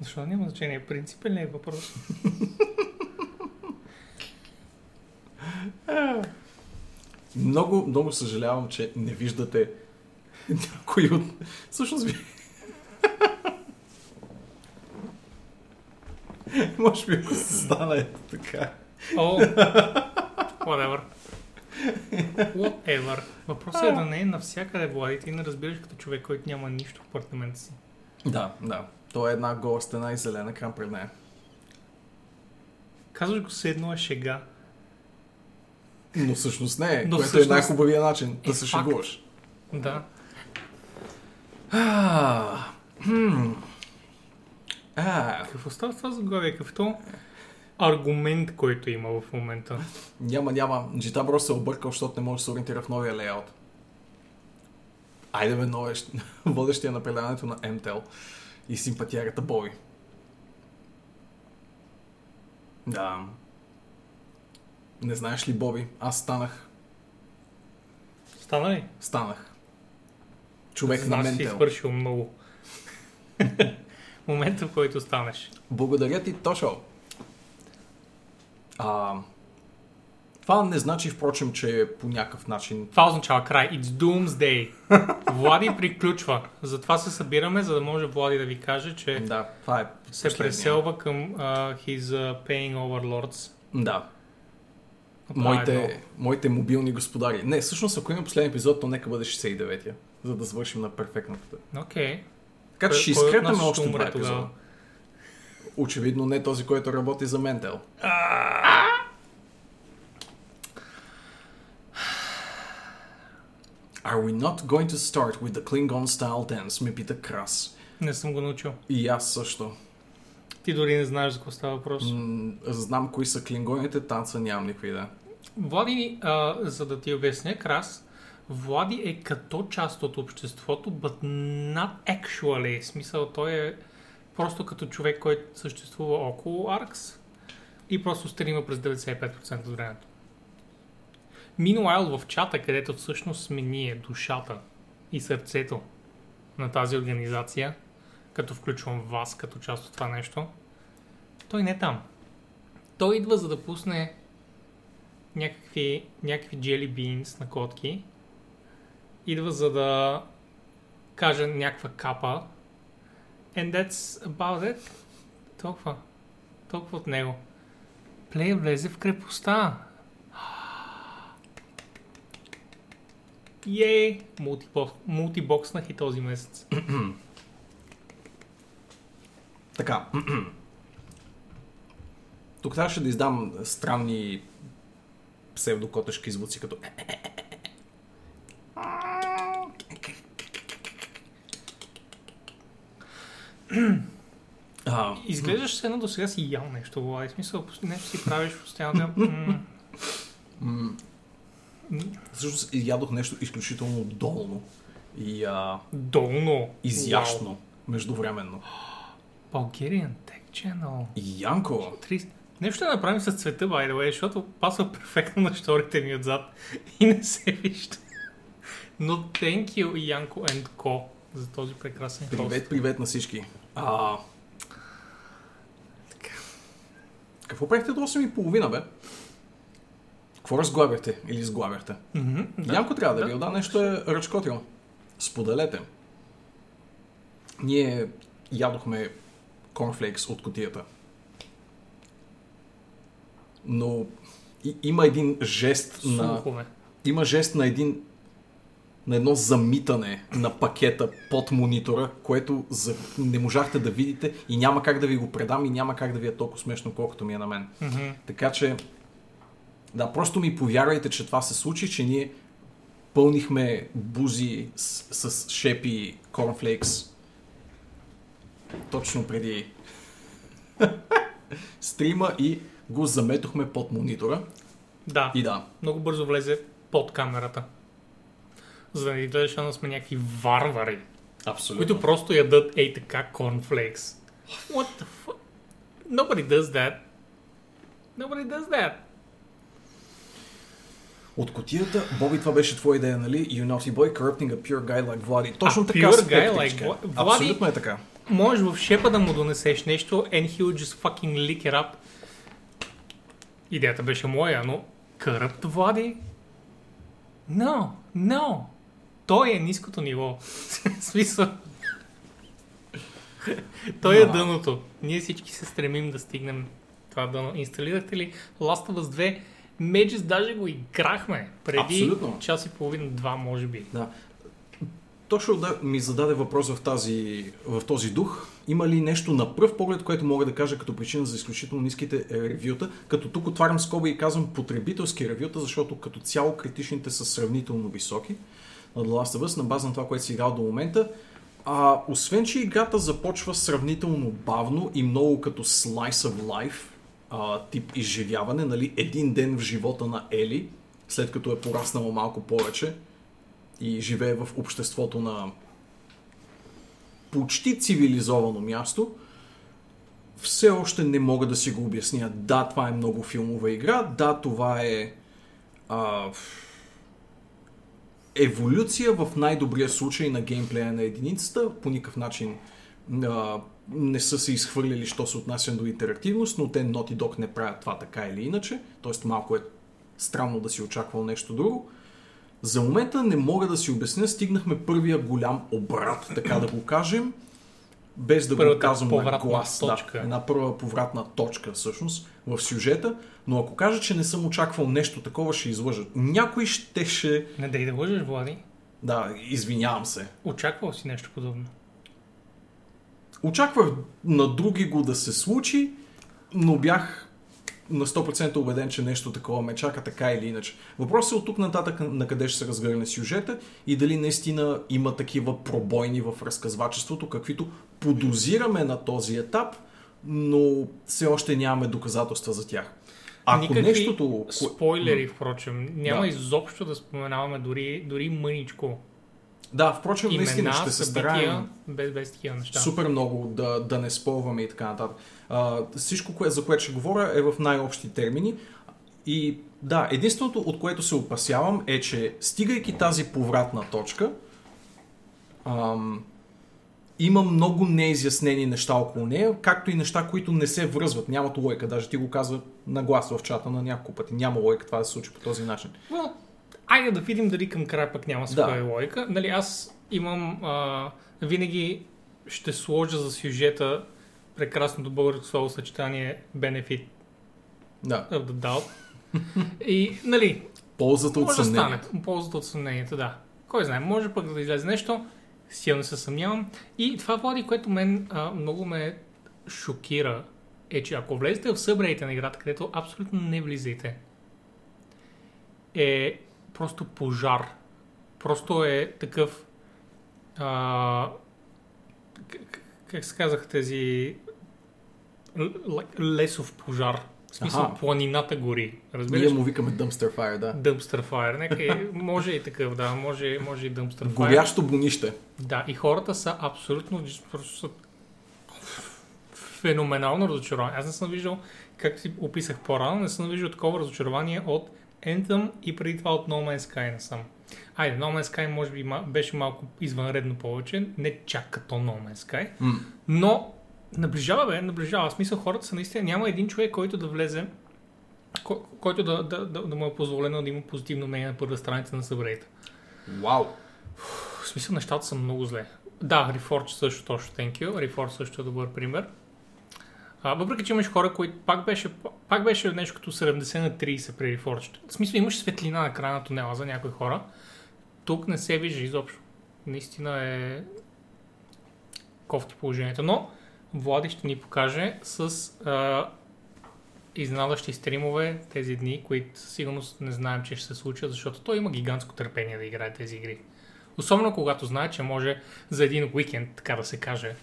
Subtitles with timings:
[0.00, 0.86] Защо няма значение?
[0.86, 1.94] Принципен ли е въпрос?
[7.36, 9.70] Много, много съжалявам, че не виждате
[10.48, 11.22] някой от...
[11.70, 12.14] Всъщност ви...
[16.78, 18.72] Може би ако се стана ето така.
[19.16, 19.40] О,
[20.60, 21.00] whatever.
[22.36, 23.20] Whatever.
[23.48, 25.18] Въпросът е да не е навсякъде, Влади.
[25.18, 27.72] Ти не разбираш като човек, който няма нищо в апартамента си.
[28.26, 28.86] Да, да.
[29.12, 31.10] То е една гола стена и зелен екран пред нея.
[33.12, 34.42] Казваш го се едно е шега.
[36.16, 38.84] Но всъщност не е, Но което всъщност е най-хубавия начин да е се факт.
[38.86, 39.24] шегуваш.
[39.72, 40.02] Да.
[41.70, 42.64] А,
[43.02, 43.50] хм.
[44.96, 46.50] А, Какво става това заглавие?
[46.50, 46.94] Какъвто
[47.78, 49.78] аргумент, който има в момента.
[50.20, 50.88] няма, няма.
[50.98, 53.52] Джитабро се е объркал, защото не може да се ориентира в новия лейаут.
[55.32, 56.10] Айде бе, новещ,
[56.46, 58.00] водещия на предаването на MTEL
[58.70, 59.70] и симпатиарата Боби.
[62.86, 63.26] Да.
[65.02, 65.86] Не знаеш ли, Боби?
[66.00, 66.68] Аз станах.
[68.40, 68.84] Стана ли?
[69.00, 69.54] Станах.
[70.74, 71.56] Човек на Знаеш, си Ментел.
[71.56, 72.34] свършил много.
[74.28, 75.50] Момента, в който станеш.
[75.70, 76.80] Благодаря ти, Тошо.
[78.78, 79.14] А,
[80.50, 82.88] това не значи, впрочем, че по някакъв начин...
[82.90, 83.70] Това означава край.
[83.70, 84.70] It's doomsday.
[85.32, 86.42] Влади приключва.
[86.62, 90.38] Затова се събираме, за да може Влади да ви каже, че Да, това е се
[90.38, 93.50] преселва към uh, his uh, paying overlords.
[93.74, 94.08] Да,
[95.28, 97.42] Това е моите, моите мобилни господари.
[97.44, 101.56] Не, всъщност, ако има последен епизод, то нека бъде 69-я, за да завършим на перфектната.
[101.76, 102.22] Окей.
[102.72, 104.46] Така че ще от изкрепнем още два епизода.
[105.76, 107.80] Очевидно не този, който работи за Ментел.
[114.04, 116.84] Are we not going to start with the Klingon style dance?
[116.84, 117.76] Ме пита Крас.
[118.00, 118.72] Не съм го научил.
[118.88, 119.72] И аз също.
[120.62, 122.02] Ти дори не знаеш за какво става въпрос.
[122.12, 125.08] М- знам кои са клингоните, танца нямам никаква идея.
[125.56, 128.04] Влади, а, за да ти обясня, Крас,
[128.50, 131.24] Влади е като част от обществото, but
[131.74, 132.80] not actually.
[132.80, 133.74] В смисъл, той е
[134.36, 137.18] просто като човек, който съществува около Аркс
[137.90, 140.06] и просто стрима през 95% от времето.
[141.60, 144.60] Meanwhile, в чата, където всъщност сме ние, душата
[145.12, 145.80] и сърцето
[146.58, 147.74] на тази организация,
[148.32, 150.46] като включвам вас като част от това нещо,
[151.48, 152.02] той не е там.
[152.98, 154.14] Той идва за да пусне
[155.36, 158.04] някакви, някакви jelly beans на котки.
[159.26, 160.22] Идва за да
[161.14, 162.42] каже някаква капа.
[163.56, 164.90] And that's about it.
[165.62, 165.96] Толкова.
[166.68, 167.34] Толкова от него.
[168.30, 169.78] Плея влезе в крепостта.
[173.66, 174.22] Ей!
[174.40, 176.66] Мултибокс, мултибокснах и този месец.
[179.76, 180.08] Така.
[182.62, 184.42] Тук трябваше да издам странни
[185.54, 186.76] псевдокотешки звуци, като...
[194.86, 197.28] А, Изглеждаш се едно до сега си ял нещо, Влади.
[197.28, 199.14] В смисъл, нещо си правиш постоянно.
[202.32, 204.62] Всъщност ядох нещо изключително долно
[205.18, 206.68] и а, Долно.
[206.84, 207.58] изящно
[207.88, 208.62] междувременно.
[209.52, 211.04] Bulgarian Tech Channel.
[211.16, 212.26] И Янко, 30.
[212.60, 216.40] Нещо ще направим с цвета, by the way, защото пасва перфектно на шторите ми отзад
[217.00, 217.96] и не се вижда.
[219.00, 221.02] Но thank you, Янко and Co.
[221.34, 222.38] за този прекрасен хост.
[222.38, 223.44] привет, привет на всички.
[223.74, 224.16] А,
[227.46, 228.82] какво правихте до 8.30, бе?
[230.40, 231.94] Какво разглабяхте или сглабяхте?
[232.14, 233.26] Мгм, Да, Янко трябва да, да.
[233.26, 234.60] ви отда нещо е ръчкотило.
[235.18, 235.80] Споделете.
[237.62, 238.06] Ние
[238.52, 239.08] ядохме
[239.74, 240.84] корнфлейкс от котията.
[243.66, 244.06] Но
[244.64, 246.28] и, има един жест на...
[246.28, 246.64] Слухове.
[247.04, 248.02] Има жест на един
[249.06, 254.82] на едно замитане на пакета под монитора, което за, не можахте да видите и няма
[254.82, 257.34] как да ви го предам и няма как да ви е толкова смешно, колкото ми
[257.34, 257.68] е на мен.
[257.80, 258.10] Мгм.
[258.26, 258.76] Така че,
[259.94, 262.32] да, просто ми повярвайте, че това се случи, че ние
[263.14, 267.10] пълнихме бузи с, с шепи корнфлейкс
[268.90, 269.66] точно преди
[271.80, 272.60] стрима и
[272.90, 274.42] го заметохме под монитора.
[275.06, 276.60] Да, И да, много бързо влезе
[276.90, 277.62] под камерата.
[278.92, 280.98] За да ни гледаш, но сме някакви варвари,
[281.46, 281.86] абсолютно.
[281.86, 284.16] които просто ядат ей така cornflakes.
[284.72, 285.36] What the fuck?
[286.10, 286.94] Nobody does that.
[288.18, 288.92] Nobody does that.
[291.40, 293.38] От котията, Боби, това беше твоя идея, нали?
[293.46, 295.52] You naughty boy corrupting a pure guy like Влади.
[295.52, 297.96] Точно A така pure guy like Вла- Влади- Абсолютно е така.
[298.30, 301.86] можеш в шепа да му донесеш нещо and he would just fucking lick it up.
[303.70, 304.84] Идеята беше моя, но
[305.18, 306.16] Corrupt Влади?
[307.52, 307.86] No,
[308.16, 308.58] no.
[309.26, 310.38] Той е ниското ниво.
[311.00, 311.48] Смисъл.
[314.02, 314.80] Той е дъното.
[315.02, 316.66] Ние всички се стремим да стигнем
[317.10, 317.52] това дъно.
[317.54, 319.38] Инсталирахте ли Last of Us 2?
[319.80, 322.36] Меджес даже го играхме преди Абсолютно.
[322.40, 323.84] час и половина, два може би.
[323.92, 324.08] Да.
[325.28, 328.46] Точно да ми зададе въпрос в, тази, в този дух.
[328.68, 332.24] Има ли нещо на пръв поглед, което мога да кажа като причина за изключително ниските
[332.30, 332.90] е, ревюта?
[333.08, 338.34] Като тук отварям скоба и казвам потребителски ревюта, защото като цяло критичните са сравнително високи
[338.96, 341.08] на The Last of Us, на база на това, което си играл до момента.
[341.64, 346.80] А, освен, че играта започва сравнително бавно и много като slice of life,
[347.30, 350.68] а, тип изживяване, нали, един ден в живота на Ели,
[351.08, 352.94] след като е пораснала малко повече
[353.80, 355.50] и живее в обществото на
[357.30, 359.14] почти цивилизовано място,
[360.36, 362.32] все още не мога да си го обясня.
[362.34, 365.12] Да, това е много филмова игра, да, това е
[365.88, 366.30] а,
[368.34, 371.70] еволюция в най-добрия случай на геймплея на единицата.
[371.80, 372.56] По никакъв начин
[373.24, 373.60] а,
[373.90, 377.80] не са се изхвърлили, що се отнася до интерактивност, но те Naughty Dog не правят
[377.80, 378.80] това така или иначе.
[379.02, 379.60] Тоест малко е
[380.18, 381.88] странно да си очаквал нещо друго.
[382.62, 387.32] За момента не мога да си обясня, стигнахме първия голям обрат, така да го кажем,
[388.16, 389.78] без да го Първата казвам на глас.
[389.78, 390.18] точка.
[390.18, 393.14] Да, една първа повратна точка всъщност в сюжета,
[393.46, 396.02] но ако кажа, че не съм очаквал нещо такова, ще излъжа.
[396.14, 397.46] Някой щеше...
[397.58, 398.56] Не дай да лъжеш, Влади.
[399.02, 400.28] Да, извинявам се.
[400.44, 401.64] Очаквал си нещо подобно.
[403.42, 403.88] Очаквах
[404.24, 405.90] на други го да се случи,
[406.54, 407.26] но бях
[407.90, 410.74] на 100% убеден, че нещо такова ме чака така или иначе.
[410.98, 415.16] Въпросът е от тук нататък на къде ще се разгърне сюжета и дали наистина има
[415.16, 417.68] такива пробойни в разказвачеството, каквито
[418.00, 419.76] подозираме на този етап,
[420.24, 422.94] но все още нямаме доказателства за тях.
[423.46, 424.46] Ако Никакви нещото...
[424.50, 425.88] Спойлери, впрочем.
[425.96, 426.26] Няма Да.
[426.28, 428.98] изобщо да споменаваме дори, дори мъничко.
[429.72, 432.80] Да, впрочем, наистина Имена, ще се стараем без, без такива неща.
[432.80, 435.16] супер много да, да не спълваме и така нататък.
[435.48, 438.54] А, всичко, кое, за което ще говоря, е в най-общи термини.
[439.26, 444.32] И да, единственото, от което се опасявам, е, че стигайки тази повратна точка,
[445.64, 446.24] ам,
[447.18, 451.88] има много неизяснени неща около нея, както и неща, които не се връзват, нямат лойка.
[451.88, 454.34] Даже ти го казва на глас в чата на няколко пъти.
[454.34, 455.90] Няма лойка това да се случи по този начин.
[456.92, 458.92] Айде да видим дали към края пък няма своя Да.
[458.92, 459.26] логика.
[459.28, 460.64] Нали, аз имам...
[460.64, 461.10] А,
[461.42, 462.02] винаги
[462.46, 464.04] ще сложа за сюжета
[464.56, 467.04] прекрасното българско словосъчетание benefit
[468.04, 468.90] Да, of the doubt.
[469.86, 470.62] И, нали,
[470.98, 472.00] ползата от може да.
[472.24, 473.36] Ползата от съмнението, да.
[473.68, 475.26] Кой знае, може пък да излезе нещо.
[475.68, 476.70] Силно се съмнявам.
[476.98, 479.18] И това, Влади, което мен а, много ме
[479.68, 480.44] шокира,
[480.90, 484.16] е, че ако влезете в събрейте на играта, където абсолютно не влизайте,
[485.94, 486.40] е
[486.80, 487.66] просто пожар.
[488.38, 489.66] Просто е такъв
[490.58, 491.30] а,
[493.06, 494.36] как се казаха тези
[496.20, 497.20] лесов пожар.
[497.52, 497.94] В смисъл, Аха.
[497.94, 498.98] планината гори.
[499.14, 499.44] Разбираш?
[499.44, 500.74] Ние му викаме Dumpster Fire, да.
[500.74, 501.58] Dumpster Fire.
[501.58, 504.34] Нека и, може и такъв, да, може, може и Dumpster Fire.
[504.34, 505.34] Горящо бонище.
[505.58, 507.88] Да, и хората са абсолютно просто са
[509.54, 510.96] феноменално разочаровани.
[510.96, 511.58] Аз не съм виждал,
[511.96, 514.90] както си описах по-рано, не съм виждал такова разочарование от
[515.22, 517.40] Anthem и преди това от No Man's Sky не съм.
[517.96, 522.34] Айде, No Man's Sky може би беше малко извънредно повече, не чак като No Man's
[522.34, 522.92] Sky, М.
[523.28, 523.74] но
[524.16, 525.30] наближава, бе, наближава.
[525.30, 527.66] В смисъл хората са наистина, няма един човек, който да влезе,
[528.64, 531.76] кой- който да, да, да, да му е позволено да има позитивно мнение на първа
[531.76, 532.66] страница на събрейта.
[533.28, 533.64] Вау.
[534.62, 535.86] В смисъл нещата са много зле.
[536.22, 538.10] Да, Reforge също точно, thank you.
[538.10, 539.26] Reforge също е добър пример.
[540.42, 542.08] А, въпреки, че имаш хора, които пак беше,
[542.48, 545.08] пак беше нещо като 70 на 30 при Reforge.
[545.08, 547.42] В смисъл имаш светлина на края на тунела за някои хора.
[548.24, 549.38] Тук не се вижда изобщо.
[549.86, 550.82] Наистина е
[552.46, 553.22] кофти положението.
[553.22, 553.50] Но
[553.94, 556.28] Влади ще ни покаже с а,
[557.36, 561.76] изненадащи стримове тези дни, които със сигурност не знаем, че ще се случат, защото той
[561.76, 563.58] има гигантско търпение да играе тези игри.
[564.18, 567.54] Особено когато знае, че може за един уикенд, така да се каже,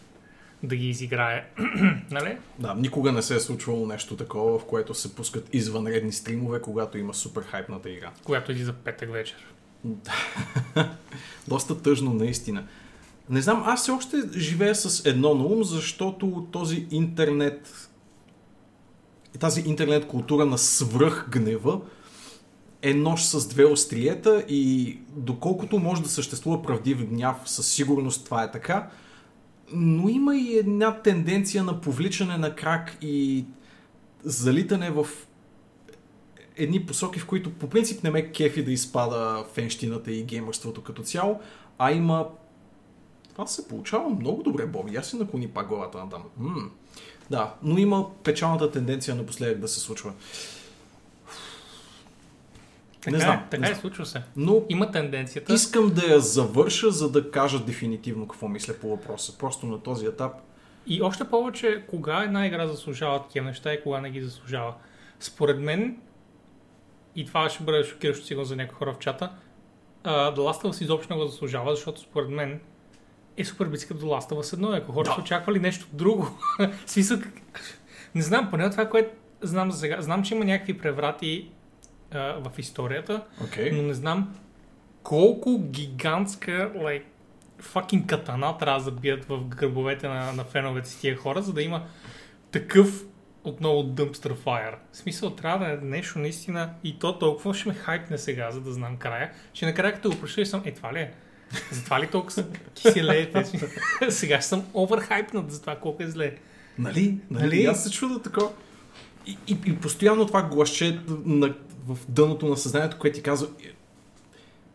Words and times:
да 0.64 0.76
ги 0.76 0.90
изиграе. 0.90 1.50
нали? 2.12 2.38
Да, 2.60 2.74
никога 2.74 3.12
не 3.12 3.22
се 3.22 3.36
е 3.36 3.40
случвало 3.40 3.88
нещо 3.88 4.16
такова, 4.16 4.60
в 4.60 4.66
което 4.66 4.94
се 4.94 5.16
пускат 5.16 5.50
извънредни 5.54 6.12
стримове, 6.12 6.62
когато 6.62 6.98
има 6.98 7.14
супер 7.14 7.42
хайпната 7.42 7.90
игра. 7.90 8.12
Когато 8.24 8.54
за 8.66 8.74
петък 8.74 9.12
вечер. 9.12 9.46
Доста 11.48 11.82
тъжно, 11.82 12.14
наистина. 12.14 12.68
Не 13.30 13.42
знам, 13.42 13.64
аз 13.66 13.82
все 13.82 13.92
още 13.92 14.18
живея 14.38 14.76
с 14.76 15.06
едно 15.06 15.34
на 15.34 15.44
ум, 15.44 15.64
защото 15.64 16.48
този 16.52 16.88
интернет, 16.92 17.90
тази 19.40 19.62
интернет 19.62 20.08
култура 20.08 20.46
на 20.46 20.58
свръхгнева 20.58 21.80
е 22.82 22.94
нож 22.94 23.24
с 23.24 23.48
две 23.48 23.66
остриета 23.66 24.46
и 24.50 24.98
доколкото 25.16 25.80
може 25.80 26.04
да 26.04 26.10
съществува 26.10 26.64
правдив 26.64 27.06
гняв, 27.06 27.38
със 27.46 27.68
сигурност 27.68 28.26
това 28.26 28.44
е 28.44 28.52
така, 28.52 28.90
но 29.74 30.10
има 30.10 30.38
и 30.38 30.58
една 30.58 31.02
тенденция 31.02 31.64
на 31.64 31.82
повличане 31.82 32.38
на 32.38 32.56
крак 32.56 32.98
и 33.02 33.46
залитане 34.24 34.92
в 34.92 35.08
едни 36.58 36.86
посоки, 36.86 37.20
в 37.20 37.26
които 37.26 37.54
по 37.54 37.70
принцип 37.70 38.04
не 38.04 38.10
ме 38.10 38.32
кефи 38.32 38.64
да 38.64 38.72
изпада 38.72 39.46
фенщината 39.54 40.12
и 40.12 40.24
геймърството 40.24 40.84
като 40.84 41.04
цяло, 41.04 41.40
а 41.78 41.92
има... 41.92 42.28
Това 43.32 43.48
се 43.48 43.68
получава 43.68 44.10
много 44.10 44.44
добре, 44.44 44.66
Боби. 44.66 44.96
Аз 44.96 45.10
си 45.10 45.18
наклони 45.18 45.48
пак 45.48 45.68
главата 45.68 45.98
на 45.98 46.10
там. 46.10 46.24
М- 46.38 46.70
да, 47.30 47.56
но 47.64 47.78
има 47.78 48.10
печалната 48.24 48.72
тенденция 48.72 49.16
напоследък 49.16 49.60
да 49.60 49.68
се 49.68 49.80
случва. 49.80 50.14
Така 53.02 53.18
не 53.18 53.24
знам. 53.24 53.36
е, 53.36 53.44
така 53.50 53.62
не 53.62 53.68
е, 53.68 53.72
знам. 53.72 53.82
случва 53.82 54.06
се. 54.06 54.22
Но 54.36 54.62
Има 54.70 54.92
тенденцията. 54.92 55.54
искам 55.54 55.90
да 55.90 56.06
я 56.06 56.20
завърша, 56.20 56.92
за 56.92 57.12
да 57.12 57.32
кажа 57.32 57.60
дефинитивно 57.60 58.28
какво 58.28 58.48
мисля 58.48 58.74
по 58.74 58.90
въпроса. 58.90 59.38
Просто 59.38 59.66
на 59.66 59.80
този 59.80 60.06
етап. 60.06 60.32
И 60.88 61.02
още 61.02 61.24
повече, 61.24 61.84
кога 61.90 62.24
една 62.24 62.48
игра 62.48 62.68
заслужава 62.68 63.24
такива 63.24 63.46
неща 63.46 63.74
и 63.74 63.82
кога 63.84 64.02
не 64.02 64.10
ги 64.10 64.22
заслужава. 64.22 64.74
Според 65.20 65.60
мен, 65.60 65.98
и 67.16 67.26
това 67.26 67.50
ще 67.50 67.64
бъде 67.64 67.84
шокиращо 67.84 68.26
сигурно 68.26 68.46
за 68.46 68.56
някои 68.56 68.76
хора 68.76 68.94
в 68.94 69.00
чата, 69.00 69.30
uh, 70.04 70.10
The 70.10 70.38
Last 70.38 70.64
of 70.64 70.74
Us 70.74 70.82
изобщо 70.84 71.14
не 71.14 71.20
го 71.20 71.28
заслужава, 71.28 71.76
защото 71.76 72.02
според 72.02 72.30
мен 72.30 72.60
е 73.38 73.46
супер 73.46 73.66
близка 73.66 73.94
до 73.94 74.06
Last 74.06 74.32
of 74.32 74.44
Us 74.44 74.56
1. 74.58 74.78
Ако 74.78 74.92
хората 74.92 75.10
Да. 75.10 75.16
са 75.16 75.22
очаквали 75.22 75.60
нещо 75.60 75.88
друго, 75.94 76.28
смисъл, 76.86 77.18
не 78.16 78.22
знам, 78.22 78.48
поне 78.50 78.70
това, 78.70 78.90
което 78.90 79.10
знам 79.42 79.72
за 79.72 79.80
сега. 79.80 80.02
Знам, 80.02 80.24
че 80.24 80.36
има 80.36 80.46
някакви 80.46 80.78
преврати 80.78 81.50
в 82.14 82.52
историята, 82.58 83.24
Окей. 83.44 83.72
но 83.72 83.82
не 83.82 83.94
знам 83.94 84.36
колко 85.04 85.60
гигантска 85.60 86.72
like, 86.76 87.04
fucking 87.62 88.06
катана 88.06 88.58
трябва 88.58 88.80
да 88.80 88.84
забият 88.84 89.26
в 89.26 89.46
гърбовете 89.46 90.08
на, 90.08 90.34
на 90.34 90.44
феновете 90.44 90.90
си 90.90 91.00
тия 91.02 91.18
хора, 91.18 91.42
за 91.42 91.54
да 91.54 91.62
има 91.62 91.84
такъв 92.52 93.04
отново 93.44 93.84
dumpster 93.84 94.34
fire. 94.34 94.76
В 94.92 94.98
смисъл, 94.98 95.30
трябва 95.30 95.66
да 95.66 95.74
е 95.74 95.78
нещо 95.78 96.20
наистина 96.20 96.70
и 96.84 97.00
то 97.00 97.20
толкова 97.20 97.54
ще 97.54 97.70
ме 97.70 97.76
хайпне 97.76 98.18
сега, 98.18 98.52
за 98.52 98.62
да 98.62 98.74
знам 98.74 98.98
края, 98.98 99.32
че 99.54 99.66
накрая 99.66 99.94
като 99.94 100.10
го 100.10 100.20
прочета 100.20 100.42
и 100.42 100.46
съм, 100.46 100.62
е 100.66 100.74
това 100.74 100.94
ли 100.94 101.00
е? 101.00 101.14
Затова 101.72 102.00
ли 102.00 102.08
толкова 102.08 102.32
са 102.32 102.46
киселеете? 102.74 103.44
Сега 104.10 104.38
ще 104.38 104.48
съм 104.48 104.66
оверхайпнат 104.74 105.52
за 105.52 105.62
това 105.62 105.76
колко 105.76 106.04
е 106.04 106.08
зле. 106.08 106.36
Нали? 106.80 107.20
нали? 107.32 107.44
Нали? 107.44 107.66
Аз 107.66 107.84
се 107.84 107.92
чуда 107.92 108.22
такова. 108.22 108.50
И, 109.26 109.38
и, 109.48 109.58
и 109.66 109.78
постоянно 109.78 110.28
това 110.28 110.42
гласче 110.44 111.00
на, 111.26 111.54
в 111.88 111.98
дъното 112.10 112.48
на 112.48 112.58
съзнанието, 112.58 112.98
което 113.00 113.16
ти 113.16 113.24
казва 113.24 113.48
е, 113.48 113.68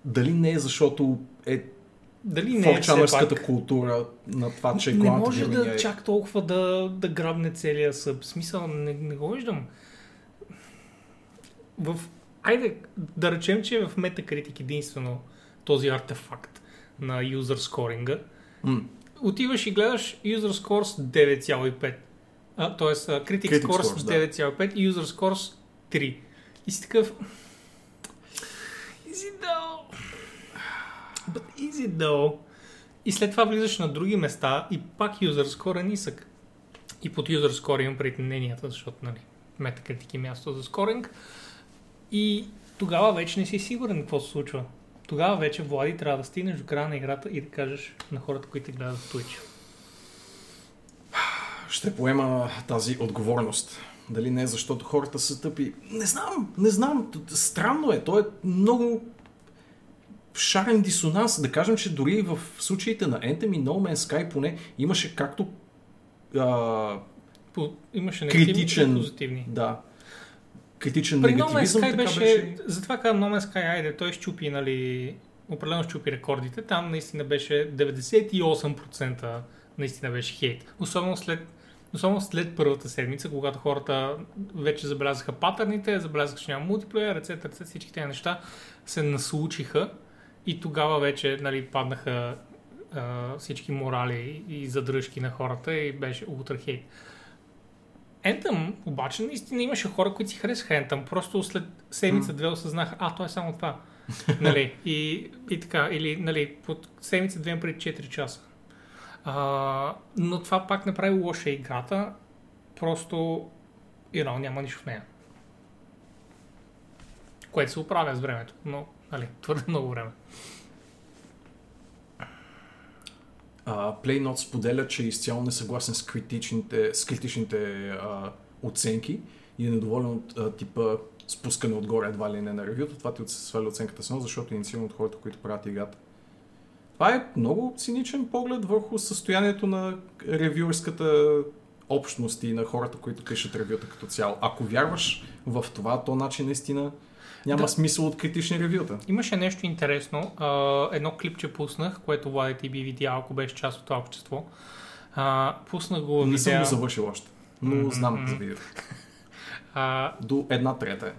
дали 0.04 0.32
не 0.32 0.50
е 0.50 0.58
защото 0.58 1.18
е 1.46 1.64
Дали 2.24 2.58
не 2.58 2.70
е 2.70 2.74
форчанърската 2.74 3.34
пак... 3.34 3.44
култура 3.44 4.06
на 4.26 4.50
това, 4.50 4.76
че 4.76 4.92
Не 4.92 5.10
може 5.10 5.48
да 5.48 5.74
е... 5.74 5.76
чак 5.76 6.04
толкова 6.04 6.42
да, 6.42 6.88
да 6.88 7.08
грабне 7.08 7.50
целия 7.50 7.92
съб. 7.92 8.24
Смисъл, 8.24 8.66
не, 8.66 8.92
не 8.92 9.14
го 9.14 9.30
виждам. 9.30 9.66
В... 11.78 12.00
Айде, 12.42 12.76
да 12.96 13.32
речем, 13.32 13.62
че 13.62 13.76
е 13.76 13.86
в 13.86 13.96
Metacritic 13.96 14.60
единствено 14.60 15.20
този 15.64 15.88
артефакт 15.88 16.62
на 17.00 17.22
user 17.22 17.54
скоринга. 17.54 18.18
М, 18.62 18.84
Отиваш 19.22 19.66
и 19.66 19.70
гледаш 19.70 20.20
user 20.24 20.50
scores 20.50 21.02
9,5. 21.02 21.94
А, 22.56 22.76
тоест, 22.76 23.08
critic, 23.08 23.24
Critic 23.24 23.62
scores, 23.62 23.82
scores, 23.82 24.04
да. 24.04 24.12
9,5 24.12 24.74
и 24.74 24.92
user 24.92 25.04
scores 25.04 25.54
3. 25.90 26.16
И 26.66 26.70
си 26.70 26.82
такъв... 26.82 27.12
Is 29.08 29.14
it 29.14 29.40
though? 29.40 29.96
But 31.30 31.42
is 31.58 31.88
it 31.88 31.90
though? 31.90 32.38
И 33.04 33.12
след 33.12 33.30
това 33.30 33.44
влизаш 33.44 33.78
на 33.78 33.88
други 33.88 34.16
места 34.16 34.68
и 34.70 34.80
пак 34.80 35.14
user 35.14 35.44
score 35.44 35.80
е 35.80 35.82
нисък. 35.82 36.26
И 37.02 37.12
под 37.12 37.28
user 37.28 37.48
score 37.48 37.82
имам 37.82 37.98
пред 37.98 38.18
мненията, 38.18 38.70
защото 38.70 38.96
нали, 39.02 39.20
Metacritic 39.60 40.14
е 40.14 40.18
място 40.18 40.52
за 40.52 40.62
скоринг. 40.62 41.10
И 42.12 42.46
тогава 42.78 43.12
вече 43.12 43.40
не 43.40 43.46
си 43.46 43.58
сигурен 43.58 44.00
какво 44.00 44.20
се 44.20 44.30
случва. 44.30 44.64
Тогава 45.06 45.36
вече, 45.36 45.62
Влади, 45.62 45.96
трябва 45.96 46.18
да 46.18 46.24
стигнеш 46.24 46.58
до 46.58 46.66
края 46.66 46.88
на 46.88 46.96
играта 46.96 47.28
и 47.28 47.40
да 47.40 47.48
кажеш 47.48 47.94
на 48.12 48.20
хората, 48.20 48.48
които 48.48 48.66
те 48.66 48.72
гледат 48.72 48.96
в 48.96 49.12
Twitch. 49.12 49.40
Ще 51.68 51.96
поема 51.96 52.50
тази 52.68 52.96
отговорност. 53.00 53.78
Дали 54.12 54.30
не 54.30 54.46
защото 54.46 54.84
хората 54.84 55.18
са 55.18 55.40
тъпи? 55.40 55.72
Не 55.90 56.06
знам, 56.06 56.54
не 56.58 56.68
знам. 56.68 57.12
Странно 57.28 57.92
е. 57.92 58.04
То 58.04 58.18
е 58.18 58.22
много 58.44 59.02
шарен 60.34 60.82
дисонанс. 60.82 61.40
Да 61.40 61.52
кажем, 61.52 61.76
че 61.76 61.94
дори 61.94 62.22
в 62.22 62.38
случаите 62.58 63.06
на 63.06 63.20
Anthem 63.20 63.56
и 63.56 63.60
No 63.60 63.92
Man's 63.92 63.94
Sky 63.94 64.30
поне 64.30 64.58
имаше 64.78 65.16
както 65.16 65.48
а, 66.38 66.98
По, 67.52 67.72
имаше 67.94 68.24
Критичен- 68.26 68.96
позитивни. 68.96 69.44
да, 69.48 69.80
критичен 70.78 71.22
При 71.22 71.30
No 71.30 71.36
Man's 71.36 71.46
негативизъм. 71.46 71.82
Sky 71.82 71.96
беше, 71.96 72.20
беше... 72.20 72.56
затова 72.66 72.98
казвам 72.98 73.20
No 73.22 73.38
Man's 73.38 73.52
Sky, 73.52 73.70
айде, 73.70 73.96
той 73.96 74.12
щупи, 74.12 74.50
нали, 74.50 75.14
определено 75.48 75.82
щупи 75.82 76.12
рекордите. 76.12 76.62
Там 76.62 76.90
наистина 76.90 77.24
беше 77.24 77.70
98% 77.76 79.40
наистина 79.78 80.10
беше 80.12 80.34
хейт. 80.34 80.74
Особено 80.80 81.16
след, 81.16 81.40
особено 81.94 82.20
след 82.20 82.56
първата 82.56 82.88
седмица, 82.88 83.30
когато 83.30 83.58
хората 83.58 84.16
вече 84.54 84.86
забелязаха 84.86 85.32
патърните, 85.32 86.00
забелязаха, 86.00 86.40
че 86.40 86.52
няма 86.52 86.64
мултиплеер, 86.64 87.14
рецет, 87.14 87.44
рецет, 87.44 87.66
всички 87.66 87.92
тези 87.92 88.06
неща 88.06 88.40
се 88.86 89.02
наслучиха 89.02 89.90
и 90.46 90.60
тогава 90.60 91.00
вече 91.00 91.38
нали, 91.40 91.66
паднаха 91.66 92.36
а, 92.94 93.38
всички 93.38 93.72
морали 93.72 94.44
и 94.48 94.66
задръжки 94.66 95.20
на 95.20 95.30
хората 95.30 95.74
и 95.74 95.92
беше 95.92 96.24
ултра 96.28 96.58
хейт. 96.58 96.84
Anthem, 98.24 98.72
обаче, 98.86 99.22
наистина 99.22 99.62
имаше 99.62 99.88
хора, 99.88 100.14
които 100.14 100.30
си 100.30 100.36
харесаха 100.38 100.74
Anthem. 100.74 101.04
Просто 101.04 101.42
след 101.42 101.64
седмица-две 101.90 102.46
осъзнаха, 102.46 102.96
а, 102.98 103.14
то 103.14 103.24
е 103.24 103.28
само 103.28 103.52
това. 103.52 103.80
нали? 104.40 104.74
И, 104.84 105.30
и 105.50 105.60
така, 105.60 105.88
или 105.92 106.16
нали, 106.16 106.56
под 106.66 106.88
седмица-две 107.00 107.60
преди 107.60 107.78
4 107.78 108.08
часа. 108.08 108.40
А, 109.24 109.94
но 110.16 110.42
това 110.42 110.66
пак 110.66 110.86
не 110.86 110.94
прави 110.94 111.18
лоша 111.18 111.50
играта. 111.50 112.12
Просто, 112.80 113.16
you 114.14 114.26
know, 114.26 114.38
няма 114.38 114.62
нищо 114.62 114.78
в 114.78 114.86
нея. 114.86 115.02
Което 117.50 117.72
се 117.72 117.80
оправя 117.80 118.16
с 118.16 118.20
времето, 118.20 118.54
но 118.64 118.86
нали, 119.12 119.28
твърде 119.42 119.64
много 119.68 119.88
време. 119.88 120.10
PlayNote 123.66 124.36
споделя, 124.36 124.86
че 124.86 125.02
е 125.02 125.06
изцяло 125.06 125.42
несъгласен 125.42 125.94
с 125.94 126.02
критичните, 126.02 126.94
с 126.94 127.04
критичните 127.04 127.88
а, 127.90 128.32
оценки 128.62 129.20
и 129.58 129.66
е 129.66 129.70
недоволен 129.70 130.10
от 130.10 130.38
а, 130.38 130.52
типа 130.52 130.96
спускане 131.28 131.74
отгоре 131.74 132.08
едва 132.08 132.30
ли 132.30 132.40
не 132.40 132.52
на 132.52 132.66
ревюто. 132.66 132.98
Това 132.98 133.14
ти 133.14 133.22
сваля 133.26 133.68
оценката 133.68 134.02
само, 134.02 134.20
защото 134.20 134.54
е 134.54 134.56
инициирано 134.56 134.86
от 134.86 134.92
хората, 134.92 135.18
които 135.18 135.38
правят 135.38 135.66
играта. 135.66 135.98
Това 137.02 137.14
е 137.14 137.26
много 137.36 137.74
циничен 137.76 138.26
поглед 138.26 138.64
върху 138.64 138.98
състоянието 138.98 139.66
на 139.66 139.94
ревюерската 140.28 141.38
общност 141.88 142.42
и 142.42 142.52
на 142.52 142.64
хората, 142.64 142.98
които 142.98 143.24
пишат 143.24 143.56
ревюта 143.56 143.88
като 143.88 144.06
цяло. 144.06 144.36
Ако 144.40 144.64
вярваш 144.64 145.24
в 145.46 145.64
това, 145.74 146.04
то 146.04 146.12
значи 146.12 146.44
наистина 146.44 146.90
няма 147.46 147.62
Да. 147.62 147.68
смисъл 147.68 148.06
от 148.06 148.16
критични 148.16 148.58
ревюта. 148.58 148.98
Имаше 149.08 149.36
нещо 149.36 149.66
интересно. 149.66 150.32
Едно 150.92 151.12
клипче 151.12 151.52
пуснах, 151.52 152.00
което 152.00 152.30
Влади 152.30 152.54
ти 152.54 152.68
би 152.68 152.82
видял, 152.82 153.18
ако 153.18 153.34
беше 153.34 153.54
част 153.54 153.78
от 153.78 153.84
това 153.84 153.98
общество. 153.98 154.44
Пуснах 155.66 156.02
го 156.02 156.26
Не 156.26 156.38
съм 156.38 156.50
видео. 156.50 156.60
го 156.60 156.70
завършил 156.70 157.06
още, 157.06 157.30
но 157.62 157.74
Мгм. 157.76 157.90
знам 157.90 158.26
за 158.28 158.34
видеото. 158.36 158.62
А, 159.74 160.12
До 160.20 160.46
една 160.50 160.74
трета 160.74 161.06
е. 161.06 161.12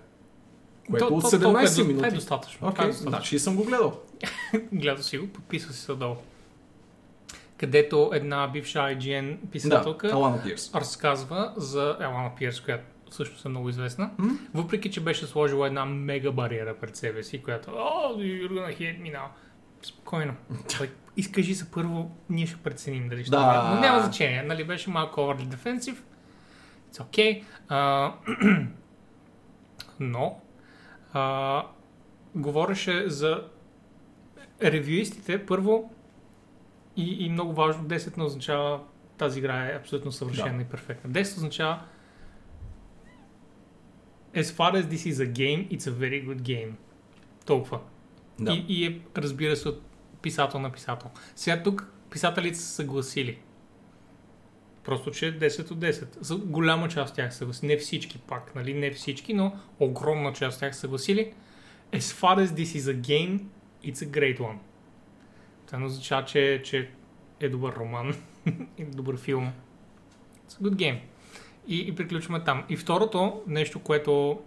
Което 0.89 1.07
то- 1.07 1.15
от 1.15 1.21
то- 1.21 1.29
17 1.29 1.41
толкова 1.43 1.63
е 1.63 1.75
до- 1.75 1.81
минути. 1.83 1.95
Това 1.97 2.07
е 2.07 2.11
достатъчно. 2.11 2.71
Това 2.71 2.83
е 2.83 2.87
достатъчно. 2.87 3.09
значи 3.09 3.35
и 3.35 3.39
съм 3.39 3.55
го 3.55 3.63
гледал. 3.63 3.99
Гледа 4.73 5.03
си 5.03 5.17
го, 5.17 5.27
подписва 5.27 5.73
си 5.73 5.79
се 5.81 5.93
долу. 5.93 6.15
Където 7.57 8.11
една 8.13 8.47
бивша 8.47 8.79
IGN 8.79 9.37
Да, 9.41 9.51
писателка 9.51 10.39
Пирс. 10.43 10.75
разказва 10.75 11.53
за 11.57 11.97
Елана 11.99 12.31
Пирс, 12.35 12.61
която 12.61 12.83
също 13.11 13.47
е 13.47 13.49
много 13.49 13.69
известна. 13.69 14.09
М? 14.17 14.37
Въпреки, 14.53 14.91
че 14.91 15.01
беше 15.01 15.25
сложила 15.25 15.67
една 15.67 15.85
мега 15.85 16.31
бариера 16.31 16.75
пред 16.77 16.95
себе 16.95 17.23
си, 17.23 17.43
която 17.43 17.71
О, 17.71 18.13
you're 18.17 18.49
gonna 18.49 18.77
hate 18.79 19.01
me 19.01 19.13
now. 19.15 19.25
Спокойно. 19.81 20.33
Like, 20.51 20.89
изкажи 21.17 21.55
се 21.55 21.71
първо, 21.71 22.11
ние 22.29 22.45
ще 22.45 22.57
преценим 22.57 23.09
дали 23.09 23.21
ще 23.23 23.31
Да. 23.31 23.37
да. 23.37 23.75
Но 23.75 23.81
няма 23.81 23.99
значение. 23.99 24.43
Нали, 24.43 24.63
беше 24.63 24.89
малко 24.89 25.19
overly 25.19 25.47
defensive. 25.55 25.97
It's 26.91 27.01
okay. 27.03 27.43
А, 27.69 28.13
но 29.99 30.41
а, 31.13 31.63
говореше 32.35 33.09
за 33.09 33.43
ревюистите. 34.71 35.45
Първо 35.45 35.93
и, 36.97 37.25
и 37.25 37.29
много 37.29 37.53
важно, 37.53 37.83
10 37.83 38.17
не 38.17 38.23
означава 38.23 38.79
тази 39.17 39.39
игра 39.39 39.65
е 39.65 39.75
абсолютно 39.75 40.11
съвършена 40.11 40.57
Да. 40.57 40.61
и 40.61 40.65
перфектна. 40.65 41.09
10 41.09 41.37
означава 41.37 41.79
as 44.35 44.51
far 44.51 44.75
as 44.75 44.85
this 44.87 45.05
is 45.05 45.19
a 45.19 45.27
game, 45.27 45.67
it's 45.69 45.87
a 45.87 45.91
very 45.91 46.27
good 46.27 46.41
game. 46.41 46.71
Толкова. 47.45 47.79
Да. 48.39 48.53
И, 48.53 48.65
и 48.67 48.85
е, 48.85 48.99
разбира 49.17 49.55
се, 49.55 49.69
от 49.69 49.81
писател 50.21 50.59
на 50.59 50.71
писател. 50.71 51.09
Сега 51.35 51.63
тук 51.63 51.93
писателите 52.09 52.57
са 52.57 52.65
съгласили. 52.65 53.39
Просто, 54.83 55.11
че 55.11 55.27
е 55.27 55.39
10 55.39 55.71
от 55.71 55.79
10. 55.79 56.07
За 56.21 56.35
голяма 56.35 56.89
част 56.89 57.09
от 57.09 57.15
тях 57.15 57.35
съгласили. 57.35 57.67
Не 57.67 57.77
всички 57.77 58.17
пак, 58.17 58.55
нали? 58.55 58.73
Не 58.73 58.91
всички, 58.91 59.33
но 59.33 59.55
огромна 59.79 60.33
част 60.33 60.55
от 60.55 60.59
тях 60.59 60.75
съгласили. 60.75 61.33
As 61.91 61.99
far 61.99 62.45
as 62.45 62.45
this 62.45 62.77
is 62.79 62.95
a 62.95 63.01
game, 63.01 63.41
it's 63.83 64.07
a 64.07 64.09
great 64.09 64.39
one. 64.39 64.57
Това 65.65 65.79
не 65.79 65.85
означава, 65.85 66.25
че, 66.25 66.61
че 66.65 66.89
е 67.39 67.49
добър 67.49 67.73
роман 67.75 68.15
и 68.77 68.85
добър 68.85 69.17
филм. 69.17 69.53
It's 70.47 70.61
a 70.61 70.61
good 70.61 70.75
game. 70.75 70.99
И, 71.67 71.79
и 71.79 71.95
приключваме 71.95 72.43
там. 72.43 72.63
И 72.69 72.77
второто 72.77 73.41
нещо, 73.47 73.79
което 73.79 74.41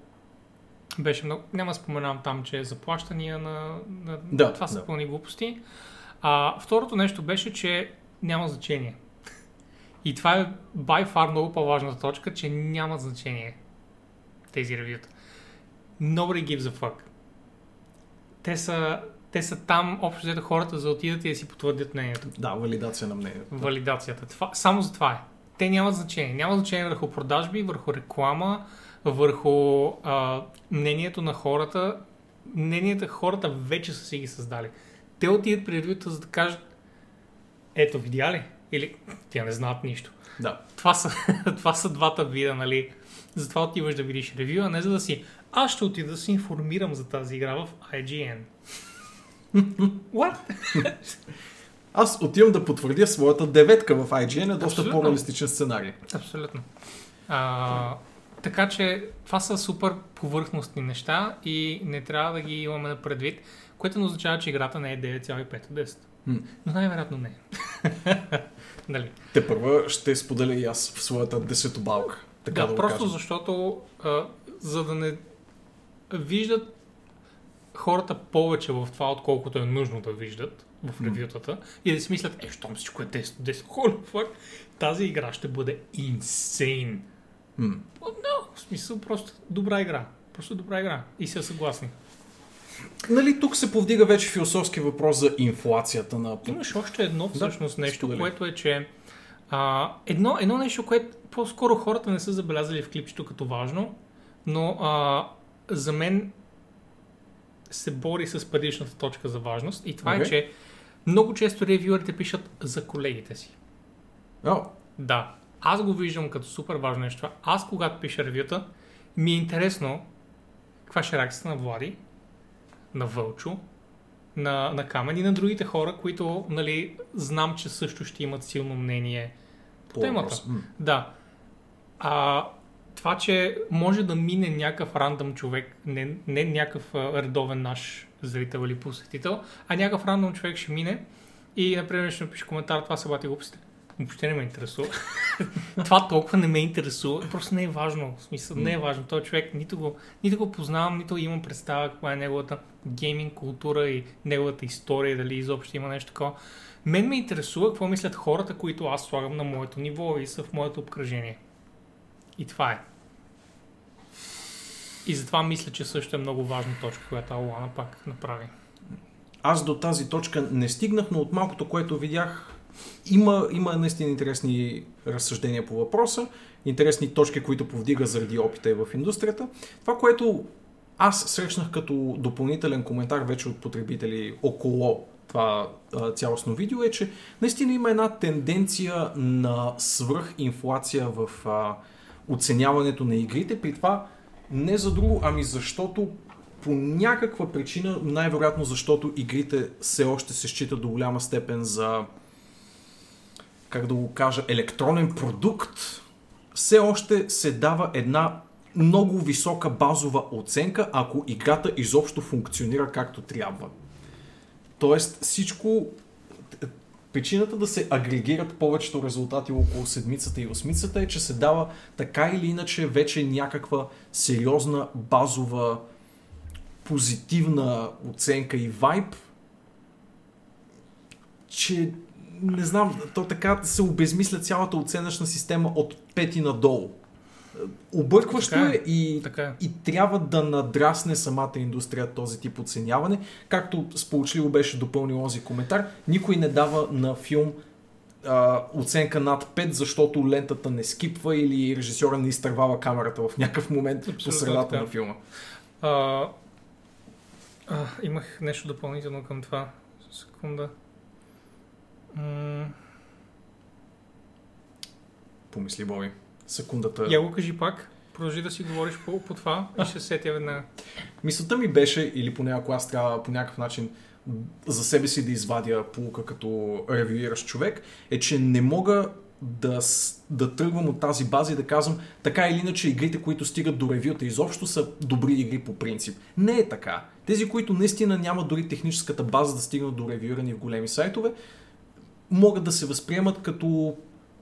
беше 0.99 1.25
много... 1.25 1.43
Няма 1.53 1.75
споменавам 1.75 2.21
там, 2.25 2.43
че 2.43 2.59
е 2.59 2.65
заплащания 2.65 3.39
на... 3.39 3.79
на 4.05 4.19
Да, 4.33 4.53
това 4.53 4.67
са 4.67 4.79
да. 4.79 4.87
пълни 4.87 5.07
глупости. 5.07 5.61
А, 6.23 6.61
второто 6.61 6.97
нещо 6.97 7.23
беше, 7.23 7.53
че 7.53 7.93
няма 8.23 8.49
значение. 8.49 8.97
И 10.05 10.15
това 10.15 10.39
е 10.39 10.53
by 10.79 11.07
far 11.07 11.31
много 11.31 11.53
по-важната 11.53 12.01
точка, 12.01 12.35
че 12.35 12.49
няма 12.49 12.99
значение 12.99 13.57
тези 14.53 14.79
ревюта. 14.79 15.09
Nobody 16.03 16.45
gives 16.45 16.59
a 16.59 16.71
fuck. 16.71 16.93
Те 18.43 18.57
са, 18.57 19.01
те 19.37 19.43
са 19.43 19.67
там, 19.67 19.99
общо 20.03 20.27
взето 20.27 20.41
хората 20.41 20.79
за 20.79 20.89
да 20.89 20.95
отидат 20.95 21.25
и 21.25 21.29
да 21.29 21.35
си 21.35 21.49
потвърдят 21.49 21.95
мнението. 21.95 22.29
Да, 22.39 22.55
валидация 22.55 23.09
на 23.09 23.15
мнението. 23.15 23.47
Валидацията. 23.51 24.27
Това, 24.27 24.51
само 24.53 24.83
за 24.83 24.93
това 24.93 25.13
е. 25.13 25.19
Те 25.59 25.71
нямат 25.71 25.95
значение. 25.95 26.35
Няма 26.35 26.55
значение 26.55 26.89
върху 26.89 27.11
продажби, 27.11 27.63
върху 27.63 27.95
реклама, 27.95 28.67
върху 29.05 29.87
а, 30.03 30.43
мнението 30.71 31.23
на 31.23 31.33
хората. 31.33 31.97
Мненията 32.55 33.09
хората 33.09 33.49
вече 33.49 33.93
са 33.93 34.05
си 34.05 34.19
ги 34.19 34.27
създали. 34.27 34.71
Те 35.19 35.29
отидат 35.29 35.65
при 35.65 35.83
ревюта, 35.83 36.11
за 36.11 36.21
да 36.21 36.27
кажат 36.27 36.77
ето, 37.75 37.99
видя 37.99 38.33
ли? 38.33 38.43
Или 38.73 38.95
тя 39.31 39.45
не 39.45 39.53
знаят 39.53 39.85
нищо. 39.85 40.13
Да. 40.41 40.61
Това 40.77 40.95
са, 40.95 41.11
това 41.57 41.75
са 41.75 41.93
двата 41.93 42.25
вида, 42.25 42.55
нали? 42.55 42.91
Затова 43.35 43.63
отиваш 43.63 43.95
да 43.95 44.03
видиш 44.03 44.35
ревю, 44.37 44.63
а 44.63 44.69
не 44.69 44.83
за 44.83 44.91
да 44.91 45.01
си 45.01 45.25
аз 45.53 45.73
ще 45.73 45.85
отида 45.85 46.11
да 46.11 46.17
се 46.17 46.33
информирам 46.33 46.95
за 46.95 47.09
тази 47.09 47.37
игра 47.37 47.55
в 47.55 47.69
IGN. 47.93 48.39
What? 50.15 50.37
Аз 51.95 52.19
отивам 52.23 52.53
да 52.53 52.65
потвърдя 52.65 53.07
своята 53.07 53.47
деветка 53.47 53.95
в 53.95 54.11
IGN, 54.11 54.55
е 54.55 54.59
доста 54.59 54.91
по-реалистичен 54.91 55.49
сценарий. 55.49 55.93
Абсолютно. 56.15 56.61
А, 57.29 57.95
така 58.43 58.69
че 58.69 59.05
това 59.27 59.41
са 59.41 59.59
супер 59.59 59.95
повърхностни 60.15 60.83
неща 60.83 61.37
и 61.45 61.81
не 61.85 62.01
трябва 62.01 62.33
да 62.33 62.41
ги 62.41 62.63
имаме 62.63 62.89
на 62.89 62.97
предвид, 62.97 63.41
което 63.79 63.99
не 63.99 64.05
означава, 64.05 64.39
че 64.39 64.51
играта 64.51 64.81
не 64.81 64.93
е 64.93 65.01
9,5 65.01 65.71
от 65.71 65.77
10. 65.77 65.97
М. 66.27 66.39
Но 66.67 66.73
най-вероятно 66.73 67.19
не. 67.19 67.31
нали? 68.89 69.11
Те 69.33 69.47
първа 69.47 69.89
ще 69.89 70.17
споделя 70.17 70.55
и 70.55 70.65
аз 70.65 70.93
в 70.97 71.03
своята 71.03 71.41
десетобалка. 71.41 72.25
Така 72.45 72.63
да, 72.63 72.67
да, 72.69 72.75
просто 72.75 72.99
кажа. 72.99 73.13
защото 73.13 73.81
а, 74.05 74.27
за 74.61 74.85
да 74.85 74.95
не 74.95 75.17
виждат 76.13 76.76
хората 77.77 78.19
повече 78.19 78.73
в 78.73 78.89
това, 78.93 79.13
отколкото 79.13 79.59
е 79.59 79.65
нужно 79.65 80.01
да 80.01 80.13
виждат 80.13 80.67
в 80.85 81.05
ревютата 81.05 81.59
и 81.85 81.93
да 81.93 82.01
си 82.01 82.13
мислят, 82.13 82.45
е, 82.45 82.51
щом 82.51 82.75
всичко 82.75 83.03
е 83.03 83.07
10 83.07 83.41
от 83.41 83.47
10, 83.47 83.53
holy 83.53 83.97
fuck, 84.13 84.27
тази 84.79 85.05
игра 85.05 85.33
ще 85.33 85.49
бъде 85.49 85.79
insane. 85.95 86.99
М. 87.59 87.77
О, 88.01 88.07
No, 88.07 88.55
в 88.55 88.61
смисъл 88.61 88.99
просто 88.99 89.33
добра 89.51 89.81
игра. 89.81 90.07
Просто 90.33 90.55
добра 90.55 90.81
игра. 90.81 91.05
И 91.19 91.27
са 91.27 91.43
съгласни. 91.43 91.89
Нали, 93.11 93.41
тук 93.41 93.57
се 93.57 93.73
повдига 93.73 94.07
вече 94.07 94.29
философски 94.29 94.81
въпрос 94.81 95.21
за 95.21 95.35
инфлацията 95.39 96.19
на... 96.19 96.39
Имаш 96.47 96.77
още 96.77 97.03
едно 97.03 97.29
всъщност 97.29 97.79
нещо, 97.79 97.99
сподели. 97.99 98.19
което 98.19 98.45
е, 98.45 98.55
че 98.55 98.89
а, 99.51 99.93
едно, 100.07 100.37
едно 100.41 100.59
нещо, 100.59 100.87
което 100.87 101.17
по-скоро 101.31 101.75
хората 101.75 102.11
не 102.11 102.21
са 102.21 102.33
забелязали 102.33 102.83
в 102.83 102.91
клипчето 102.91 103.25
като 103.25 103.45
важно, 103.45 103.95
но 104.47 104.79
а, 104.81 105.25
за 105.71 105.93
мен 105.93 106.33
се 107.71 107.91
бори 107.91 108.27
с 108.27 108.51
предишната 108.51 108.97
точка 108.97 109.29
за 109.29 109.39
важност 109.39 109.87
и 109.87 109.97
това 109.97 110.11
Окей. 110.11 110.23
е, 110.23 110.29
че 110.29 110.51
много 111.07 111.35
често 111.35 111.67
ревюерите 111.67 112.17
пишат 112.17 112.51
за 112.61 112.87
колегите 112.87 113.35
си. 113.35 113.51
О, 114.45 114.63
Да, 114.99 115.35
аз 115.61 115.83
го 115.83 115.93
виждам 115.93 116.31
като 116.31 116.47
супер 116.47 116.75
важно 116.75 117.05
нещо. 117.05 117.29
Аз, 117.43 117.69
когато 117.69 118.01
пиша 118.01 118.25
ревюта, 118.25 118.67
ми 119.17 119.31
е 119.31 119.37
интересно 119.37 120.07
каква 120.87 121.03
ще 121.03 121.17
е 121.17 121.19
реакцията 121.19 121.49
на 121.49 121.57
Влади, 121.57 121.97
на 122.95 123.07
Вълчо, 123.07 123.59
на, 124.37 124.73
на 124.73 124.89
Камен 124.89 125.17
и 125.17 125.23
на 125.23 125.33
другите 125.33 125.65
хора, 125.65 125.97
които 126.03 126.47
нали, 126.49 126.97
знам, 127.15 127.55
че 127.55 127.69
също 127.69 128.05
ще 128.05 128.23
имат 128.23 128.45
силно 128.45 128.75
мнение 128.75 129.35
по, 129.89 129.95
по 129.95 130.01
темата. 130.01 130.43
М. 130.47 130.61
Да. 130.81 131.11
А, 131.99 132.45
това, 132.97 133.17
че 133.17 133.59
може 133.71 134.03
да 134.03 134.15
мине 134.15 134.49
някакъв 134.49 134.97
рандъм 134.97 135.35
човек, 135.35 135.77
не, 135.87 136.09
не 136.27 136.45
някакъв 136.45 136.95
редовен 136.95 137.63
наш 137.63 138.07
зрител 138.23 138.67
или 138.67 138.75
посетител, 138.75 139.41
а 139.69 139.77
някакъв 139.77 140.07
рандъм 140.07 140.33
човек 140.33 140.57
ще 140.57 140.73
мине 140.73 141.05
и, 141.57 141.77
например, 141.77 142.11
ще 142.11 142.25
напише 142.25 142.47
коментар, 142.47 142.81
това 142.81 142.97
са 142.97 143.09
бати 143.09 143.27
глупости. 143.27 143.59
Въобще 143.99 144.29
не 144.29 144.35
ме 144.35 144.43
интересува. 144.43 144.89
това 145.85 146.09
толкова 146.09 146.39
не 146.39 146.47
ме 146.47 146.59
интересува. 146.59 147.29
Просто 147.31 147.55
не 147.55 147.63
е 147.63 147.69
важно. 147.69 148.15
В 148.19 148.23
смисъл, 148.23 148.57
не 148.57 148.73
е 148.73 148.79
важно. 148.79 149.05
Той 149.05 149.23
човек 149.23 149.55
нито 149.55 149.79
го, 149.79 149.97
нито 150.25 150.39
го 150.39 150.53
познавам, 150.53 150.99
нито 150.99 151.17
имам 151.17 151.43
представа 151.43 151.91
каква 151.91 152.13
е 152.13 152.17
неговата 152.17 152.59
гейминг 152.87 153.35
култура 153.35 153.89
и 153.89 154.05
неговата 154.25 154.65
история, 154.65 155.17
дали 155.17 155.35
изобщо 155.35 155.77
има 155.77 155.89
нещо 155.89 156.09
такова. 156.09 156.33
Мен 156.87 157.09
ме 157.09 157.17
интересува 157.17 157.69
какво 157.69 157.89
мислят 157.89 158.15
хората, 158.15 158.55
които 158.55 158.87
аз 158.87 159.07
слагам 159.07 159.37
на 159.37 159.45
моето 159.45 159.81
ниво 159.81 160.19
и 160.19 160.27
са 160.27 160.43
в 160.43 160.53
моето 160.53 160.81
обкръжение. 160.81 161.39
И 162.39 162.47
това 162.47 162.73
е. 162.73 162.81
И 165.07 165.15
затова 165.15 165.43
мисля, 165.43 165.73
че 165.73 165.85
също 165.85 166.17
е 166.17 166.19
много 166.19 166.45
важна 166.45 166.73
точка, 166.81 167.05
която 167.09 167.35
Алана 167.35 167.69
пак 167.77 168.07
направи. 168.07 168.47
Аз 169.43 169.65
до 169.65 169.79
тази 169.79 170.09
точка 170.09 170.49
не 170.51 170.69
стигнах, 170.69 171.07
но 171.11 171.19
от 171.19 171.33
малкото, 171.33 171.69
което 171.69 171.99
видях, 171.99 172.53
има, 173.11 173.49
има 173.53 173.77
наистина 173.77 174.11
интересни 174.11 174.85
разсъждения 175.07 175.67
по 175.67 175.77
въпроса, 175.77 176.29
интересни 176.65 177.15
точки, 177.15 177.43
които 177.43 177.69
повдига 177.69 178.07
заради 178.07 178.39
опита 178.39 178.71
и 178.71 178.75
в 178.75 178.87
индустрията. 178.95 179.49
Това, 179.81 179.99
което 179.99 180.45
аз 180.99 181.21
срещнах 181.21 181.71
като 181.71 182.15
допълнителен 182.19 182.83
коментар 182.83 183.21
вече 183.21 183.49
от 183.49 183.57
потребители 183.57 184.39
около 184.43 185.07
това 185.29 185.69
а, 185.95 186.11
цялостно 186.11 186.55
видео 186.55 186.83
е, 186.83 186.91
че 186.91 187.11
наистина 187.43 187.73
има 187.73 187.91
една 187.91 188.09
тенденция 188.09 189.11
на 189.17 189.75
свръхинфлация 189.79 191.09
в 191.09 191.49
а, 191.49 191.77
оценяването 192.29 193.05
на 193.05 193.15
игрите, 193.15 193.61
при 193.61 193.75
това 193.75 194.07
не 194.51 194.79
за 194.79 194.95
друго, 194.95 195.21
ами 195.23 195.45
защото 195.45 196.09
по 196.61 196.71
някаква 196.73 197.53
причина, 197.53 197.99
най-вероятно 198.03 198.65
защото 198.65 199.13
игрите 199.17 199.69
все 199.81 200.05
още 200.05 200.33
се 200.33 200.49
считат 200.49 200.81
до 200.81 200.89
голяма 200.89 201.21
степен 201.21 201.65
за 201.65 202.05
как 203.69 203.87
да 203.87 203.95
го 203.95 204.15
кажа, 204.15 204.45
електронен 204.49 205.15
продукт, 205.15 205.79
все 206.55 206.79
още 206.79 207.31
се 207.31 207.53
дава 207.53 207.91
една 207.95 208.41
много 208.77 209.19
висока 209.19 209.71
базова 209.71 210.25
оценка, 210.33 210.91
ако 210.93 211.25
играта 211.27 211.73
изобщо 211.77 212.21
функционира 212.21 212.93
както 212.93 213.23
трябва. 213.23 213.69
Тоест 214.79 215.23
всичко 215.23 215.87
причината 217.17 217.57
да 217.57 217.67
се 217.67 217.87
агрегират 217.91 218.55
повечето 218.59 219.03
резултати 219.03 219.53
около 219.53 219.87
седмицата 219.87 220.41
и 220.41 220.47
осмицата 220.47 221.01
е, 221.01 221.07
че 221.07 221.21
се 221.21 221.35
дава 221.35 221.69
така 221.97 222.31
или 222.35 222.47
иначе 222.47 222.87
вече 222.87 223.25
някаква 223.25 223.89
сериозна 224.13 224.89
базова 224.95 225.79
позитивна 226.85 227.91
оценка 228.11 228.57
и 228.57 228.69
вайб, 228.69 229.17
че 231.49 231.93
не 232.43 232.65
знам, 232.65 233.01
то 233.15 233.25
така 233.25 233.61
се 233.63 233.83
обезмисля 233.83 234.41
цялата 234.41 234.77
оценъчна 234.77 235.27
система 235.27 235.73
от 235.75 235.97
пети 236.15 236.41
надолу. 236.41 236.91
Объркващо 237.93 238.51
Така 238.51 238.71
е. 238.73 238.75
е 238.75 238.83
и, 238.87 239.21
Така 239.23 239.43
е. 239.43 239.53
и 239.61 239.71
трябва 239.85 240.19
да 240.19 240.43
надрасне 240.43 241.17
самата 241.17 241.53
индустрия 241.57 242.11
този 242.15 242.41
тип 242.41 242.59
оценяване. 242.59 243.21
Както 243.49 243.87
сполучливо 243.95 244.49
беше 244.49 244.79
допълнил 244.79 245.23
този 245.23 245.45
коментар, 245.45 245.87
никой 246.09 246.37
не 246.37 246.49
дава 246.49 246.89
на 246.93 247.15
филм 247.15 247.53
а, 248.27 248.63
оценка 248.75 249.21
над 249.21 249.45
5, 249.45 249.71
защото 249.71 250.29
лентата 250.29 250.71
не 250.71 250.85
скипва 250.85 251.37
или 251.37 251.77
режисьора 251.77 252.19
не 252.19 252.29
изтървава 252.29 252.81
камерата 252.81 253.29
в 253.29 253.39
някакъв 253.39 253.71
момент 253.71 254.05
по 254.25 254.33
средата 254.33 254.69
така. 254.69 254.83
на 254.83 254.89
филма. 254.89 255.15
А, 255.83 256.23
а, 257.69 257.87
имах 258.03 258.39
нещо 258.41 258.69
допълнително 258.69 259.25
към 259.25 259.43
това. 259.43 259.69
Секунда. 260.11 260.69
М- 262.15 262.67
Помисли, 265.51 265.85
Боби. 265.85 266.11
Секундата. 266.47 267.07
Я 267.11 267.21
го 267.21 267.33
кажи 267.33 267.59
пак. 267.59 267.91
Продължи 268.15 268.43
да 268.43 268.51
си 268.51 268.63
говориш 268.63 268.95
по, 269.05 269.21
по 269.21 269.35
това 269.35 269.69
и 269.83 269.85
ще 269.85 270.01
сетя 270.01 270.33
веднага. 270.33 270.63
Мисълта 271.25 271.57
ми 271.57 271.69
беше, 271.69 272.13
или 272.15 272.35
поне 272.35 272.53
ако 272.53 272.73
аз 272.73 272.89
трябва 272.91 273.23
по 273.23 273.31
някакъв 273.31 273.59
начин 273.59 273.91
за 274.67 274.85
себе 274.85 275.09
си 275.09 275.25
да 275.25 275.33
извадя 275.33 275.85
полука 275.93 276.25
като 276.25 276.81
ревюиращ 276.91 277.47
човек, 277.47 277.83
е, 278.11 278.19
че 278.19 278.39
не 278.39 278.61
мога 278.61 279.09
да, 279.43 279.81
да 280.31 280.57
тръгвам 280.57 280.89
от 280.89 281.01
тази 281.01 281.25
база 281.25 281.53
и 281.53 281.57
да 281.57 281.67
казвам 281.67 281.99
така 282.23 282.49
или 282.49 282.59
иначе 282.59 282.89
игрите, 282.89 283.23
които 283.23 283.45
стигат 283.45 283.79
до 283.79 283.91
ревюта 283.91 284.25
изобщо 284.25 284.67
са 284.67 284.89
добри 285.01 285.33
игри 285.33 285.59
по 285.59 285.75
принцип. 285.75 286.19
Не 286.37 286.59
е 286.59 286.69
така. 286.69 287.05
Тези, 287.27 287.49
които 287.49 287.73
наистина 287.73 288.19
нямат 288.19 288.49
дори 288.49 288.69
техническата 288.69 289.25
база 289.25 289.55
да 289.55 289.61
стигнат 289.61 289.97
до 289.97 290.09
ревюирани 290.09 290.55
в 290.55 290.59
големи 290.59 290.89
сайтове, 290.89 291.33
могат 292.31 292.65
да 292.65 292.73
се 292.73 292.87
възприемат 292.87 293.43
като 293.43 293.97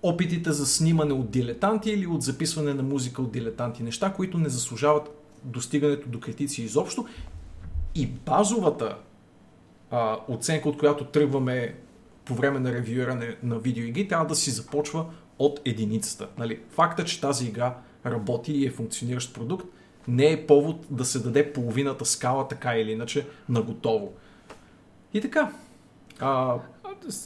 опитите 0.05 0.53
за 0.53 0.67
снимане 0.67 1.13
от 1.13 1.31
дилетанти 1.31 1.91
или 1.91 2.07
от 2.07 2.23
записване 2.23 2.75
на 2.75 2.83
музика 2.83 3.23
от 3.23 3.33
дилетанти. 3.33 3.83
Неща, 3.83 4.13
които 4.13 4.39
не 4.39 4.49
заслужават 4.49 5.11
достигането 5.45 6.09
до 6.09 6.21
критици 6.21 6.63
изобщо. 6.63 7.07
И 7.95 8.07
базовата 8.07 8.97
а, 9.91 10.19
оценка, 10.29 10.69
от 10.69 10.79
която 10.79 11.05
тръгваме 11.05 11.75
по 12.25 12.35
време 12.35 12.61
на 12.61 12.73
ревюиране 12.73 13.37
на 13.43 13.59
видеоигри, 13.59 14.09
трябва 14.09 14.27
да 14.27 14.35
си 14.35 14.51
започва 14.51 15.07
от 15.39 15.61
единицата. 15.65 16.29
Нали? 16.39 16.61
Факта, 16.71 17.05
че 17.05 17.21
тази 17.21 17.47
игра 17.47 17.77
работи 18.07 18.53
и 18.53 18.67
е 18.67 18.71
функциониращ 18.71 19.35
продукт, 19.35 19.67
не 20.09 20.33
е 20.33 20.47
повод 20.47 20.87
да 20.91 21.05
се 21.05 21.19
даде 21.19 21.53
половината 21.53 22.05
скала 22.05 22.49
така 22.49 22.77
или 22.77 22.93
иначе 22.93 23.27
на 23.49 23.63
готово. 23.63 24.13
И 25.15 25.21
така. 25.21 25.53
А, 26.21 26.59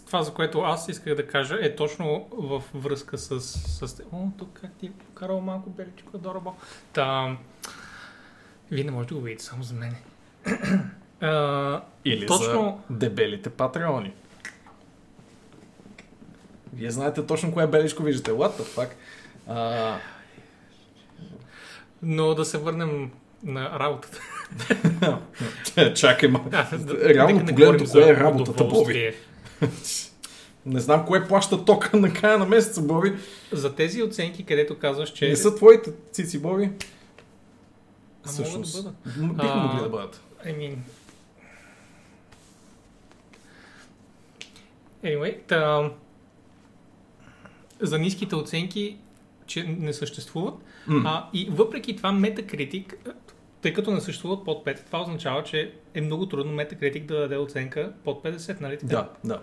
Това, 0.06 0.22
за 0.22 0.34
което 0.34 0.60
аз 0.60 0.88
исках 0.88 1.14
да 1.14 1.26
кажа, 1.26 1.58
е 1.60 1.76
точно 1.76 2.26
в 2.32 2.62
връзка 2.74 3.18
с... 3.18 3.40
с... 3.40 4.02
О, 4.12 4.28
тук 4.38 4.58
как 4.62 4.70
ти 4.80 4.86
е 4.86 4.90
покарал 4.90 5.40
малко 5.40 5.70
беличко, 5.70 6.16
адорабо. 6.16 6.54
Та... 6.92 7.36
Вие 8.70 8.84
не 8.84 8.90
можете 8.90 9.14
да 9.14 9.20
го 9.20 9.26
видите, 9.26 9.44
само 9.44 9.62
за 9.62 9.74
мен. 9.74 9.96
А, 11.20 11.82
или 12.04 12.26
Точно- 12.26 12.82
за 12.90 12.96
дебелите 12.96 13.50
патреони. 13.50 14.12
Вие 16.72 16.90
знаете 16.90 17.26
точно 17.26 17.52
кое 17.52 17.66
беличко 17.66 18.02
виждате. 18.02 18.30
What 18.30 18.60
the 18.60 18.62
fuck? 18.62 18.88
А, 19.48 19.96
но 22.02 22.34
да 22.34 22.44
се 22.44 22.58
върнем 22.58 23.10
на 23.44 23.78
работата. 23.78 24.20
чакай, 25.94 26.28
ма. 26.28 26.40
Да, 26.46 26.68
Реално 27.04 27.46
погледнато, 27.46 27.90
кое 27.90 28.10
е 28.10 28.16
работата, 28.16 28.64
Боби? 28.64 29.14
Не 30.66 30.80
знам 30.80 31.06
кое 31.06 31.28
плаща 31.28 31.64
тока 31.64 31.96
на 31.96 32.12
края 32.12 32.38
на 32.38 32.46
месеца, 32.46 32.82
Боби. 32.82 33.16
За 33.52 33.74
тези 33.74 34.02
оценки, 34.02 34.44
където 34.44 34.78
казваш, 34.78 35.12
че... 35.12 35.28
Не 35.28 35.36
са 35.36 35.56
твоите 35.56 35.92
цици, 36.12 36.38
Боби. 36.42 36.70
А, 38.24 38.42
могат 38.42 38.72
да 38.72 38.82
бъдат. 38.82 38.94
Биха 39.36 39.52
А, 39.52 39.56
могли 39.56 39.82
да 39.82 39.88
бъдат. 39.88 40.22
I 40.46 40.58
mean... 40.58 40.76
Anyway, 45.04 45.38
та... 45.46 45.90
За 47.80 47.98
ниските 47.98 48.36
оценки, 48.36 48.96
че 49.46 49.62
не 49.64 49.92
съществуват. 49.92 50.54
М. 50.86 51.02
А, 51.06 51.28
и 51.32 51.48
въпреки 51.50 51.96
това 51.96 52.12
Metacritic, 52.12 52.94
тъй 53.62 53.72
като 53.72 53.90
не 53.90 54.00
съществуват 54.00 54.44
под 54.44 54.66
5, 54.66 54.84
това 54.84 55.00
означава, 55.00 55.44
че 55.44 55.72
е 55.94 56.00
много 56.00 56.28
трудно 56.28 56.52
Metacritic 56.52 57.06
да 57.06 57.18
даде 57.18 57.36
оценка 57.36 57.92
под 58.04 58.24
50, 58.24 58.60
нали 58.60 58.78
така? 58.78 58.86
Да, 58.86 59.08
да. 59.24 59.40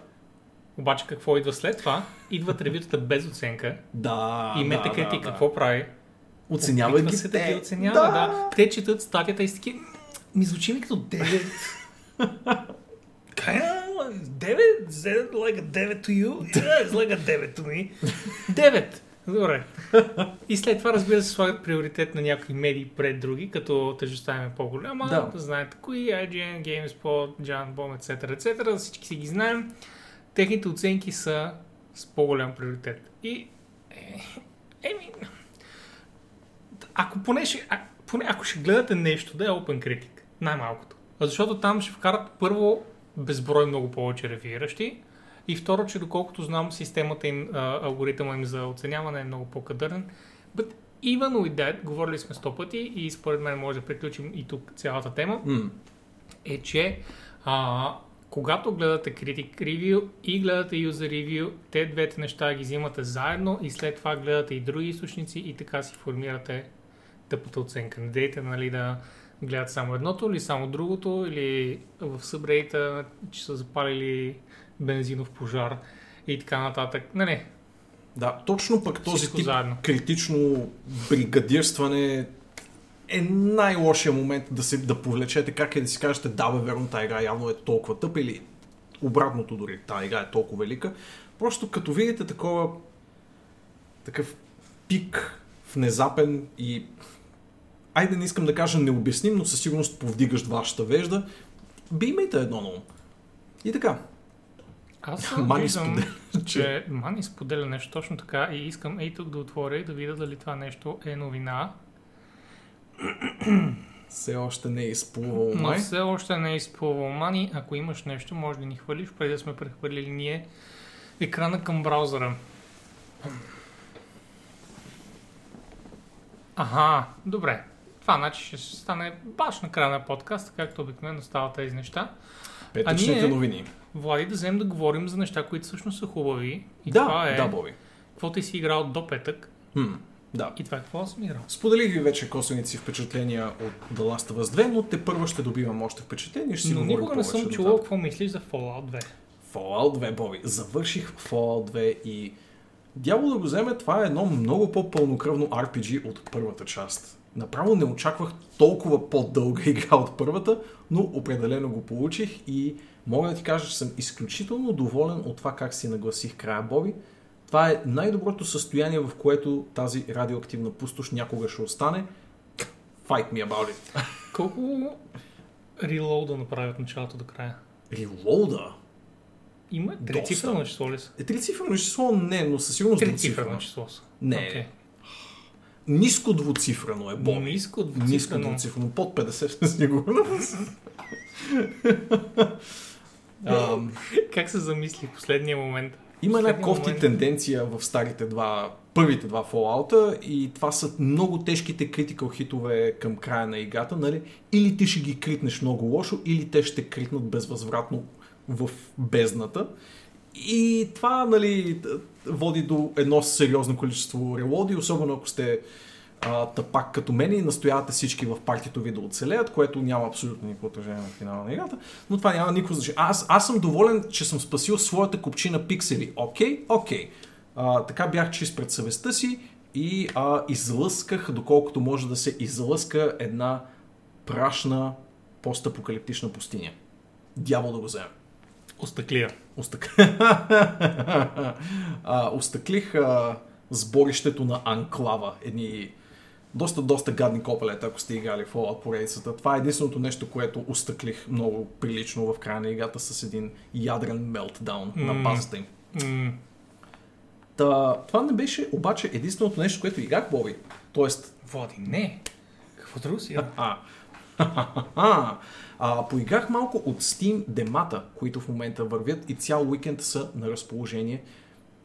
Обаче 0.77 1.05
какво 1.07 1.37
идва 1.37 1.53
след 1.53 1.77
това? 1.77 2.05
Идват 2.31 2.61
ревютата 2.61 2.97
без 2.97 3.27
оценка. 3.27 3.77
Да, 3.93 4.55
и 4.57 4.69
да, 4.69 4.75
Metacritic 4.75 5.11
да, 5.11 5.19
да. 5.19 5.21
какво 5.21 5.53
прави? 5.53 5.85
Оценява 6.49 7.01
ги 7.01 7.17
се 7.17 7.27
да 7.27 7.37
те. 7.37 7.53
ги 7.53 7.59
оценява, 7.59 7.93
да. 7.93 8.11
да. 8.11 8.49
Те 8.55 8.69
четат 8.69 9.01
статията 9.01 9.43
и 9.43 9.47
си 9.47 9.55
таки, 9.55 9.75
ми 10.35 10.45
звучи 10.45 10.73
ми 10.73 10.81
като 10.81 10.95
9. 10.95 11.41
Kinda 13.35 13.85
like 13.99 14.27
9? 14.39 14.87
Is 14.87 15.03
that 15.03 15.31
like 15.33 15.57
a 15.57 15.61
9 15.61 16.01
to 16.05 16.11
you? 16.11 16.31
Yeah, 16.55 16.83
it's 16.83 16.93
like 16.93 17.11
a 17.11 17.17
9 17.17 17.53
to 17.55 17.63
me. 17.63 17.91
9! 18.51 19.01
Добре. 19.27 19.63
И 20.49 20.57
след 20.57 20.77
това, 20.77 20.93
разбира 20.93 21.21
се, 21.21 21.29
слагат 21.29 21.63
приоритет 21.63 22.15
на 22.15 22.21
някои 22.21 22.55
медии 22.55 22.85
пред 22.85 23.19
други, 23.19 23.51
като 23.51 23.95
тежестта 23.99 24.35
им 24.35 24.41
е 24.41 24.51
по-голяма. 24.55 25.07
Да. 25.07 25.31
Знаете 25.35 25.77
кои, 25.81 26.07
IGN, 26.07 26.63
GameSpot, 26.63 27.41
John 27.41 27.73
Bomb, 27.73 27.99
etc., 27.99 28.39
etc. 28.39 28.77
Всички 28.77 29.07
си 29.07 29.15
ги 29.15 29.27
знаем. 29.27 29.71
Техните 30.33 30.67
оценки 30.67 31.11
са 31.11 31.53
с 31.93 32.05
по-голям 32.05 32.55
приоритет. 32.55 33.11
И, 33.23 33.47
е, 33.91 34.21
еми, 34.83 35.11
ако 36.93 37.19
поне 37.19 37.45
ще, 37.45 37.67
а, 37.69 37.79
поне 38.07 38.25
ако 38.29 38.43
ще 38.43 38.59
гледате 38.59 38.95
нещо, 38.95 39.37
да 39.37 39.45
е 39.45 39.47
Open 39.47 39.87
Critic, 39.87 40.21
най-малкото. 40.41 40.95
Защото 41.21 41.59
там 41.59 41.81
ще 41.81 41.91
вкарат 41.91 42.31
първо 42.39 42.85
безброй 43.17 43.65
много 43.65 43.91
повече 43.91 44.29
ревюиращи 44.29 45.03
и 45.47 45.55
второ, 45.55 45.85
че 45.85 45.99
доколкото 45.99 46.43
знам 46.43 46.71
системата 46.71 47.27
им, 47.27 47.49
а, 47.53 47.79
алгоритъма 47.85 48.35
им 48.35 48.45
за 48.45 48.65
оценяване 48.65 49.21
е 49.21 49.23
много 49.23 49.45
по-кадърен. 49.45 50.09
But 50.57 50.73
even 51.03 51.33
with 51.33 51.53
that, 51.53 51.83
говорили 51.83 52.17
сме 52.17 52.35
сто 52.35 52.55
пъти 52.55 52.77
и 52.95 53.11
според 53.11 53.41
мен 53.41 53.59
може 53.59 53.79
да 53.79 53.85
приключим 53.85 54.31
и 54.35 54.47
тук 54.47 54.71
цялата 54.75 55.13
тема, 55.13 55.41
М. 55.45 55.69
е, 56.45 56.61
че 56.61 56.99
а, 57.45 57.95
когато 58.29 58.75
гледате 58.75 59.15
Critic 59.15 59.55
Review 59.55 60.03
и 60.23 60.39
гледате 60.39 60.75
User 60.75 61.09
Review, 61.09 61.51
те 61.71 61.85
двете 61.85 62.21
неща 62.21 62.53
ги 62.53 62.63
взимате 62.63 63.03
заедно 63.03 63.59
и 63.61 63.69
след 63.69 63.95
това 63.95 64.15
гледате 64.15 64.55
и 64.55 64.59
други 64.59 64.87
източници 64.87 65.39
и 65.39 65.53
така 65.53 65.83
си 65.83 65.95
формирате 65.95 66.65
тъпата 67.29 67.59
оценка. 67.59 68.01
Не 68.01 68.07
дейте 68.07 68.41
нали, 68.41 68.69
да 68.69 68.97
гледат 69.41 69.69
само 69.69 69.95
едното 69.95 70.29
или 70.31 70.39
само 70.39 70.67
другото 70.67 71.25
или 71.29 71.79
в 72.01 72.25
събрейта, 72.25 73.05
че 73.31 73.45
са 73.45 73.55
запалили 73.55 74.35
бензинов 74.79 75.29
пожар 75.29 75.77
и 76.27 76.39
така 76.39 76.59
нататък. 76.59 77.03
Не, 77.15 77.25
не. 77.25 77.45
Да, 78.17 78.37
точно 78.45 78.83
пък 78.83 79.03
този 79.03 79.31
тип 79.31 79.45
заедно. 79.45 79.77
критично 79.83 80.69
бригадирстване 81.09 82.27
е 83.07 83.21
най-лошия 83.31 84.13
момент 84.13 84.43
да, 84.51 84.63
се, 84.63 84.77
да 84.77 85.01
повлечете 85.01 85.51
как 85.51 85.75
е 85.75 85.81
да 85.81 85.87
си 85.87 85.99
кажете 85.99 86.29
да 86.29 86.51
бе, 86.51 86.59
верно, 86.59 86.87
тази 86.87 87.05
игра 87.05 87.21
явно 87.21 87.49
е 87.49 87.53
толкова 87.53 87.99
тъпа 87.99 88.21
или 88.21 88.41
обратното 89.01 89.57
дори, 89.57 89.79
тази 89.87 90.05
игра 90.05 90.19
е 90.19 90.31
толкова 90.31 90.63
велика. 90.65 90.93
Просто 91.39 91.69
като 91.69 91.93
видите 91.93 92.25
такова 92.25 92.69
такъв 94.05 94.35
пик 94.87 95.39
внезапен 95.73 96.47
и 96.57 96.85
айде 97.93 98.15
не 98.15 98.25
искам 98.25 98.45
да 98.45 98.55
кажа 98.55 98.79
необясним, 98.79 99.35
но 99.35 99.45
със 99.45 99.61
сигурност 99.61 99.99
повдигащ 99.99 100.47
вашата 100.47 100.83
вежда, 100.83 101.25
би 101.91 102.05
имайте 102.05 102.37
едно 102.37 102.61
на 102.61 102.67
ум. 102.67 102.81
И 103.65 103.71
така, 103.71 103.99
Аз 105.05 105.31
Мани 105.37 105.61
виждам, 105.61 105.95
споделя, 105.95 106.45
че 106.45 106.85
Мани 106.89 107.23
споделя 107.23 107.65
нещо 107.65 107.91
точно 107.91 108.17
така 108.17 108.49
и 108.51 108.57
искам 108.57 108.99
ей 108.99 109.13
тук 109.13 109.29
да 109.29 109.37
отворя 109.37 109.77
и 109.77 109.83
да 109.83 109.93
видя 109.93 110.15
дали 110.15 110.35
това 110.35 110.55
нещо 110.55 110.99
е 111.05 111.15
новина. 111.15 111.71
все 114.09 114.35
още 114.35 114.69
не 114.69 114.81
е 114.81 114.87
изплувал 114.87 115.51
Но 115.55 115.61
май. 115.61 115.77
все 115.79 115.99
още 115.99 116.37
не 116.37 116.51
е 116.51 116.55
изплувал 116.55 117.09
Мани. 117.09 117.51
Ако 117.53 117.75
имаш 117.75 118.03
нещо, 118.03 118.35
може 118.35 118.59
да 118.59 118.65
ни 118.65 118.75
хвалиш, 118.75 119.09
преди 119.09 119.31
да 119.31 119.39
сме 119.39 119.55
прехвърлили 119.55 120.09
ние 120.09 120.47
екрана 121.19 121.63
към 121.63 121.83
браузъра. 121.83 122.35
Ага, 126.55 127.05
добре. 127.25 127.63
Това 128.01 128.17
значи 128.17 128.43
ще 128.43 128.57
стане 128.57 129.13
баш 129.25 129.61
на 129.61 129.71
края 129.71 129.89
на 129.89 130.05
подкаста, 130.05 130.51
както 130.55 130.81
обикновено 130.81 131.21
стават 131.21 131.53
тези 131.53 131.75
неща. 131.75 132.11
Петъчните 132.73 133.11
А 133.13 133.15
ние- 133.17 133.27
новини. 133.27 133.65
Влади, 133.95 134.25
да 134.25 134.35
вземем 134.35 134.59
да 134.59 134.65
говорим 134.65 135.09
за 135.09 135.17
неща, 135.17 135.45
които 135.45 135.65
всъщност 135.65 135.99
са 135.99 136.05
хубави. 136.05 136.65
И 136.85 136.91
да, 136.91 136.99
това 136.99 137.29
е 137.29 137.35
да, 137.35 137.47
Боби. 137.47 137.73
какво 138.11 138.31
ти 138.31 138.41
си 138.41 138.57
играл 138.57 138.83
до 138.83 139.07
петък. 139.07 139.49
Хм, 139.73 139.93
да. 140.33 140.53
И 140.59 140.63
това 140.63 140.77
е 140.77 140.79
какво 140.79 141.05
съм 141.05 141.23
играл. 141.23 141.41
Споделих 141.47 141.93
ви 141.93 141.99
вече 141.99 142.29
косвените 142.29 142.69
си 142.69 142.77
впечатления 142.77 143.47
от 143.47 143.97
The 143.97 144.01
Last 144.01 144.33
of 144.33 144.43
Us 144.43 144.63
2, 144.63 144.67
но 144.67 144.83
те 144.83 145.05
първо 145.05 145.27
ще 145.27 145.41
добивам 145.41 145.81
още 145.81 146.01
впечатления 146.01 146.57
ще 146.57 146.67
си 146.67 146.73
Но 146.73 146.85
никога 146.85 147.15
не 147.15 147.23
съм 147.23 147.49
чувал 147.49 147.77
какво 147.77 147.97
мислиш 147.97 148.31
за 148.31 148.39
Fallout 148.39 148.91
2. 148.91 149.05
Fallout 149.53 150.11
2, 150.11 150.15
Боби. 150.15 150.39
Завърших 150.43 151.13
Fallout 151.13 151.71
2 151.71 151.79
и 152.05 152.33
дявол 152.95 153.29
да 153.29 153.37
го 153.37 153.43
вземе, 153.43 153.77
това 153.77 154.03
е 154.03 154.05
едно 154.05 154.25
много 154.25 154.71
по-пълнокръвно 154.71 155.47
RPG 155.47 156.09
от 156.09 156.31
първата 156.31 156.65
част. 156.65 157.19
Направо 157.35 157.75
не 157.75 157.85
очаквах 157.85 158.31
толкова 158.57 159.09
по-дълга 159.09 159.61
игра 159.65 159.95
от 159.95 160.17
първата, 160.17 160.59
но 160.91 161.01
определено 161.01 161.69
го 161.69 161.81
получих 161.81 162.39
и 162.47 162.75
мога 163.07 163.29
да 163.29 163.35
ти 163.35 163.43
кажа, 163.43 163.67
че 163.69 163.77
съм 163.77 163.91
изключително 163.97 164.73
доволен 164.73 165.17
от 165.17 165.37
това 165.37 165.55
как 165.55 165.73
си 165.73 165.87
нагласих 165.87 166.35
края, 166.35 166.61
Боби. 166.63 166.93
Това 167.47 167.69
е 167.69 167.81
най-доброто 167.85 168.45
състояние, 168.45 168.99
в 168.99 169.11
което 169.19 169.65
тази 169.73 170.05
радиоактивна 170.09 170.71
пустош 170.71 171.11
някога 171.11 171.49
ще 171.49 171.61
остане. 171.61 172.05
Fight 173.07 173.33
me 173.33 173.47
about 173.47 173.69
it. 173.69 174.03
Колко 174.33 174.89
релоуда 175.83 176.37
направи 176.37 176.69
от 176.69 176.79
началото 176.79 177.17
до 177.17 177.25
края? 177.25 177.55
Релоуда? 177.93 178.73
Има 179.71 179.93
трицифрено 180.05 180.63
число 180.63 180.91
ли 180.91 180.99
са? 180.99 181.11
Е, 181.19 181.23
трицифрено 181.23 181.75
число 181.77 182.11
не, 182.11 182.43
но 182.43 182.59
със 182.59 182.75
сигурност 182.75 182.99
Трицифрено 182.99 183.49
двуцифрено. 183.49 183.59
число 183.59 183.89
са. 183.89 184.01
Не. 184.21 184.47
Окей. 184.49 184.65
Ниско 185.87 186.33
двуцифрено 186.33 187.11
е, 187.11 187.15
Боби. 187.15 187.39
Ниско 187.39 187.83
Ниско 187.83 187.89
двуцифрено. 187.99 188.49
двуцифрено. 188.49 188.89
Под 188.89 189.15
50 189.15 189.31
сме 189.47 189.67
сигурност. 189.67 190.55
Ам, 193.45 193.91
Как 194.33 194.49
се 194.49 194.59
замисли 194.59 195.07
последния 195.15 195.57
момент? 195.57 195.97
Има 196.21 196.39
една 196.39 196.61
кофти 196.61 196.89
момент- 196.89 196.99
тенденция 197.01 197.65
в 197.65 197.85
старите 197.85 198.25
два, 198.25 198.75
първите 198.93 199.27
два 199.27 199.43
Fallout 199.43 200.19
и 200.21 200.51
това 200.53 200.71
са 200.71 200.91
много 200.99 201.37
тежките 201.39 201.91
критикал 201.91 202.29
хитове 202.29 202.91
към 202.91 203.15
края 203.15 203.47
на 203.47 203.59
играта, 203.59 203.95
нали? 203.95 204.21
Или 204.51 204.77
ти 204.77 204.87
ще 204.87 204.99
ги 204.99 205.19
критнеш 205.19 205.61
много 205.61 205.85
лошо, 205.85 206.19
или 206.25 206.49
те 206.49 206.63
ще 206.63 206.83
критнат 206.83 207.29
безвъзвратно 207.29 208.03
в 208.49 208.69
бездната. 208.97 209.67
И 210.35 210.89
това, 210.95 211.25
нали, 211.25 211.81
води 212.25 212.61
до 212.61 212.91
едно 212.97 213.21
сериозно 213.21 213.77
количество 213.77 214.37
релоди, 214.37 214.75
особено 214.75 215.13
ако 215.13 215.29
сте 215.29 215.59
а, 216.21 216.45
тъпак 216.45 216.93
като 216.93 217.13
мен 217.13 217.33
и 217.33 217.41
настоявате 217.41 217.91
всички 217.91 218.25
в 218.25 218.37
партито 218.45 218.81
ви 218.81 218.91
да 218.91 218.99
оцелеят, 218.99 219.49
което 219.49 219.81
няма 219.81 220.07
абсолютно 220.07 220.47
никакво 220.47 220.67
отражение 220.67 221.01
на 221.01 221.07
финала 221.07 221.43
на 221.43 221.53
играта, 221.53 221.77
но 222.09 222.17
това 222.17 222.33
няма 222.33 222.51
никакво 222.51 222.73
значение. 222.73 222.95
Аз, 222.97 223.25
аз 223.29 223.47
съм 223.47 223.59
доволен, 223.59 224.03
че 224.09 224.25
съм 224.25 224.39
спасил 224.39 224.77
своята 224.77 225.21
купчина 225.21 225.67
пиксели. 225.67 226.13
Окей, 226.15 226.65
окей. 226.69 227.09
А, 227.55 227.83
така 227.83 228.07
бях 228.07 228.31
чист 228.31 228.55
пред 228.55 228.71
съвестта 228.71 229.11
си 229.11 229.39
и 229.73 230.09
а, 230.15 230.43
излъсках, 230.49 231.31
доколкото 231.31 231.79
може 231.79 232.07
да 232.07 232.15
се 232.15 232.37
излъска 232.39 233.15
една 233.19 233.61
прашна 234.25 234.93
постапокалиптична 235.41 236.29
пустиня. 236.29 236.69
Дявол 237.37 237.71
да 237.71 237.79
го 237.79 237.85
вземе. 237.85 238.07
Остъклия. 238.79 239.29
Остък... 239.57 239.95
а, 242.03 242.29
остъклих 242.33 242.95
а, 242.95 243.35
сборището 243.69 244.45
на 244.45 244.61
Анклава. 244.65 245.33
Едни 245.43 245.91
доста, 246.55 246.81
доста 246.81 247.11
гадни 247.11 247.43
копелета, 247.43 247.87
ако 247.87 247.99
сте 247.99 248.13
играли 248.13 248.45
в 248.45 248.53
Fallout 248.53 248.81
поредицата. 248.81 249.37
Това 249.37 249.55
е 249.55 249.59
единственото 249.59 249.99
нещо, 249.99 250.29
което 250.29 250.65
остъклих 250.67 251.27
много 251.27 251.65
прилично 251.65 252.33
в 252.33 252.39
края 252.39 252.61
на 252.61 252.69
играта 252.69 252.99
с 252.99 253.23
един 253.23 253.51
ядрен 253.73 254.29
мелтдаун 254.31 254.93
на 254.95 255.13
М. 255.13 255.23
базата 255.29 255.57
им. 255.57 255.65
М- 256.03 256.31
Та, 257.57 257.93
това 258.07 258.21
не 258.21 258.33
беше 258.33 258.69
обаче 258.71 259.11
единственото 259.13 259.59
нещо, 259.61 259.81
което 259.81 260.01
играх, 260.01 260.29
Боби. 260.31 260.55
Тоест, 260.93 261.35
Води, 261.47 261.75
не. 261.77 262.21
Какво 262.75 262.99
друго 262.99 263.19
си? 263.19 263.37
А, 263.57 263.77
а, 264.95 265.37
а, 265.79 266.07
поиграх 266.07 266.49
малко 266.49 266.77
от 266.85 267.01
Steam 267.01 267.43
демата, 267.47 268.03
които 268.15 268.39
в 268.39 268.47
момента 268.47 268.83
вървят 268.83 269.29
и 269.29 269.35
цял 269.35 269.69
уикенд 269.69 270.01
са 270.01 270.29
на 270.35 270.49
разположение, 270.49 271.23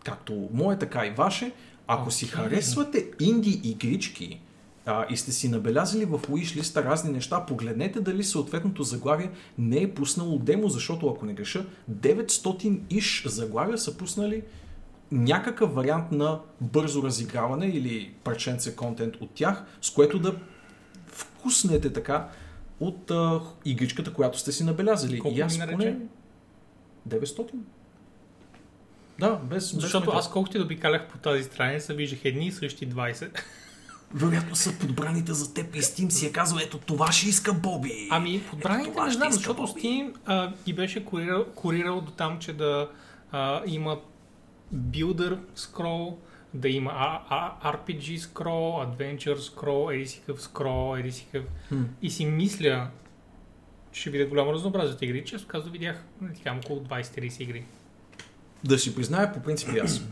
както 0.05 0.49
мое, 0.53 0.79
така 0.79 1.07
и 1.07 1.11
ваше. 1.11 1.53
Ако 1.87 2.11
си 2.11 2.25
Окей. 2.25 2.35
харесвате 2.37 3.07
инди 3.21 3.61
игрички 3.65 4.41
а, 4.87 5.07
и 5.11 5.17
сте 5.17 5.33
си 5.33 5.49
набелязали 5.49 6.05
в 6.05 6.19
wishlist 6.19 6.85
разни 6.85 7.13
неща, 7.13 7.47
погледнете 7.47 8.01
дали 8.01 8.25
съответното 8.25 8.83
заглавие 8.83 9.31
не 9.59 9.83
е 9.83 9.95
пуснало 9.95 10.39
демо, 10.39 10.69
защото 10.69 11.09
ако 11.09 11.27
не 11.27 11.33
греша, 11.33 11.67
900 11.93 12.81
иш 12.91 13.25
заглавия 13.27 13.79
са 13.79 13.97
пуснали 13.97 14.43
някакъв 15.13 15.75
вариант 15.75 16.13
на 16.13 16.41
бързо 16.61 17.03
разиграване 17.03 17.67
или 17.67 18.15
парченце 18.25 18.77
контент 18.77 19.17
от 19.17 19.31
тях, 19.31 19.65
с 19.83 19.91
което 19.91 20.19
да 20.19 20.37
вкуснете 21.07 21.93
така 21.93 22.29
от 22.81 23.11
а, 23.11 23.41
игричката, 23.65 24.13
която 24.13 24.39
сте 24.39 24.53
си 24.53 24.65
набелязали. 24.65 25.19
Колко 25.19 25.39
и 25.39 25.41
аз 25.41 25.59
поне 25.59 25.99
900. 27.09 27.51
Да, 29.19 29.37
без, 29.37 29.73
без 29.75 29.81
Защото 29.83 30.07
метал. 30.07 30.19
аз 30.19 30.31
колкото 30.31 30.57
и 30.57 30.59
да 30.59 30.65
обикалях 30.65 31.09
по 31.09 31.19
тази 31.19 31.45
страница, 31.45 31.95
виждах 31.95 32.25
едни 32.25 32.47
и 32.47 32.53
същи 32.53 32.89
20. 32.89 33.41
Вероятно 34.15 34.57
са 34.57 34.79
подбраните 34.79 35.33
за 35.33 35.55
теб 35.55 35.77
и 35.77 35.83
Steam 35.83 36.09
си 36.09 36.27
е 36.27 36.33
казал, 36.33 36.59
ето 36.63 36.79
това 36.79 37.13
ще 37.13 37.29
иска 37.29 37.53
Боби. 37.53 38.09
Ами, 38.11 38.43
подбраните 38.51 39.01
не 39.01 39.11
знам, 39.11 39.33
защото 39.33 39.63
Боби. 39.63 39.81
Steam 39.81 40.15
а, 40.27 40.53
ги 40.65 40.73
беше 40.73 41.05
курирал, 41.05 41.45
курирал 41.55 42.01
до 42.01 42.11
там, 42.11 42.39
че 42.39 42.53
да 42.53 42.91
а, 43.33 43.63
има 43.67 43.99
Builder 44.75 45.39
scroll, 45.57 46.17
да 46.55 46.69
има 46.69 46.91
а, 46.95 47.23
а, 47.63 47.77
RPG 47.77 48.19
scroll, 48.19 48.87
Adventure 48.87 49.37
scroll, 49.39 49.95
еди 49.95 50.07
си 50.07 50.23
къв 50.27 50.41
scroll, 50.41 51.01
еди 51.01 51.13
си 51.13 51.27
къв... 51.33 51.45
Хм. 51.69 51.83
И 52.03 52.11
си 52.11 52.27
мисля, 52.27 52.91
че 53.93 54.01
ще 54.01 54.11
видя 54.11 54.27
голямо 54.27 54.53
разнообразие 54.53 54.95
от 54.95 55.03
игри. 55.03 55.25
Често 55.25 55.49
казвам, 55.49 55.73
видях 55.73 56.05
ти 56.35 56.43
казвам, 56.43 56.61
около 56.65 56.81
20-30 56.81 57.41
игри. 57.41 57.65
Да 58.65 58.79
си 58.79 58.95
призная, 58.95 59.33
по 59.33 59.43
принцип 59.43 59.69
и 59.77 59.79
аз. 59.79 60.03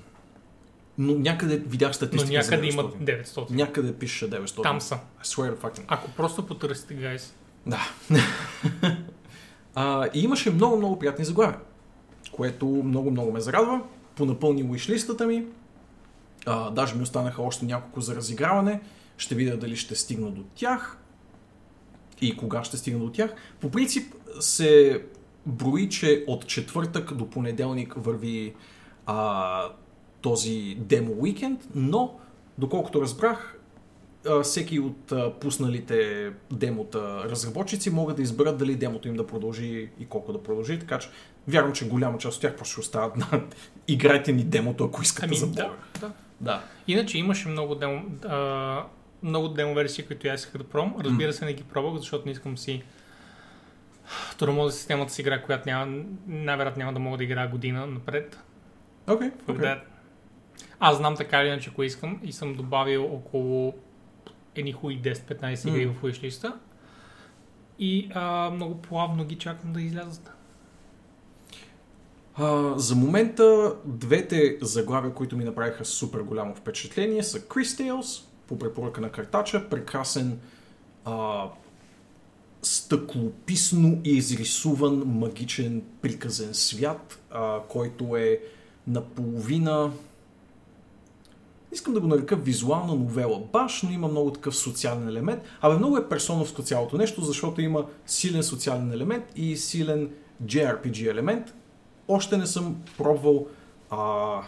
Но 0.99 1.15
някъде 1.19 1.57
видях 1.57 1.89
Но 1.89 1.95
статистика 1.95 2.33
някъде 2.33 2.71
за 2.71 2.79
има 2.79 2.83
900. 2.83 3.25
900. 3.25 3.51
Някъде 3.51 3.95
пише 3.95 4.31
900. 4.31 4.63
Там 4.63 4.81
са. 4.81 4.95
I 4.95 5.25
swear 5.25 5.55
to 5.55 5.59
fucking. 5.59 5.85
Ако 5.89 6.11
просто 6.11 6.47
потърсите, 6.47 6.95
гайс. 6.95 7.35
Да. 7.67 7.81
а, 9.75 10.09
и 10.15 10.21
имаше 10.21 10.51
много, 10.51 10.77
много 10.77 10.99
приятни 10.99 11.25
заглавия, 11.25 11.59
което 12.33 12.67
много, 12.67 13.11
много 13.11 13.33
ме 13.33 13.41
зарадва. 13.41 13.81
Понапълни 14.17 14.63
уишлистата 14.63 15.27
ми. 15.27 15.47
А, 16.47 16.71
даже 16.71 16.95
ми 16.95 17.03
останаха 17.03 17.43
още 17.43 17.65
няколко 17.65 18.01
за 18.01 18.17
разиграване. 18.17 18.81
Ще 19.17 19.35
видя 19.35 19.57
дали 19.57 19.77
ще 19.77 19.95
стигна 19.95 20.31
до 20.31 20.43
тях 20.55 20.99
и 22.21 22.37
кога 22.37 22.65
ще 22.65 22.77
стигна 22.77 23.01
до 23.01 23.11
тях. 23.11 23.35
По 23.61 23.71
принцип 23.71 24.15
се 24.41 25.03
брои, 25.47 25.89
че 25.89 26.25
от 26.27 26.47
четвъртък 26.47 27.15
до 27.15 27.31
понеделник 27.31 27.95
върви 27.97 28.55
а, 29.07 29.69
този 30.29 30.77
демо 30.79 31.13
уикенд, 31.19 31.61
но 31.75 32.19
доколкото 32.59 33.01
разбрах, 33.03 33.59
всеки 34.43 34.81
от 34.81 35.13
пусналите 35.41 36.31
демота 36.53 37.25
разработчици 37.25 37.91
могат 37.91 38.17
да 38.17 38.23
изберат 38.23 38.59
дали 38.59 38.75
демото 38.75 39.09
им 39.09 39.17
да 39.17 39.27
продължи 39.27 39.91
и 40.01 40.07
колко 40.07 40.33
да 40.33 40.43
продължи, 40.43 40.79
така 40.79 40.99
че 40.99 41.09
вярвам, 41.49 41.73
че 41.73 41.89
голяма 41.89 42.19
част 42.19 42.37
от 42.37 42.43
тях 42.43 42.57
просто 42.57 42.73
ще 42.73 42.81
остават 42.81 43.17
на 43.17 43.27
играйте 43.89 44.33
ни 44.33 44.45
демото, 44.45 44.85
ако 44.85 45.03
искате 45.03 45.27
Ами, 45.27 45.37
за 45.37 45.47
да, 45.47 45.71
да. 46.01 46.13
да. 46.41 46.63
Иначе 46.89 47.19
имаше 47.19 47.49
много 47.49 47.75
демо, 47.75 48.05
а, 48.29 48.85
много 49.23 49.49
демо 49.49 49.75
версии, 49.75 50.07
които 50.07 50.29
аз 50.29 50.41
исках 50.41 50.59
да 50.59 50.69
пробвам. 50.69 50.95
Разбира 51.01 51.33
се, 51.33 51.45
не 51.45 51.53
ги 51.53 51.63
пробвах, 51.63 52.01
защото 52.01 52.27
не 52.27 52.33
искам 52.33 52.59
си 52.59 52.83
тормоза 54.39 54.77
системата 54.77 55.13
с 55.13 55.19
игра, 55.19 55.43
която 55.43 55.69
няма, 55.69 56.03
най-вероятно 56.27 56.81
няма 56.81 56.93
да 56.93 56.99
мога 56.99 57.17
да 57.17 57.25
играя 57.25 57.49
година 57.49 57.87
напред. 57.87 58.39
Окей, 59.07 59.31
For 59.31 59.57
окей. 59.57 59.98
Аз 60.81 60.97
знам 60.97 61.17
така 61.17 61.41
или 61.41 61.49
иначе, 61.49 61.71
ако 61.71 61.83
искам 61.83 62.21
и 62.23 62.33
съм 62.33 62.55
добавил 62.55 63.05
около 63.15 63.75
едни 64.55 64.73
хуи 64.73 65.03
10-15 65.03 65.69
игри 65.69 65.87
М. 65.87 65.93
в 65.93 66.03
wishlist 66.03 66.53
и 67.79 68.11
а, 68.15 68.51
много 68.51 68.75
плавно 68.83 69.25
ги 69.25 69.39
чакам 69.39 69.73
да 69.73 69.83
излязат. 69.83 70.31
А, 72.35 72.79
за 72.79 72.97
момента 72.97 73.75
двете 73.85 74.59
заглавия, 74.63 75.15
които 75.15 75.37
ми 75.37 75.45
направиха 75.45 75.85
супер 75.85 76.21
голямо 76.21 76.55
впечатление 76.55 77.23
са 77.23 77.41
Chris 77.41 77.63
Tales, 77.63 78.25
по 78.47 78.59
препоръка 78.59 79.01
на 79.01 79.11
картача, 79.11 79.69
прекрасен 79.69 80.41
а, 81.05 81.45
стъклописно 82.63 84.01
изрисуван 84.05 85.03
магичен 85.07 85.83
приказен 86.03 86.55
свят, 86.55 87.19
а, 87.31 87.61
който 87.69 88.17
е 88.17 88.41
наполовина 88.87 89.91
искам 91.73 91.95
да 91.95 92.01
го 92.01 92.07
нарека 92.07 92.37
визуална 92.37 92.95
новела 92.95 93.41
баш, 93.53 93.83
но 93.83 93.91
има 93.91 94.09
много 94.09 94.33
такъв 94.33 94.57
социален 94.57 95.09
елемент. 95.09 95.43
Абе 95.61 95.77
много 95.77 95.97
е 95.97 96.09
персоновско 96.09 96.63
цялото 96.63 96.97
нещо, 96.97 97.21
защото 97.21 97.61
има 97.61 97.87
силен 98.07 98.43
социален 98.43 98.93
елемент 98.93 99.25
и 99.37 99.57
силен 99.57 100.11
JRPG 100.45 101.11
елемент. 101.11 101.55
Още 102.09 102.37
не 102.37 102.47
съм 102.47 102.77
пробвал 102.99 103.47
а, 103.91 104.43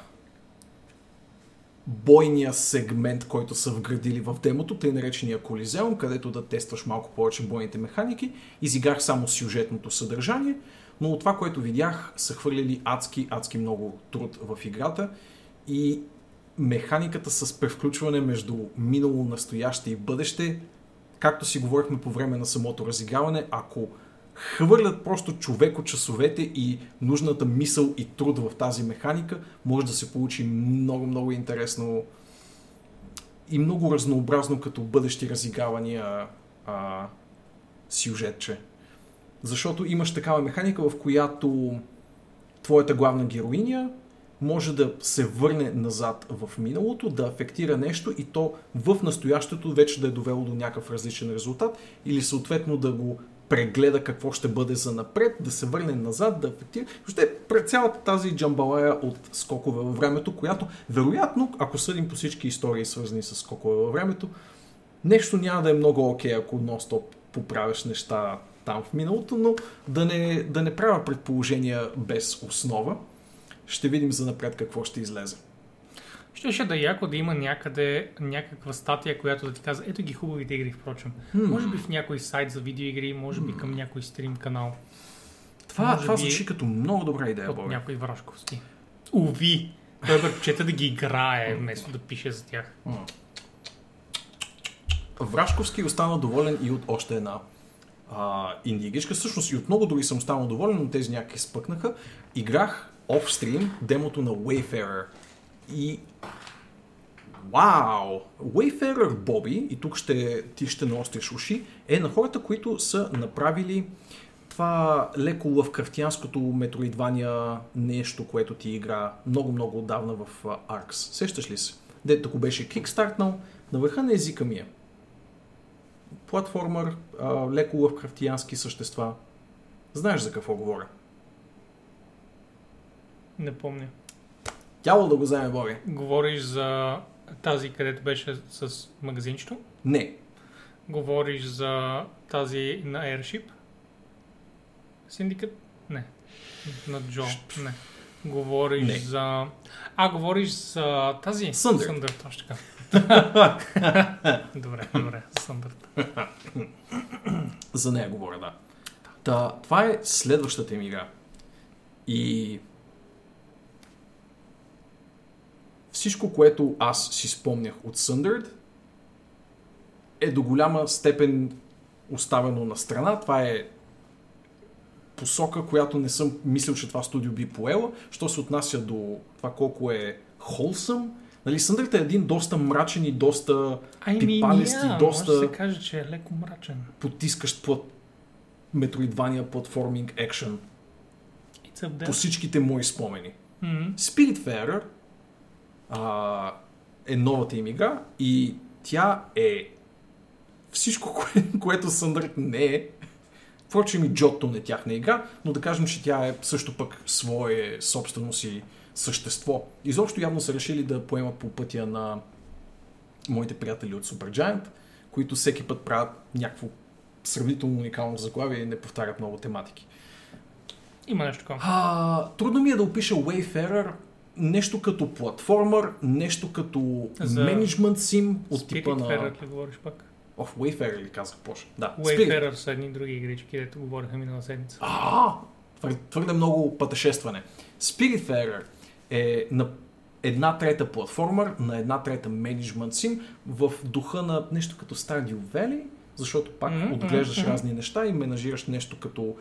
бойния 1.86 2.54
сегмент, 2.54 3.28
който 3.28 3.54
са 3.54 3.70
вградили 3.70 4.20
в 4.20 4.36
демото, 4.42 4.78
тъй 4.78 4.92
наречения 4.92 5.38
Колизеум, 5.38 5.96
където 5.96 6.30
да 6.30 6.46
тестваш 6.46 6.86
малко 6.86 7.10
повече 7.10 7.46
бойните 7.46 7.78
механики. 7.78 8.32
Изиграх 8.62 9.02
само 9.02 9.28
сюжетното 9.28 9.90
съдържание, 9.90 10.54
но 11.00 11.10
от 11.10 11.20
това, 11.20 11.36
което 11.36 11.60
видях, 11.60 12.12
са 12.16 12.34
хвърлили 12.34 12.80
адски, 12.84 13.28
адски 13.30 13.58
много 13.58 13.98
труд 14.10 14.38
в 14.42 14.64
играта 14.64 15.10
и 15.68 16.00
механиката 16.60 17.30
с 17.30 17.60
превключване 17.60 18.20
между 18.20 18.56
минало, 18.78 19.24
настояще 19.24 19.90
и 19.90 19.96
бъдеще, 19.96 20.60
както 21.18 21.44
си 21.44 21.58
говорихме 21.58 22.00
по 22.00 22.10
време 22.10 22.38
на 22.38 22.46
самото 22.46 22.86
разиграване, 22.86 23.46
ако 23.50 23.88
хвърлят 24.34 25.04
просто 25.04 25.38
човеко 25.38 25.84
часовете 25.84 26.42
и 26.42 26.78
нужната 27.00 27.44
мисъл 27.44 27.94
и 27.96 28.04
труд 28.04 28.38
в 28.38 28.54
тази 28.54 28.82
механика, 28.82 29.40
може 29.64 29.86
да 29.86 29.92
се 29.92 30.12
получи 30.12 30.44
много, 30.44 31.06
много 31.06 31.32
интересно 31.32 32.02
и 33.50 33.58
много 33.58 33.94
разнообразно 33.94 34.60
като 34.60 34.80
бъдещи 34.80 35.28
разигравания 35.28 36.26
а, 36.66 37.06
сюжетче. 37.88 38.60
Защото 39.42 39.84
имаш 39.84 40.14
такава 40.14 40.42
механика, 40.42 40.90
в 40.90 40.98
която 40.98 41.78
твоята 42.62 42.94
главна 42.94 43.24
героиня 43.24 43.90
може 44.40 44.76
да 44.76 44.92
се 45.00 45.24
върне 45.26 45.70
назад 45.70 46.26
в 46.30 46.58
миналото, 46.58 47.08
да 47.08 47.22
афектира 47.22 47.76
нещо 47.76 48.14
и 48.18 48.24
то 48.24 48.54
в 48.74 49.02
настоящето 49.02 49.72
вече 49.72 50.00
да 50.00 50.06
е 50.06 50.10
довело 50.10 50.44
до 50.44 50.54
някакъв 50.54 50.90
различен 50.90 51.32
резултат 51.32 51.78
или 52.06 52.22
съответно 52.22 52.76
да 52.76 52.92
го 52.92 53.18
прегледа 53.48 54.04
какво 54.04 54.32
ще 54.32 54.48
бъде 54.48 54.74
за 54.74 54.92
напред, 54.92 55.36
да 55.40 55.50
се 55.50 55.66
върне 55.66 55.92
назад, 55.92 56.40
да 56.40 56.48
ефектира. 56.48 56.84
Въобще, 56.98 57.34
пред 57.34 57.68
цялата 57.68 57.98
тази 58.00 58.36
джамбалая 58.36 58.98
от 59.02 59.18
скокове 59.32 59.82
във 59.82 59.96
времето, 59.96 60.36
която, 60.36 60.66
вероятно, 60.90 61.52
ако 61.58 61.78
съдим 61.78 62.08
по 62.08 62.14
всички 62.14 62.48
истории, 62.48 62.84
свързани 62.84 63.22
с 63.22 63.34
скокове 63.34 63.76
във 63.76 63.92
времето, 63.92 64.28
нещо 65.04 65.36
няма 65.36 65.62
да 65.62 65.70
е 65.70 65.74
много 65.74 66.10
окей, 66.10 66.34
ако 66.34 66.56
нон-стоп 66.56 67.02
поправяш 67.32 67.84
неща 67.84 68.38
там 68.64 68.82
в 68.82 68.92
миналото, 68.92 69.36
но 69.36 69.54
да 69.88 70.04
не, 70.04 70.42
да 70.42 70.62
не 70.62 70.76
правя 70.76 71.04
предположения 71.04 71.90
без 71.96 72.42
основа. 72.42 72.96
Ще 73.70 73.88
видим 73.88 74.12
за 74.12 74.26
напред 74.26 74.56
какво 74.56 74.84
ще 74.84 75.00
излезе. 75.00 75.36
Щеше 76.34 76.64
да 76.64 76.76
е 76.76 76.80
яко 76.80 77.06
да 77.06 77.16
има 77.16 77.34
някъде 77.34 78.10
някаква 78.20 78.72
статия, 78.72 79.18
която 79.18 79.46
да 79.46 79.52
ти 79.52 79.60
казва, 79.60 79.84
ето 79.88 80.02
ги 80.02 80.12
хубавите 80.12 80.54
игри, 80.54 80.72
впрочем. 80.72 81.12
Hmm. 81.36 81.46
Може 81.46 81.68
би 81.68 81.76
в 81.76 81.88
някой 81.88 82.18
сайт 82.18 82.50
за 82.50 82.60
видеоигри, 82.60 83.12
може 83.12 83.40
би 83.40 83.56
към 83.56 83.70
някой 83.70 84.02
стрим 84.02 84.36
канал. 84.36 84.76
Това, 85.68 85.84
Може 85.92 86.02
това 86.02 86.14
би 86.14 86.20
звучи 86.20 86.46
като 86.46 86.64
много 86.64 87.04
добра 87.04 87.28
идея, 87.28 87.50
от 87.50 87.56
Боби. 87.56 87.68
някой 87.68 87.94
Врашковски. 87.94 88.60
Уви! 89.12 89.72
Той 90.06 90.20
предпочита 90.20 90.64
да 90.64 90.72
ги 90.72 90.86
играе, 90.86 91.54
вместо 91.54 91.90
да 91.90 91.98
пише 91.98 92.30
за 92.32 92.44
тях. 92.44 92.74
Врашковски 95.20 95.82
остана 95.82 96.18
доволен 96.18 96.58
и 96.62 96.70
от 96.70 96.82
още 96.88 97.16
една 97.16 97.38
а, 98.12 98.54
инди 98.64 98.86
игричка. 98.86 99.14
Всъщност 99.14 99.52
и 99.52 99.56
от 99.56 99.68
много 99.68 99.86
други 99.86 100.02
съм 100.02 100.18
останал 100.18 100.46
доволен, 100.46 100.76
но 100.76 100.90
тези 100.90 101.10
някакви 101.10 101.38
спъкнаха. 101.38 101.94
Играх 102.34 102.89
офстрим 103.16 103.70
демото 103.82 104.22
на 104.22 104.30
Wayfarer. 104.30 105.04
И 105.74 106.00
Вау! 107.52 108.20
Wayfarer 108.42 109.08
Bobby, 109.08 109.68
и 109.68 109.76
тук 109.76 109.96
ще, 109.96 110.42
ти 110.42 110.66
ще 110.66 110.86
наостриш 110.86 111.32
уши, 111.32 111.64
е 111.88 112.00
на 112.00 112.08
хората, 112.08 112.42
които 112.42 112.78
са 112.78 113.10
направили 113.12 113.86
това 114.48 115.10
леко 115.18 115.48
лъвкрафтянското 115.48 116.40
метроидвания 116.40 117.58
нещо, 117.76 118.26
което 118.26 118.54
ти 118.54 118.70
игра 118.70 119.12
много-много 119.26 119.78
отдавна 119.78 120.14
в 120.14 120.44
Arx. 120.44 120.92
Сещаш 120.92 121.50
ли 121.50 121.58
се? 121.58 121.74
Дето 122.04 122.30
го 122.30 122.38
беше 122.38 122.68
кикстартнал, 122.68 123.40
на 123.72 123.78
върха 123.78 124.02
на 124.02 124.12
езика 124.12 124.44
ми 124.44 124.54
е. 124.54 124.66
Платформер, 126.26 126.96
а, 127.20 127.50
леко 127.50 127.76
лъвкрафтиянски 127.76 128.56
същества. 128.56 129.14
Знаеш 129.94 130.20
за 130.20 130.32
какво 130.32 130.54
говоря? 130.54 130.86
Не 133.40 133.58
помня. 133.58 133.86
Тяло 134.82 135.08
да 135.08 135.16
го 135.16 135.22
вземе, 135.22 135.48
Боби. 135.48 135.76
Говориш 135.86 136.40
за 136.42 136.98
тази, 137.42 137.70
където 137.72 138.02
беше 138.02 138.36
с 138.48 138.88
магазинчето? 139.02 139.60
Не. 139.84 140.16
Говориш 140.88 141.44
за 141.44 142.04
тази 142.28 142.82
на 142.84 142.98
Airship? 142.98 143.42
Синдикат? 145.08 145.50
Не. 145.90 146.04
На 146.88 147.00
Джо? 147.00 147.24
Не. 147.64 147.72
Говориш 148.24 148.86
Не. 148.86 148.98
за... 148.98 149.46
А, 149.96 150.12
говориш 150.12 150.50
за 150.50 151.14
тази? 151.22 151.52
Съндърт. 151.52 151.86
Съндърт, 151.86 152.22
точно 152.22 152.48
така. 152.48 153.58
добре, 154.56 154.88
добре. 154.94 155.22
Съндърт. 155.40 155.88
За 157.72 157.92
нея 157.92 158.10
говоря, 158.10 158.38
да. 158.38 158.54
Та, 159.24 159.52
това 159.62 159.84
е 159.84 159.98
следващата 160.02 160.74
им 160.74 160.82
игра. 160.82 161.08
И 162.06 162.60
всичко, 165.92 166.32
което 166.32 166.76
аз 166.78 167.08
си 167.08 167.28
спомнях 167.28 167.74
от 167.84 167.96
Sundered, 167.96 168.46
е 170.20 170.30
до 170.32 170.42
голяма 170.42 170.88
степен 170.88 171.52
оставено 172.10 172.64
на 172.64 172.76
страна. 172.76 173.20
Това 173.20 173.42
е 173.42 173.68
посока, 175.16 175.66
която 175.66 175.98
не 175.98 176.08
съм 176.08 176.38
мислил, 176.44 176.74
че 176.74 176.88
това 176.88 177.02
студио 177.02 177.32
би 177.32 177.48
поела. 177.48 177.92
Що 178.10 178.28
се 178.28 178.40
отнася 178.40 178.80
до 178.80 179.18
това 179.36 179.54
колко 179.54 179.90
е 179.90 180.18
холсъм, 180.38 181.12
Нали, 181.46 181.58
Sundered 181.58 181.94
е 181.94 182.02
един 182.02 182.26
доста 182.26 182.56
мрачен 182.56 183.04
и 183.04 183.12
доста 183.12 183.78
Ай, 184.00 184.14
ми, 184.14 184.26
пипалести, 184.26 184.86
няма. 184.86 184.98
доста 184.98 185.32
Може 185.32 185.40
да 185.40 185.46
се 185.46 185.52
каже, 185.52 185.80
че 185.80 186.00
е 186.00 186.04
леко 186.10 186.34
мрачен. 186.34 186.76
потискащ 187.00 187.62
плат 187.62 187.82
метроидвания 188.74 189.50
платформинг 189.50 190.14
екшен 190.16 190.58
по 192.04 192.12
всичките 192.12 192.60
мои 192.60 192.84
спомени. 192.84 193.32
Мгм. 193.62 193.94
Spiritfarer 193.96 194.82
а, 195.90 196.52
е 197.06 197.16
новата 197.16 197.56
им 197.56 197.66
игра 197.66 198.02
и 198.18 198.54
тя 198.82 199.24
е 199.36 199.70
всичко, 200.72 201.14
кое, 201.14 201.44
което 201.60 201.90
Sundered 201.90 202.32
не 202.36 202.64
е. 202.64 202.88
Впрочем 203.68 204.04
и 204.04 204.08
Джотто 204.08 204.46
не 204.46 204.58
е 204.58 204.62
тяхна 204.62 204.94
игра, 204.94 205.24
но 205.44 205.52
да 205.52 205.60
кажем, 205.60 205.86
че 205.86 206.02
тя 206.02 206.26
е 206.26 206.36
също 206.42 206.76
пък 206.76 207.02
свое 207.06 207.76
собствено 207.80 208.32
си 208.32 208.62
същество. 208.94 209.64
Изобщо 209.84 210.20
явно 210.20 210.40
са 210.40 210.54
решили 210.54 210.82
да 210.82 211.06
поемат 211.06 211.34
по 211.34 211.48
пътя 211.48 211.86
на 211.86 212.20
моите 213.28 213.54
приятели 213.54 213.94
от 213.94 214.06
Supergiant, 214.06 214.68
които 215.10 215.34
всеки 215.34 215.62
път 215.62 215.80
правят 215.80 216.10
някакво 216.34 216.66
сравнително 217.24 217.78
уникално 217.78 218.16
заглавие 218.16 218.58
и 218.62 218.66
не 218.66 218.80
повтарят 218.80 219.20
много 219.20 219.36
тематики. 219.36 219.86
Има 221.06 221.24
нещо 221.24 221.40
такова. 221.40 221.60
А, 221.62 222.28
трудно 222.28 222.60
ми 222.60 222.70
е 222.70 222.76
да 222.76 222.82
опиша 222.82 223.14
Wayfarer 223.14 223.92
нещо 224.36 224.82
като 224.82 225.14
платформер, 225.14 225.90
нещо 226.02 226.52
като 226.52 227.08
За 227.20 227.44
менеджмент 227.44 227.98
сим 227.98 228.38
от 228.50 228.68
типа 228.68 228.90
на... 228.90 228.96
Spiritfarer 228.96 229.42
ли 229.42 229.46
говориш 229.46 229.78
пак? 229.84 230.04
Оф, 230.36 230.56
Wayfarer 230.56 231.02
ли 231.02 231.08
казах 231.08 231.38
Пош? 231.38 231.66
Да, 231.78 231.96
Spirit. 232.00 232.28
Wayfarer 232.28 232.52
са 232.52 232.72
едни 232.72 232.92
други 232.92 233.12
игрички, 233.12 233.48
където 233.50 233.78
говориха 233.78 234.18
минала 234.18 234.42
седмица. 234.42 234.78
А, 234.80 235.34
твърде, 236.10 236.32
много 236.32 236.78
пътешестване. 236.78 237.42
Spiritfarer 237.80 238.62
е 239.10 239.46
на 239.50 239.70
една 240.22 240.58
трета 240.58 240.92
платформер, 240.92 241.54
на 241.58 241.78
една 241.78 242.02
трета 242.02 242.28
менеджмент 242.28 242.94
сим 242.94 243.20
в 243.46 243.72
духа 243.84 244.22
на 244.22 244.46
нещо 244.52 244.76
като 244.78 244.94
Stardew 244.94 245.34
Valley, 245.34 245.82
защото 246.16 246.50
пак 246.50 246.72
Мгм, 246.72 246.92
отглеждаш 246.92 247.42
мгм, 247.42 247.50
разни 247.50 247.72
неща 247.72 248.06
и 248.06 248.12
менажираш 248.12 248.66
нещо 248.66 248.96
като 249.00 249.36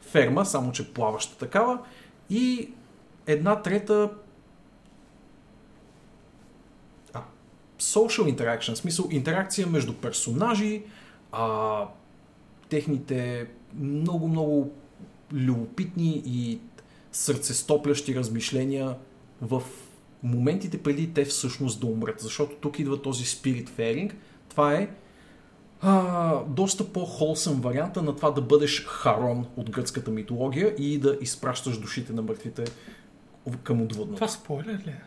ферма, 0.00 0.44
само 0.44 0.72
че 0.72 0.92
плаваща 0.92 1.38
такава. 1.38 1.78
И 2.30 2.70
една 3.26 3.62
трета 3.62 4.10
social 7.80 8.36
interaction, 8.36 8.74
смисъл 8.74 9.08
интеракция 9.10 9.66
между 9.66 9.94
персонажи, 9.94 10.82
а, 11.32 11.84
техните 12.68 13.46
много-много 13.80 14.72
любопитни 15.32 16.22
и 16.26 16.58
сърцестоплящи 17.12 18.14
размишления 18.14 18.96
в 19.42 19.62
моментите 20.22 20.82
преди 20.82 21.12
те 21.12 21.24
всъщност 21.24 21.80
да 21.80 21.86
умрат. 21.86 22.20
Защото 22.20 22.56
тук 22.56 22.78
идва 22.78 23.02
този 23.02 23.24
spirit 23.24 23.68
faring. 23.68 24.12
Това 24.48 24.74
е 24.74 24.90
а, 25.80 26.44
доста 26.44 26.92
по-холсъм 26.92 27.60
варианта 27.60 28.02
на 28.02 28.16
това 28.16 28.30
да 28.30 28.40
бъдеш 28.40 28.86
Харон 28.86 29.46
от 29.56 29.70
гръцката 29.70 30.10
митология 30.10 30.74
и 30.78 30.98
да 30.98 31.18
изпращаш 31.20 31.78
душите 31.78 32.12
на 32.12 32.22
мъртвите 32.22 32.64
към 33.62 33.82
отвъдното. 33.82 34.14
Това 34.14 34.28
спойлер 34.28 34.82
ли 34.86 34.90
е? 34.90 35.02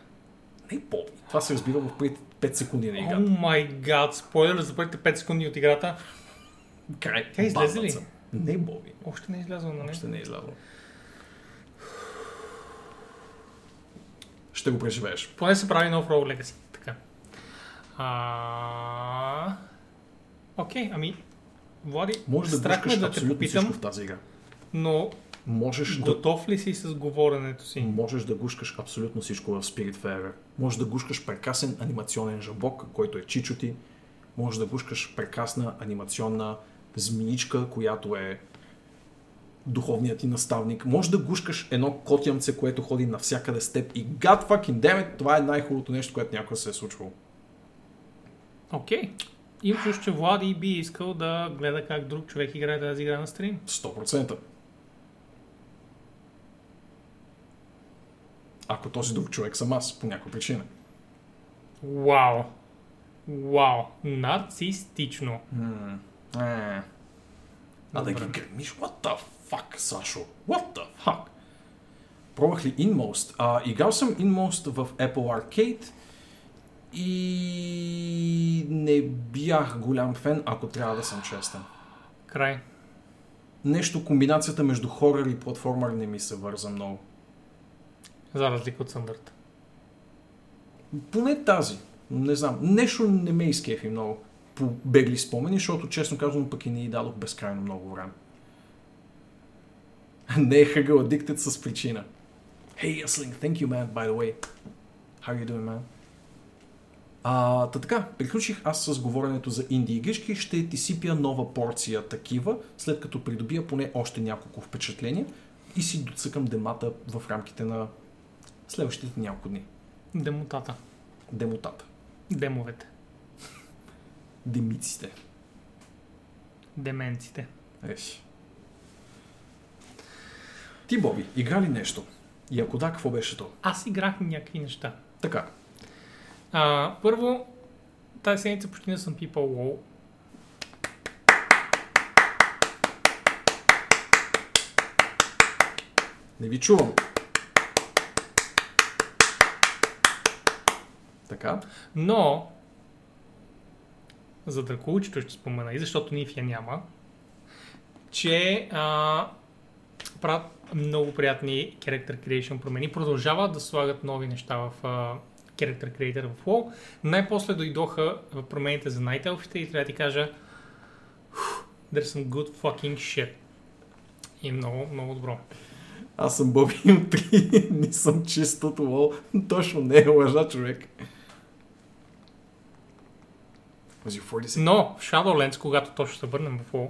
Не 0.72 0.80
по. 0.90 1.06
Това 1.28 1.40
се 1.40 1.54
разбира 1.54 1.78
в 1.78 1.98
преди 1.98 2.16
5 2.40 2.52
секунди 2.52 2.92
на 2.92 2.98
О 2.98 3.02
играта. 3.02 3.30
май 3.40 3.68
гад, 3.68 4.14
спойлер 4.14 4.60
за 4.60 4.76
първите 4.76 4.96
5 4.98 5.14
секунди 5.14 5.46
от 5.48 5.56
играта. 5.56 5.96
Край. 7.00 7.32
Тя 7.34 7.42
излезе 7.42 7.80
ли? 7.80 7.94
Не, 8.32 8.58
Боби. 8.58 8.92
Още 9.04 9.32
не 9.32 9.38
е 9.38 9.40
излязъл 9.40 9.72
на 9.72 9.84
Още 9.90 10.06
не 10.06 10.18
е 10.18 10.20
излязъл. 10.20 10.50
Ще 14.52 14.70
го 14.70 14.78
преживееш. 14.78 15.28
Поне 15.36 15.54
се 15.54 15.68
прави 15.68 15.90
нов 15.90 16.08
Rogue 16.08 16.36
Legacy. 16.36 16.54
Така. 16.72 16.94
А... 17.98 19.56
Окей, 20.56 20.90
ами... 20.94 21.16
Влади, 21.86 22.12
Може 22.28 22.50
да 22.50 22.56
гушкаш 22.56 22.98
да 22.98 23.10
те 23.10 23.28
попитам, 23.28 23.62
всичко 23.64 23.72
в 23.72 23.80
тази 23.80 24.02
игра. 24.02 24.16
но 24.74 25.10
Можеш 25.46 25.96
да, 25.96 26.04
готов 26.04 26.48
ли 26.48 26.58
си 26.58 26.74
с 26.74 26.94
говоренето 26.94 27.64
си? 27.64 27.80
можеш 27.80 28.24
да 28.24 28.34
гушкаш 28.34 28.78
абсолютно 28.78 29.20
всичко 29.20 29.50
в 29.52 29.62
Spiritfarer. 29.62 30.32
Можеш 30.58 30.78
да 30.78 30.84
гушкаш 30.84 31.26
прекрасен 31.26 31.76
анимационен 31.80 32.42
жабок, 32.42 32.86
който 32.92 33.18
е 33.18 33.24
чичоти. 33.24 33.74
Можеш 34.36 34.58
да 34.58 34.66
гушкаш 34.66 35.14
прекрасна 35.16 35.74
анимационна 35.80 36.56
змиичка, 36.96 37.70
която 37.70 38.16
е 38.16 38.40
духовният 39.66 40.18
ти 40.18 40.26
наставник. 40.26 40.84
Може 40.84 41.10
да 41.10 41.18
гушкаш 41.18 41.68
едно 41.70 41.98
котямце, 41.98 42.56
което 42.56 42.82
ходи 42.82 43.06
навсякъде 43.06 43.60
с 43.60 43.72
теб 43.72 43.92
и 43.94 44.06
God 44.06 44.48
fucking 44.48 44.80
damn 44.80 45.04
it, 45.04 45.18
това 45.18 45.36
е 45.36 45.40
най-хубавото 45.40 45.92
нещо, 45.92 46.14
което 46.14 46.34
някога 46.34 46.56
се 46.56 46.70
е 46.70 46.72
случвало. 46.72 47.12
Окей. 48.72 49.10
Им 49.62 49.76
чуш, 49.76 50.00
че 50.00 50.10
Влади 50.10 50.54
би 50.54 50.68
искал 50.68 51.14
да 51.14 51.50
гледа 51.58 51.86
как 51.86 52.06
друг 52.06 52.26
човек 52.26 52.54
играе 52.54 52.80
тази 52.80 53.02
игра 53.02 53.20
на 53.20 53.26
стрим. 53.26 53.60
100%. 53.66 54.36
Ако 58.68 58.88
този 58.88 59.14
друг 59.14 59.30
човек 59.30 59.56
съм 59.56 59.72
аз, 59.72 59.98
по 59.98 60.06
някаква 60.06 60.30
причина. 60.30 60.64
Вау. 61.82 62.42
Вау. 63.28 63.82
Нацистично. 64.04 65.40
Е. 66.40 66.82
А 67.94 68.02
да 68.02 68.12
ги 68.12 68.24
гремиш? 68.24 68.74
What 68.74 68.92
the 69.02 69.16
fuck, 69.50 69.76
Сашо? 69.76 70.20
What 70.48 70.76
the 70.76 70.84
fuck? 71.06 71.20
Пробвах 72.34 72.64
ли 72.64 72.74
Inmost? 72.74 73.34
А, 73.38 73.60
играл 73.64 73.92
съм 73.92 74.14
Inmost 74.14 74.70
в 74.70 74.88
Apple 74.92 75.14
Arcade 75.14 75.84
и 76.92 78.66
не 78.68 79.02
бях 79.02 79.78
голям 79.78 80.14
фен, 80.14 80.42
ако 80.46 80.66
трябва 80.66 80.96
да 80.96 81.04
съм 81.04 81.22
честен. 81.22 81.60
Край. 82.26 82.60
Нещо, 83.64 84.04
комбинацията 84.04 84.64
между 84.64 84.88
хорър 84.88 85.26
и 85.26 85.40
платформер 85.40 85.90
не 85.90 86.06
ми 86.06 86.20
се 86.20 86.36
върза 86.36 86.70
много. 86.70 86.98
За 88.34 88.50
разлика 88.50 88.82
от 88.82 88.90
Съндърт. 88.90 89.32
Поне 91.10 91.44
тази. 91.44 91.78
Не 92.10 92.34
знам. 92.34 92.58
Нещо 92.62 93.08
не 93.08 93.32
ме 93.32 93.44
изкефи 93.44 93.88
много 93.88 94.18
по 94.54 94.64
бегли 94.84 95.18
спомени, 95.18 95.56
защото 95.56 95.88
честно 95.88 96.18
казвам 96.18 96.50
пък 96.50 96.66
и 96.66 96.70
не 96.70 96.84
й 96.84 96.88
дадох 96.88 97.14
безкрайно 97.14 97.62
много 97.62 97.94
време. 97.94 98.12
не 100.38 100.58
е 100.58 100.64
хъгъл 100.64 100.98
Addicted 100.98 101.36
с 101.36 101.60
причина. 101.62 102.04
Hey, 102.82 103.04
Yesling, 103.04 103.34
thank 103.34 103.52
you, 103.52 103.66
man, 103.66 103.86
by 103.86 104.08
the 104.08 104.14
way. 104.14 104.34
How 105.22 105.44
you 105.44 105.50
doing, 105.50 105.64
man? 105.64 105.78
А, 107.26 107.66
та 107.70 107.78
така, 107.78 108.08
приключих 108.18 108.60
аз 108.64 108.84
с 108.84 109.00
говоренето 109.00 109.50
за 109.50 109.64
инди 109.70 109.96
игришки. 109.96 110.34
Ще 110.34 110.68
ти 110.68 110.76
сипя 110.76 111.14
нова 111.14 111.54
порция 111.54 112.08
такива, 112.08 112.56
след 112.78 113.00
като 113.00 113.24
придобия 113.24 113.66
поне 113.66 113.90
още 113.94 114.20
няколко 114.20 114.60
впечатления 114.60 115.26
и 115.76 115.82
си 115.82 116.04
доцъкам 116.04 116.44
демата 116.44 116.92
в 117.08 117.30
рамките 117.30 117.64
на 117.64 117.86
следващите 118.68 119.20
няколко 119.20 119.48
дни. 119.48 119.64
Демотата. 120.14 120.74
Демотата. 121.32 121.84
Демовете. 122.30 122.86
Демиците. 124.46 125.10
Деменците. 126.76 127.46
Еш. 127.88 128.22
Ти, 130.86 131.00
Боби, 131.00 131.26
игра 131.36 131.60
ли 131.60 131.68
нещо? 131.68 132.04
И 132.50 132.60
ако 132.60 132.78
да, 132.78 132.92
какво 132.92 133.10
беше 133.10 133.36
то? 133.36 133.50
Аз 133.62 133.86
играх 133.86 134.20
някакви 134.20 134.58
неща. 134.58 134.96
Така. 135.20 135.46
А, 136.52 136.96
първо, 137.02 137.46
тази 138.22 138.42
седмица 138.42 138.68
почти 138.68 138.90
не 138.90 138.98
съм 138.98 139.14
пипал 139.14 139.48
WoW. 139.48 139.76
Не 146.40 146.48
ви 146.48 146.60
чувам. 146.60 146.92
Така. 151.28 151.60
Но, 151.96 152.52
за 154.46 154.62
Дракулчето 154.62 155.20
ще 155.20 155.32
спомена 155.32 155.74
и 155.74 155.78
защото 155.78 156.14
Ниф 156.14 156.36
я 156.36 156.44
няма, 156.44 156.82
че 158.10 158.68
а, 158.72 159.28
правят 160.20 160.74
много 160.74 161.14
приятни 161.14 161.76
character 161.80 162.28
creation 162.28 162.60
промени. 162.60 162.92
Продължават 162.92 163.52
да 163.52 163.60
слагат 163.60 164.04
нови 164.04 164.26
неща 164.26 164.56
в 164.56 164.72
а, 164.82 165.14
character 165.56 165.98
creator 165.98 166.28
в 166.28 166.44
WoW. 166.44 166.72
Най-после 167.04 167.54
дойдоха 167.54 168.18
промените 168.50 168.90
за 168.90 169.00
Night 169.00 169.54
и 169.54 169.70
трябва 169.70 169.84
да 169.84 169.84
ти 169.84 169.92
кажа 169.92 170.32
there's 171.94 172.08
some 172.08 172.28
good 172.28 172.48
fucking 172.62 172.96
shit. 172.96 173.30
И 174.42 174.52
много, 174.52 174.86
много 174.92 175.14
добро. 175.14 175.38
Аз 176.16 176.36
съм 176.36 176.52
Боби 176.52 176.74
от 176.74 176.82
3. 176.82 177.70
не 177.70 177.92
съм 177.92 178.24
чистото 178.24 178.82
лол. 178.82 179.12
Точно 179.48 179.80
не 179.80 179.98
е 179.98 180.08
лъжа, 180.08 180.48
човек. 180.48 180.88
40 184.10 184.62
Но 184.62 184.96
в 184.98 185.02
Shadowlands, 185.02 185.58
когато 185.58 185.90
точно 185.90 186.18
се 186.18 186.26
върнем 186.26 186.58
в 186.58 186.72
WoW, 186.72 186.88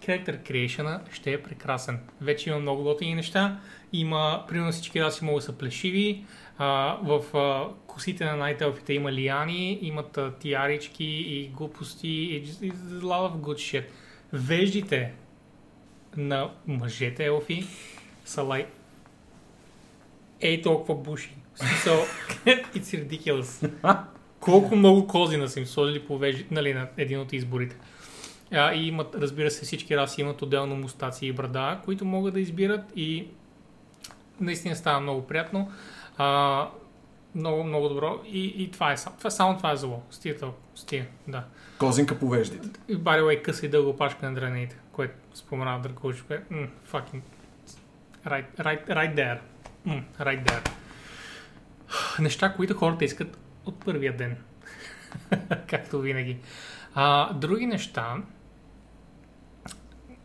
character 0.00 0.50
creation 0.50 1.12
ще 1.12 1.32
е 1.32 1.42
прекрасен. 1.42 2.00
Вече 2.20 2.50
има 2.50 2.58
много 2.58 2.82
готини 2.82 3.14
неща. 3.14 3.60
Има, 3.92 4.44
примерно 4.48 4.72
всички 4.72 5.02
раси 5.02 5.24
могат 5.24 5.40
да 5.40 5.44
са 5.46 5.58
плешиви. 5.58 6.24
А, 6.58 6.98
в 7.02 7.36
а, 7.36 7.68
косите 7.86 8.24
на 8.24 8.36
най-телфите 8.36 8.92
има 8.92 9.12
лиани, 9.12 9.78
имат 9.82 10.18
а, 10.18 10.32
тиарички 10.32 11.04
и 11.04 11.48
глупости 11.48 12.08
и 12.08 12.46
just- 12.46 12.72
of 13.02 13.32
good 13.32 13.54
shit. 13.54 13.84
Веждите 14.32 15.12
на 16.16 16.50
мъжете 16.66 17.24
елфи 17.24 17.66
са 18.24 18.42
лай 18.42 18.66
ей 20.40 20.62
толкова 20.62 20.94
буши. 20.94 21.34
Смисъл, 21.54 21.96
it's 22.46 23.08
ridiculous 23.08 23.70
колко 24.40 24.76
много 24.76 25.06
козина 25.06 25.48
са 25.48 25.60
им 25.60 25.66
сложили 25.66 26.06
по 26.06 26.18
вежи, 26.18 26.46
нали, 26.50 26.74
на 26.74 26.88
един 26.96 27.20
от 27.20 27.32
изборите. 27.32 27.76
А, 28.52 28.74
и 28.74 28.86
имат, 28.86 29.14
разбира 29.14 29.50
се, 29.50 29.64
всички 29.64 29.96
раси 29.96 30.20
имат 30.20 30.42
отделно 30.42 30.76
мустаци 30.76 31.26
и 31.26 31.32
брада, 31.32 31.80
които 31.84 32.04
могат 32.04 32.34
да 32.34 32.40
избират 32.40 32.92
и 32.96 33.28
наистина 34.40 34.76
става 34.76 35.00
много 35.00 35.26
приятно. 35.26 35.72
А, 36.18 36.68
много, 37.34 37.64
много 37.64 37.88
добро. 37.88 38.20
И, 38.26 38.44
и 38.44 38.70
това 38.70 38.92
е 38.92 38.96
само. 38.96 39.16
Това, 39.16 39.30
само 39.30 39.56
това 39.56 39.72
е 39.72 39.76
зло. 39.76 40.02
Стига. 40.10 40.48
Стига, 40.74 41.04
да. 41.28 41.44
Козинка 41.78 42.18
по 42.18 42.28
веждите. 42.28 42.68
И 42.88 42.96
by 42.96 43.20
the 43.20 43.22
way, 43.22 43.42
къса 43.42 43.66
и 43.66 43.68
дълго 43.68 43.96
пашка 43.96 44.26
на 44.26 44.34
драните, 44.34 44.76
което 44.92 45.14
споменава 45.34 45.82
Дракоч, 45.82 46.22
което 46.22 46.54
mm, 46.54 46.68
fucking 46.92 47.20
right, 48.26 48.44
right, 48.58 48.88
right 48.88 49.14
there. 49.14 49.38
Mm, 49.88 50.02
right 50.20 50.44
there. 50.50 50.70
Неща, 52.20 52.52
които 52.52 52.74
хората 52.74 53.04
искат 53.04 53.38
от 53.70 53.84
първия 53.84 54.16
ден. 54.16 54.36
Както 55.66 56.00
винаги. 56.00 56.36
А, 56.94 57.32
други 57.32 57.66
неща, 57.66 58.16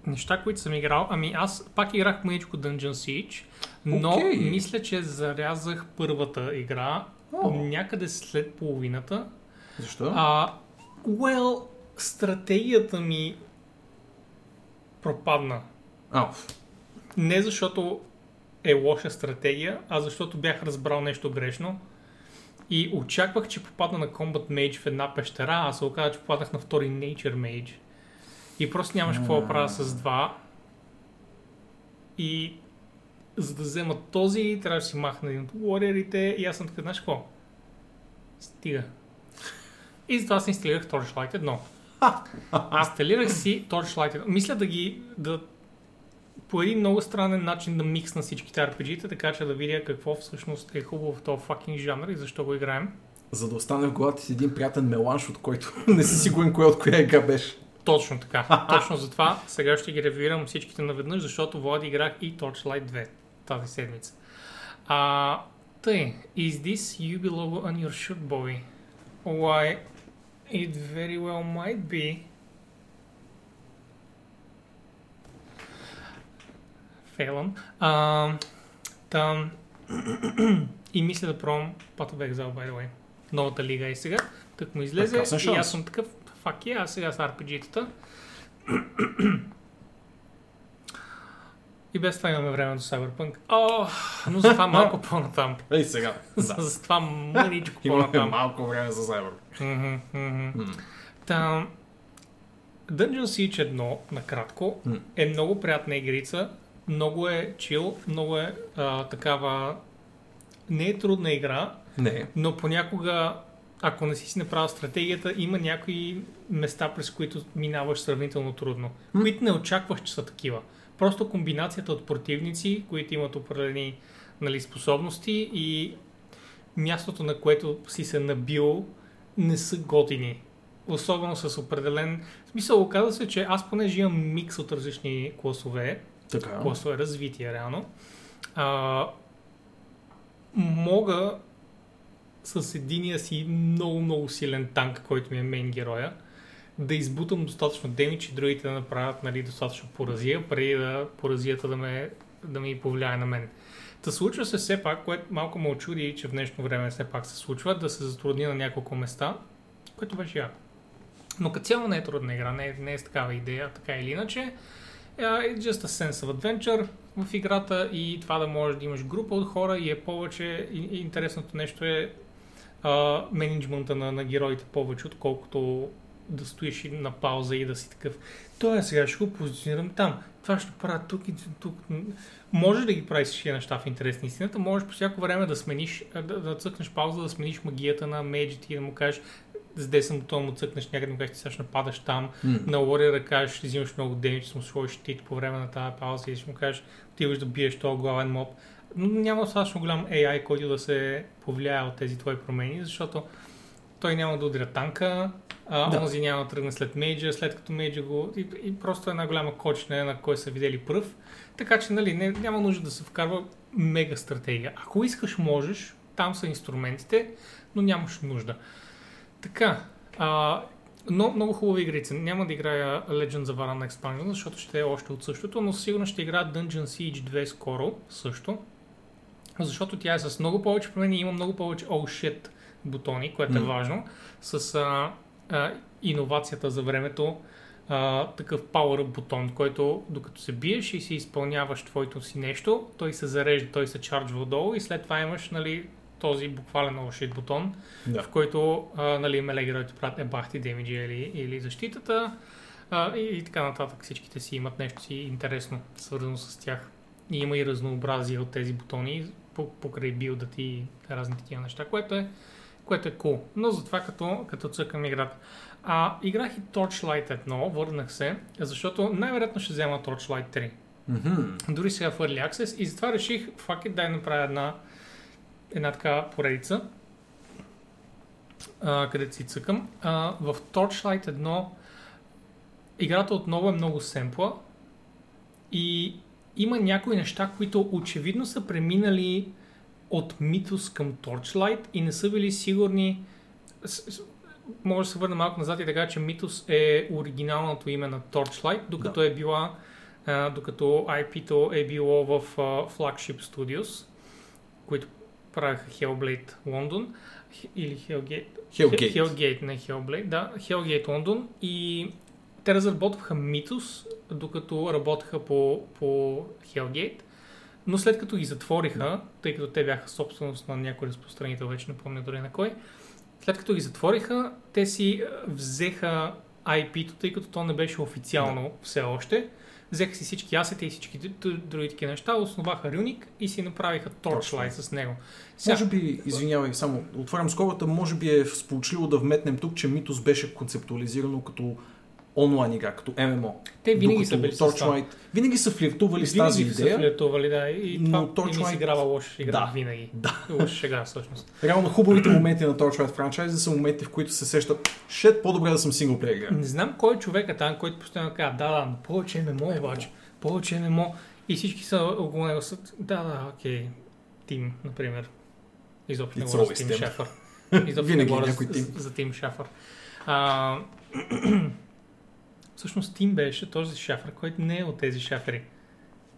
неща, 0.08 0.42
които 0.44 0.60
съм 0.60 0.74
играл, 0.74 1.08
ами 1.10 1.34
аз 1.36 1.70
пак 1.76 1.94
играх 1.94 2.24
мъничко 2.24 2.58
Dungeon 2.58 2.92
Siege, 2.92 3.44
но 3.86 4.10
Окей. 4.10 4.50
мисля, 4.50 4.82
че 4.82 5.02
зарязах 5.02 5.86
първата 5.98 6.56
игра 6.56 7.06
О. 7.34 7.52
някъде 7.52 8.08
след 8.08 8.54
половината. 8.54 9.28
Защо? 9.80 10.12
А, 10.16 10.54
well, 11.08 11.68
стратегията 11.98 13.00
ми 13.00 13.36
пропадна. 15.02 15.62
А, 16.12 16.30
Не 17.18 17.42
защото 17.42 18.02
е 18.64 18.74
лоша 18.74 19.10
стратегия, 19.10 19.80
а 19.90 20.02
защото 20.02 20.38
бях 20.38 20.64
разбрал 20.64 21.02
нещо 21.02 21.32
грешно. 21.32 21.80
И 22.70 22.92
очаквах, 22.94 23.48
че 23.48 23.64
попадна 23.64 23.98
на 23.98 24.08
Combat 24.08 24.50
Mage 24.50 24.78
в 24.80 24.86
една 24.86 25.14
пещера, 25.14 25.64
а 25.68 25.74
се 25.74 25.86
оказа, 25.86 26.12
че 26.12 26.20
попаднах 26.20 26.54
на 26.54 26.60
втори 26.60 26.90
Nature 26.90 27.36
Mage. 27.36 27.74
И 28.60 28.70
просто 28.70 28.98
нямаш 28.98 29.18
какво 29.18 29.42
да 29.42 29.48
правя 29.48 29.70
с 29.70 29.96
два. 29.96 30.38
И 32.18 32.54
за 33.38 33.56
да 33.56 33.62
взема 33.62 33.98
този, 34.12 34.60
трябва 34.62 34.80
да 34.80 34.86
си 34.86 34.98
махна 34.98 35.30
един 35.30 35.42
от 35.42 35.52
warriorите 35.52 36.36
и 36.36 36.46
аз 36.46 36.58
съм 36.58 36.68
така, 36.68 36.82
знаеш 36.82 36.98
какво? 36.98 37.28
Стига. 38.40 38.84
И 40.10 40.20
затова 40.20 40.40
си 40.40 40.50
инсталирах 40.50 40.88
Torchlight 40.88 41.58
1. 42.54 42.80
Инсталирах 42.80 43.34
си 43.34 43.66
Torchlight 43.70 44.14
1. 44.16 44.24
Мисля 44.26 44.56
да 44.56 44.66
ги, 44.66 45.02
да 45.18 45.42
по 46.50 46.62
един 46.62 46.80
много 46.80 47.02
странен 47.02 47.44
начин 47.44 47.78
да 47.78 47.84
миксна 47.84 48.22
всичките 48.22 48.62
RPG-та, 48.62 49.08
така 49.08 49.34
че 49.34 49.46
да 49.46 49.54
видя 49.54 49.84
какво 49.84 50.16
всъщност 50.16 50.76
е 50.76 50.82
хубаво 50.82 51.14
в 51.14 51.22
този 51.22 51.44
fucking 51.44 51.78
жанр 51.78 52.08
и 52.08 52.16
защо 52.16 52.46
го 52.46 52.54
играем. 52.54 52.90
за 53.32 53.50
да 53.50 53.56
остане 53.56 53.88
в 53.88 53.92
главата 53.92 54.22
си 54.22 54.32
един 54.34 54.54
приятен 54.56 54.88
меланж, 54.88 55.30
от 55.30 55.38
който 55.38 55.74
не 55.88 56.04
си 56.04 56.16
сигурен 56.16 56.54
кое 56.54 56.66
от 56.66 56.80
коя 56.80 57.00
игра 57.00 57.22
беше. 57.22 57.58
Точно 57.84 58.20
така. 58.20 58.66
Точно 58.70 58.98
затова 58.98 59.40
сега 59.48 59.78
ще 59.78 59.92
ги 59.92 60.04
ревюирам 60.04 60.46
всичките 60.46 60.82
наведнъж, 60.82 61.22
защото 61.22 61.62
Влади 61.62 61.88
играх 61.88 62.14
и 62.22 62.38
Torchlight 62.38 62.92
2 62.92 63.08
тази 63.46 63.74
седмица. 63.74 64.14
А, 64.88 65.40
тъй, 65.82 66.14
is 66.38 66.52
this 66.52 67.00
UB 67.00 67.30
logo 67.30 67.64
on 67.66 67.86
your 67.86 67.90
shirt, 67.90 68.20
boy? 68.30 68.56
Why, 69.26 69.78
it 70.52 70.76
very 70.76 71.18
well 71.18 71.44
might 71.44 71.82
be. 71.90 72.18
Фейлън. 77.16 77.56
А, 77.80 78.32
там, 79.10 79.52
и 80.94 81.04
мисля 81.04 81.28
да 81.28 81.38
пробвам 81.38 81.74
Path 81.98 82.14
of 82.14 82.32
Exile, 82.32 82.54
by 82.54 82.70
the 82.70 82.74
way. 82.74 82.86
Новата 83.34 83.64
лига 83.64 83.88
е 83.88 83.96
сега. 83.96 84.18
Тък 84.58 84.76
му 84.76 84.82
излезе 84.82 85.18
и 85.46 85.50
аз 85.50 85.72
съм 85.72 85.84
такъв, 85.84 86.06
фак 86.36 86.66
е, 86.66 86.72
а 86.72 86.88
сега 86.88 87.12
с 87.12 87.18
RPG-тата. 87.18 87.88
И 91.94 92.00
без 92.00 92.18
това 92.18 92.30
имаме 92.30 92.50
време 92.52 92.76
до 92.76 92.82
Cyberpunk. 92.82 93.36
О, 93.50 93.88
но 94.30 94.40
за 94.40 94.50
това 94.50 94.68
малко 94.68 95.02
по-натам. 95.10 95.56
Ей 95.72 95.84
сега. 95.84 96.14
За, 96.36 96.56
за 96.58 96.82
това 96.84 97.00
мъничко 97.00 97.82
Имаме 97.84 98.04
по-натам. 98.04 98.30
малко 98.30 98.68
време 98.68 98.92
за 98.92 99.02
Cyber. 99.04 99.32
Мгм, 99.62 100.00
мгм. 100.14 100.52
М. 100.56 100.74
Та, 101.26 101.68
Dungeon 102.92 103.24
Siege 103.24 103.74
1, 103.74 103.98
накратко, 104.12 104.82
М. 104.86 104.96
е 105.16 105.26
много 105.26 105.60
приятна 105.60 105.96
игрица, 105.96 106.50
много 106.88 107.28
е 107.28 107.54
чил, 107.58 107.98
много 108.08 108.38
е 108.38 108.56
а, 108.76 109.04
такава... 109.04 109.76
Не 110.70 110.88
е 110.90 110.98
трудна 110.98 111.32
игра, 111.32 111.76
Не. 111.98 112.28
но 112.36 112.58
понякога 112.58 113.40
ако 113.82 114.06
не 114.06 114.16
си 114.16 114.28
си 114.28 114.40
направил 114.40 114.68
стратегията, 114.68 115.34
има 115.38 115.58
някои 115.58 116.22
места, 116.50 116.94
през 116.94 117.10
които 117.10 117.42
минаваш 117.56 118.00
сравнително 118.00 118.54
трудно, 118.54 118.90
М. 119.14 119.22
които 119.22 119.44
не 119.44 119.52
очакваш, 119.52 120.02
че 120.02 120.14
са 120.14 120.26
такива. 120.26 120.62
Просто 120.98 121.30
комбинацията 121.30 121.92
от 121.92 122.06
противници, 122.06 122.86
които 122.90 123.14
имат 123.14 123.36
определени 123.36 123.98
нали, 124.42 124.62
способности 124.62 125.50
и 125.54 125.96
мястото, 126.78 127.24
на 127.24 127.40
което 127.40 127.80
си 127.88 128.04
се 128.04 128.20
набил, 128.20 128.86
не 129.38 129.58
са 129.58 129.78
готини. 129.78 130.42
Особено 130.88 131.36
с 131.36 131.58
определен... 131.58 132.24
В 132.46 132.50
смисъл, 132.50 132.82
оказва 132.82 133.12
се, 133.12 133.28
че 133.28 133.46
аз 133.50 133.70
понеже 133.70 134.02
имам 134.02 134.34
микс 134.34 134.60
от 134.60 134.72
различни 134.72 135.32
класове, 135.42 136.02
Така. 136.32 136.60
класове 136.60 136.98
развитие 136.98 137.54
реално, 137.54 137.90
а, 138.56 139.08
мога 140.56 141.38
с 142.44 142.76
единия 142.76 143.20
си 143.20 143.46
много, 143.50 144.02
много 144.02 144.30
силен 144.30 144.70
танк, 144.74 145.02
който 145.08 145.34
ми 145.34 145.40
е 145.40 145.44
мейн 145.44 145.72
героя, 145.72 146.14
да 146.80 146.96
избутам 146.96 147.46
достатъчно 147.46 147.90
демидж 147.90 148.30
и 148.30 148.34
другите 148.34 148.68
да 148.68 148.74
направят 148.74 149.24
нали, 149.24 149.44
достатъчно 149.44 149.90
поразия, 149.90 150.50
преди 150.50 150.74
да 150.74 151.08
поразията 151.18 151.68
да, 151.68 151.78
ме, 151.78 152.10
да 152.44 152.60
ми 152.60 152.80
повлияе 152.80 153.18
на 153.18 153.26
мен. 153.26 153.50
Та 154.02 154.12
случва 154.12 154.46
се 154.46 154.58
все 154.58 154.84
пак, 154.84 155.06
което 155.06 155.26
малко 155.30 155.60
ме 155.60 155.70
очуди, 155.70 156.16
че 156.18 156.28
в 156.28 156.32
днешно 156.32 156.64
време 156.64 156.90
все 156.90 157.04
пак 157.04 157.26
се 157.26 157.36
случва, 157.36 157.78
да 157.78 157.90
се 157.90 158.04
затрудни 158.04 158.46
на 158.46 158.56
няколко 158.56 158.96
места, 158.96 159.38
което 159.98 160.16
беше 160.16 160.40
яко. 160.40 160.56
Но 161.40 161.52
като 161.52 161.66
цяло 161.66 161.88
не 161.88 161.98
е 161.98 162.04
трудна 162.04 162.34
игра, 162.34 162.52
не 162.52 162.68
е, 162.68 162.76
не 162.80 162.94
е 162.94 162.98
с 162.98 163.04
такава 163.04 163.34
идея, 163.34 163.70
така 163.74 163.98
или 163.98 164.12
иначе. 164.12 164.54
It's 165.18 165.64
just 165.64 165.84
a 165.84 165.88
sense 165.88 166.24
of 166.24 166.30
adventure 166.30 166.88
в 167.18 167.34
играта 167.34 167.90
и 167.94 168.20
това 168.22 168.40
да 168.40 168.48
можеш 168.48 168.78
да 168.78 168.86
имаш 168.86 169.04
група 169.04 169.36
от 169.36 169.48
хора 169.48 169.78
и 169.78 169.90
е 169.90 170.00
повече, 170.00 170.70
и, 170.72 170.98
интересното 171.00 171.58
нещо 171.58 171.86
е 171.86 172.12
uh, 172.84 173.26
менеджмента 173.32 173.96
на, 173.96 174.12
на 174.12 174.24
героите 174.24 174.66
повече, 174.66 175.08
отколкото 175.08 175.90
да 176.30 176.46
стоиш 176.46 176.86
и 176.86 176.92
на 176.92 177.12
пауза 177.12 177.56
и 177.56 177.66
да 177.66 177.76
си 177.76 177.90
такъв. 177.90 178.18
Той 178.60 178.84
сега 178.84 179.08
ще 179.08 179.26
го 179.26 179.34
позиционирам 179.34 179.90
там. 179.90 180.20
Това 180.44 180.60
ще 180.60 180.72
правя 180.72 181.02
тук 181.08 181.28
и 181.28 181.34
тук. 181.60 181.78
Можеш 182.54 182.86
да 182.86 182.94
ги 182.94 183.06
правиш 183.06 183.28
всички 183.28 183.52
неща 183.52 183.80
в 183.80 183.88
интерес 183.88 184.22
на 184.22 184.28
истината. 184.28 184.60
Можеш 184.60 184.88
по 184.88 184.94
всяко 184.94 185.22
време 185.22 185.46
да 185.46 185.56
смениш, 185.56 186.04
да, 186.14 186.40
да 186.40 186.56
цъкнеш 186.56 186.92
пауза, 186.92 187.22
да 187.22 187.30
смениш 187.30 187.64
магията 187.64 188.08
на 188.08 188.24
мейджите 188.24 188.74
и 188.74 188.76
да 188.76 188.82
му 188.82 188.94
кажеш 188.94 189.22
с 189.76 189.88
десен 189.88 190.20
бутон 190.20 190.46
му 190.46 190.52
цъкнеш 190.52 190.90
някъде, 190.90 191.12
му 191.12 191.18
кажеш, 191.18 191.34
ти 191.36 191.38
сега 191.42 191.56
нападаш 191.60 192.00
там, 192.00 192.30
М. 192.44 192.60
на 192.68 192.78
Warrior 192.78 193.24
кажеш, 193.24 193.62
взимаш 193.64 193.98
много 193.98 194.16
демидж, 194.16 194.46
ще 194.46 194.58
му 194.58 194.64
сложиш 194.64 194.98
тит 194.98 195.24
по 195.24 195.36
време 195.36 195.58
на 195.58 195.72
тази 195.72 195.96
пауза 196.00 196.32
и 196.32 196.36
ще 196.36 196.50
му 196.50 196.56
кажеш, 196.56 196.84
отиваш 197.14 197.38
да 197.38 197.46
биеш 197.46 197.80
този 197.80 198.02
главен 198.02 198.32
моб. 198.32 198.48
Но 198.96 199.08
няма 199.08 199.42
достатъчно 199.42 199.82
голям 199.82 200.06
AI, 200.08 200.44
който 200.44 200.68
да 200.68 200.80
се 200.80 201.26
повлияе 201.46 201.82
от 201.82 201.96
тези 201.96 202.18
твои 202.18 202.38
промени, 202.38 202.84
защото 202.84 203.24
той 204.00 204.16
няма 204.16 204.38
да 204.38 204.46
удря 204.46 204.66
танка, 204.66 205.32
а 205.70 205.90
Да. 205.90 206.02
онзи 206.02 206.22
няма 206.22 206.44
да 206.44 206.50
тръгне 206.50 206.72
след 206.72 206.96
мейджа, 206.96 207.34
след 207.34 207.56
като 207.56 207.72
мейджа 207.72 208.02
го... 208.02 208.34
И, 208.38 208.48
и 208.64 208.80
просто 208.80 209.10
една 209.10 209.28
голяма 209.28 209.58
кочна, 209.58 210.06
на 210.06 210.22
кой 210.22 210.38
са 210.38 210.52
видели 210.52 210.78
пръв. 210.78 211.16
Така 211.58 211.80
че, 211.80 211.94
нали, 211.94 212.14
не, 212.14 212.32
няма 212.32 212.62
нужда 212.62 212.84
да 212.84 212.92
се 212.92 213.04
вкарва 213.04 213.44
мега 213.74 214.16
стратегия. 214.16 214.74
Ако 214.76 215.04
искаш, 215.04 215.38
можеш, 215.38 215.96
там 216.16 216.36
са 216.36 216.48
инструментите, 216.48 217.32
но 217.76 217.82
нямаш 217.82 218.20
нужда. 218.24 218.56
Така, 219.46 219.86
а, 220.18 220.62
но 221.10 221.32
много 221.32 221.54
хубави 221.54 221.82
игрици. 221.82 222.14
Няма 222.14 222.46
да 222.46 222.54
играя 222.54 223.02
Legends 223.10 223.44
of 223.44 223.56
Arana 223.56 223.90
Expansion, 223.90 224.28
защото 224.28 224.58
ще 224.58 224.80
е 224.80 224.84
още 224.84 225.14
от 225.14 225.24
същото, 225.24 225.62
но 225.62 225.74
сигурно 225.74 226.06
ще 226.06 226.22
играя 226.22 226.52
Dungeon 226.54 226.84
Siege 226.84 227.24
2 227.24 227.46
скоро 227.46 227.94
също. 228.10 228.58
Защото 229.60 230.00
тя 230.00 230.14
е 230.14 230.20
с 230.20 230.40
много 230.40 230.62
повече 230.62 230.94
промени 230.94 231.18
и 231.18 231.20
има 231.20 231.32
много 231.32 231.56
повече 231.56 231.86
oh 231.86 231.90
shit 231.90 232.48
бутони, 232.86 233.34
което 233.36 233.58
е 233.58 233.62
М. 233.62 233.66
важно. 233.66 234.04
С 234.42 234.76
а, 234.76 235.12
а, 235.50 235.74
иновацията 236.04 236.70
за 236.70 236.82
времето, 236.82 237.38
а, 237.90 238.28
такъв 238.28 238.62
power 238.62 239.02
up 239.02 239.08
бутон, 239.08 239.50
който 239.50 240.04
докато 240.10 240.42
се 240.42 240.52
биеш 240.52 240.94
и 240.94 241.02
си 241.02 241.16
изпълняваш 241.16 241.84
твоето 241.84 242.22
си 242.22 242.40
нещо, 242.40 242.88
той 242.98 243.14
се 243.14 243.28
зарежда, 243.28 243.72
той 243.72 243.88
се 243.88 244.02
чарджва 244.02 244.42
отдолу 244.42 244.76
и 244.76 244.80
след 244.80 245.04
това 245.04 245.20
имаш 245.20 245.50
нали, 245.50 245.88
този 246.26 246.48
буквален 246.48 246.96
shit 246.96 247.36
бутон, 247.36 247.76
Да. 248.08 248.24
в 248.24 248.28
който 248.30 248.88
а, 248.96 249.04
нали, 249.20 249.42
меле 249.42 249.66
героите 249.66 249.94
правят 249.94 250.20
ебахти 250.20 250.60
демиджи 250.60 250.94
или, 250.94 251.32
или 251.34 251.60
защитата 251.60 252.38
а, 252.92 253.18
и, 253.18 253.38
и 253.38 253.44
така 253.44 253.64
нататък. 253.64 254.04
Всичките 254.04 254.40
си 254.40 254.56
имат 254.56 254.80
нещо 254.80 255.02
си 255.02 255.14
интересно, 255.14 255.82
свързано 255.96 256.38
с 256.38 256.58
тях. 256.58 256.90
И 257.32 257.38
има 257.38 257.58
и 257.58 257.66
разнообразие 257.66 258.40
от 258.40 258.52
тези 258.52 258.74
бутони 258.74 259.26
по- 259.54 259.70
покрай 259.72 260.12
билдът 260.12 260.54
и 260.58 260.84
разни 261.12 261.38
такива 261.38 261.62
неща, 261.62 261.86
което 261.86 262.16
е, 262.16 262.28
което 262.86 263.08
е 263.08 263.12
cool. 263.12 263.40
Но 263.56 263.72
затова 263.72 264.00
като, 264.00 264.46
като 264.48 264.70
цъкам 264.70 265.06
играта. 265.06 265.38
А, 265.84 266.18
играх 266.24 266.58
и 266.58 266.62
Torchlight 266.62 267.46
1, 267.48 267.70
върнах 267.70 268.12
се, 268.12 268.36
защото 268.60 269.10
най-вероятно 269.10 269.62
ще 269.62 269.74
взема 269.74 270.02
Torchlight 270.02 270.48
3 270.50 270.72
Мгм. 271.08 271.42
дори 271.70 271.92
сега 271.92 272.12
в 272.12 272.18
Early 272.18 272.50
Access 272.50 272.78
и 272.78 272.86
затова 272.86 273.14
реших, 273.14 273.48
fuck 273.48 273.86
it, 273.86 273.90
дай 273.90 274.10
направя 274.10 274.44
една, 274.44 274.76
една 275.76 275.92
така 275.92 276.30
поредица, 276.36 276.82
а, 278.82 279.10
където 279.10 279.36
си 279.36 279.44
цъкам. 279.44 279.90
А, 280.02 280.34
в 280.42 280.56
Torchlight 280.74 281.26
1 281.26 281.66
играта 283.00 283.34
отново 283.34 283.70
е 283.70 283.72
много 283.72 284.02
семпла 284.02 284.54
и 285.72 286.16
има 286.58 286.80
някои 286.80 287.16
неща, 287.16 287.52
които 287.58 287.90
очевидно 287.92 288.46
са 288.46 288.68
преминали 288.68 289.52
от 290.10 290.34
Mythos 290.34 290.94
към 290.94 291.14
Torchlight 291.14 291.80
и 291.94 292.02
не 292.02 292.12
са 292.12 292.30
били 292.30 292.52
сигурни. 292.52 293.24
Може 294.84 295.08
да 295.08 295.14
се 295.14 295.20
върна 295.20 295.36
малко 295.36 295.60
назад 295.60 295.80
и 295.80 295.86
така, 295.86 296.08
че 296.08 296.20
Mythos 296.20 296.70
е 296.70 297.10
оригиналното 297.14 297.90
име 297.90 298.08
на 298.08 298.20
Torchlight, 298.20 298.82
докато 298.90 299.22
е 299.22 299.34
била 299.34 299.76
докато 300.56 300.86
IP-то 301.10 301.72
е 301.74 301.84
било 301.84 302.26
в 302.26 302.56
Flagship 302.98 303.42
Studios, 303.42 304.08
които 304.86 305.08
правиха 305.56 305.92
Hellblade 305.92 306.54
Лондон 306.66 307.14
или 307.76 307.98
Hellgate. 307.98 308.46
Hellgate. 308.74 309.62
Не 309.62 309.78
Hellblade, 309.78 310.26
да, 310.26 310.52
Hellgate 310.58 311.08
Лондон 311.08 311.50
и 311.62 312.08
те 312.64 312.74
разработваха 312.74 313.34
Mythos, 313.34 314.08
докато 314.32 314.94
работеха 314.94 315.46
по, 315.46 315.88
по 316.00 316.40
Hellgate, 316.66 317.20
но 317.88 317.98
след 317.98 318.18
като 318.18 318.38
ги 318.38 318.46
затвориха, 318.46 319.22
тъй 319.42 319.56
като 319.56 319.68
те 319.68 319.86
бяха 319.86 320.10
собственост 320.10 320.68
на 320.68 320.78
някой 320.78 321.08
разпространител, 321.08 321.68
вече 321.68 321.92
не 321.92 321.98
помня 321.98 322.22
дори 322.22 322.40
на 322.40 322.52
кой, 322.52 322.74
след 323.42 323.58
като 323.58 323.74
ги 323.74 323.82
затвориха, 323.82 324.54
те 324.74 324.86
си 324.86 325.24
взеха 325.48 326.34
IP-то, 326.66 327.16
тъй 327.16 327.34
като 327.34 327.48
то 327.48 327.64
не 327.64 327.74
беше 327.74 328.02
официално 328.02 328.72
все 328.82 329.02
още. 329.02 329.50
Взеха 329.92 330.16
си 330.16 330.24
всички 330.24 330.56
асети 330.56 330.86
и 330.86 330.90
всички 330.90 331.18
други 331.58 331.90
такива 331.90 332.12
неща, 332.12 332.36
основаха 332.36 332.92
Рюник 332.92 333.28
и 333.40 333.48
си 333.48 333.62
направиха 333.62 334.10
Torchlight 334.10 334.70
с 334.70 334.92
него. 334.92 335.16
Може 335.68 335.86
би, 335.86 336.22
извинявай, 336.26 336.74
само 336.74 337.04
отварям 337.18 337.50
скобата, 337.50 337.88
може 337.88 338.16
би 338.16 338.30
е 338.30 338.46
сполучливо 338.46 339.08
да 339.08 339.18
вметнем 339.18 339.58
тук, 339.58 339.76
че 339.76 339.88
Митос 339.88 340.22
беше 340.22 340.54
концептуализирано 340.54 341.42
като 341.42 341.78
онлайн 342.38 342.74
игра, 342.74 342.92
като 342.92 343.14
ММО. 343.20 343.62
Те 343.84 343.96
винаги 343.96 344.18
Докато 344.18 344.30
са 344.30 344.38
били. 344.38 344.52
Torchlight, 344.52 345.06
винаги 345.34 345.58
са 345.58 345.72
флиртували 345.72 346.26
с 346.26 346.34
Винаги 346.34 346.50
тази 346.50 346.74
са 346.74 346.82
идея. 346.82 346.98
флиртували, 346.98 347.50
да, 347.50 347.70
и 347.70 347.98
но 348.02 348.28
това 348.28 348.48
ми 348.48 348.54
Torchlight- 348.54 348.70
си 348.70 348.76
играва 348.76 349.02
лоша 349.02 349.42
игра 349.44 349.52
Да. 349.52 349.72
винаги. 349.74 350.10
Да. 350.14 350.46
Лоша 350.52 350.88
игра 350.88 351.06
всъщност. 351.06 351.52
Реално 351.64 351.90
хубавите 351.90 352.30
моменти 352.30 352.66
на 352.66 352.74
Torchlight 352.74 353.08
франчайза 353.08 353.58
са 353.58 353.72
моменти, 353.72 354.06
в 354.06 354.10
които 354.10 354.32
се 354.32 354.46
сещат, 354.46 354.90
шет, 355.10 355.44
по-добре 355.44 355.70
да 355.70 355.78
съм 355.78 355.94
синглплеер 355.94 356.36
игра. 356.36 356.52
Не 356.52 356.64
знам 356.64 356.96
кой 356.98 357.16
е 357.16 357.20
човека 357.20 357.58
там, 357.58 357.76
който 357.80 358.00
постоянно 358.00 358.34
казва, 358.34 358.58
да, 358.58 358.68
да, 358.70 358.86
но 358.86 358.96
повече 358.98 359.42
ММО 359.44 359.72
е 359.72 359.80
обаче, 359.80 360.10
повече 360.42 360.80
ММО. 360.80 361.16
И 361.50 361.56
всички 361.56 361.84
са 361.84 361.98
около 361.98 362.46
него 362.46 362.62
са, 362.62 362.78
да, 363.00 363.16
да, 363.16 363.48
окей, 363.50 363.88
Тим, 364.48 364.74
например. 364.84 365.30
Изобщо 366.10 366.40
не 366.40 366.46
говоря 366.46 366.66
за 366.66 366.74
always 366.74 366.78
Тим 366.78 366.88
Tim. 366.88 366.98
Шефър. 366.98 367.28
Изобщо 367.88 368.02
не 368.02 368.02
Винаги 368.04 368.30
говоря 368.30 368.52
за, 368.52 368.58
Тим. 369.16 369.34
за. 369.34 369.64
А, 370.26 370.78
всъщност 372.76 373.16
Тим 373.16 373.36
беше 373.36 373.72
този 373.72 373.98
шефър, 373.98 374.32
който 374.32 374.62
не 374.62 374.80
е 374.80 374.84
от 374.84 374.98
тези 374.98 375.20
шефери. 375.20 375.64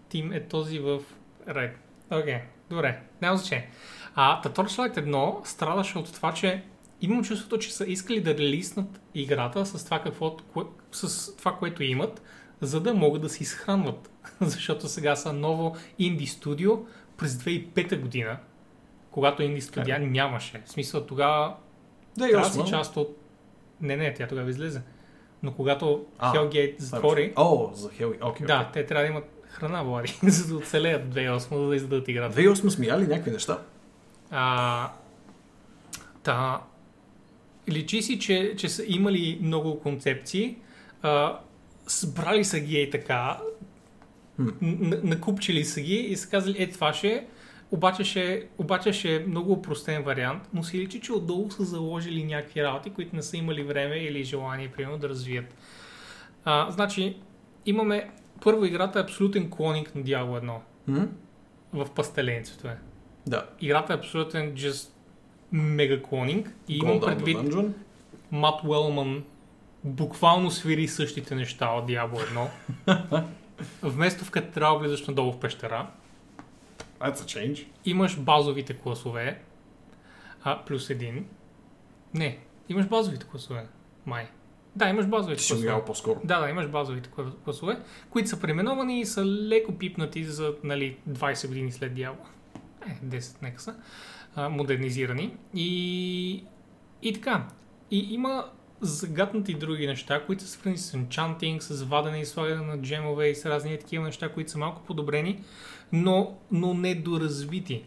Тим 0.09 0.33
е 0.33 0.47
този 0.47 0.79
в 0.79 1.01
Red. 1.47 1.73
Окей, 2.11 2.41
добре, 2.69 3.01
няма 3.21 3.37
значение. 3.37 3.69
А 4.15 4.41
та 4.41 4.49
Torchlight 4.49 4.97
1 4.97 5.45
страдаше 5.45 5.97
от 5.97 6.13
това, 6.13 6.33
че 6.33 6.63
имам 7.01 7.23
чувството, 7.23 7.57
че 7.57 7.73
са 7.73 7.85
искали 7.85 8.21
да 8.21 8.37
релиснат 8.37 9.01
играта 9.13 9.65
с 9.65 9.85
това, 9.85 10.01
какво, 10.01 10.37
кое, 10.37 10.63
с 10.91 11.35
това 11.35 11.55
което 11.55 11.83
имат, 11.83 12.21
за 12.61 12.81
да 12.81 12.93
могат 12.93 13.21
да 13.21 13.29
се 13.29 13.43
изхранват. 13.43 14.11
Защото 14.41 14.87
сега 14.87 15.15
са 15.15 15.33
ново 15.33 15.75
инди 15.99 16.27
студио 16.27 16.85
през 17.17 17.33
2005 17.33 17.99
година, 17.99 18.37
когато 19.11 19.43
инди 19.43 19.61
студия 19.61 19.99
нямаше. 19.99 20.61
В 20.65 20.71
смисъл 20.71 21.05
тогава 21.05 21.55
Да, 22.17 22.29
трябва 22.29 22.49
си 22.49 22.61
част 22.69 22.97
от... 22.97 23.17
Не, 23.81 23.97
не, 23.97 24.13
тя 24.13 24.27
тогава 24.27 24.49
излезе. 24.49 24.81
Но 25.43 25.53
когато 25.53 26.05
А, 26.19 26.33
Hellgate 26.33 26.75
затвори, 26.79 27.33
О, 27.35 27.71
за 27.73 27.89
Хелги, 27.89 28.17
окей. 28.21 28.47
да, 28.47 28.69
те 28.73 28.85
трябва 28.85 29.03
да 29.03 29.09
имат 29.09 29.45
храна, 29.49 29.83
Влади, 29.83 30.19
за 30.23 30.47
да 30.47 30.55
оцелеят 30.55 31.05
в 31.05 31.15
2008, 31.15 31.37
за 31.55 31.67
да 31.67 31.75
издадат 31.75 32.07
играта. 32.07 32.41
2008 32.41 32.69
сме 32.69 32.85
яли 32.85 33.07
някакви 33.07 33.31
неща. 33.31 33.59
А, 34.31 34.89
та, 36.23 36.61
личи 37.69 38.01
си, 38.01 38.19
че, 38.19 38.53
че 38.57 38.69
са 38.69 38.83
имали 38.87 39.39
много 39.41 39.79
концепции, 39.79 40.57
а, 41.01 41.39
сбрали 41.87 42.43
са 42.43 42.59
ги 42.59 42.81
и 42.81 42.89
така, 42.89 43.39
н- 44.39 44.99
накупчили 45.03 45.65
са 45.65 45.81
ги 45.81 45.95
и 45.95 46.15
са 46.15 46.29
казали, 46.29 46.63
е 46.63 46.69
това 46.69 46.93
ще 46.93 47.07
е, 47.07 47.25
обаче 47.71 48.03
ще, 48.03 48.47
обаче 48.57 48.93
ще 48.93 49.15
е 49.15 49.19
много 49.19 49.51
упростен 49.51 50.03
вариант, 50.03 50.43
но 50.53 50.63
си 50.63 50.79
личи, 50.79 51.01
че 51.01 51.13
отдолу 51.13 51.51
са 51.51 51.63
заложили 51.63 52.23
някакви 52.23 52.63
работи, 52.63 52.89
които 52.89 53.15
не 53.15 53.21
са 53.23 53.37
имали 53.37 53.63
време 53.63 53.95
или 53.95 54.23
желание, 54.23 54.71
примерно, 54.71 54.97
да 54.97 55.09
развият. 55.09 55.55
А, 56.45 56.71
значи, 56.71 57.17
имаме 57.65 58.09
първо 58.41 58.65
играта 58.65 58.99
е 58.99 59.01
абсолютен 59.01 59.49
клонинг 59.49 59.95
на 59.95 60.01
Diablo 60.01 60.41
1 60.41 60.59
М? 60.87 61.07
в 61.73 61.89
пастелени 61.95 62.45
цветове. 62.45 62.77
Да. 63.27 63.45
Играта 63.61 63.93
е 63.93 63.95
абсолютен 63.95 64.55
just 64.55 64.89
мега 65.51 66.01
клонинг 66.01 66.53
и 66.67 66.77
имам 66.77 66.99
Go 66.99 67.03
the 67.03 67.05
предвид. 67.05 67.75
Мат 68.31 68.63
Уелман 68.63 69.23
буквално 69.83 70.51
свири 70.51 70.87
същите 70.87 71.35
неща 71.35 71.69
от 71.69 71.89
Diablo 71.89 72.49
1. 72.87 73.23
Вместо 73.81 74.25
в 74.25 74.31
катедрал 74.31 74.79
влизаш 74.79 75.07
надолу 75.07 75.31
в 75.31 75.39
пещера, 75.39 75.87
That's 77.01 77.15
a 77.15 77.25
change. 77.25 77.67
имаш 77.85 78.19
базовите 78.19 78.73
класове, 78.73 79.41
а, 80.43 80.65
плюс 80.65 80.89
един. 80.89 81.25
Не, 82.13 82.39
имаш 82.69 82.87
базовите 82.87 83.25
класове, 83.25 83.67
май. 84.05 84.27
Да, 84.75 84.89
имаш 84.89 85.05
базовите 85.07 85.41
Ти 85.41 85.47
класове. 85.47 85.67
ял 85.67 85.85
по-скоро. 85.85 86.21
Да, 86.23 86.39
да, 86.39 86.49
имаш 86.49 86.67
базовите 86.67 87.09
кла- 87.09 87.35
класове, 87.43 87.79
които 88.09 88.29
са 88.29 88.39
преименовани 88.39 88.99
и 89.01 89.05
са 89.05 89.25
леко 89.25 89.77
пипнати 89.77 90.23
за 90.23 90.55
нали, 90.63 90.97
20 91.09 91.47
години 91.47 91.71
след 91.71 91.93
дявола. 91.93 92.25
Е, 92.87 93.05
10 93.05 93.41
нека 93.41 93.61
са. 93.61 93.75
А, 94.35 94.49
модернизирани. 94.49 95.37
И, 95.53 96.43
и 97.01 97.13
така. 97.13 97.47
И 97.91 98.13
има 98.13 98.49
загатнати 98.81 99.53
други 99.53 99.87
неща, 99.87 100.25
които 100.25 100.43
са 100.43 100.49
свързани 100.49 100.77
с 100.77 100.93
енчантинг, 100.93 101.63
с 101.63 101.83
вадене 101.83 102.19
и 102.19 102.25
слагане 102.25 102.65
на 102.65 102.81
джемове 102.81 103.27
и 103.27 103.35
с 103.35 103.45
разни 103.45 103.79
такива 103.79 104.03
неща, 104.03 104.29
които 104.29 104.51
са 104.51 104.57
малко 104.57 104.81
подобрени, 104.81 105.43
но, 105.91 106.37
но 106.51 106.73
недоразвити. 106.73 107.83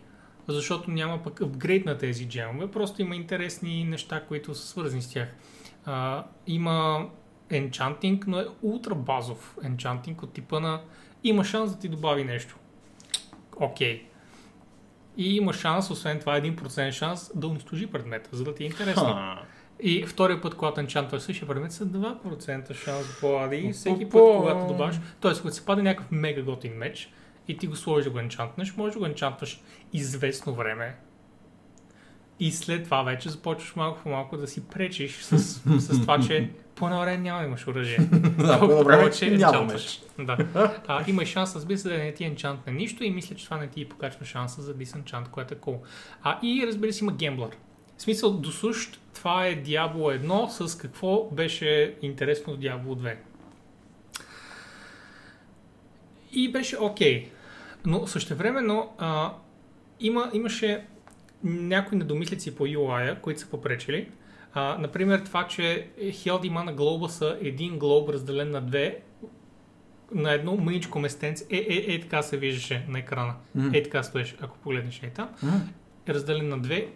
Защото 0.48 0.90
няма 0.90 1.22
пък 1.22 1.40
апгрейд 1.40 1.86
на 1.86 1.98
тези 1.98 2.28
джемове, 2.28 2.70
просто 2.70 3.02
има 3.02 3.16
интересни 3.16 3.84
неща, 3.84 4.24
които 4.28 4.54
са 4.54 4.66
свързани 4.66 5.02
с 5.02 5.10
тях. 5.10 5.28
А, 5.84 6.24
има 6.46 7.08
енчантинг, 7.50 8.26
но 8.26 8.38
е 8.38 8.46
ултра 8.62 8.94
базов 8.94 9.56
енчантинг 9.64 10.22
от 10.22 10.32
типа 10.32 10.60
на 10.60 10.80
има 11.24 11.44
шанс 11.44 11.74
да 11.74 11.78
ти 11.78 11.88
добави 11.88 12.24
нещо. 12.24 12.56
Окей. 13.56 14.06
И 15.16 15.36
има 15.36 15.52
шанс, 15.52 15.90
освен 15.90 16.20
това 16.20 16.40
1% 16.40 16.90
шанс 16.90 17.30
да 17.34 17.46
унищожи 17.46 17.86
предмета, 17.86 18.30
за 18.32 18.44
да 18.44 18.54
ти 18.54 18.62
е 18.62 18.66
интересно. 18.66 19.04
Ха. 19.04 19.42
И 19.82 20.06
втория 20.06 20.40
път, 20.40 20.54
когато 20.54 20.80
енчантваш 20.80 21.22
същия 21.22 21.48
предмет, 21.48 21.72
са 21.72 21.86
2% 21.86 22.74
шанс 22.74 23.20
Влади. 23.20 23.56
И 23.56 23.72
всеки 23.72 24.08
път, 24.08 24.22
когато 24.36 24.66
добавиш, 24.66 24.96
т.е. 25.20 25.32
когато 25.34 25.56
се 25.56 25.66
паде 25.66 25.82
някакъв 25.82 26.10
мега 26.10 26.42
готин 26.42 26.72
меч 26.72 27.12
и 27.50 27.56
ти 27.56 27.66
го 27.66 27.76
сложиш 27.76 28.04
да 28.04 28.10
го 28.10 28.18
енчантнеш, 28.18 28.76
можеш 28.76 28.92
да 28.92 28.98
го 28.98 29.06
енчантваш 29.06 29.60
известно 29.92 30.54
време. 30.54 30.96
И 32.40 32.52
след 32.52 32.84
това 32.84 33.02
вече 33.02 33.28
започваш 33.28 33.76
малко 33.76 34.00
по 34.02 34.08
малко 34.08 34.36
да 34.36 34.46
си 34.46 34.66
пречиш 34.66 35.16
с, 35.22 35.38
с 35.80 36.00
това, 36.00 36.20
че 36.20 36.50
по 36.74 36.86
едно 36.86 37.00
време 37.00 37.18
няма 37.18 37.40
да 37.40 37.46
имаш 37.46 37.66
оръжие. 37.66 37.98
Да, 38.38 38.60
по 38.60 38.66
Колкото 38.66 38.84
време 38.84 39.02
повече 39.02 39.30
няма 39.30 39.56
енчантваш. 39.56 40.00
меч. 40.18 40.26
Да. 40.26 40.80
А, 40.86 41.04
има 41.06 41.22
и 41.22 41.26
шанс, 41.26 41.56
разбира 41.56 41.78
се, 41.78 41.88
да 41.88 41.98
не 41.98 42.14
ти 42.14 42.24
енчантне 42.24 42.72
нищо 42.72 43.04
и 43.04 43.10
мисля, 43.10 43.36
че 43.36 43.44
това 43.44 43.56
не 43.56 43.66
ти 43.66 43.88
покачва 43.88 44.24
шанса 44.26 44.62
за 44.62 44.74
дисенчант, 44.74 45.28
което 45.28 45.54
е 45.54 45.56
cool. 45.56 45.78
А, 46.22 46.38
и 46.42 46.66
разбира 46.66 46.92
се 46.92 47.04
има 47.04 47.12
гемблър. 47.12 47.50
В 47.96 48.02
смисъл, 48.02 48.32
до 48.32 48.50
сущ, 48.50 49.00
това 49.14 49.46
е 49.46 49.62
Diablo 49.62 50.26
1 50.26 50.48
с 50.48 50.78
какво 50.78 51.30
беше 51.30 51.94
интересно 52.02 52.56
Diablo 52.56 52.84
2. 52.84 53.16
И 56.32 56.52
беше 56.52 56.76
окей. 56.80 57.30
Но 57.86 58.06
същевременно 58.06 58.92
а, 58.98 59.34
има, 60.00 60.30
имаше 60.32 60.86
някои 61.44 61.98
недомислици 61.98 62.54
по 62.54 62.66
UI, 62.66 63.20
които 63.20 63.40
са 63.40 63.50
попречили. 63.50 64.08
А, 64.52 64.78
например, 64.78 65.18
това, 65.18 65.46
че 65.46 65.88
Health 65.98 66.46
има 66.46 66.64
на 66.64 66.72
глоба 66.72 67.08
са 67.08 67.38
един 67.40 67.78
глоб 67.78 68.08
разделен 68.08 68.50
на 68.50 68.60
две, 68.60 69.00
на 70.14 70.32
едно 70.32 70.56
мъничко 70.56 70.98
местенце. 70.98 71.46
Е, 71.50 71.56
е, 71.56 71.94
е, 71.94 72.00
така 72.00 72.22
се 72.22 72.36
виждаше 72.36 72.84
на 72.88 72.98
екрана. 72.98 73.34
Мгм. 73.54 73.70
Е, 73.74 73.82
така 73.82 74.02
стоеш, 74.02 74.36
ако 74.40 74.58
погледнеш 74.58 75.02
е 75.02 75.10
там. 75.10 75.28
Е 76.06 76.14
разделен 76.14 76.48
на 76.48 76.58
две 76.58 76.88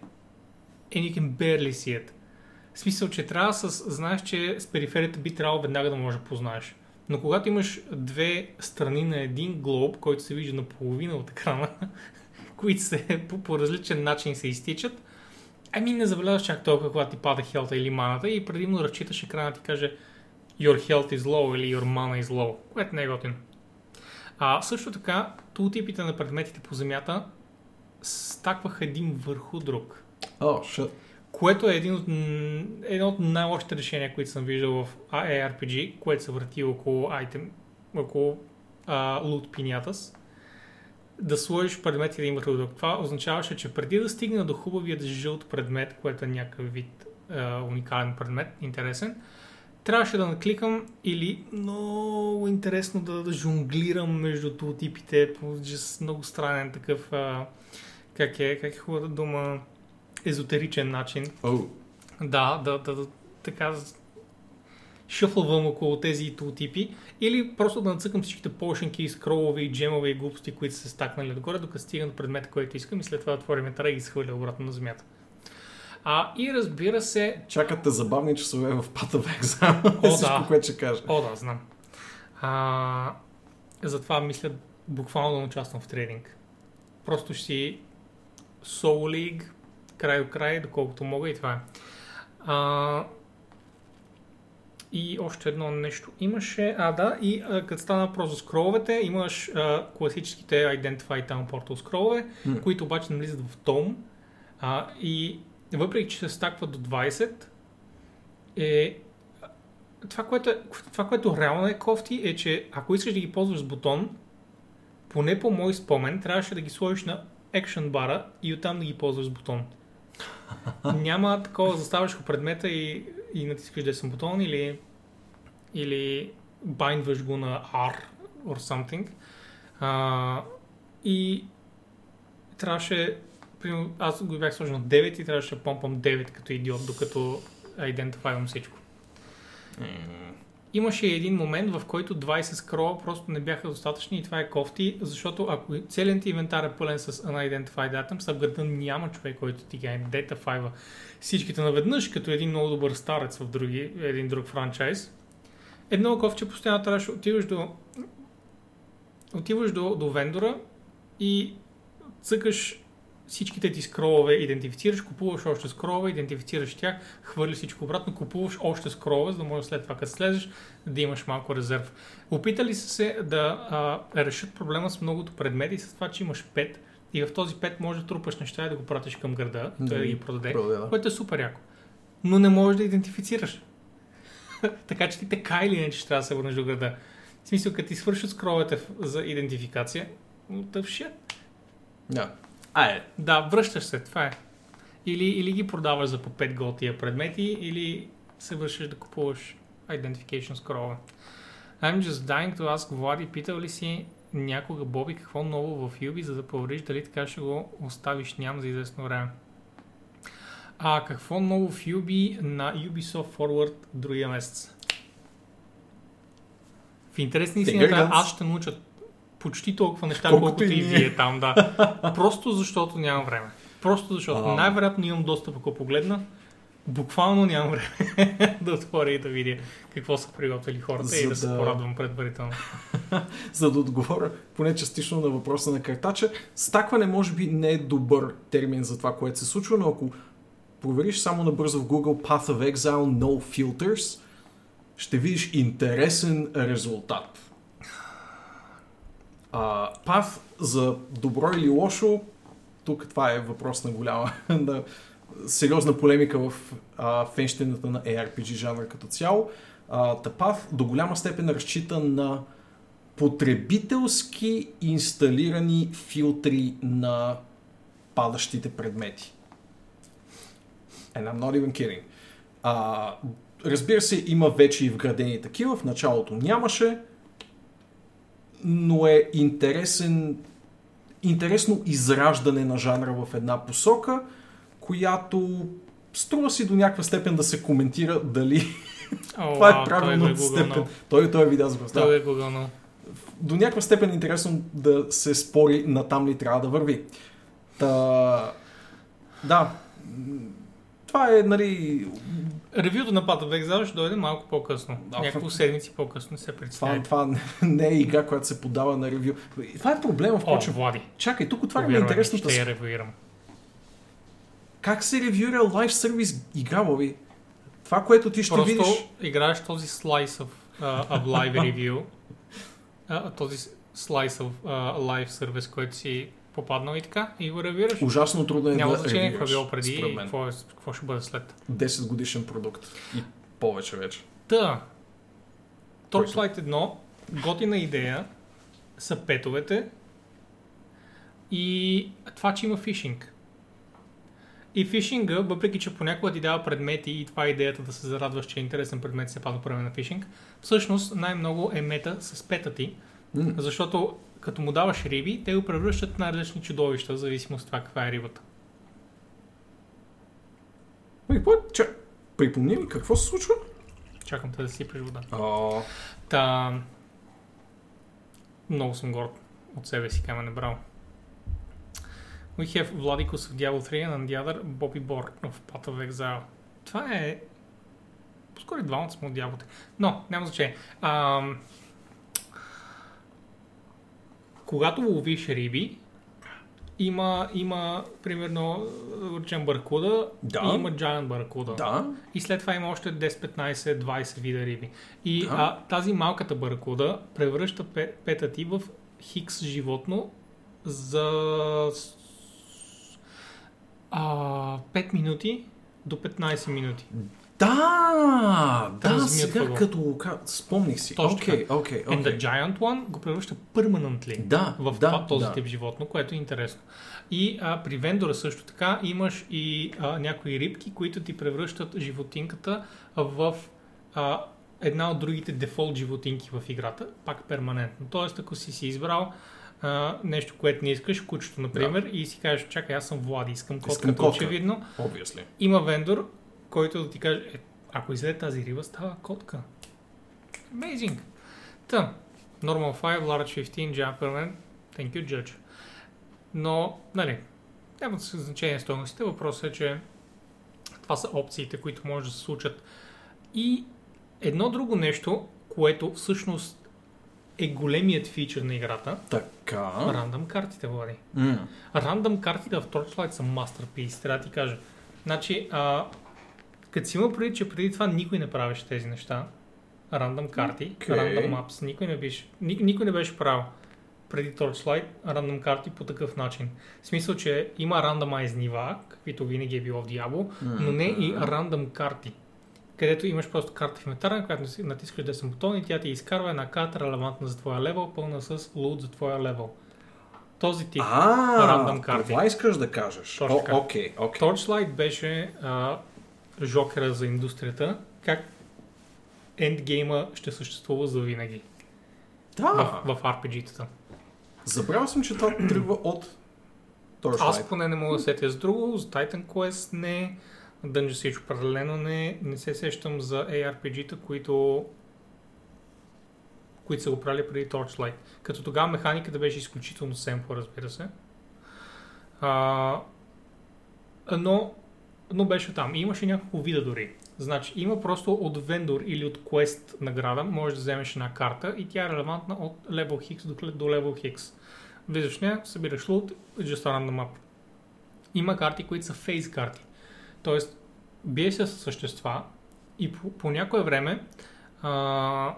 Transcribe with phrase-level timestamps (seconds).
[0.90, 2.10] and you can barely see it.
[2.74, 3.90] В смисъл, че трябва с...
[3.94, 6.74] Знаеш, че с периферията би трябвало веднага да можеш да познаеш.
[7.08, 11.68] Но когато имаш две страни на един глоб, който се вижда наполовина от екрана,
[12.56, 15.02] които се по, по различен начин се изтичат,
[15.72, 19.52] ами не забелязваш чак толкова, когато ти пада хелта или маната и предимно разчиташ екрана
[19.52, 19.96] ти каже
[20.60, 23.34] Your health is low или Your mana is low, което не е готино.
[24.38, 27.24] А, също така, тултипите на предметите по земята
[28.02, 30.04] стакваха един върху друг.
[30.40, 30.90] О, shit.
[31.38, 32.08] Което е един от,
[32.88, 37.50] едно от най-лошите решения, които съм виждал в ARPG, което се върти около айтем,
[37.96, 38.38] около
[38.86, 40.14] а, лут пинятас.
[41.20, 42.70] Да сложиш предмети да има друг.
[42.76, 47.62] Това означаваше, че преди да стигна до хубавият жълт предмет, което е някакъв вид а,
[47.62, 49.16] уникален предмет, интересен,
[49.84, 55.56] трябваше да накликам или много интересно да, жонглирам между тултипите по
[56.00, 57.46] много странен такъв а,
[58.16, 59.60] как е, как е хубава дума
[60.24, 61.26] езотеричен начин.
[61.42, 61.58] О,
[62.20, 63.06] Да, да, да, да
[63.42, 63.74] така
[65.08, 70.52] шъфълвам около тези тултипи или просто да нацъкам всичките пошенки, скролове и джемове и глупости,
[70.52, 73.90] които са стакнали отгоре, докато стигна до предмета, който искам и след това отворя метара
[73.90, 75.04] и ги изхвърля обратно на земята.
[76.04, 80.06] А, и разбира се, чакате забавни часове в Path of Exile.
[80.06, 80.46] О, Всичко, да.
[80.46, 81.02] което ще кажа.
[81.08, 81.60] О, да, знам.
[82.40, 83.14] А,
[83.82, 84.50] затова мисля
[84.88, 86.36] буквално да участвам в трейдинг.
[87.04, 87.78] Просто ще си
[88.64, 89.42] Soul League,
[89.98, 91.56] край до край, доколкото мога и това е.
[92.46, 93.04] А,
[94.92, 96.74] и още едно нещо имаше.
[96.78, 101.74] А, да, и а, като стана въпрос за скроловете, имаш а, класическите Identify Town Portal
[101.74, 102.60] скролове, М.
[102.60, 103.96] които обаче не влизат в том.
[104.60, 105.38] А, и
[105.72, 107.44] въпреки, че се стакват до 20,
[108.56, 108.98] е
[110.08, 110.58] това което, е,
[110.92, 114.16] това, което реално е кофти, е, че ако искаш да ги ползваш с бутон,
[115.08, 117.22] поне по мой спомен, трябваше да ги сложиш на
[117.54, 119.64] Action бара и оттам да ги ползваш с бутон.
[120.94, 124.78] Няма такова, заставаш го предмета и, и натискаш десен бутон или,
[125.74, 126.32] или
[126.62, 127.94] байндваш го на R
[128.46, 129.08] or something.
[129.80, 130.42] А,
[131.04, 131.44] и
[132.58, 133.18] трябваше,
[133.60, 137.42] примерно, аз го бях сложил на 9 и трябваше да помпам 9 като идиот, докато
[137.86, 138.78] идентифайвам всичко.
[140.74, 144.98] Имаше един момент, в който 20 скрола просто не бяха достатъчни и това е кофти,
[145.00, 149.76] защото ако целият ти инвентар е пълен с unidentified items, а няма човек, който ти
[149.76, 150.72] ги дата файва
[151.20, 155.12] всичките наведнъж, като един много добър старец в други, един друг франчайз,
[155.90, 157.68] едно кофче постоянно трябваше отиваш до
[159.34, 160.58] отиваш до, до вендора
[161.20, 161.54] и
[162.22, 162.83] цъкаш
[163.26, 169.32] всичките ти скролове, идентифицираш, купуваш още скролове, идентифицираш тях, хвърли всичко обратно, купуваш още скролове,
[169.32, 170.48] за да може след това, като слезеш,
[170.86, 171.92] да имаш малко резерв.
[172.30, 176.76] Опитали са се да а, решат проблема с многото предмети, с това, че имаш 5
[177.14, 179.88] и в този 5 може да трупаш неща и да го пратиш към града, и
[179.88, 180.86] той да ги продаде, да.
[180.88, 181.60] което е супер яко.
[182.24, 183.62] Но не можеш да идентифицираш.
[184.86, 186.94] така че ти така или иначе ще трябва да се върнеш до града.
[187.44, 190.08] В смисъл, като ти свършат скроловете в- за идентификация,
[190.72, 191.10] тъвше.
[192.10, 192.32] Да.
[192.74, 193.04] А, е.
[193.18, 194.30] Да, връщаш се, това е.
[195.06, 198.08] Или, или ги продаваш за по 5 гол тия предмети, или
[198.38, 199.56] се вършиш да купуваш
[199.88, 200.96] Identification скролове.
[201.82, 206.22] I'm just dying to ask, Влади, питал ли си някога Боби какво ново в Юби,
[206.22, 209.28] за да провериш дали така ще го оставиш ням за известно време?
[210.78, 214.74] А какво ново в Юби на Ubisoft Forward другия месец?
[217.12, 218.74] В интерес на истината, аз ще науча
[219.44, 221.54] почти толкова неща, Колкото колкото, и и вие там, да.
[222.14, 223.46] Просто защото нямам време.
[223.82, 224.54] Просто защото А.
[224.54, 226.20] най-вероятно имам достъп, ако погледна.
[226.86, 229.56] Буквално нямам време да отворя и да видя
[229.94, 232.52] какво са приготвили хората и За да се да- порадвам предварително.
[233.52, 238.34] За да отговоря поне частично на въпроса на картача, стакване може би не е добър
[238.50, 240.10] термин за това, което се случва, но ако
[240.80, 244.20] провериш само набързо в Google Path of Exile No Filters,
[244.96, 247.43] ще видиш интересен резултат.
[249.56, 252.20] А, Path за добро или лошо,
[252.84, 254.82] тук това е въпрос на голяма, на
[255.46, 256.52] сериозна полемика в
[257.34, 259.50] фенщината на ARPG жанра като цяло.
[259.88, 262.42] А, та Path до голяма степен разчита на
[263.16, 267.36] потребителски инсталирани филтри на
[268.14, 269.34] падащите предмети.
[271.14, 272.00] And I'm not even kidding.
[272.62, 273.16] А,
[273.66, 276.98] разбира се, има вече и вградени такива, в началото нямаше,
[278.64, 280.36] но е интересен,
[281.22, 284.20] интересно израждане на жанра в една посока,
[284.80, 285.66] която
[286.12, 288.66] струва си до някаква степен да се коментира дали
[289.38, 290.84] О, това е правилната е степен.
[291.08, 291.92] Той, той е видео за да.
[291.92, 292.68] Той е гугълнал.
[293.40, 297.02] До някаква степен е интересно да се спори на там ли трябва да върви.
[297.78, 298.52] Та...
[299.44, 299.70] Да.
[301.06, 302.06] Това е, нали...
[302.76, 304.96] Ревюто на of Exile ще дойде малко по-късно.
[305.06, 307.02] Да, Няколко седмици по-късно се Това, представя.
[307.02, 307.28] това
[307.62, 309.32] не е игра, която се подава на ревю.
[309.78, 310.72] Това е проблема, О, впрочем.
[310.72, 312.50] Влади, Чакай, тук повярвай ми, интересната...
[312.50, 313.08] ще я ревюирам.
[314.80, 317.14] Как се ревюира лайв сервис игра, Боби?
[317.84, 318.86] Това, което ти ще Просто видиш...
[319.20, 320.46] играеш този slice of,
[320.80, 322.02] uh, of live review,
[323.10, 323.56] uh, този
[323.96, 328.02] slice of uh, live сервис, който си попаднал и така, и го ревюираш.
[328.02, 331.06] Ужасно трудно е Няма да значение какво е било преди и какво, е, какво ще
[331.06, 331.54] бъде след.
[331.72, 332.86] 10 годишен продукт.
[333.16, 333.22] И
[333.60, 334.24] повече вече.
[334.48, 334.82] Та,
[336.12, 336.32] Който?
[336.32, 336.90] Torchlight 1,
[337.44, 338.24] готина идея
[338.98, 339.88] са петовете
[341.50, 343.30] и това, че има фишинг.
[344.74, 348.46] И фишинга, въпреки че понякога ти дава предмети и това е идеята да се зарадваш,
[348.46, 350.26] че е интересен предмет се пада по време на фишинг,
[350.60, 352.94] всъщност най-много е мета с пета ти,
[353.34, 353.52] М.
[353.56, 357.80] защото като му даваш риби, те го превръщат в най-различни чудовища, в зависимост от това
[357.80, 358.40] каква е рибата.
[361.30, 361.52] Ой, какво?
[361.72, 361.84] Ча...
[362.36, 363.54] Припомни ми, какво се случва?
[364.24, 365.20] Чакам те да си сипеш вода.
[365.32, 365.82] О,
[366.28, 366.72] Та...
[368.70, 369.40] Много съм горд
[369.76, 370.76] от себе си, каме набрал.
[372.58, 376.40] We have Vladikos of Diablo 3 and the other Bobby Borg of Path of Exile.
[376.84, 377.40] Това е...
[378.54, 379.62] По-скоро двамата сме от 3.
[379.98, 380.76] Но, няма значение.
[381.02, 381.58] Ам...
[384.66, 385.98] Когато ловиш риби,
[386.98, 388.86] има, има примерно,
[389.40, 390.60] речем, баркуда Да.
[390.64, 391.74] и има giant баркуда.
[391.74, 392.06] да.
[392.34, 394.90] И след това има още 10, 15, 20 вида риби.
[395.24, 395.52] И Да.
[395.52, 398.82] а, тази малката баркуда превръща пе, пета ти в
[399.20, 400.30] хикс животно
[400.84, 401.30] за
[404.10, 404.22] а,
[404.92, 405.64] 5 минути
[406.06, 407.06] до 15 минути.
[407.58, 409.74] Да, да, Размият сега въгъл.
[409.74, 411.14] като спомних си.
[411.14, 415.44] Точно Окей, окей, And the giant one го превръща permanently Да, в да, това, този
[415.44, 415.52] да.
[415.52, 416.80] тип животно, което е интересно.
[417.30, 422.84] И а, при вендора също така имаш и а, някои рибки, които ти превръщат животинката
[423.16, 423.54] в
[424.14, 424.44] а,
[424.80, 428.06] една от другите дефолт животинки в играта, пак перманентно.
[428.10, 429.32] Тоест, ако си си избрал
[429.82, 433.80] а, нещо, което не искаш, кучето, например, и си кажеш, чакай, аз съм Влади, искам
[433.80, 435.42] котката, очевидно, Obviously.
[435.60, 436.30] има вендор,
[436.74, 437.58] който да ти каже, е,
[437.92, 439.60] ако излезе тази риба, става котка.
[440.74, 441.18] Amazing.
[441.88, 442.14] Та,
[442.62, 444.50] Normal 5, Large 15, Jumperman,
[444.96, 445.54] thank you, Judge.
[446.54, 447.38] Но, нали,
[448.00, 449.24] няма значение стоеностите.
[449.24, 450.00] Въпросът е, че
[451.02, 452.82] това са опциите, които може да се случат.
[453.54, 453.84] И
[454.40, 456.88] едно друго нещо, което всъщност
[457.58, 459.92] е големият фичър на играта, Така.
[460.14, 461.14] рандъм картите, Влади.
[461.94, 464.78] Рандъм картите в Torchlight са masterpiece, трябва да ти кажа.
[465.24, 466.06] Значи, а,
[466.94, 469.46] като си има преди, че преди това никой не правеше тези неща,
[470.12, 471.16] рандъм карти, Окей.
[471.16, 473.64] рандъм мапс, никой не беше, ник, никой не беше правил
[474.28, 476.70] преди Torchlight рандъм карти по такъв начин.
[477.02, 481.34] В смисъл, че има рандомайз нива, каквито винаги е било в Diablo, но не и
[481.40, 482.32] рандъм карти.
[482.96, 486.70] Където имаш просто карта в инвентара, която натискаш 10 бутона и тя ти изкарва една
[486.70, 489.70] карта релевантна за твоя левел, пълна с лут за твоя левел.
[490.58, 491.02] Този тип.
[491.58, 492.28] Рандъм карти.
[492.28, 493.40] това искаш да кажеш.
[493.40, 494.40] Окей, окей.
[494.40, 495.98] Torchlight беше а,
[496.62, 498.44] жокера за индустрията, как
[499.58, 501.62] ендгейма ще съществува за винаги
[502.56, 503.86] Да, в, в RPG-тата.
[504.64, 506.36] забравял съм, че това тръгва от
[507.22, 507.48] Torchlight.
[507.48, 510.38] Аз поне не мога да сетя с друго, за Titan Quest не,
[510.86, 514.84] Dungeon Siege определено не, не се сещам за ARPG-та, които
[516.84, 518.14] които са го правили преди Torchlight.
[518.42, 521.08] Като тогава механиката беше изключително семпла, разбира се.
[522.40, 523.00] А,
[524.30, 524.74] но,
[525.32, 525.94] но беше там.
[525.94, 527.12] И имаше няколко вида дори.
[527.38, 531.88] Значи има просто от вендор или от квест награда, можеш да вземеш една карта и
[531.88, 534.54] тя е релевантна от level X до, до level X.
[535.08, 537.28] Влизаш нея, събираш лут, just random map.
[538.34, 539.84] Има карти, които са фейз карти.
[540.42, 540.78] Тоест,
[541.24, 542.42] бие се с същества
[542.98, 544.24] и по, по някое време
[544.82, 545.54] а,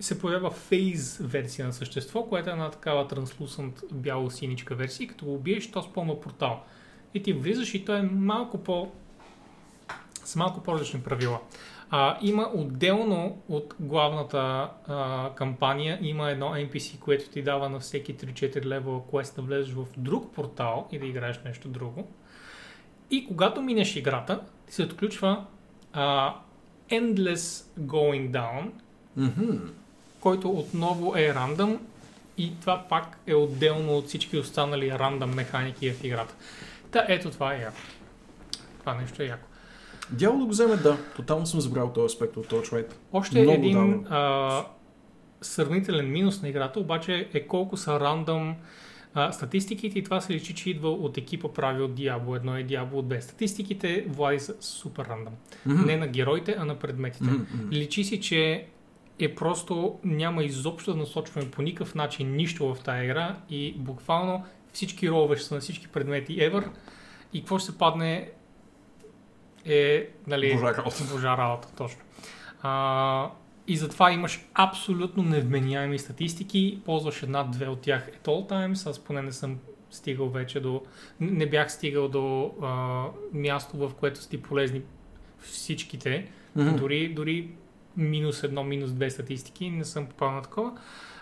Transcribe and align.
се 0.00 0.18
появява 0.18 0.50
фейз 0.50 1.18
версия 1.18 1.66
на 1.66 1.72
същество, 1.72 2.24
което 2.24 2.48
е 2.48 2.52
една 2.52 2.70
такава 2.70 3.08
транслусант 3.08 3.80
бяло-синичка 3.92 4.74
версия 4.74 5.04
и 5.04 5.08
като 5.08 5.24
го 5.24 5.34
убиеш, 5.34 5.70
то 5.70 5.82
спомня 5.82 6.20
портал. 6.20 6.62
И 7.14 7.22
ти 7.22 7.32
влизаш 7.32 7.74
и 7.74 7.84
той 7.84 7.98
е 7.98 8.02
малко 8.02 8.58
по... 8.58 8.88
с 10.24 10.36
малко 10.36 10.62
по-различни 10.62 11.02
правила. 11.02 11.40
А, 11.90 12.18
има 12.22 12.50
отделно 12.54 13.38
от 13.48 13.74
главната 13.80 14.70
а, 14.88 15.30
кампания, 15.34 15.98
има 16.02 16.30
едно 16.30 16.46
NPC, 16.46 16.98
което 16.98 17.28
ти 17.30 17.42
дава 17.42 17.68
на 17.68 17.80
всеки 17.80 18.16
3-4 18.16 18.64
левела 18.64 19.02
квест 19.08 19.36
да 19.36 19.42
влезеш 19.42 19.72
в 19.74 19.84
друг 19.96 20.34
портал 20.34 20.88
и 20.92 20.98
да 20.98 21.06
играеш 21.06 21.40
нещо 21.44 21.68
друго. 21.68 22.08
И 23.10 23.26
когато 23.26 23.62
минеш 23.62 23.96
играта, 23.96 24.40
ти 24.66 24.74
се 24.74 24.82
отключва 24.82 25.44
а, 25.92 26.34
Endless 26.90 27.64
Going 27.80 28.30
Down, 28.30 28.70
Мгм. 29.16 29.56
който 30.20 30.50
отново 30.50 31.16
е 31.16 31.34
рандъм 31.34 31.78
и 32.38 32.52
това 32.60 32.84
пак 32.88 33.18
е 33.26 33.34
отделно 33.34 33.96
от 33.96 34.06
всички 34.06 34.38
останали 34.38 34.90
рандъм 34.90 35.34
механики 35.34 35.90
в 35.90 36.04
играта. 36.04 36.34
Та 36.94 37.04
ето 37.08 37.30
това 37.30 37.54
е 37.54 37.60
яко. 37.60 37.76
Това 38.80 38.94
нещо 38.94 39.22
е 39.22 39.26
яко. 39.26 39.48
Дявол 40.10 40.38
да 40.38 40.44
го 40.44 40.50
вземе, 40.50 40.76
да. 40.76 40.98
Тотално 41.16 41.46
съм 41.46 41.60
забрал 41.60 41.92
този 41.92 42.06
аспект 42.06 42.36
от 42.36 42.46
Torchlight. 42.46 42.92
Още 43.12 43.42
Много 43.42 43.52
един 43.52 44.06
а, 44.10 44.64
сравнителен 45.40 46.12
минус 46.12 46.42
на 46.42 46.48
играта, 46.48 46.80
обаче 46.80 47.28
е 47.34 47.46
колко 47.46 47.76
са 47.76 48.00
рандъм 48.00 48.56
а, 49.14 49.32
статистиките 49.32 49.98
и 49.98 50.04
това 50.04 50.20
се 50.20 50.32
личи, 50.32 50.54
че 50.54 50.70
идва 50.70 50.90
от 50.90 51.18
екипа 51.18 51.48
прави 51.48 51.82
от 51.82 51.98
Diablo 51.98 52.40
1 52.40 52.60
и 52.60 52.66
Diablo 52.66 53.02
2. 53.02 53.20
Статистиките, 53.20 54.06
Влади, 54.08 54.40
са 54.40 54.54
супер 54.60 55.04
рандъм. 55.04 55.34
Мгм. 55.66 55.86
Не 55.86 55.96
на 55.96 56.06
героите, 56.06 56.56
а 56.58 56.64
на 56.64 56.78
предметите. 56.78 57.24
Мгм. 57.24 57.70
Личи 57.72 58.04
си, 58.04 58.20
че 58.20 58.66
е 59.18 59.34
просто 59.34 59.98
няма 60.04 60.44
изобщо 60.44 60.92
да 60.92 60.98
насочваме 60.98 61.50
по 61.50 61.62
никакъв 61.62 61.94
начин 61.94 62.36
нищо 62.36 62.74
в 62.74 62.80
тази 62.80 63.04
игра 63.04 63.36
и 63.50 63.74
буквално 63.78 64.44
всички 64.74 65.10
ролове 65.10 65.36
ще 65.36 65.46
са 65.46 65.54
на 65.54 65.60
всички 65.60 65.88
предмети 65.88 66.38
ever 66.38 66.68
и 67.32 67.40
какво 67.40 67.58
ще 67.58 67.72
се 67.72 67.78
падне 67.78 68.30
е 69.64 70.08
нали, 70.26 70.52
Божа 70.52 70.74
работа. 70.76 71.04
Божа 71.12 71.36
работа, 71.36 71.68
точно. 71.76 72.00
А, 72.62 73.30
и 73.66 73.76
затова 73.76 74.12
имаш 74.12 74.46
абсолютно 74.54 75.22
невменяеми 75.22 75.98
статистики, 75.98 76.80
ползваш 76.84 77.22
една-две 77.22 77.68
от 77.68 77.80
тях 77.80 78.08
at 78.08 78.26
all 78.26 78.50
times, 78.50 78.90
аз 78.90 78.98
поне 78.98 79.22
не 79.22 79.32
съм 79.32 79.58
стигал 79.90 80.28
вече 80.28 80.60
до... 80.60 80.82
Не 81.20 81.46
бях 81.46 81.72
стигал 81.72 82.08
до 82.08 82.54
а, 82.62 83.04
място, 83.32 83.76
в 83.76 83.94
което 83.94 84.22
са 84.22 84.28
ти 84.28 84.42
полезни 84.42 84.82
всичките, 85.40 86.30
Мгм. 86.56 86.76
дори, 86.76 87.14
дори 87.14 87.50
минус 87.96 88.42
едно, 88.42 88.64
минус 88.64 88.92
две 88.92 89.10
статистики, 89.10 89.70
не 89.70 89.84
съм 89.84 90.06
попал 90.06 90.30
на 90.30 90.42
такова. 90.42 90.72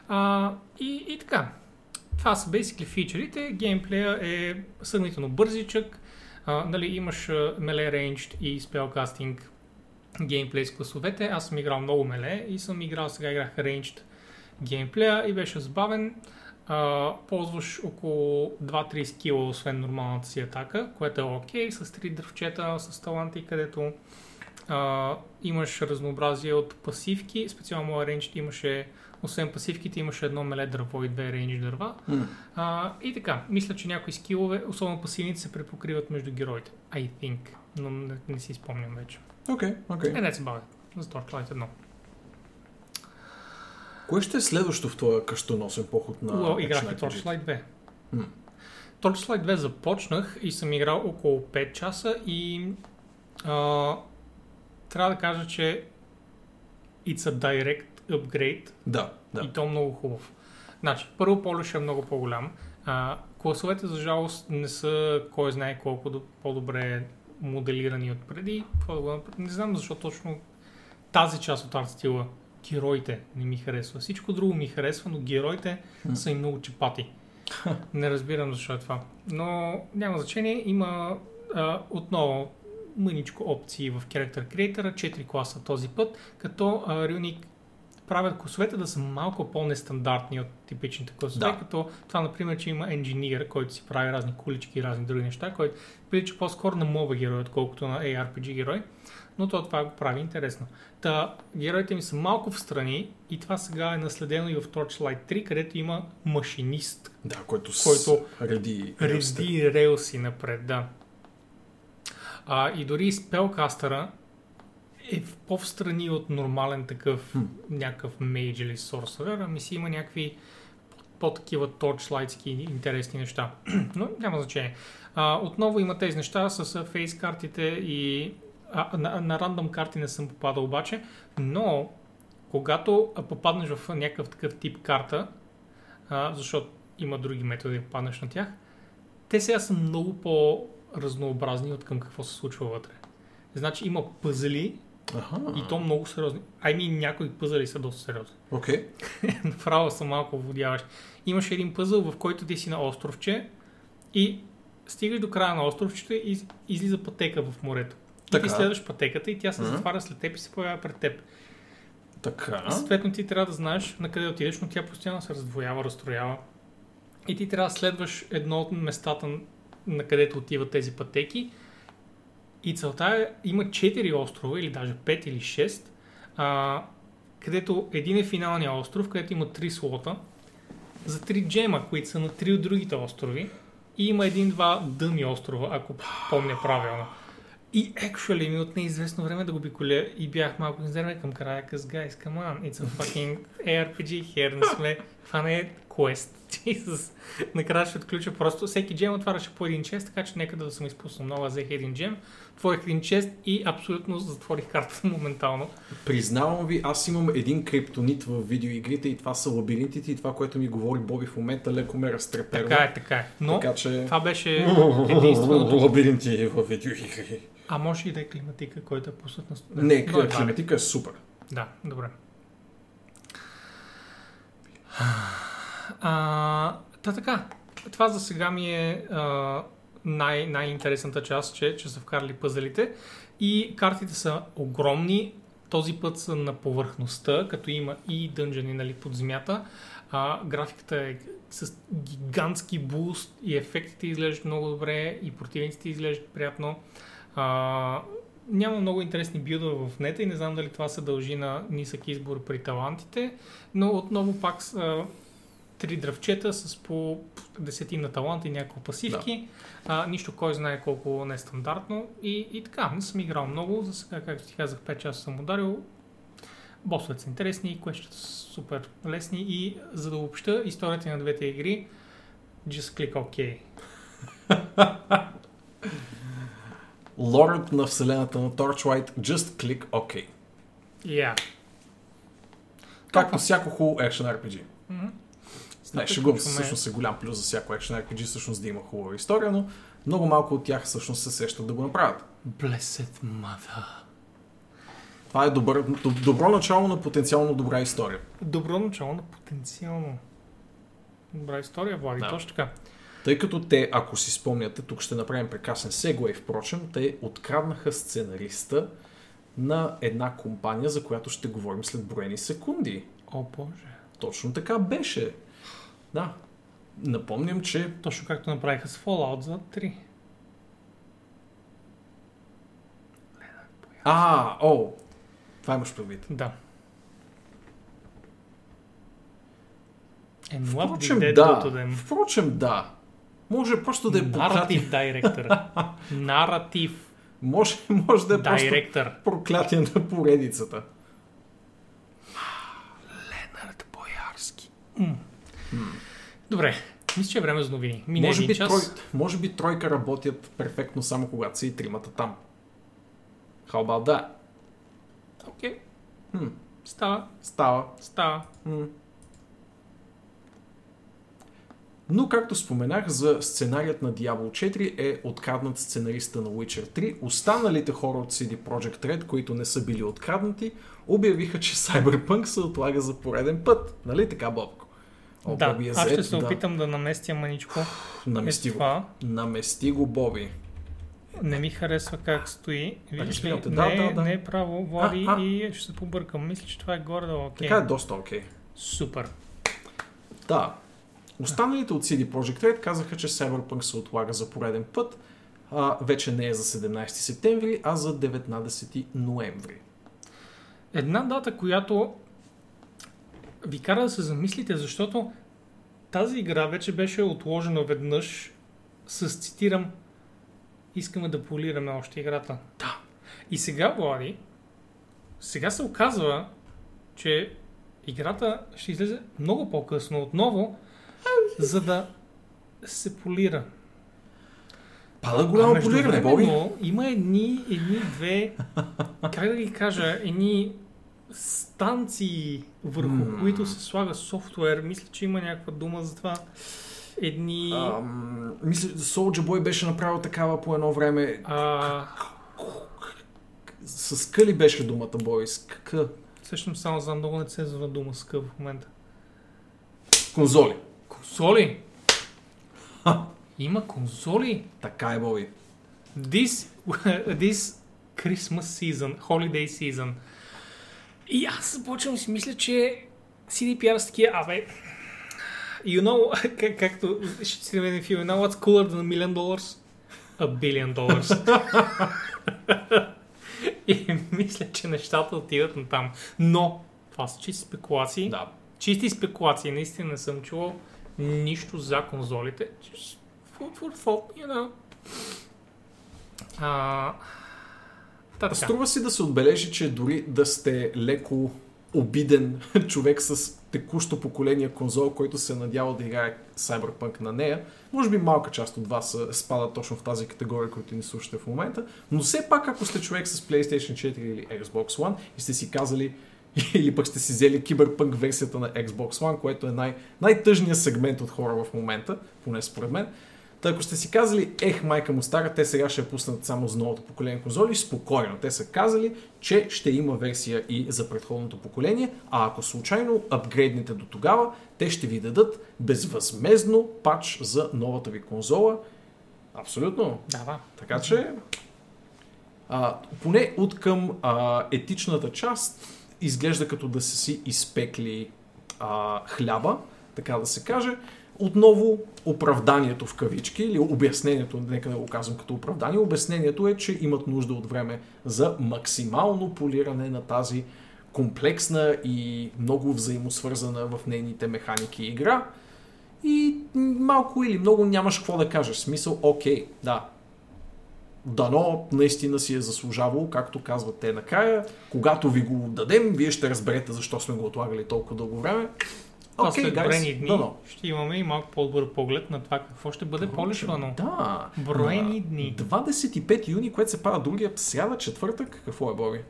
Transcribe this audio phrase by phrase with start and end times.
[0.08, 1.52] А, и, и така.
[2.18, 3.52] Това са basically фичерите.
[3.52, 6.00] Геймплея е сравнително бързичък.
[6.46, 7.26] А, нали, имаш
[7.60, 9.40] melee ranged и spellcasting
[10.22, 11.24] геймплей с класовете.
[11.24, 14.00] Аз съм играл много меле и съм играл, сега играх ranged
[14.62, 16.14] геймплея и беше забавен.
[16.66, 22.78] А, ползваш около 2-3 скила, освен нормалната си атака, което е окей, с 3 дръвчета,
[22.78, 23.92] с таланти, където
[24.68, 27.48] а, имаш разнообразие от пасивки.
[27.48, 28.88] Специално моя рейндж имаше,
[29.22, 31.94] освен пасивките, имаше едно меле дърво и две рейндж дърва.
[32.08, 32.28] М.
[32.56, 36.70] А, и така, мисля, че някои скилове, особено пасивните, се препокриват между героите.
[36.92, 37.38] I think,
[37.78, 39.18] но не, не си спомням вече.
[39.48, 40.10] Окей, окей.
[40.10, 40.60] Е, не се бавя.
[40.98, 41.66] За Torchlight 1.
[44.08, 46.86] Кое ще е следващо в този къщоносен поход на Уау, играх и?
[46.86, 47.60] Torchlight 2.
[48.12, 48.26] М.
[49.00, 52.68] Torchlight 2 започнах и съм играл около 5 часа и
[53.44, 53.96] а,
[54.88, 55.84] трябва да кажа, че
[57.06, 59.52] it's a direct upgrade Да, и да.
[59.52, 60.32] то много хубав.
[60.80, 62.52] Значи, първо полюш е много по-голям.
[62.84, 67.04] А, класовете, за жалост, не са кой знае колко до- по-добре
[67.40, 68.64] моделирани от преди.
[69.38, 70.38] Не знам защо точно
[71.12, 72.26] тази част от арт стила,
[72.64, 74.00] героите не ми харесва.
[74.00, 76.16] Всичко друго ми харесва, но героите М.
[76.16, 77.10] са и много чепати.
[77.94, 79.00] Не разбирам защо е това.
[79.26, 80.62] Но няма значение.
[80.66, 81.18] Има
[81.54, 82.50] а, отново
[82.96, 87.36] мъничко опции в Character Creator, 4 класа този път, като а, Runic
[88.12, 91.58] правят класовете да са малко по-нестандартни от типичните класове, Да.
[91.58, 95.52] като това, например, че има енжинир, който си прави разни кулички и разни други неща,
[95.54, 95.74] който
[96.10, 98.82] прилича по-скоро на моба герой, отколкото на ARPG герой,
[99.38, 100.66] но то това го прави интересно.
[101.00, 105.18] Та, героите ми са малко в страни и това сега е наследено и в Torchlight
[105.28, 107.72] 3, където има машинист, Да, който.
[107.84, 108.94] Който реди...
[109.00, 110.86] Реди релси напред, да.
[112.46, 114.10] А, и дори спелкастъра
[115.10, 117.42] е в по-встрани от нормален такъв Хм.
[117.70, 120.36] някакъв мейдж или сорсърър, ами си има някакви
[121.18, 123.50] по-такива торчлайтски интересни неща.
[123.96, 124.74] Но няма значение.
[125.14, 128.34] А, отново има тези неща с фейс картите и
[128.72, 131.02] а, на, на рандъм карти не съм попадал обаче,
[131.38, 131.90] но
[132.50, 135.28] когато попаднеш в някакъв такъв тип карта,
[136.08, 138.48] а, защото има други методи да попаднеш на тях,
[139.28, 142.92] те сега са много по-разнообразни от към какво се случва вътре.
[143.54, 144.78] Значи има пъзели
[145.14, 145.36] Аха.
[145.56, 146.40] и то много сериозни.
[146.60, 148.34] Ай ми някои пъзели са доста сериозни.
[148.50, 148.86] Окей.
[149.44, 150.88] Направо са малко водяващи.
[151.26, 153.48] Имаш един пъзъл, в който ти си на островче
[154.14, 154.38] и
[154.86, 157.96] стигаш до края на островчето и из- излиза пътека в морето.
[158.28, 158.42] И Така.
[158.42, 159.70] ти следваш пътеката и тя се Мгм.
[159.70, 161.22] затваря след теб и се появява пред теб.
[162.22, 162.64] Така.
[162.68, 166.36] И съответно ти трябва да знаеш на къде отидеш, но тя постоянно се раздвоява, разстроява.
[167.28, 169.28] И ти трябва да следваш едно от местата,
[169.86, 171.50] на където отиват тези пътеки.
[172.64, 175.82] И целта е, има 4 острова, или даже 5 или 6,
[176.36, 176.82] а,
[177.40, 180.16] където един е финалния остров, където има 3 слота,
[181.06, 183.50] за 3 джема, които са на 3 от другите острови.
[183.98, 185.94] И има един-два дъми острова, ако
[186.30, 187.06] помня правилно.
[187.72, 191.66] И actually ми от неизвестно време да го биколя и бях малко изнервен към края,
[191.66, 196.28] къс guys, come on, it's a fucking ARPG here, не сме, това не е quest,
[196.50, 197.12] Jesus.
[197.54, 200.86] Накрая ще отключа просто, всеки джем отваряше по един чест, така че нека да съм
[200.86, 202.16] изпуснал много, взех един джем,
[202.62, 205.70] отворих един чест и абсолютно затворих картата моментално.
[206.06, 210.58] Признавам ви, аз имам един криптонит в видеоигрите и това са лабиринтите и това, което
[210.58, 212.68] ми говори Боби в момента, леко ме разтреперва.
[212.68, 213.26] Така е, така е.
[213.40, 214.04] Но Така че...
[214.04, 214.56] това беше
[215.08, 215.76] единственото.
[215.76, 217.40] Лабиринти в видеоигри.
[217.68, 219.88] А може и да е климатика, който е пуснат на студент.
[219.88, 220.28] Не, Но ли.
[220.28, 221.12] климатика е супер.
[221.52, 222.06] Да, добре.
[226.00, 227.44] А, та така,
[227.92, 229.62] това за сега ми е а,
[230.04, 232.92] най- най-интересната част, че, че са вкарали пъзелите.
[233.40, 235.34] И картите са огромни.
[235.70, 239.64] Този път са на повърхността, като има и дънжени нали, под земята.
[240.10, 241.16] А, графиката е
[241.50, 246.74] с гигантски буст и ефектите изглеждат много добре и противниците изглеждат приятно.
[247.34, 248.02] А,
[248.48, 252.08] няма много интересни билдове в нета и не знам дали това се дължи на нисък
[252.08, 253.34] избор при талантите,
[253.74, 255.04] но отново пак са
[255.82, 257.20] три дръвчета с по
[257.58, 259.48] десетина таланта и няколко пасивки.
[259.86, 262.06] А, нищо кой знае колко нестандартно.
[262.22, 263.82] И, и така, не съм играл много.
[263.82, 265.82] За сега, както ти казах, 5 часа съм ударил.
[266.84, 271.86] Босовете са интересни, квестчета са супер лесни и за да обща историята на двете игри,
[272.68, 273.58] just click OK.
[277.18, 280.26] Лорът на вселената на Torchlight, just click OK.
[281.06, 281.40] Yeah.
[283.12, 284.62] Както всяко хубаво екшен RPG.
[284.90, 285.06] Мгм.
[285.94, 289.14] Не, шегувам се, всъщност е голям плюс за всяко екшен RPG, всъщност да има хубава
[289.14, 289.66] история, но
[290.06, 292.24] много малко от тях всъщност се сещат да го направят.
[292.48, 293.84] Blessed Mother.
[295.28, 298.18] Това е добър, доб- добро начало на потенциално добра история.
[298.42, 300.18] Добро начало на потенциално.
[301.34, 302.28] Добра история, Влади, Да.
[302.28, 302.70] точно така.
[303.24, 308.88] Тъй като те, ако си спомняте, тук ще направим прекрасен сегуей, впрочем, те откраднаха сценариста
[309.58, 313.04] на една компания, за която ще говорим след броени секунди.
[313.32, 313.86] О, Боже.
[314.18, 315.34] Точно така беше.
[316.14, 316.34] Да.
[316.98, 319.94] Напомням, че Точно както направиха с Fallout за 3.
[324.04, 324.92] А, о,
[325.62, 326.26] това имаш предвид.
[326.30, 326.52] Да.
[330.44, 331.62] And what Впрочем, да.
[331.64, 331.96] them?
[331.96, 332.90] Впрочем, да.
[333.50, 334.22] Може просто да е.
[334.22, 335.44] Наратив директор.
[336.10, 339.10] Наратив Може, може да е просто директор.
[339.24, 340.82] проклятие на поредицата.
[343.30, 344.70] Ленард Боярски.
[346.52, 346.74] Добре,
[347.16, 348.04] мисля, че е време за новини.
[348.08, 348.68] Мине Може би, час.
[348.68, 348.80] трой,
[349.14, 352.34] може би тройка работят перфектно само когато са и тримата там.
[353.68, 354.26] How about that?
[355.48, 355.78] Окей,
[356.36, 356.46] Хм,
[356.84, 357.84] става, става.
[358.00, 358.42] става.
[358.64, 358.86] М.
[362.10, 367.16] Но, както споменах, за сценарият на Diablo 4 е откраднат сценариста на Witcher 3.
[367.22, 370.72] Останалите хора от CD Projekt Red, които не са били откраднати,
[371.06, 374.00] обявиха, че Cyberpunk се отлага за пореден път.
[374.06, 374.81] Нали така, Бобко?
[375.44, 377.80] О, да, Боби е аз ще се опитам да наместя маничко.
[378.26, 378.74] Намести Е го.
[378.74, 379.04] това.
[379.22, 380.50] Намести го, Боби.
[381.42, 382.96] Не ми харесва как стои.
[383.12, 383.50] Виждаш ли?
[383.50, 383.68] разбирам те.
[383.68, 384.22] Не, Да, е- да, да.
[384.22, 385.42] не е право, Влади, А, а.
[385.42, 386.48] и ще се побъркам.
[386.48, 387.68] Мисля, че това е горе-долу окей.
[387.68, 388.42] Така е доста окей.
[388.74, 389.28] Супер.
[390.48, 390.74] Да.
[391.40, 395.18] Останалите от CD Projekt Red казаха, че Cyberpunk се отлага за пореден път.
[395.70, 399.74] А, вече не е за 17 септември, а за 19 ноември.
[400.94, 402.14] Една дата, която
[403.66, 405.32] ви кара да се замислите, защото
[406.10, 408.52] тази игра вече беше отложена веднъж
[409.06, 409.90] с цитирам
[410.96, 412.58] искаме да полираме още играта.
[412.78, 412.98] Да.
[413.50, 414.36] И сега, Влади,
[415.40, 416.48] сега се оказва,
[417.14, 417.52] че
[418.06, 420.78] играта ще излезе много по-късно отново,
[421.58, 422.08] за да
[422.84, 423.64] се полира.
[425.20, 426.50] Пада голямо полиране, Боби.
[426.80, 428.54] има едни, едни две,
[429.22, 430.72] как да ги кажа, едни
[431.32, 433.40] станции, върху М.
[433.40, 434.80] които се слага софтуер.
[434.80, 436.34] Мисля, че има някаква дума за това.
[437.22, 437.72] Едни...
[437.72, 441.40] Ам, мисля, Soulja Boy беше направил такава по едно време.
[441.44, 442.06] А,
[443.86, 445.46] С къли беше думата, Бой?
[445.46, 445.94] С к.
[446.42, 448.88] всъщност само знам много нецензурна дума с къв в момента.
[450.34, 450.76] Конзоли.
[451.08, 451.80] Консоли!
[453.04, 453.24] Ха.
[453.58, 454.64] Има конзоли!
[454.80, 455.48] Така е, Боби.
[456.18, 456.68] This,
[457.28, 457.76] this
[458.16, 458.60] Christmas
[458.92, 460.12] season, holiday season.
[461.28, 463.04] И аз започвам си мисля, че
[463.50, 464.66] CDPR са такива, абе,
[465.86, 469.34] you know, как, както ще си един филм, you know what's cooler than a million
[469.34, 469.78] dollars?
[470.38, 471.28] A billion dollars.
[473.88, 476.10] И мисля, че нещата отиват на там.
[476.38, 478.30] Но, това са чисти спекулации.
[478.30, 478.46] Да.
[478.78, 480.80] Чисти спекулации, наистина не съм чувал
[481.18, 482.68] нищо за конзолите.
[482.82, 483.16] Just
[483.58, 484.70] food for thought, you know.
[486.60, 487.14] А,
[488.42, 488.66] та, така.
[488.66, 491.50] Струва си да се отбележи, че дори да сте леко
[491.94, 498.10] обиден човек с текущо поколение конзол, който се надява да играе Cyberpunk на нея, може
[498.10, 501.46] би малка част от вас а, спадат точно в тази категория, които ни слушате в
[501.46, 505.54] момента, но все пак ако сте човек с PlayStation 4 или Xbox One и сте
[505.54, 506.14] си казали
[506.74, 511.20] или пък сте си взели киберпънк версията на Xbox One, което е най- най-тъжният сегмент
[511.20, 513.06] от хора в момента, поне според мен.
[513.62, 516.78] Та ако сте си казали, ех, майка му стара, те сега ще пуснат само за
[516.78, 518.36] новото поколение конзоли, спокойно.
[518.40, 523.94] Те са казали, че ще има версия и за предходното поколение, а ако случайно апгрейднете
[523.94, 528.78] до тогава, те ще ви дадат безвъзмезно пач за новата ви конзола.
[529.54, 530.18] Абсолютно.
[530.28, 530.58] Да.
[530.76, 531.30] Така че,
[532.68, 535.88] а, поне от към а, етичната част,
[536.20, 538.30] изглежда като да са си изпекли
[538.80, 539.78] а, хляба,
[540.14, 540.96] така да се каже.
[541.38, 546.98] Отново оправданието в кавички, или обяснението, нека да го казвам като оправдание, обяснението е, че
[547.00, 550.64] имат нужда от време за максимално полиране на тази
[551.12, 555.46] комплексна и много взаимосвързана в нейните механики игра.
[556.24, 558.76] И малко или много нямаш какво да кажеш.
[558.76, 560.08] Смисъл, окей, да,
[561.24, 564.64] дано наистина си е заслужавало, както казват те накрая.
[564.90, 568.68] Когато ви го дадем, вие ще разберете защо сме го отлагали толкова дълго време.
[569.38, 570.56] А Окей, след броени дни дано.
[570.68, 573.94] ще имаме и малко по-добър поглед на това какво ще бъде полишвано.
[573.96, 574.50] Да.
[574.58, 575.56] Броени дни.
[575.56, 578.62] 25 юни, което се пада другия сряда, четвъртък.
[578.64, 579.20] Какво е, Боби?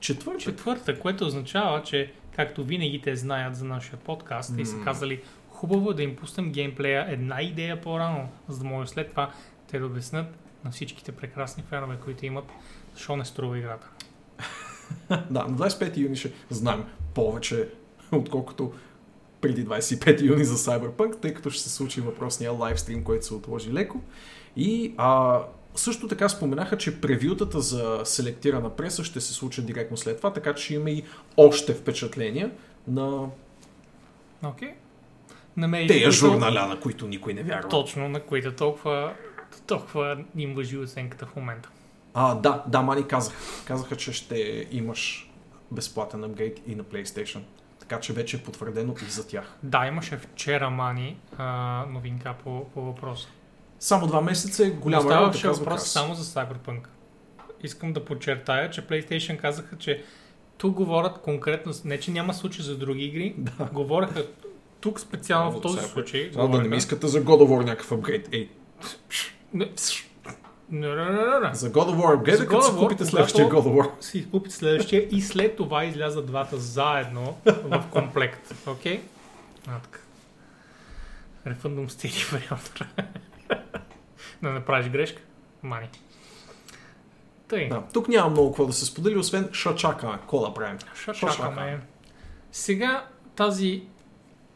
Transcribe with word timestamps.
Четвъртък. 0.00 0.40
Четвърта, 0.40 0.98
което 0.98 1.26
означава, 1.26 1.82
че 1.82 2.12
както 2.36 2.64
винаги 2.64 3.00
те 3.00 3.16
знаят 3.16 3.56
за 3.56 3.64
нашия 3.64 3.98
подкаст 3.98 4.58
и 4.58 4.66
са 4.66 4.76
казали 4.84 5.20
хубаво 5.48 5.90
е 5.90 5.94
да 5.94 6.02
им 6.02 6.16
пуснем 6.16 6.52
геймплея 6.52 7.06
една 7.08 7.42
идея 7.42 7.80
по-рано, 7.80 8.28
за 8.48 8.58
да 8.58 8.64
може 8.64 8.90
след 8.90 9.10
това 9.10 9.30
те 9.70 9.78
да 9.78 9.86
обяснат 9.86 10.26
на 10.64 10.70
всичките 10.70 11.12
прекрасни 11.12 11.62
фенове, 11.62 11.96
които 12.04 12.26
имат, 12.26 12.44
защо 12.94 13.16
не 13.16 13.24
струва 13.24 13.58
играта. 13.58 13.88
Да, 15.30 15.44
на 15.44 15.50
25 15.50 15.96
юни 15.96 16.16
ще 16.16 16.32
знаем 16.50 16.84
повече, 17.14 17.68
отколкото 18.12 18.72
преди 19.40 19.66
25 19.66 20.22
юни 20.22 20.44
за 20.44 20.56
Cyberpunk, 20.56 21.20
тъй 21.20 21.34
като 21.34 21.50
ще 21.50 21.62
се 21.62 21.70
случи 21.70 22.00
въпросния 22.00 22.52
лайвстрим, 22.52 23.04
който 23.04 23.26
се 23.26 23.34
отложи 23.34 23.72
леко. 23.72 24.00
И 24.56 24.94
а, 24.96 25.40
също 25.74 26.08
така 26.08 26.28
споменаха, 26.28 26.78
че 26.78 27.00
превютата 27.00 27.60
за 27.60 28.00
селектирана 28.04 28.70
преса 28.70 29.04
ще 29.04 29.20
се 29.20 29.32
случи 29.32 29.62
директно 29.62 29.96
след 29.96 30.16
това, 30.16 30.32
така 30.32 30.54
че 30.54 30.74
има 30.74 30.90
и 30.90 31.02
още 31.36 31.74
впечатления 31.74 32.50
на 32.88 33.28
медиите, 35.68 35.94
тея 35.94 36.04
които- 36.04 36.16
журналя, 36.16 36.66
на 36.66 36.80
които 36.80 37.06
никой 37.06 37.34
не 37.34 37.42
вярва. 37.42 37.68
Точно, 37.68 38.08
на 38.08 38.20
които 38.20 38.52
толкова, 38.52 39.14
толкова 39.66 40.24
им 40.36 40.54
въжи 40.54 40.78
оценката 40.78 41.26
в 41.26 41.36
момента. 41.36 41.68
А, 42.14 42.34
да, 42.34 42.64
да, 42.68 42.82
Мани 42.82 43.06
казаха. 43.06 43.64
Казаха, 43.64 43.96
че 43.96 44.12
ще 44.12 44.66
имаш 44.70 45.30
безплатен 45.70 46.24
апгрейд 46.24 46.62
и 46.66 46.74
на 46.74 46.84
PlayStation. 46.84 47.40
Така 47.88 48.00
че 48.00 48.12
вече 48.12 48.36
е 48.36 48.40
потвърдено 48.40 48.94
и 49.08 49.10
за 49.10 49.26
тях. 49.26 49.54
Да, 49.62 49.86
имаше 49.86 50.16
вчера 50.16 50.70
мани 50.70 51.16
а, 51.38 51.84
новинка 51.88 52.34
по, 52.44 52.64
по 52.74 52.82
въпроса. 52.82 53.28
Само 53.78 54.06
два 54.06 54.20
месеца 54.20 54.66
е 54.66 54.70
голяма 54.70 55.02
работа, 55.02 55.18
Оставаше 55.18 55.42
казва 55.42 55.64
въпрос 55.64 55.80
Крас. 55.80 55.90
само 55.92 56.14
за 56.14 56.24
Cyberpunk. 56.24 56.80
Искам 57.62 57.92
да 57.92 58.04
подчертая, 58.04 58.70
че 58.70 58.86
PlayStation 58.86 59.36
казаха, 59.36 59.78
че 59.78 60.04
тук 60.58 60.74
говорят 60.74 61.18
конкретно, 61.18 61.72
не 61.84 62.00
че 62.00 62.10
няма 62.10 62.34
случай 62.34 62.64
за 62.64 62.78
други 62.78 63.04
игри, 63.04 63.34
Да. 63.38 63.64
говореха 63.72 64.26
тук 64.80 65.00
специално 65.00 65.50
в 65.50 65.60
този 65.60 65.88
случай. 65.88 66.30
Само 66.32 66.48
да 66.48 66.62
не 66.62 66.68
ми 66.68 66.76
искате 66.76 67.06
за 67.06 67.24
God 67.24 67.42
of 67.42 67.48
War 67.48 67.64
някакъв 67.64 67.92
апгрейд. 67.92 68.28
Ей, 68.32 68.48
Не, 69.54 69.72
не, 70.70 70.88
не, 70.88 71.04
не, 71.04 71.48
не. 71.48 71.54
за 71.54 71.72
God 71.72 71.94
of 71.94 71.96
War 71.96 72.36
За 72.36 72.46
като 72.46 72.62
си 72.62 72.72
купите 72.78 73.04
следващия 73.04 73.48
God 73.48 73.62
of 73.62 73.66
War. 73.66 74.02
Си 74.02 74.30
купите 74.30 74.54
следващия 74.54 75.08
и 75.10 75.20
след 75.20 75.56
това 75.56 75.84
излязат 75.84 76.26
двата 76.26 76.56
заедно 76.56 77.38
в 77.44 77.84
комплект. 77.90 78.54
Окей? 78.66 79.00
А, 79.68 79.78
така. 79.78 79.98
Рефъндум 81.46 81.90
стили 81.90 82.12
вариант. 82.32 82.80
да 84.42 84.50
не 84.50 84.64
правиш 84.64 84.88
грешка. 84.88 85.22
Мани. 85.62 85.88
Тъй. 87.48 87.68
Да, 87.68 87.82
тук 87.92 88.08
няма 88.08 88.30
много 88.30 88.50
какво 88.50 88.66
да 88.66 88.72
се 88.72 88.84
сподели, 88.84 89.18
освен 89.18 89.48
ще 89.52 89.74
чакаме. 89.74 90.12
Какво 90.12 90.40
да 90.40 90.54
правим? 90.54 90.78
Ще 90.78 91.02
Що 91.02 91.14
ще 91.14 91.26
чакаме. 91.26 91.56
чакаме? 91.56 91.80
Сега 92.52 93.06
тази 93.36 93.82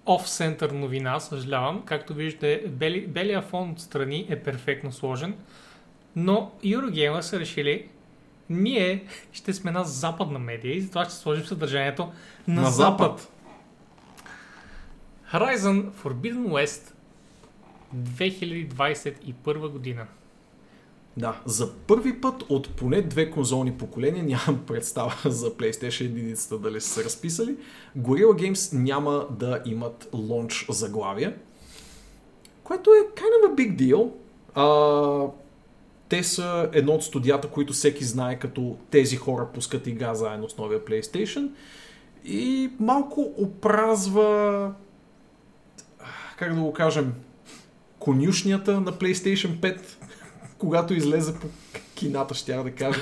оф-център 0.06 0.70
новина, 0.70 1.20
съжалявам. 1.20 1.82
Както 1.84 2.14
виждате, 2.14 2.64
бели, 2.68 3.06
белия 3.06 3.42
фон 3.42 3.70
отстрани 3.70 4.26
е 4.30 4.42
перфектно 4.42 4.92
сложен. 4.92 5.34
Но 6.16 6.52
Eurogamer 6.64 7.20
са 7.20 7.40
решили, 7.40 7.88
ние 8.50 9.04
ще 9.32 9.52
сме 9.52 9.68
една 9.68 9.84
западна 9.84 10.38
медия 10.38 10.76
и 10.76 10.80
затова 10.80 11.04
ще 11.04 11.14
сложим 11.14 11.44
съдържанието 11.44 12.12
на, 12.48 12.62
На 12.62 12.70
запад. 12.70 13.18
запад. 13.18 13.28
Horizon 15.32 15.90
Forbidden 15.90 16.46
West 16.48 16.92
2021 17.96 19.68
година. 19.68 20.06
Да, 21.16 21.40
за 21.44 21.72
първи 21.74 22.20
път 22.20 22.42
от 22.48 22.76
поне 22.76 23.02
две 23.02 23.30
конзолни 23.30 23.72
поколения, 23.72 24.24
нямам 24.46 24.66
представа 24.66 25.14
за 25.24 25.50
PlayStation 25.50 26.04
единицата 26.04 26.58
дали 26.58 26.80
са 26.80 26.88
се 26.88 27.04
разписали, 27.04 27.56
Gorilla 27.98 28.52
Games 28.52 28.78
няма 28.78 29.26
да 29.30 29.62
имат 29.66 30.08
лонч 30.12 30.66
заглавия, 30.70 31.36
което 32.64 32.90
е 32.90 33.14
kind 33.14 33.46
of 33.46 33.54
a 33.54 33.54
big 33.54 33.76
deal. 33.76 34.10
А, 34.54 35.41
те 36.12 36.22
са 36.22 36.68
едно 36.72 36.92
от 36.92 37.02
студията, 37.02 37.48
които 37.48 37.72
всеки 37.72 38.04
знае 38.04 38.38
като 38.38 38.76
тези 38.90 39.16
хора 39.16 39.48
пускат 39.54 39.86
игра 39.86 40.14
заедно 40.14 40.48
с 40.48 40.58
новия 40.58 40.84
PlayStation 40.84 41.50
и 42.24 42.70
малко 42.80 43.34
опразва 43.38 44.72
как 46.36 46.54
да 46.54 46.60
го 46.60 46.72
кажем 46.72 47.12
конюшнята 47.98 48.80
на 48.80 48.92
PlayStation 48.92 49.56
5 49.56 49.80
когато 50.58 50.94
излезе 50.94 51.34
по 51.34 51.46
кината, 51.94 52.34
ще 52.34 52.54
да 52.54 52.70
кажа. 52.70 53.00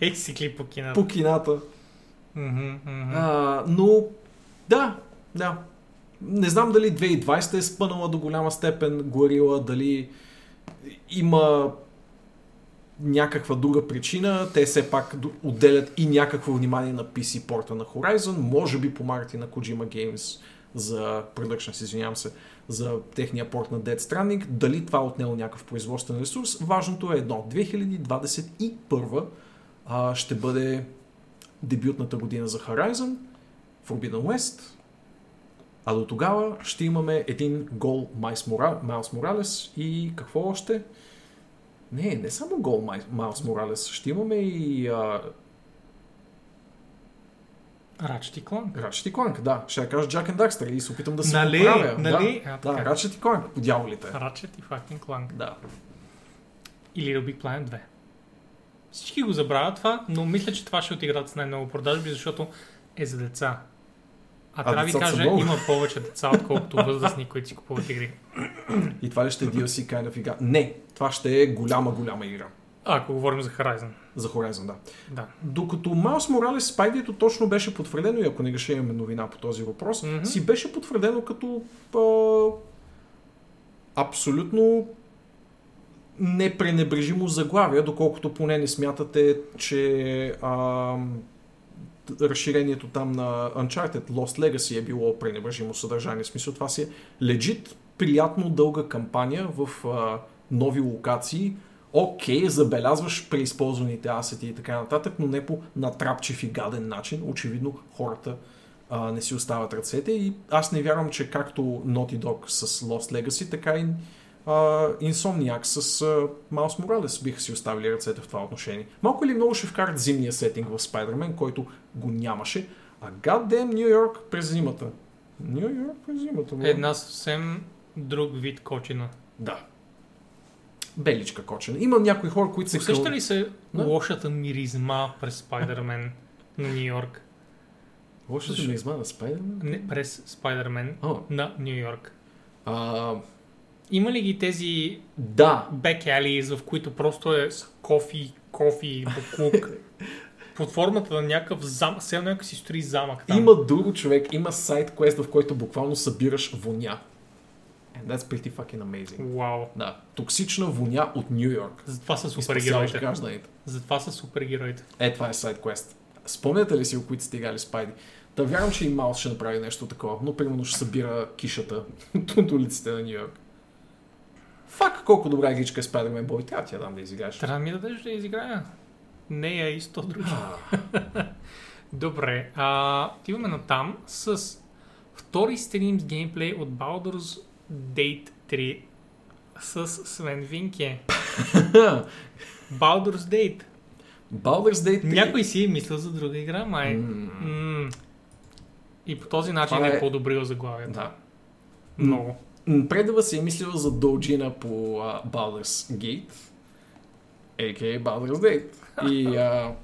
Basically 0.00 0.56
по 0.56 0.64
кината. 0.64 1.00
По 1.00 1.06
кината. 1.06 1.60
Мгм. 2.34 2.76
А, 3.14 3.64
но, 3.68 4.04
да, 4.68 4.96
да. 5.34 5.58
Не 6.22 6.48
знам 6.48 6.72
дали 6.72 6.92
2020 6.92 7.58
е 7.58 7.62
спънала 7.62 8.08
до 8.08 8.18
голяма 8.18 8.50
степен 8.50 9.02
горила, 9.02 9.60
дали 9.60 10.08
има 11.10 11.72
някаква 13.00 13.54
друга 13.54 13.88
причина. 13.88 14.48
Те 14.54 14.66
все 14.66 14.90
пак 14.90 15.16
отделят 15.42 15.92
и 15.96 16.06
някакво 16.06 16.52
внимание 16.52 16.92
на 16.92 17.04
PC 17.04 17.46
порта 17.46 17.74
на 17.74 17.84
Horizon. 17.84 18.36
Може 18.36 18.78
би 18.78 18.94
помагат 18.94 19.34
и 19.34 19.36
на 19.36 19.48
Kojima 19.48 19.88
Games 19.88 20.40
за 20.74 21.24
Production, 21.36 21.72
се 21.72 21.84
извинявам 21.84 22.16
се, 22.16 22.32
за 22.68 23.00
техния 23.00 23.50
порт 23.50 23.70
на 23.70 23.80
Dead 23.80 23.98
Stranding. 23.98 24.46
Дали 24.46 24.86
това 24.86 24.98
е 24.98 25.02
отнело 25.02 25.36
някакъв 25.36 25.64
производствен 25.64 26.20
ресурс? 26.20 26.58
Важното 26.60 27.12
е 27.12 27.16
едно. 27.16 27.46
2021 27.50 29.24
а, 29.86 30.14
ще 30.14 30.34
бъде 30.34 30.84
дебютната 31.62 32.16
година 32.16 32.48
за 32.48 32.58
Horizon, 32.58 33.16
Forbidden 33.88 34.22
West, 34.22 34.60
а 35.84 35.94
до 35.94 36.06
тогава 36.06 36.56
ще 36.62 36.84
имаме 36.84 37.24
един 37.26 37.68
гол. 37.72 38.10
Майлс 38.82 39.12
Моралес 39.12 39.72
и 39.76 40.12
какво 40.16 40.40
още? 40.40 40.82
Не, 41.92 42.14
не 42.14 42.30
само 42.30 42.56
гол 42.58 42.80
Май... 42.80 43.00
Майлс 43.10 43.44
Моралес, 43.44 43.86
ще 43.88 44.10
имаме 44.10 44.34
и 44.34 44.88
а, 44.88 45.20
Ratchet 47.98 48.38
и 48.38 48.44
Clank. 48.44 48.72
Ratchet 48.72 49.08
и 49.08 49.12
Clank, 49.12 49.40
да. 49.40 49.64
Ще 49.68 49.80
я 49.80 49.88
кажа 49.88 50.08
Jack 50.08 50.30
and 50.30 50.36
Daxter 50.36 50.70
и 50.70 50.80
се 50.80 50.92
опитам 50.92 51.16
да 51.16 51.24
се 51.24 51.36
Нали? 51.36 51.58
поправя. 51.58 51.94
Нали? 51.98 52.42
Да, 52.44 52.50
А, 52.50 52.58
да. 52.58 52.68
Ratchet 52.84 53.16
и 53.16 53.20
Clank, 53.20 53.48
по 53.48 53.60
дяволите. 53.60 54.06
Ratchet 54.06 54.58
и 54.58 54.62
fucking 54.62 54.98
Clank. 54.98 55.32
Да. 55.32 55.56
И 56.94 57.00
Little 57.02 57.24
Big 57.24 57.42
Planet 57.42 57.64
2. 57.64 57.78
Всички 58.92 59.22
го 59.22 59.32
забравят 59.32 59.76
това, 59.76 60.04
но 60.08 60.24
мисля, 60.26 60.52
че 60.52 60.64
това 60.64 60.82
ще 60.82 60.94
отиграят 60.94 61.28
с 61.28 61.34
най-много 61.34 61.68
продажби, 61.68 62.10
защото 62.10 62.46
е 62.96 63.06
за 63.06 63.16
деца. 63.18 63.60
А, 64.56 64.60
А 64.60 64.64
трябва 64.64 64.80
да 64.82 64.86
ви 64.86 64.92
кажа, 64.92 65.22
много. 65.22 65.40
има 65.40 65.56
повече 65.66 66.00
деца, 66.00 66.30
отколкото 66.34 66.76
възрастни, 66.76 67.24
които 67.24 67.48
си 67.48 67.56
купуват 67.56 67.90
игри. 67.90 68.10
И 69.02 69.10
това 69.10 69.26
ли 69.26 69.30
ще 69.30 69.44
е 69.44 69.48
DLC 69.48 69.66
kind 69.86 70.10
of 70.10 70.18
игра? 70.18 70.36
Не, 70.40 70.74
това 70.94 71.12
ще 71.12 71.42
е 71.42 71.46
голяма, 71.46 71.90
голяма 71.90 72.26
игра. 72.26 72.46
А, 72.84 72.96
ако 72.96 73.12
говорим 73.12 73.42
за 73.42 73.50
Horizon. 73.50 73.88
За 74.16 74.28
Horizon, 74.28 74.66
да. 74.66 74.74
Да. 75.10 75.26
Докато 75.42 75.90
Маус 75.90 76.28
Моралес 76.28 76.64
Спайдито 76.64 77.12
точно 77.12 77.48
беше 77.48 77.74
потвърдено, 77.74 78.20
и 78.20 78.26
ако 78.26 78.42
не 78.42 78.50
греша 78.50 78.72
имаме 78.72 78.92
новина 78.92 79.30
по 79.30 79.38
този 79.38 79.62
въпрос, 79.62 80.02
Мгм. 80.02 80.24
си 80.24 80.46
беше 80.46 80.72
потвърдено 80.72 81.20
като 81.20 81.62
а, 81.94 82.00
абсолютно 83.96 84.88
непренебрежимо 86.18 87.28
заглавие, 87.28 87.82
доколкото 87.82 88.34
поне 88.34 88.58
не 88.58 88.66
смятате, 88.66 89.36
че 89.56 89.82
а, 90.42 90.94
разширението 92.20 92.86
там 92.86 93.12
на 93.12 93.50
Uncharted 93.56 94.10
Lost 94.10 94.38
Legacy 94.38 94.78
е 94.78 94.82
било 94.82 95.18
пренебрежимо 95.18 95.74
съдържание. 95.74 96.24
В 96.24 96.26
смисъл 96.26 96.54
това 96.54 96.68
си 96.68 96.82
е 96.82 96.88
legit, 97.24 97.74
приятно 97.98 98.50
дълга 98.50 98.88
кампания 98.88 99.48
в 99.56 99.86
а, 99.88 100.20
нови 100.50 100.80
локации. 100.80 101.56
Окей, 101.92 102.48
забелязваш 102.48 103.28
преизползваните 103.30 104.08
асети 104.08 104.46
и 104.46 104.54
така 104.54 104.80
нататък, 104.80 105.12
но 105.18 105.26
не 105.26 105.46
по 105.46 105.58
натрапчив 105.76 106.42
и 106.42 106.46
гаден 106.46 106.88
начин. 106.88 107.22
Очевидно 107.26 107.78
хората 107.96 108.36
а, 108.90 109.12
не 109.12 109.22
си 109.22 109.34
остават 109.34 109.74
ръцете 109.74 110.12
и 110.12 110.32
аз 110.50 110.72
не 110.72 110.82
вярвам, 110.82 111.10
че 111.10 111.30
както 111.30 111.62
Naughty 111.62 112.18
Dog 112.18 112.48
с 112.48 112.80
Lost 112.80 113.12
Legacy, 113.12 113.50
така 113.50 113.74
и 113.74 113.86
Insomniac 114.46 115.62
с 115.62 115.80
Miles 116.52 116.80
Morales 116.80 117.24
биха 117.24 117.40
си 117.40 117.52
оставили 117.52 117.92
ръцете 117.92 118.20
в 118.20 118.26
това 118.28 118.44
отношение. 118.44 118.86
Малко 119.02 119.24
или 119.24 119.34
много 119.34 119.54
ще 119.54 119.66
вкарат 119.66 119.98
зимния 119.98 120.32
сетинг 120.32 120.68
в 120.68 120.78
Spider-Man, 120.78 121.34
който 121.34 121.66
го 121.94 122.10
нямаше, 122.10 122.68
а 123.00 123.10
goddamn 123.12 123.74
Нью 123.74 123.88
Йорк 123.88 124.18
през 124.30 124.50
зимата. 124.52 124.86
Нью 125.40 125.60
Йорк 125.60 125.96
през 126.06 126.20
зимата. 126.20 126.54
бе. 126.54 126.70
Една 126.70 126.94
съвсем 126.94 127.64
друг 127.96 128.30
вид 128.34 128.60
кочина. 128.60 129.08
Да. 129.38 129.58
Беличка 130.96 131.44
кочена. 131.44 131.78
Има 131.80 131.98
някои 131.98 132.30
хора, 132.30 132.50
които 132.54 132.70
се... 132.70 132.78
Усеща 132.78 133.10
ли 133.10 133.20
се 133.20 133.48
Да. 133.74 133.84
лошата 133.84 134.30
миризма 134.30 135.14
през 135.20 135.42
Spider-Man 135.42 136.08
на 136.58 136.68
Нью 136.68 136.84
Йорк? 136.86 137.22
Лошата 138.28 138.52
Защо? 138.52 138.68
ми 138.68 138.74
изма 138.74 138.96
на 138.96 139.04
Spider-Man? 139.04 139.62
Не, 139.62 139.88
през 139.88 140.18
Spider-Man 140.18 140.92
на 141.30 141.54
Нью 141.58 141.74
Йорк. 141.74 142.12
а, 142.64 143.14
Има 143.90 144.12
ли 144.12 144.20
ги 144.20 144.38
тези 144.38 144.98
да, 145.18 145.68
back 145.74 146.04
alleys, 146.04 146.56
в 146.56 146.62
които 146.62 146.90
просто 146.90 147.34
е 147.34 147.48
кофи, 147.82 148.32
кофи, 148.50 149.04
буклук, 149.14 149.70
под 150.56 150.70
формата 150.70 151.14
на 151.14 151.22
някакъв 151.22 151.64
замък, 151.64 152.00
все 152.00 152.22
някак 152.22 152.44
си 152.44 152.56
строи 152.56 152.82
замък 152.82 153.24
там. 153.26 153.38
има 153.38 153.64
друго 153.64 153.92
човек, 153.92 154.32
има 154.32 154.52
сайт 154.52 154.90
квест, 154.90 155.18
в 155.18 155.30
който 155.30 155.54
буквално 155.54 155.96
събираш 155.96 156.54
воня. 156.54 156.98
And 157.96 158.14
that's 158.14 158.22
pretty 158.22 158.52
fucking 158.52 158.82
amazing. 158.82 159.36
Вау. 159.36 159.64
Да, 159.76 159.96
токсична 160.14 160.66
воня 160.66 161.12
от 161.14 161.30
Нью 161.30 161.50
Йорк. 161.50 161.82
Затова 161.86 162.16
са 162.16 162.30
супергероите. 162.30 162.98
гражданите. 162.98 163.48
Затова 163.66 164.00
са 164.00 164.12
супергероите. 164.12 164.82
Е, 164.98 165.12
това 165.12 165.28
е 165.28 165.34
сайт 165.34 165.60
квест. 165.60 165.96
Спомняте 166.26 166.78
ли 166.78 166.84
си, 166.84 167.06
които 167.06 167.24
сте 167.24 167.36
играли 167.36 167.58
Спайди? 167.58 167.92
Да 168.36 168.44
вярвам, 168.44 168.70
че 168.70 168.86
и 168.86 168.88
Маус 168.88 169.18
ще 169.18 169.28
направи 169.28 169.58
нещо 169.58 169.86
такова, 169.86 170.18
но 170.22 170.36
примерно 170.36 170.64
ще 170.64 170.78
събира 170.78 171.28
кишата 171.36 171.84
от 172.36 172.52
улиците 172.52 172.90
на 172.90 173.02
Нью 173.02 173.12
Йорк. 173.12 173.38
Фак, 174.76 175.04
колко 175.04 175.28
добра 175.28 175.52
игричка 175.52 175.80
е 175.80 175.84
Spider-Man 175.84 176.24
Boy, 176.24 176.46
трябва 176.46 176.64
ти 176.64 176.74
я 176.74 176.80
дам 176.80 176.94
да 176.94 177.00
изиграеш. 177.00 177.38
Трябва 177.38 177.54
да 177.54 177.60
ми 177.60 177.72
дадеш 177.72 178.02
да 178.02 178.10
изиграя. 178.10 178.64
Нея 179.30 179.68
и 179.68 179.80
сто 179.80 180.02
други. 180.02 180.30
Добре, 181.92 182.50
а, 182.54 183.10
отиваме 183.20 183.48
на 183.48 183.58
там 183.58 183.96
с 184.06 184.40
втори 185.14 185.56
стрим 185.56 186.00
с 186.00 186.04
геймплей 186.04 186.52
от 186.52 186.68
Baldur's 186.68 187.40
Date 187.72 188.28
3 188.48 188.80
с 189.60 189.86
Свен 189.86 190.40
Винке. 190.40 191.00
Baldur's 192.72 193.16
Date. 193.28 193.62
Baldur's 194.34 194.72
Gate 194.72 195.04
3. 195.04 195.14
Някой 195.14 195.44
си 195.44 195.64
е 195.64 195.68
мислил 195.68 195.96
за 195.96 196.10
друга 196.10 196.38
игра, 196.38 196.64
май. 196.64 196.94
М, 196.94 197.30
М. 197.40 197.88
И 199.06 199.20
по 199.20 199.26
този 199.26 199.52
начин 199.52 199.76
Това 199.76 199.88
е 199.88 199.90
е- 199.90 200.00
подобрил 200.00 200.44
заглавието. 200.44 200.92
Да. 200.92 201.10
Много. 201.98 202.36
Предава 202.66 203.22
си 203.22 203.38
е 203.38 203.42
мислил 203.42 203.70
за 203.70 203.92
Долджина 203.92 204.54
по 204.54 204.68
uh, 204.68 205.26
Baldur's 205.26 205.94
Gate, 205.94 206.32
a.k.a. 207.58 208.02
Baldur's 208.02 208.32
Gate. 208.34 208.74
И 209.10 209.36
а, 209.36 209.74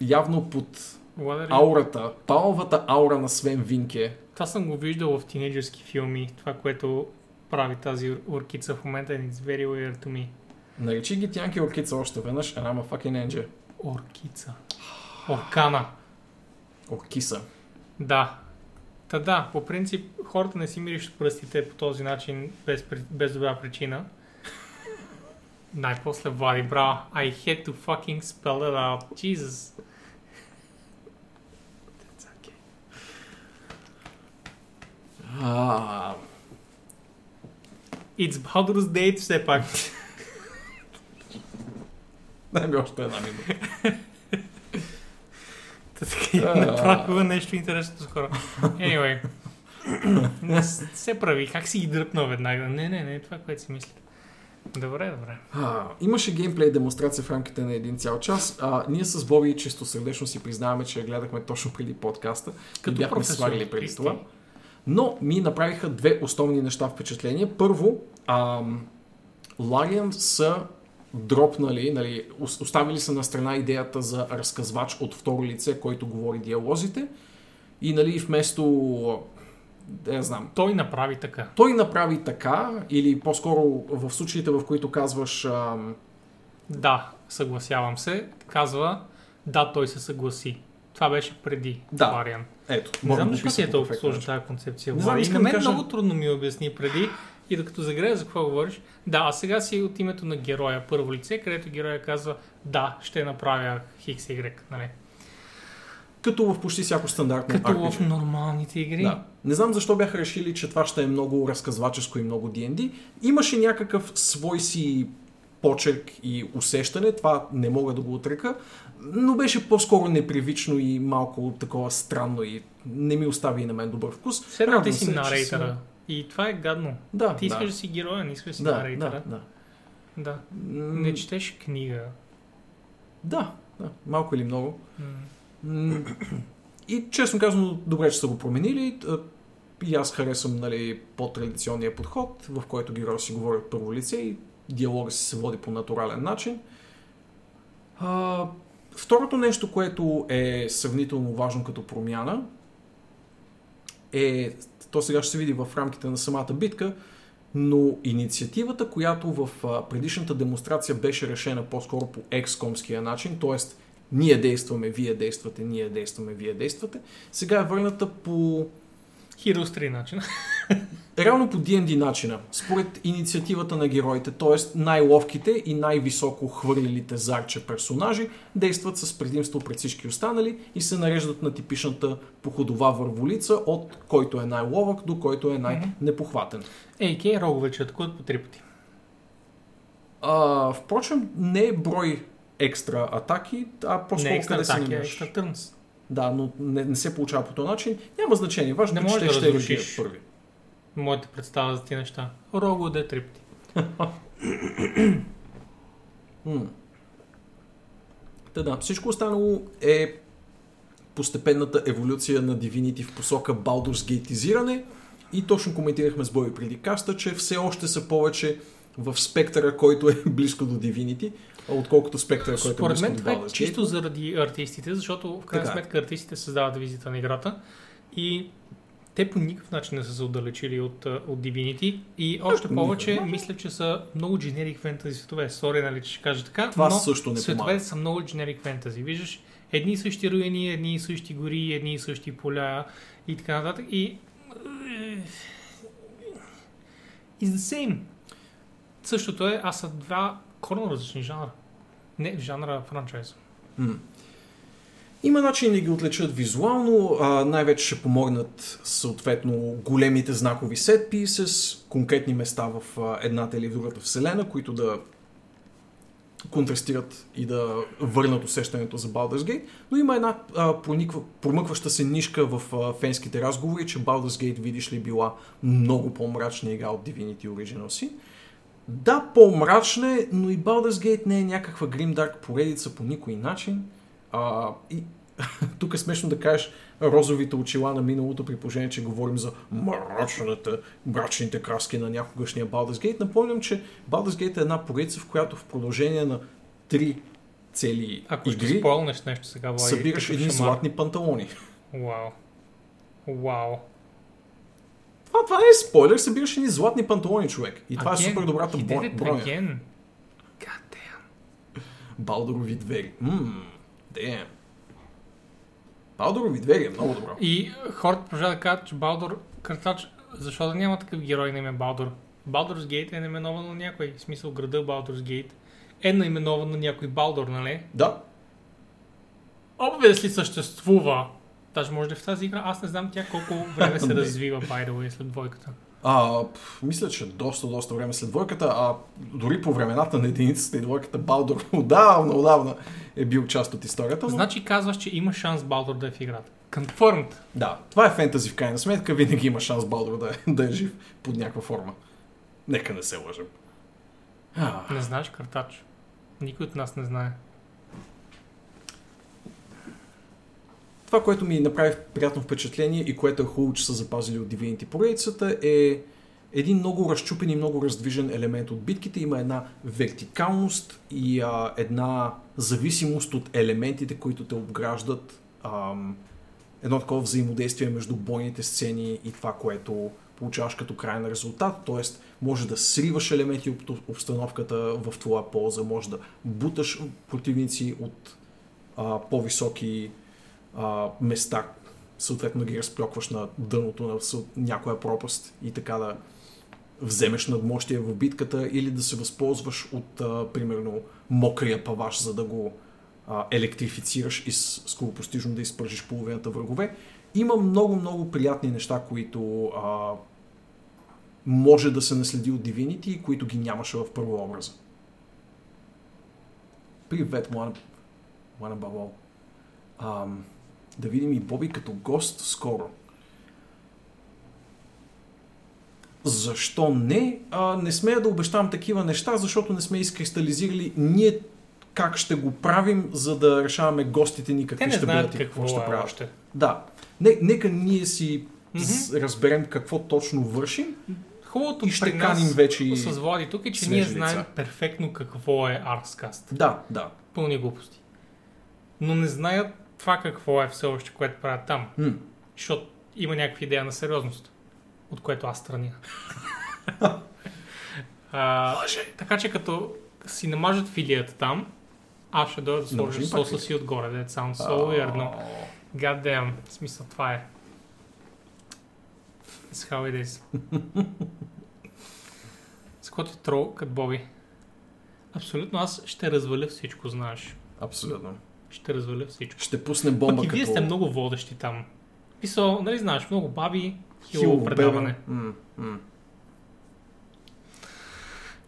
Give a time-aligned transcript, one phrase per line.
[0.00, 0.98] явно под
[1.50, 6.30] аурата, паловата аура на Свен Винке, Това съм го виждал в тинейджърски филми.
[6.36, 7.06] Това, което
[7.50, 9.12] прави тази ор- оркица в момента.
[9.12, 10.26] and It's very weird to me.
[10.78, 13.46] наречи ги тянки оркица още веднъж, and I'm a fucking angel.
[13.84, 14.54] Оркица.
[15.28, 15.86] Оркана.
[16.90, 17.40] Оркиса.
[18.00, 18.38] Да.
[19.08, 23.58] Та да, по принцип хората не си миришат пръстите по този начин без, без добра
[23.60, 24.04] причина.
[25.74, 26.98] Най-после Влади, браво.
[27.14, 29.00] I had to fucking spell it out.
[29.14, 29.72] Jesus.
[32.00, 32.54] That's okay.
[35.42, 36.14] А,
[38.18, 39.64] It's Baldur's Date все пак.
[42.52, 43.54] Дай ми още една минута.
[46.56, 48.30] Направила нещо интересно с хора.
[48.62, 49.18] Anyway.
[50.42, 50.62] Не
[50.94, 51.46] се прави.
[51.46, 52.62] Как си ги дръпна веднага?
[52.62, 54.00] Не, не, не, това, което си мислите.
[54.78, 55.38] Добре, добре.
[55.52, 58.58] А, имаше геймплей демонстрация в рамките на един цял час.
[58.60, 62.52] А, ние с Боби чисто сърдечно си признаваме, че я гледахме точно преди подкаста.
[62.82, 64.16] Като бяхме сваляли преди това.
[64.86, 67.52] Но ми направиха две основни неща впечатление.
[67.58, 68.86] Първо, ам,
[69.60, 70.56] Larian са
[71.14, 76.38] дропнали, нали, ос- оставили са на страна идеята за разказвач от второ лице, който говори
[76.38, 77.06] диалозите.
[77.82, 79.22] И нали, вместо,
[80.06, 81.48] я знам, Той направи така.
[81.56, 85.94] той направи така, или по-скоро в случаите, в които казваш ам,
[86.70, 88.26] Да, съгласявам се.
[88.46, 89.00] Казва,
[89.46, 90.60] да, той се съгласи.
[90.94, 92.06] Това беше преди Да.
[92.06, 92.44] Лариан.
[92.68, 94.94] ето, Не знам защо ти е толкова сложна тази концепция.
[94.94, 97.08] Не знам, искам на мен кажа- много трудно ми обясни преди
[97.50, 98.80] и докато загрея за какво говориш.
[99.06, 103.24] Да, а сега си от името на героя първо лице, където героя казва да, ще
[103.24, 104.52] направя Хикс Y.
[104.70, 104.88] Нали?
[106.22, 107.90] Като в почти всяко стандартно Като RPG.
[107.90, 109.02] в нормалните игри.
[109.02, 109.22] Да.
[109.44, 112.90] Не знам защо бяха решили, че това ще е много разказваческо и много D&D.
[113.22, 115.06] Имаше някакъв свой си
[115.62, 118.56] почерк и усещане, това не мога да го отрека,
[119.00, 123.90] но беше по-скоро непривично и малко такова странно и не ми остави и на мен
[123.90, 124.46] добър вкус.
[124.46, 125.76] Все ти си са-
[126.08, 126.96] И това е гадно.
[127.14, 127.66] Да, Ти искаш да.
[127.66, 129.22] да си героя, не искаш да си Да, да, нарейтъра.
[129.26, 129.40] да.
[130.16, 130.38] Да.
[130.52, 132.02] М, Не четеш книга.
[133.24, 134.80] Да, да, малко или много.
[135.64, 136.04] М,
[136.88, 138.98] И честно казано, добре, че са го променили.
[139.86, 144.36] И аз харесвам нали, по-традиционния подход, в който героя си говори от първо лице и
[144.68, 146.60] диалога си се води по натурален начин.
[147.98, 148.44] А,
[148.96, 152.42] второто нещо, което е сравнително важно като промяна,
[154.12, 154.50] е,
[154.94, 156.92] то сега ще се види в рамките на самата битка,
[157.54, 159.48] но инициативата, която в
[159.90, 163.56] предишната демонстрация беше решена по-скоро по екскомския начин, т.е.
[164.12, 166.98] ние действаме, вие действате, ние действаме, вие действате,
[167.32, 168.66] сега е върната по
[169.38, 170.20] Heroes 3 начин.
[171.18, 174.78] реално по D&D начина, според инициативата на героите, т.е.
[174.78, 181.42] най-ловките и най-високо хвърлилите зарче персонажи действат с предимство пред всички останали и се нареждат
[181.42, 186.62] на типичната походова върволица от който е най-ловък до който е най-непохватен.
[187.00, 188.62] Ей, кей, рогове, атакуват по три пъти.
[190.22, 192.24] А, впрочем, не е брой
[192.58, 195.08] екстра атаки, а Не по-скоро екстра атаки, а намираш.
[195.08, 195.74] екстра търнс.
[196.10, 197.98] Да, но не, не се получава по този начин.
[198.18, 198.74] Няма значение.
[198.74, 199.96] Важно, Не че те да ще разрушиш.
[199.96, 200.18] първи.
[200.96, 202.30] Моята представа за тези неща.
[202.54, 203.40] Рогове да е три пъти.
[206.46, 206.66] М.
[208.54, 210.20] Та да, всичко останало е
[211.14, 214.84] постепенната еволюция на Divinity в посока Baldur's Gateизиране
[215.32, 218.60] и точно коментирахме с Бой преди каста, че все още са повече
[218.98, 221.32] в спектъра, който е близко до Divinity,
[221.68, 223.52] отколкото спектъра, който е Според близко мен до това е Baldur's Gate.
[223.52, 225.82] чисто заради артистите, защото в крайна Така е.
[225.82, 227.60] сметка артистите създават визита на играта
[228.16, 228.46] и
[229.14, 233.56] те по никакъв начин не са се отдалечили от, от Divinity и още повече мисля,
[233.56, 235.50] че са много generic фентази светове.
[235.50, 237.40] Сори, нали, че ще кажа така, Това но също не помага.
[237.42, 239.02] световете са много generic фентази.
[239.02, 239.40] Виждаш
[239.72, 242.84] едни и същи руини, едни и същи гори, едни и същи поля
[243.28, 244.16] и така нататък и
[247.42, 247.98] is the same.
[249.02, 251.50] Същото е, аз са два коренно различни жанра.
[252.18, 253.34] Не жанра, а франчайз.
[253.78, 253.94] М.
[255.24, 261.76] Има начин да ги отличат визуално, а, най-вече ще помогнат съответно големите знакови сетпи с
[261.88, 262.82] конкретни места в
[263.22, 264.98] едната или другата вселена, които да
[266.50, 272.04] контрастират и да върнат усещането за Baldur's Gate, но има една а, прониква, промъкваща се
[272.04, 277.08] нишка в а, фенските разговори, че Baldur's Gate, видиш ли, била много по-мрачна игра от
[277.08, 278.10] Divinity Original Sin.
[278.88, 283.84] Да, по-мрачна е, но и Baldur's Gate не е някаква гримдарк поредица по никой начин.
[284.34, 285.02] А, и
[285.78, 290.80] тук е смешно да кажеш розовите очила на миналото, при положение, че говорим за мрачната,
[291.06, 293.20] мрачните краски на някогашния Baldur's Gate.
[293.20, 296.40] Напомням, че Baldur's Gate е една поредица, в която в продължение на
[296.88, 297.22] три
[297.72, 300.52] цели Ако ще игри спойлнеш нещо сега, Влади, събираш едни шамар.
[300.52, 301.48] златни панталони.
[301.94, 302.30] Вау.
[303.28, 303.76] Вау.
[305.26, 307.84] Това, това не е спойлер, събираш едни златни панталони, човек.
[307.90, 308.28] И това е Again.
[308.28, 309.78] супер добрата броня.
[312.18, 313.12] Балдорови двери.
[313.20, 313.62] Ммм,
[314.14, 314.44] damn.
[316.18, 317.36] Балдорови двери е много добро.
[317.40, 321.72] И хората продължават да кажат, че Балдор картач, защо да няма такъв герой на име
[321.72, 322.10] Балдор?
[322.48, 324.14] Baldur's Gate е наименован на някой.
[324.16, 325.50] В смисъл града Baldur's Gate
[326.02, 327.82] е наименован на някой Балдор, нали?
[327.94, 328.20] Да,
[329.78, 331.26] Obviously съществува.
[331.74, 332.62] Даже може да е в тази игра.
[332.64, 335.70] Аз не знам тя колко време се развива, by the way, след двойката.
[336.06, 336.44] А,
[336.82, 341.18] мисля, че доста, доста време след двойката, а дори по времената на единицата и двойката
[341.18, 342.74] Балдор отдавна, отдавна
[343.16, 344.26] е бил част от историята.
[344.26, 344.30] Но...
[344.30, 346.50] Значи казваш, че има шанс Балдор да е в играта.
[346.70, 347.34] Confirmed.
[347.54, 350.72] Да, това е фентази в крайна сметка, винаги има шанс Балдор да е, да е
[350.72, 351.92] жив под някаква форма.
[352.68, 353.46] Нека не се лъжем.
[354.56, 355.84] А, Не знаеш картач.
[356.40, 357.30] Никой от нас не знае.
[361.14, 364.86] Това, което ми направи приятно впечатление и което е хубаво, че са запазили от Divinity
[364.86, 366.00] поредицата е
[366.52, 369.20] един много разчупен и много раздвижен елемент от битките.
[369.20, 375.40] Има една вертикалност и а, една зависимост от елементите, които те обграждат.
[375.64, 376.16] Ам,
[376.82, 381.76] едно такова взаимодействие между бойните сцени и това, което получаваш като крайен резултат.
[381.84, 388.36] Тоест, може да сриваш елементи от обстановката в твоя полза, може да буташ противници от
[388.96, 390.10] а, по-високи
[390.76, 391.66] а, места,
[392.18, 396.16] съответно ги разплюкваш на дъното на някоя пропаст и така да
[397.02, 402.44] вземеш надмощие в битката или да се възползваш от, а, примерно, мокрия паваш, за да
[402.44, 402.72] го
[403.26, 406.96] а, електрифицираш и скоропостижно да изпържиш половината врагове.
[407.34, 410.12] Има много, много приятни неща, които а,
[411.46, 414.72] може да се наследи от Divinity и които ги нямаше в първообраза.
[417.08, 417.50] Привет,
[418.60, 419.12] Млана, Бавол.
[419.98, 420.44] Ам,
[420.98, 422.90] да видим и Боби като гост скоро.
[426.24, 427.38] Защо не?
[427.50, 431.38] А, не смея да обещавам такива неща, защото не сме изкристализирали ние
[431.94, 435.76] как ще го правим, за да решаваме гостите ни какви ще бъдат и какво ще
[435.76, 436.04] е правят.
[436.04, 436.28] още.
[436.54, 436.82] Да.
[437.20, 438.44] Не, нека ние си
[438.76, 440.86] с- разберем какво точно вършим.
[441.44, 444.10] Хубавото И ще каним вече с Влади тук е, че ние лица.
[444.10, 446.52] знаем перфектно какво е Arxcast.
[446.52, 447.10] Да, да.
[447.34, 448.00] Пълни глупости.
[449.00, 449.66] Но не знаят
[450.04, 451.90] това какво е все още, което правят там.
[451.98, 452.12] М.
[452.56, 452.86] Защото
[453.16, 454.52] има някаква идея на сериозност,
[455.10, 455.90] от което аз страня.
[458.32, 458.76] а,
[459.16, 459.94] така че като
[460.26, 461.72] си намажат филията там,
[462.32, 464.06] аз ще дойда да сложа соса си отгоре.
[464.06, 465.42] That sounds so weird, но
[465.96, 467.46] god damn, в смисъл това е.
[469.72, 470.62] It's how it is.
[473.02, 474.26] С който е трол, като Боби.
[475.32, 477.56] Абсолютно, аз ще разваля всичко, знаеш.
[477.80, 478.38] Абсолютно.
[478.74, 479.60] Ще разваля всичко.
[479.60, 480.56] Ще пусне бомба Пък и като...
[480.56, 481.84] вие сте много водещи там.
[482.40, 483.96] Писал, нали знаеш, много баби,
[484.26, 485.14] хило Хило предаване.
[485.28, 485.98] М, м.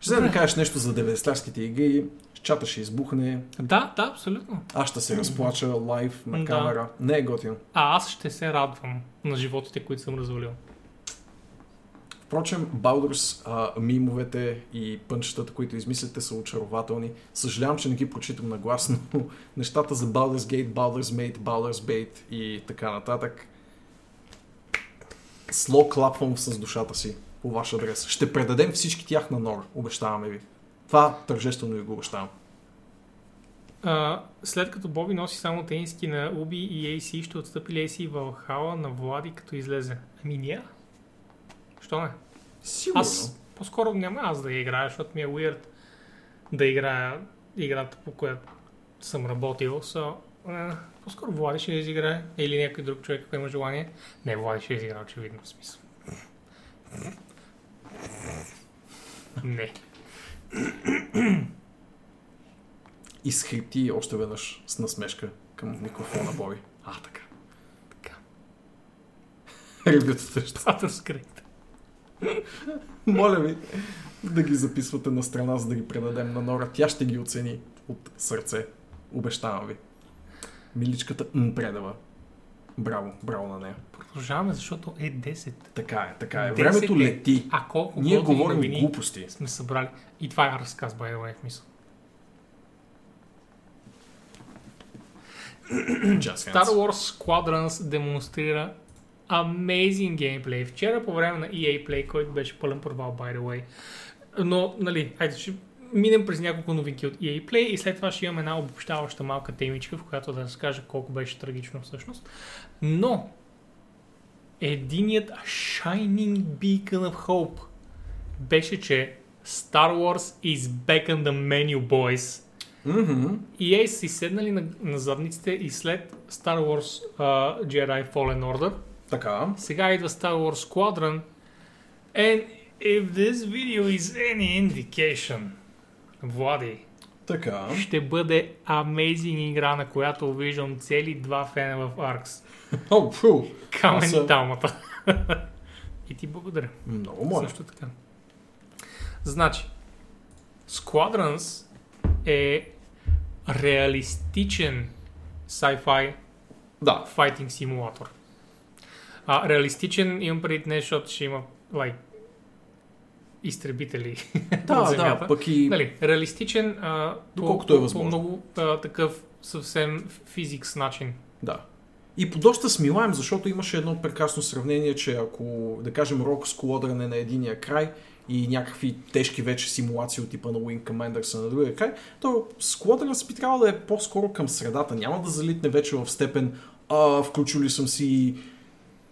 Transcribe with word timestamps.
Ще 0.01 0.15
вземем 0.15 0.31
да 0.31 0.39
кажеш 0.39 0.57
нещо 0.57 0.78
за 0.78 0.95
90-тарските 0.95 1.59
игри, 1.59 2.05
чата 2.43 2.66
ще 2.66 2.81
избухне, 2.81 3.43
Да, 3.59 3.93
да, 3.97 4.03
абсолютно. 4.03 4.62
аз 4.74 4.89
ще 4.91 5.01
се 5.01 5.16
разплача 5.16 5.66
лайв 5.66 6.27
на 6.27 6.39
Да. 6.39 6.45
камера. 6.45 6.89
Не 7.01 7.19
е 7.19 7.23
готино. 7.23 7.57
А 7.74 7.97
аз 7.97 8.11
ще 8.11 8.31
се 8.31 8.53
радвам 8.53 9.01
на 9.24 9.37
животите, 9.37 9.85
които 9.85 10.03
съм 10.03 10.15
развалил. 10.15 10.51
Впрочем, 12.27 12.66
Baldur's 12.77 13.43
а, 13.44 13.81
мимовете 13.81 14.61
и 14.73 14.98
пънчетата, 14.98 15.53
които 15.53 15.77
измисляте, 15.77 16.20
са 16.20 16.35
очарователни. 16.35 17.11
Съжалявам, 17.35 17.78
че 17.78 17.89
не 17.89 17.94
ги 17.94 18.11
прочитам 18.11 18.48
на 18.48 18.59
глас, 18.59 18.93
но 19.15 19.20
нещата 19.57 19.94
за 19.94 20.07
Baldur's 20.07 20.36
Gate, 20.36 20.69
Baldur's 20.69 21.03
Mate, 21.03 21.39
Baldur's 21.39 21.73
Bait 21.73 22.09
и 22.31 22.62
така 22.66 22.90
нататък 22.90 23.47
сло 25.51 25.89
клапвам 25.89 26.39
с 26.39 26.59
душата 26.59 26.94
си 26.94 27.16
по 27.43 27.51
ваш 27.51 27.73
адрес. 27.73 28.07
Ще 28.07 28.32
предадем 28.32 28.73
всички 28.73 29.07
тях 29.07 29.31
на 29.31 29.39
Нор, 29.39 29.66
обещаваме 29.74 30.28
ви. 30.28 30.40
Това 30.86 31.19
тържествено 31.27 31.74
ви 31.74 31.82
го 31.82 31.93
обещавам. 31.93 32.28
А, 33.82 34.23
след 34.43 34.70
като 34.70 34.89
Боби 34.89 35.15
носи 35.15 35.36
само 35.36 35.66
тениски 35.66 36.07
на 36.07 36.32
Уби 36.36 36.57
и 36.57 37.01
AC, 37.01 37.23
ще 37.23 37.39
отстъпи 37.39 37.73
ли 37.73 37.89
AC 37.89 38.09
Валхала 38.09 38.77
на 38.77 38.89
Влади, 38.89 39.32
като 39.35 39.57
излезе? 39.57 39.98
Ами 40.24 40.39
ние. 40.39 40.62
Що 41.87 42.01
не? 42.01 42.09
Сигурно. 42.63 43.01
Аз 43.01 43.41
по-скоро 43.55 43.95
няма 43.95 44.21
аз 44.25 44.43
да 44.43 44.53
я 44.53 44.61
играя, 44.61 44.89
защото 44.89 45.11
ми 45.15 45.23
е 45.23 45.27
weird 45.27 45.59
да 46.53 46.67
играя 46.67 47.21
играта, 47.57 47.99
по 48.05 48.11
която 48.11 48.53
съм 49.01 49.27
работил. 49.27 49.81
So, 49.81 50.15
е, 50.49 50.77
по-скоро 51.05 51.33
Влади 51.33 51.59
ще 51.59 51.73
изиграе 51.73 52.23
или 52.39 52.63
някой 52.63 52.85
друг 52.85 53.03
човек, 53.03 53.25
ако 53.27 53.37
има 53.37 53.49
желание. 53.49 53.91
Не, 54.27 54.37
Влади 54.37 54.65
ще 54.65 54.75
изиграе, 54.75 55.03
очевидно 55.03 55.41
в 55.43 55.49
смисъл. 55.49 55.81
Не. 59.45 59.73
Изхрипти 63.25 63.91
още 63.91 64.17
веднъж 64.17 64.63
с 64.67 64.79
насмешка 64.79 65.31
към 65.57 65.83
микрофона 65.83 66.33
Боби. 66.33 66.57
А, 66.85 67.01
така. 67.01 67.21
Така. 67.91 68.17
Ревютата 69.87 70.47
ще 70.47 70.89
скрит. 70.89 71.36
Моля 73.07 73.41
ви 73.41 73.57
да 74.25 74.43
ги 74.43 74.55
записвате 74.55 75.11
на 75.11 75.23
страна, 75.23 75.57
за 75.57 75.69
да 75.69 75.75
ги 75.75 75.89
предадем 75.89 76.33
на 76.33 76.43
Нора. 76.43 76.71
Тя 76.73 76.89
ще 76.89 77.05
ги 77.05 77.19
оцени 77.19 77.61
от 77.89 78.11
сърце. 78.17 78.67
Обещавам 79.13 79.67
ви. 79.67 79.77
Миличката 80.77 81.27
м, 81.35 81.55
предава. 81.55 81.95
Браво, 82.79 83.13
браво 83.23 83.49
на 83.49 83.59
нея. 83.59 83.75
Продължаваме, 83.93 84.55
защото 84.55 84.95
е 84.99 85.13
10. 85.13 85.53
Така 85.75 85.97
е, 86.01 86.15
така 86.19 86.43
е. 86.47 86.53
10 86.53 86.57
Времето 86.57 86.93
е. 86.93 86.97
лети. 86.97 87.49
А 87.51 87.65
колко 87.69 88.01
Ние 88.01 88.19
говорим 88.19 88.57
новини 88.57 88.81
глупости. 88.81 89.27
сме 89.29 89.49
събрали. 89.49 89.89
И 90.21 90.29
това 90.29 90.47
е 90.47 90.59
разказ, 90.61 90.95
by 90.95 91.15
the 91.15 91.17
way, 91.17 91.35
в 91.35 91.43
мисъл. 91.43 91.65
Star. 95.71 96.65
Wars 96.65 97.19
Squadrons 97.19 97.89
демонстрира 97.89 98.75
amazing 99.28 100.15
геймплей. 100.15 100.65
Вчера 100.65 101.05
по 101.05 101.15
време 101.15 101.39
на 101.39 101.48
EA 101.48 101.86
Play, 101.86 102.07
който 102.07 102.32
беше 102.32 102.59
пълен 102.59 102.81
провал, 102.81 103.16
by 103.19 103.36
the 103.36 103.40
way. 103.40 103.62
Но, 104.39 104.74
нали, 104.81 105.12
хайде, 105.19 105.36
ще 105.36 105.53
минем 105.93 106.27
през 106.27 106.40
няколко 106.40 106.74
новинки 106.74 107.07
от 107.07 107.15
EA 107.15 107.44
Play 107.44 107.59
и 107.59 107.78
след 107.78 107.97
това 107.97 108.11
ще 108.11 108.24
имаме 108.24 108.40
една 108.40 108.59
обобщаваща 108.59 109.23
малка 109.23 109.53
темичка, 109.53 109.97
в 109.97 110.05
която 110.05 110.32
да 110.32 110.40
разкажа 110.40 110.82
колко 110.89 111.12
беше 111.12 111.39
трагично 111.39 111.81
всъщност. 111.81 112.28
Но, 112.82 113.31
единият 114.61 115.31
Shining 115.31 116.36
Beacon 116.36 117.11
of 117.11 117.15
Hope 117.15 117.61
беше, 118.40 118.81
че 118.81 119.15
Star 119.44 119.93
Wars 119.93 120.57
is 120.57 120.59
back 120.59 121.09
on 121.09 121.23
the 121.23 121.32
menu, 121.32 121.86
boys. 121.86 122.43
Мгм. 122.86 123.35
EA 123.61 123.86
си 123.86 124.09
седнали 124.09 124.51
на, 124.51 124.65
на 124.82 124.98
задниците 124.98 125.51
и 125.51 125.70
след 125.70 126.16
Star 126.31 126.59
Wars 126.59 127.16
uh, 127.19 127.66
Jedi 127.66 128.12
Fallen 128.12 128.40
Order, 128.40 128.73
Така. 129.11 129.49
сега 129.57 129.93
идва 129.93 130.09
Star 130.09 130.33
Wars 130.33 130.69
Squadron 130.69 131.20
and 132.15 132.45
if 132.81 133.11
this 133.12 133.45
video 133.47 133.83
is 133.99 134.15
any 134.16 134.70
indication, 134.70 135.41
Влади, 136.23 136.78
Така. 137.27 137.69
ще 137.81 138.01
бъде 138.01 138.53
amazing 138.66 139.51
игра, 139.51 139.77
на 139.77 139.89
която 139.89 140.35
виждам 140.35 140.78
цели 140.78 141.15
два 141.15 141.45
фена 141.45 141.77
в 141.77 141.97
Arx. 141.97 142.45
О, 142.91 143.12
фу. 143.12 143.45
Камен 143.81 144.11
и 144.24 144.27
талмата. 144.27 144.77
И 146.11 146.15
ти 146.15 146.27
благодаря. 146.27 146.69
Много 146.87 147.24
моля. 147.24 147.49
Също 147.49 147.65
така. 147.65 147.87
Значи, 149.24 149.66
Squadrons 150.69 151.66
е 152.27 152.73
реалистичен 153.49 154.89
sci-fi 155.49 156.15
Да. 156.83 157.05
файтинг 157.07 157.51
симулатор. 157.53 158.11
А, 159.27 159.48
реалистичен 159.48 160.23
имам 160.23 160.43
преди 160.43 160.59
днес, 160.59 160.85
защото 160.85 161.11
ще 161.11 161.24
има 161.24 161.43
like, 161.74 161.94
изтребители 163.44 164.16
Да, 164.66 164.81
да, 164.81 164.86
Земята. 164.86 165.27
пък 165.28 165.48
и... 165.48 165.69
Нали, 165.69 165.93
реалистичен, 166.03 166.78
а, 166.81 167.15
Доколкото 167.36 167.66
по, 167.66 167.74
е 167.74 167.77
по- 167.77 167.82
възможно. 167.82 168.11
По 168.11 168.16
много 168.16 168.43
а, 168.57 168.81
такъв 168.81 169.23
съвсем 169.43 170.09
физикс 170.27 170.77
начин. 170.77 171.12
Да. 171.43 171.61
И 172.16 172.31
по 172.31 172.39
доста 172.39 172.70
смилаем, 172.70 173.15
защото 173.15 173.48
имаше 173.48 173.77
едно 173.77 174.03
прекрасно 174.03 174.43
сравнение, 174.43 174.94
че 174.94 175.16
ако, 175.16 175.78
да 175.82 175.93
кажем, 175.93 176.23
Рок 176.23 176.47
Squadron 176.47 177.05
е 177.05 177.09
на 177.09 177.16
единия 177.16 177.61
край 177.61 177.93
и 178.28 178.48
някакви 178.48 178.97
тежки 179.12 179.43
вече 179.43 179.70
симулации 179.70 180.23
от 180.23 180.31
типа 180.31 180.51
на 180.51 180.59
Wing 180.59 180.81
Commander 180.81 181.23
са 181.23 181.40
на 181.40 181.51
другия 181.51 181.74
край, 181.74 181.93
то 182.20 182.47
Squadron 182.61 183.28
би 183.28 183.35
трябвало 183.35 183.61
да 183.61 183.69
е 183.69 183.81
по-скоро 183.81 184.32
към 184.32 184.48
средата. 184.48 184.94
Няма 184.94 185.23
да 185.23 185.31
залитне 185.31 185.69
вече 185.69 185.97
в 185.97 186.11
степен 186.11 186.59
а, 186.89 187.23
включил 187.23 187.61
ли 187.61 187.70
съм 187.70 187.89
си 187.89 188.35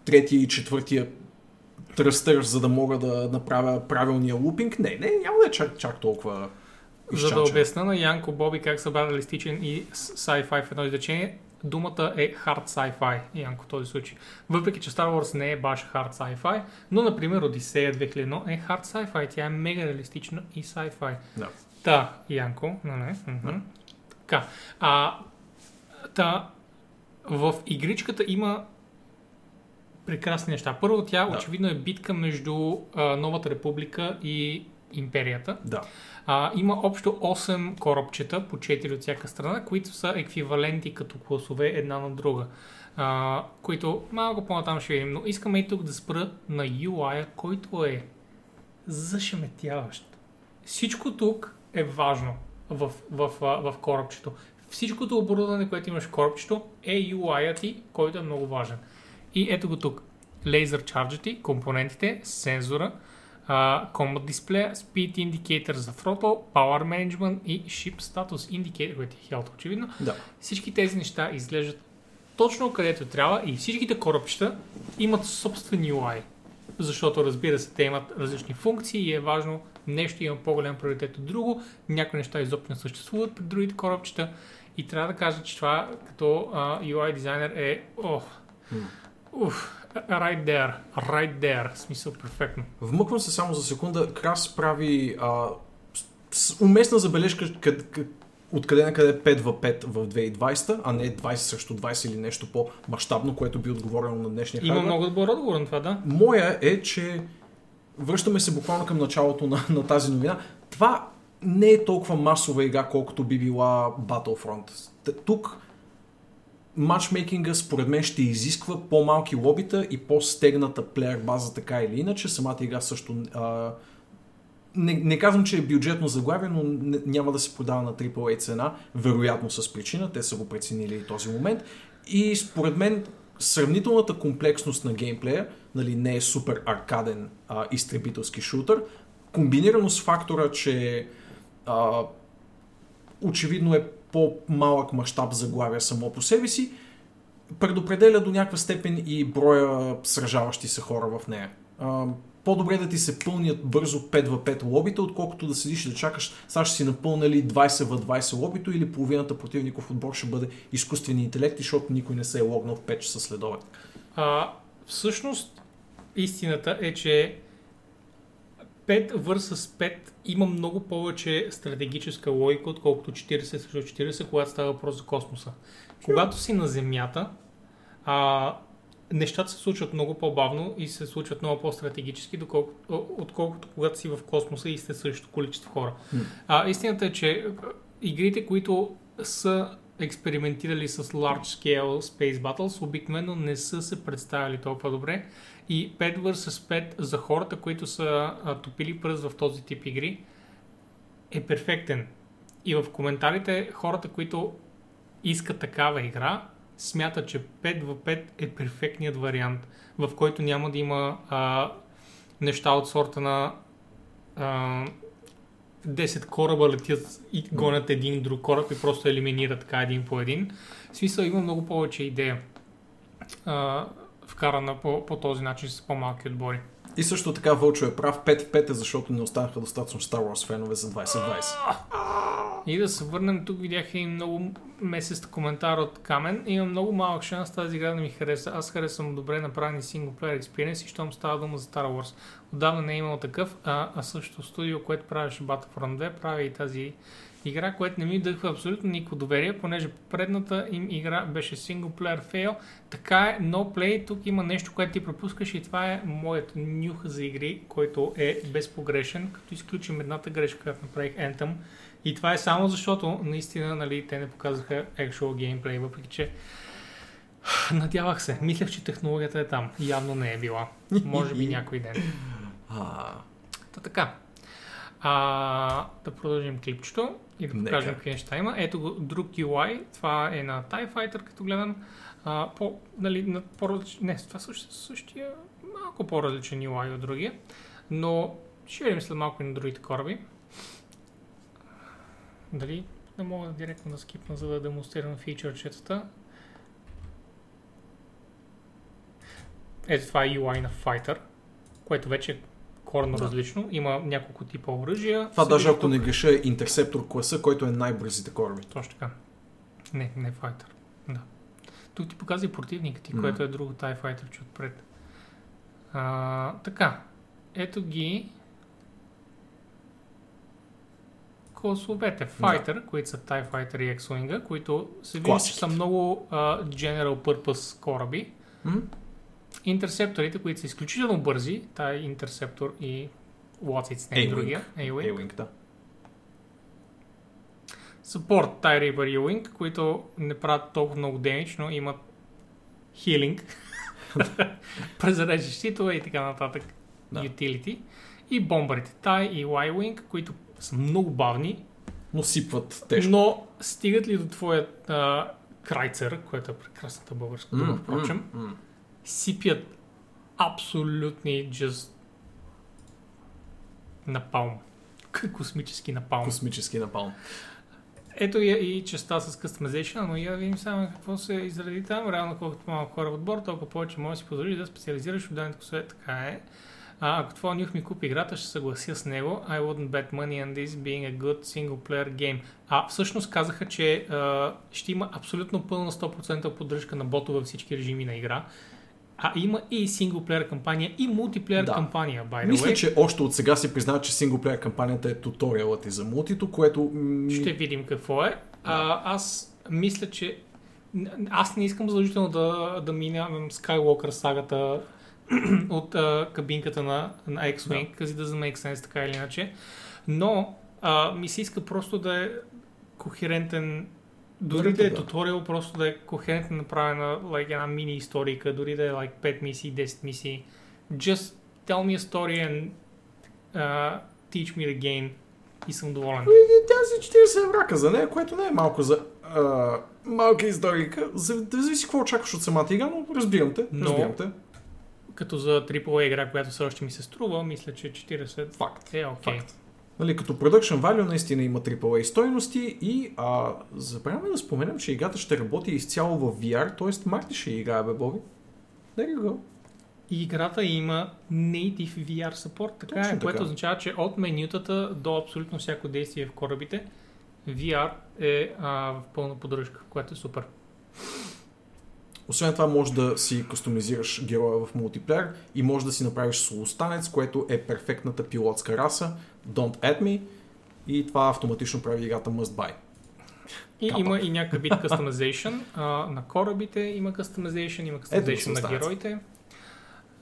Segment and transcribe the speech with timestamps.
[0.05, 1.09] третия и четвъртия
[1.97, 4.79] тръстър, за да мога да направя правилния лупинг.
[4.79, 6.49] Не, не, няма да е чак, чак толкова
[7.13, 12.13] За да обясна на Янко Боби как са реалистичен и sci-fi в едно изречение, думата
[12.17, 14.19] е hard sci-fi, Янко, в този случай.
[14.51, 18.85] Въпреки, че Star Wars не е баш hard sci-fi, но, например, Одисея 2001 е hard
[18.85, 19.31] sci-fi.
[19.31, 21.15] Тя е мега реалистична и sci-fi.
[21.37, 21.49] Да.
[21.83, 23.17] Та, Янко, нали?
[23.27, 23.59] мгм.
[24.11, 24.47] Така.
[24.81, 25.19] А,
[26.15, 26.51] та,
[27.31, 28.65] в игричката има
[30.07, 30.79] прекрасни неща.
[30.81, 31.37] Първо, тя Да.
[31.37, 35.57] очевидно е битка между а, Новата република и империята.
[35.65, 35.81] Да.
[36.27, 41.69] А, има общо 8 корабчета, по 4 от всяка страна, които са еквиваленти като класове
[41.69, 42.47] една на друга.
[42.97, 47.85] А, които малко по-натам ще видим, но искаме и тук да спра на UI, който
[47.85, 48.05] е
[48.87, 50.07] зашеметяващ.
[50.65, 52.35] Всичко тук е важно
[52.71, 54.33] в, в, в, в корабчето.
[54.69, 58.79] Всичкото оборудване, което имаш в корабчето е UI-ът ти, който е много важен.
[59.35, 60.03] И ето го тук.
[60.47, 62.93] Laser charge ти, компонентите, сензора,
[63.49, 69.35] uh, Combat Display, Speed Indicator за Throttle, Power Management и Ship Status Indicator, който е
[69.35, 69.89] Health очевидно.
[70.01, 70.17] Да.
[70.41, 71.81] Всички тези неща изглеждат
[72.37, 74.57] точно където трябва и всичките корабчета
[74.99, 76.21] имат собствен UI.
[76.79, 81.25] Защото, разбира се, те имат различни функции и е важно нещо има по-голям приоритет от
[81.25, 84.29] друго, някои неща изобщо не съществуват при другите корабчета
[84.77, 88.25] и трябва да кажа, че това като а, UI дизайнер е ох,
[89.41, 92.65] уф, right there, right there, в смисъл перфектно.
[92.81, 94.15] Вмъквам се само за секунда.
[94.15, 95.47] Крас прави а,
[96.31, 98.07] с, уместна забележка къд, къд,
[98.53, 102.53] откъде на къде 5 в 5 в 2020, а не 20 срещу 20 или нещо
[102.53, 105.99] по-масштабно, което би отговорено на днешния Има много добър отговор на това, да.
[106.07, 107.23] Моя е, че
[107.99, 110.39] връщаме се буквално към началото на, на тази новина.
[110.71, 111.09] Това
[111.43, 114.71] не е толкова масова игра, колкото би била Battlefront.
[115.25, 115.57] Тук
[116.77, 122.29] матчмейкинга според мен ще изисква по-малки лобита и по-стегната плеер база така или иначе.
[122.29, 123.17] Самата игра също...
[123.35, 123.75] А,
[124.77, 128.39] не, не казвам, че е бюджетно заглавие, но не, няма да се продава на AAA
[128.39, 131.63] цена, вероятно с причина, те са го преценили и този момент.
[132.07, 133.05] И според мен
[133.39, 138.83] сравнителната комплексност на геймплея, нали, не е супер аркаден а, изтребителски шутър,
[139.33, 141.07] комбинирано с фактора, че
[141.67, 142.03] а,
[143.23, 146.73] очевидно е по-малък мащаб заглавия само по себе си,
[147.61, 151.51] предопределя до някаква степен и броя сражаващи се хора в нея.
[151.79, 152.07] А,
[152.45, 156.33] по-добре да ти се пълнят бързо 5 в 5 лобита, отколкото да седиш да чакаш,
[156.49, 161.25] сега ще си напълнали 20 в 20 лобито или половината противников отбор ще бъде изкуствени
[161.25, 163.57] интелекти, защото никой не се е логнал в 5 часа следове.
[164.17, 164.53] А,
[164.87, 165.63] всъщност,
[166.17, 167.39] истината е, че
[168.87, 169.95] 5 vs 5
[170.25, 175.53] има много повече стратегическа логика, отколкото 40 срещу 40, когато става въпрос за космоса.
[176.05, 177.31] Когато си на Земята,
[178.05, 178.59] а,
[179.13, 182.39] нещата се случват много по-бавно и се случват много по-стратегически,
[182.89, 185.95] отколкото когато си в космоса и сте същото количество хора.
[186.49, 187.47] А, истината е, че
[188.03, 194.91] игрите, които са експериментирали с large scale space battles, обикновено не са се представили толкова
[194.91, 195.27] добре.
[195.69, 200.25] И 5 vs 5 за хората, които са топили пръст в този тип игри,
[201.31, 202.07] е перфектен.
[202.65, 204.53] И в коментарите хората, които
[205.25, 209.67] искат такава игра, смятат, че 5 в 5 е перфектният вариант,
[209.99, 211.73] в който няма да има а,
[212.41, 213.55] неща от сорта на
[214.37, 214.85] а,
[215.89, 220.51] 10 кораба летят и гонят един друг кораб и просто елиминират така един по един.
[220.93, 222.41] В смисъл има много повече идея
[223.45, 223.87] а,
[224.35, 226.61] вкарана по, по този начин с по-малки отбори.
[226.97, 230.19] И също така Вълчо е прав, 5 в 5 е защото не останаха достатъчно Star
[230.19, 231.77] Wars фенове за 2020.
[232.67, 236.45] И да се върнем, тук видях и много месест коментар от Камен.
[236.47, 238.53] Има много малък шанс тази игра да ми хареса.
[238.55, 242.15] Аз харесвам добре направени синглплеер experience и щом става дума за Star Wars.
[242.53, 246.53] Отдавна не е имал такъв, а, а също студио, което правеше Battlefront 2, прави и
[246.53, 246.93] тази
[247.45, 252.57] Игра, която не ми дъхва абсолютно никакво доверие, понеже предната им игра беше синглплеер фейл.
[252.91, 257.07] Така е, no play, тук има нещо, което ти пропускаш и това е моят нюх
[257.07, 261.51] за игри, който е безпогрешен, като изключим едната грешка, която направих Anthem.
[262.05, 266.31] И това е само защото наистина нали, те не показаха actual геймплей, въпреки че
[267.73, 268.39] надявах се.
[268.43, 269.71] Мислех, че технологията е там.
[269.81, 270.69] Явно не е била.
[271.05, 271.95] Може би някой ден.
[273.73, 274.15] Та така.
[275.01, 277.95] А, да продължим клипчето и да покажем Нека.
[277.95, 278.55] какви неща има.
[278.57, 279.83] Ето го друг UI.
[279.95, 281.85] Това е на TIE Fighter, като гледам.
[282.25, 285.33] А, по, нали, на по Не, това също, същия,
[285.75, 287.33] малко по-различен UI от другия.
[287.91, 288.37] Но
[288.67, 290.19] ще видим след малко и на другите кораби.
[292.53, 292.85] Дали
[293.19, 296.07] не мога директно да скипна, за да демонстрирам фичърчетата.
[299.89, 301.19] Ето това е UI на Fighter,
[301.85, 302.41] което вече
[302.95, 303.25] е коренно Да.
[303.25, 303.69] различно.
[303.71, 305.31] Има няколко типа оръжия.
[305.31, 306.05] това даже вижда ако не тук.
[306.05, 308.63] греша е интерсептор класа, който е най-бързите кораби.
[308.63, 309.11] Точно така.
[309.95, 310.65] Не, не Fighter.
[311.09, 311.21] Да.
[311.95, 313.23] Тук ти показва и противника ти, М.
[313.23, 314.83] което е друго TIE Fighter, че отпред.
[315.93, 317.01] А, така.
[317.55, 318.33] Ето ги
[321.55, 326.37] класовете Fighter, които са TIE Fighter и X-Wing, които се вижда, че са много а,
[326.65, 328.33] General Purpose кораби.
[328.65, 328.83] М?
[329.65, 333.09] Интерсепторите, които са изключително бързи, тая интерсептор и
[333.65, 334.31] What's its name, A-Wing.
[334.31, 335.13] другия, A-Wing.
[335.13, 335.49] A-Wing, да.
[338.05, 341.97] Support TIE Reaper и Wing, които не правят толкова много демидж, но имат
[342.97, 343.43] healing,
[344.99, 346.63] презареждащ щитове и така нататък,
[347.13, 347.21] Да.
[347.21, 347.79] utility.
[348.31, 351.65] И бомбарите TIE и Y-Wing, които са много бавни,
[352.15, 353.11] Но сипват тежко.
[353.11, 355.31] но стигат ли до твоят а,
[355.63, 358.57] крайцер, което е прекрасната българска дума, впрочем, м, м.
[359.05, 359.67] Сипят
[360.37, 361.91] абсолютни just
[364.07, 364.59] напалм.
[365.33, 366.25] Космически напалм.
[366.25, 367.13] Космически напалм.
[368.17, 372.13] Ето и, и частта с customization, но я видим само какво се изради там.
[372.13, 375.59] Реално колкото малко хора в отбор, толкова повече може да си позволиш да специализираш отделните
[375.59, 375.87] косове.
[375.87, 376.41] Така е.
[377.01, 379.45] А, ако това нюх ми купи играта, ще съглася с него.
[379.49, 382.41] I wouldn't bet money on this being a good single player game.
[382.69, 387.79] А всъщност казаха, че а, ще има абсолютно пълна 100% поддръжка на ботове във всички
[387.79, 388.45] режими на игра.
[389.19, 391.73] А има и синглплеер кампания, и мултиплеер Да.
[391.73, 392.75] кампания, by the Мисля, way.
[392.75, 396.93] че още от сега си признава, че синглплеер кампанията е туториалът ти за мултито, което...
[397.31, 398.37] Ще видим какво е.
[398.65, 400.39] А, аз мисля, че
[401.31, 404.81] аз не искам задължително да, да минавам Skywalker сагата
[405.71, 408.25] от а, кабинката на, на X-Wing, да.
[408.25, 409.53] да make sense така или иначе.
[410.09, 412.29] Но а, ми се иска просто да е
[412.99, 413.87] кохерентен
[414.41, 418.77] дори Дори да е туториал, просто да е кохерентно направена like, една мини историка, дори
[418.77, 420.45] да е like, 5 мисии, 10 мисии.
[420.93, 421.35] Just
[421.67, 422.71] tell me a story and
[423.55, 424.01] uh,
[424.33, 425.11] teach me the game
[425.69, 426.19] и съм доволен.
[426.19, 426.29] Ами,
[426.69, 429.73] Тя си 40 врака за нея, което не е малко за а,
[430.05, 431.09] малка историка.
[431.43, 433.67] Да зависи какво очакваш от самата игра, но разбирам те.
[433.73, 434.25] Но- Разбирам те.
[435.15, 438.95] Като за AAA игра, която все още ми се струва, мисля, че 40 Факт.
[438.95, 439.39] е окей.
[439.39, 439.55] Факт.
[439.99, 445.19] Нали, като production value наистина има AAA стойности и а, забравяме да споменем, че играта
[445.19, 447.09] ще работи изцяло в VR, т.е.
[447.09, 448.19] Марти ще играе, бе, Боби.
[448.99, 449.37] There you go.
[450.11, 453.45] И играта има native VR support, така Точно е, което така.
[453.45, 456.85] означава, че от менютата до абсолютно всяко действие в корабите,
[457.49, 457.91] VR
[458.21, 460.43] е а, в пълна поддръжка, което е супер.
[462.29, 467.09] Освен това, може да си кастомизираш героя в мултиплеер и може да си направиш солостанец,
[467.09, 469.17] което е перфектната пилотска раса.
[469.49, 470.21] Don't add me.
[470.89, 472.73] И това автоматично прави играта must buy.
[473.81, 474.01] И Капа.
[474.01, 478.69] има и някакъв вид customization а, на корабите, има customization, има Ето customization на солостанеца.
[478.69, 479.19] героите.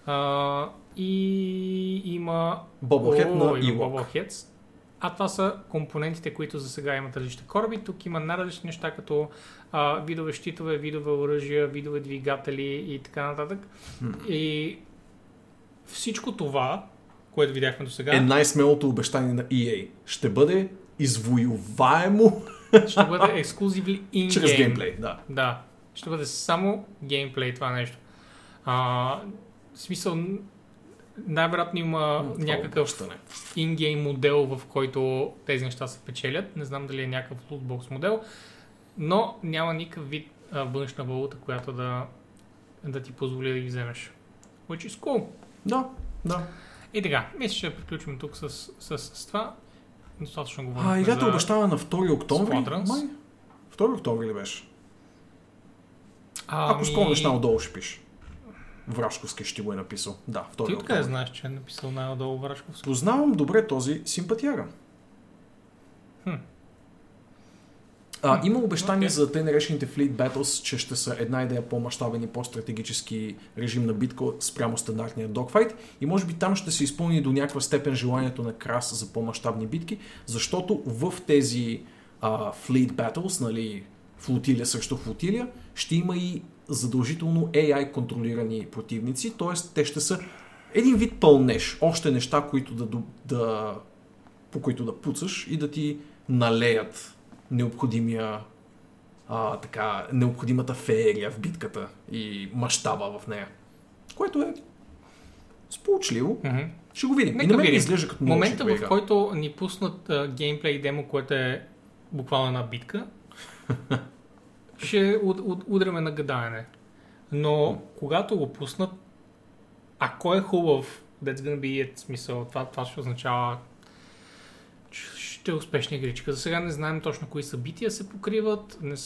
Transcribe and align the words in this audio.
А, 0.07 0.69
и 0.97 2.15
има 2.15 2.61
О, 2.91 3.15
на 3.15 3.61
Ewok. 3.61 4.45
А 5.01 5.13
това 5.13 5.29
са 5.29 5.57
компонентите, 5.69 6.35
които 6.35 6.59
за 6.59 6.69
сега 6.69 6.97
имат 6.97 7.17
различни 7.17 7.47
кораби. 7.47 7.79
Тук 7.79 8.07
има 8.07 8.21
най-различни 8.21 8.67
неща, 8.67 8.91
като 8.91 9.29
а, 9.73 10.01
видове 10.01 10.33
щитове, 10.33 10.79
видове 10.79 11.11
оръжия, 11.11 11.67
видове 11.67 12.01
двигатели 12.01 12.95
и 12.95 12.99
така 12.99 13.27
нататък. 13.27 13.59
М. 14.01 14.15
И 14.29 14.79
всичко 15.87 16.33
това, 16.33 16.87
което 17.35 17.53
видяхме 17.53 17.85
до 17.85 17.91
сега, 17.91 18.17
Е 18.17 18.21
най-смелото 18.21 18.89
обещание 18.89 19.35
на 19.35 19.45
EA. 19.45 19.89
Ще 20.07 20.29
бъде 20.31 20.69
извоюваемо 20.99 22.43
ще 22.89 23.05
бъде 23.05 23.39
ексклюзивли 23.39 24.03
in 24.15 24.31
чрез 24.31 24.57
геймплей. 24.57 24.97
Да. 24.99 25.19
Да, 25.29 25.63
ще 25.95 26.11
бъде 26.11 26.27
само 26.27 26.87
геймплей 27.05 27.55
това 27.55 27.71
нещо. 27.71 27.99
А, 28.65 28.75
в 29.75 29.79
смисъл, 29.79 30.19
най-вероятно 31.27 31.81
има 31.81 32.31
Това 32.33 32.45
някакъв 32.45 32.83
обещане. 32.83 33.17
ингейм 33.57 34.03
модел, 34.03 34.47
в 34.47 34.67
който 34.67 35.33
тези 35.47 35.65
неща 35.65 35.87
се 35.87 36.01
печелят. 36.01 36.57
Не 36.57 36.65
знам 36.65 36.87
дали 36.87 37.03
е 37.03 37.07
някакъв 37.07 37.51
лутбокс 37.51 37.91
модел, 37.91 38.21
но 38.99 39.39
няма 39.43 39.75
никакъв 39.75 40.11
вид 40.11 40.29
а, 40.53 40.63
външна 40.65 41.05
валута, 41.05 41.37
която 41.37 41.73
да, 41.73 42.07
да 42.85 43.03
ти 43.03 43.13
позволи 43.13 43.53
да 43.53 43.59
ги 43.59 43.67
вземеш. 43.67 44.13
Which 44.71 44.89
is 44.89 45.01
cool. 45.01 45.25
Да, 45.67 45.89
да. 46.25 46.47
И 46.95 47.03
така, 47.03 47.29
мисля, 47.39 47.55
че 47.55 47.77
приключим 47.77 48.19
тук 48.19 48.37
с, 48.37 48.49
с, 48.79 48.99
с 48.99 49.27
това. 49.27 49.55
Достатъчно 50.21 50.65
говорим. 50.65 50.91
А, 50.91 50.99
играта 50.99 51.27
обещава 51.27 51.69
на 51.69 51.79
2 51.79 52.13
октомври. 52.13 52.55
Squadrons. 52.55 52.89
Май? 52.89 53.03
2 53.77 53.95
октомври 53.95 54.27
ли 54.27 54.35
беше? 54.35 54.69
Ами... 56.47 56.75
Ако 56.75 56.85
скомнеш 56.85 57.23
най-отдолу 57.23 57.59
ще 57.59 57.73
пише. 57.73 58.01
Врашковски 58.89 59.45
ще 59.45 59.63
го 59.63 59.73
е 59.73 59.77
написал. 59.77 60.17
Да, 60.29 60.47
2 60.57 60.67
Ти 60.67 60.75
откъде 60.75 61.03
знаеш, 61.03 61.31
че 61.31 61.47
е 61.47 61.51
написал 61.51 61.91
най-отдолу 61.91 62.39
Врашковски? 62.39 62.83
Познавам 62.83 63.33
добре 63.33 63.67
този 63.67 64.03
симпатиара. 64.05 64.67
А, 68.25 68.41
има 68.45 68.59
обещания 68.59 69.07
Окей. 69.07 69.09
за 69.09 69.33
те 69.33 69.43
наречените 69.43 69.87
Fleet 69.87 70.11
Battles, 70.11 70.63
че 70.63 70.79
ще 70.79 70.97
са 70.97 71.17
една 71.19 71.43
идея 71.43 71.69
по-масштабен 71.69 72.23
и 72.23 72.27
по-стратегически 72.27 73.37
режим 73.59 73.87
на 73.87 73.93
битка 73.93 74.25
спрямо 74.41 74.79
стандартния 74.79 75.29
догфайт. 75.29 75.75
И 76.01 76.07
може 76.07 76.27
би 76.27 76.35
там 76.35 76.57
ще 76.57 76.71
се 76.71 76.85
изпълни 76.85 77.23
до 77.23 77.33
някаква 77.33 77.61
степен 77.61 77.95
желанието 77.95 78.43
на 78.43 78.53
Крас 78.53 78.95
за 78.95 79.13
по-масштабни 79.13 79.67
битки, 79.67 79.99
защото 80.27 80.83
в 80.87 81.15
тези 81.27 81.83
а, 82.21 82.53
Fleet 82.53 82.93
Battles, 82.93 83.41
нали, 83.41 83.85
флотилия 84.19 84.67
срещу 84.67 84.97
флотилия, 84.97 85.49
ще 85.75 85.97
има 85.97 86.17
и 86.17 86.43
задължително 86.69 87.47
AI 87.47 87.93
контролирани 87.93 88.67
противници, 88.73 89.37
т.е. 89.39 89.75
те 89.75 89.85
ще 89.85 90.01
са 90.01 90.19
един 90.75 90.97
вид 90.97 91.21
пълнеш, 91.21 91.79
още 91.81 92.11
неща, 92.11 92.47
които 92.51 92.75
да, 92.75 92.99
да, 93.25 93.75
по 94.51 94.61
които 94.61 94.85
да 94.85 94.97
пуцаш 94.97 95.47
и 95.51 95.57
да 95.57 95.71
ти 95.71 95.99
налеят 96.29 97.17
необходимия 97.53 98.41
а, 99.29 99.57
така, 99.57 100.07
необходимата 100.13 100.75
феерия 100.75 101.31
в 101.31 101.41
битката 101.41 101.89
и 102.13 102.51
мащаба 102.55 103.19
в 103.19 103.27
нея. 103.27 103.49
Което 104.17 104.43
е 104.43 104.55
сполучливо. 105.71 106.41
Мгм. 106.45 106.63
Ще 106.95 107.07
го 107.07 107.15
видим. 107.15 107.35
Нека 107.35 107.45
и 107.45 107.47
на 107.47 107.57
мен 107.57 107.63
видим. 107.63 107.79
изглежда 107.79 108.09
като 108.09 108.25
Момента, 108.25 108.65
в 108.65 108.89
който 108.89 109.33
ни 109.35 109.53
пуснат 109.53 110.11
а, 110.11 110.29
геймплей 110.29 110.81
демо, 110.81 111.09
което 111.09 111.35
е 111.35 111.67
буквално 112.13 112.47
една 112.47 112.63
битка, 112.63 113.07
ще 114.79 115.21
уд, 115.23 115.41
уд, 115.41 115.65
удряме 115.69 116.01
на 116.01 116.11
гадаене. 116.11 116.67
Но 117.33 117.83
когато 117.99 118.37
го 118.37 118.53
пуснат, 118.53 118.91
ако 119.99 120.35
е 120.35 120.41
хубав, 120.41 121.03
that's 121.25 121.37
gonna 121.37 121.61
be 121.61 121.87
it, 121.87 121.99
смисъл, 121.99 122.45
това, 122.45 122.65
това 122.65 122.85
ще 122.85 123.01
означава 123.01 123.59
ще 125.43 125.51
е 125.51 125.55
успешна 125.55 125.97
игричка. 125.97 126.33
За 126.33 126.39
сега 126.39 126.61
не 126.61 126.71
знаем 126.71 127.01
точно 127.01 127.27
кои 127.29 127.43
събития 127.43 127.91
се 127.91 128.09
покриват, 128.09 128.79
не 128.83 128.97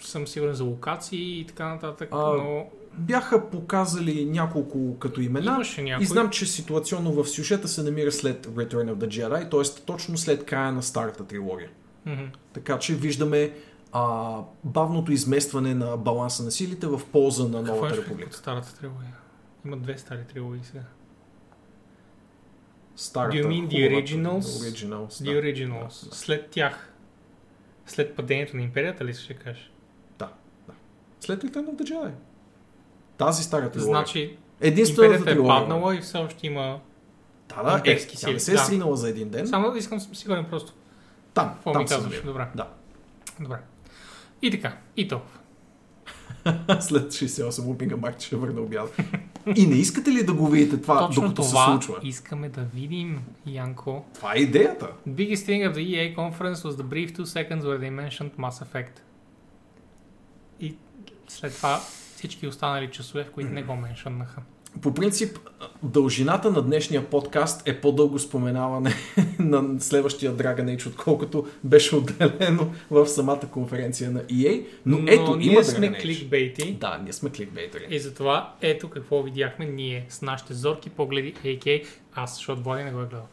съм 0.00 0.26
сигурен 0.26 0.54
за 0.54 0.64
локации 0.64 1.40
и 1.40 1.44
така 1.44 1.68
нататък, 1.68 2.08
А, 2.12 2.16
но 2.18 2.66
Бяха 2.98 3.50
показали 3.50 4.24
няколко 4.24 4.98
като 4.98 5.20
имена. 5.20 5.46
имаше 5.46 5.82
някой. 5.82 6.02
И 6.02 6.06
знам, 6.06 6.30
че 6.30 6.46
ситуационно 6.46 7.12
в 7.12 7.24
сюжета 7.24 7.68
се 7.68 7.82
намира 7.82 8.12
след 8.12 8.46
Return 8.46 8.94
of 8.94 8.96
the 8.96 9.08
Jedi, 9.08 9.50
т.е. 9.50 9.84
точно 9.84 10.16
след 10.18 10.44
края 10.44 10.72
на 10.72 10.82
старата 10.82 11.26
трилогия. 11.26 11.70
Мгм. 12.06 12.22
Така 12.52 12.78
че 12.78 12.94
виждаме 12.94 13.52
а, 13.92 14.34
бавното 14.64 15.12
изместване 15.12 15.74
на 15.74 15.96
баланса 15.96 16.42
на 16.42 16.50
силите 16.50 16.86
в 16.86 17.00
полза 17.12 17.44
на 17.44 17.58
Какво 17.58 17.74
новата 17.74 17.94
е 17.94 17.98
република. 17.98 18.28
от 18.28 18.34
старата 18.34 18.74
трилогия? 18.74 19.16
Има 19.66 19.76
две 19.76 19.98
стари 19.98 20.24
трилогии 20.32 20.60
сега. 20.64 20.84
Старата, 22.96 23.36
Do 23.36 23.42
you 23.42 23.48
mean 23.48 23.68
the 23.68 23.90
originals? 23.90 24.40
originals 24.40 25.08
The 25.08 25.24
да. 25.24 25.30
Originals. 25.30 26.04
Да, 26.04 26.08
да. 26.08 26.14
След 26.16 26.50
тях. 26.50 26.92
След 27.86 28.16
падението 28.16 28.56
на 28.56 28.62
империята 28.62 29.04
ли 29.04 29.14
ще 29.14 29.34
кажеш? 29.34 29.72
След 31.20 31.42
Return 31.42 31.64
of 31.66 31.82
the 31.82 31.84
Jedi. 31.84 32.10
Тази 33.16 33.42
стара 33.42 33.70
трилогия. 33.70 33.90
Значи 33.92 34.36
Единствената 34.60 35.04
империята 35.04 35.30
е 35.30 35.34
трилогия. 35.34 35.60
паднала 35.60 35.96
и 35.96 36.00
все 36.00 36.18
още 36.18 36.46
има... 36.46 36.80
Да, 37.48 37.62
да, 37.62 37.90
е, 37.90 37.98
тя 38.06 38.32
не 38.32 38.40
се 38.40 38.52
е 38.52 38.54
Да. 38.54 38.60
сринала 38.60 38.96
за 38.96 39.08
един 39.08 39.28
ден. 39.28 39.46
Само 39.46 39.70
да 39.70 39.78
искам 39.78 39.98
да 39.98 40.16
сигурен 40.16 40.44
просто. 40.44 40.72
Там, 41.34 41.52
Какво 41.54 41.72
там 41.72 41.82
ми 41.82 41.88
казваш? 41.88 42.22
Добре. 42.22 42.46
Да. 42.54 42.68
Добре. 43.40 43.58
И 44.42 44.50
така. 44.50 44.76
И 44.96 45.08
то. 45.08 45.20
След 46.80 47.12
68 47.12 47.64
лупинга 47.66 47.96
мак 47.96 48.20
ще 48.20 48.36
върна 48.36 48.60
обяда. 48.60 48.88
И 49.56 49.66
не 49.66 49.74
искате 49.74 50.10
ли 50.12 50.24
да 50.24 50.34
го 50.34 50.48
видите 50.48 50.80
това, 50.80 50.98
Точно 51.06 51.22
докато 51.22 51.42
това 51.42 51.64
се 51.64 51.70
случва? 51.72 52.08
искаме 52.08 52.48
да 52.48 52.60
видим, 52.74 53.22
Янко. 53.46 54.04
Това 54.14 54.32
е 54.34 54.38
идеята. 54.38 54.88
Biggest 55.08 55.34
thing 55.34 55.70
of 55.70 55.74
the 55.74 55.86
EA 55.86 56.16
conference 56.16 56.54
was 56.54 56.70
the 56.76 56.82
brief 56.82 57.16
two 57.16 57.24
seconds 57.24 57.60
where 57.60 57.78
they 57.78 58.08
mentioned 58.08 58.30
Mass 58.38 58.64
Effect. 58.64 59.00
И 60.60 60.76
след 61.28 61.54
това 61.56 61.76
всички 62.16 62.46
останали 62.46 62.90
часове, 62.90 63.24
в 63.24 63.30
които 63.30 63.50
не 63.52 63.62
го 63.62 63.76
меншаннаха. 63.86 64.42
По 64.82 64.94
принцип, 64.94 65.38
дължината 65.82 66.50
на 66.50 66.62
днешния 66.62 67.10
подкаст 67.10 67.68
е 67.68 67.80
по-дълго 67.80 68.18
споменаване 68.18 68.94
на 69.38 69.80
следващия 69.80 70.32
Dragon 70.32 70.76
Age, 70.76 70.86
отколкото 70.86 71.46
беше 71.64 71.96
отделено 71.96 72.70
в 72.90 73.06
самата 73.06 73.40
конференция 73.50 74.10
на 74.10 74.20
EA. 74.20 74.66
Но, 74.86 74.98
ето, 75.06 75.36
ние 75.36 75.52
има 75.52 75.64
сме 75.64 75.86
Dragon 75.86 75.96
Age. 75.96 76.02
кликбейти. 76.02 76.72
Да, 76.72 77.00
ние 77.02 77.12
сме 77.12 77.30
кликбейтери. 77.30 77.86
И 77.90 77.98
затова 77.98 78.54
ето 78.60 78.90
какво 78.90 79.22
видяхме 79.22 79.66
ние 79.66 80.06
с 80.08 80.22
нашите 80.22 80.54
зорки 80.54 80.90
погледи, 80.90 81.34
AK, 81.34 81.84
аз, 82.14 82.36
защото 82.36 82.62
Влади 82.62 82.84
не 82.84 82.92
го 82.92 83.00
е 83.00 83.06
гледал. 83.06 83.28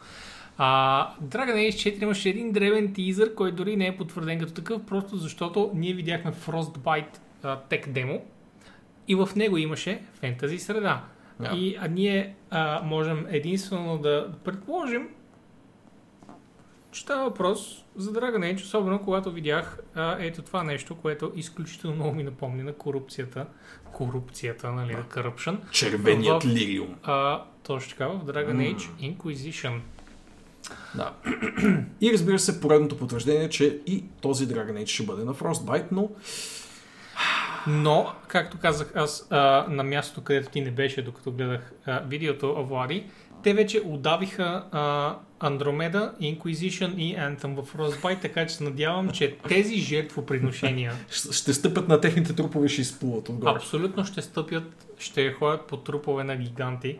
А, 0.58 1.10
Dragon 1.24 1.54
Age 1.54 1.98
4 1.98 2.02
имаше 2.02 2.28
един 2.28 2.52
древен 2.52 2.92
тизър, 2.92 3.34
който 3.34 3.56
дори 3.56 3.76
не 3.76 3.86
е 3.86 3.96
потвърден 3.96 4.40
като 4.40 4.52
такъв, 4.52 4.82
просто 4.86 5.16
защото 5.16 5.70
ние 5.74 5.92
видяхме 5.92 6.32
Frostbite 6.32 7.18
а, 7.42 7.60
тек 7.60 7.88
демо 7.88 8.22
и 9.08 9.14
в 9.14 9.28
него 9.36 9.58
имаше 9.58 10.02
фентази 10.20 10.58
среда. 10.58 11.04
Да. 11.40 11.50
И 11.54 11.76
а 11.80 11.88
ние 11.88 12.34
а, 12.50 12.82
можем 12.84 13.26
единствено 13.28 13.98
да 13.98 14.32
предположим, 14.44 15.08
че 16.92 17.00
става 17.00 17.24
въпрос 17.24 17.84
за 17.96 18.12
Dragon 18.12 18.54
Age, 18.54 18.62
особено 18.62 18.98
когато 19.04 19.30
видях 19.32 19.78
а, 19.94 20.16
ето 20.20 20.42
това 20.42 20.62
нещо, 20.62 20.94
което 20.94 21.32
изключително 21.36 21.96
много 21.96 22.14
ми 22.14 22.22
напомни 22.22 22.62
на 22.62 22.72
корупцията. 22.72 23.46
Корупцията, 23.92 24.72
нали, 24.72 24.92
на 24.92 25.02
corruption. 25.02 25.70
Червеният 25.70 26.42
В- 26.42 26.46
лириум. 26.46 26.94
А, 27.02 27.42
точно 27.62 27.90
така, 27.90 28.06
в 28.06 28.24
Dragon 28.24 28.74
Age 28.76 29.16
Inquisition. 29.16 29.78
Да. 30.94 31.12
И 32.00 32.12
разбира 32.12 32.38
се, 32.38 32.60
поредното 32.60 32.98
потвърждение, 32.98 33.48
че 33.48 33.80
и 33.86 34.04
този 34.20 34.48
Dragon 34.48 34.82
Age 34.82 34.86
ще 34.86 35.02
бъде 35.02 35.24
на 35.24 35.34
Frostbite, 35.34 35.86
но 35.92 36.08
Но, 37.66 38.12
както 38.28 38.58
казах 38.58 38.92
аз 38.96 39.26
а, 39.30 39.66
на 39.68 39.84
мястото, 39.84 40.22
където 40.22 40.50
ти 40.50 40.60
не 40.60 40.70
беше, 40.70 41.02
докато 41.02 41.32
гледах 41.32 41.72
а, 41.86 42.00
видеото, 42.00 42.64
Влади, 42.64 43.06
те 43.42 43.54
вече 43.54 43.80
удавиха 43.84 44.64
а, 44.72 45.16
Andromeda, 45.40 46.16
Inquisition 46.20 46.96
и 46.96 47.16
Anthem 47.16 47.62
в 47.62 47.74
Frostbite, 47.74 48.20
така 48.20 48.46
че 48.46 48.54
се 48.54 48.64
надявам, 48.64 49.10
че 49.10 49.36
тези 49.48 49.76
жертвоприношения 49.76 50.92
ще 51.10 51.54
стъпят 51.54 51.88
на 51.88 52.00
техните 52.00 52.34
трупове 52.34 52.66
и 52.66 52.68
ще 52.68 52.80
изплуват 52.80 53.28
отгоре. 53.28 53.50
абсолютно 53.50 54.04
ще 54.04 54.22
стъпят, 54.22 54.86
ще 54.98 55.32
ходят 55.32 55.66
по 55.66 55.76
трупове 55.76 56.24
на 56.24 56.36
гиганти, 56.36 56.98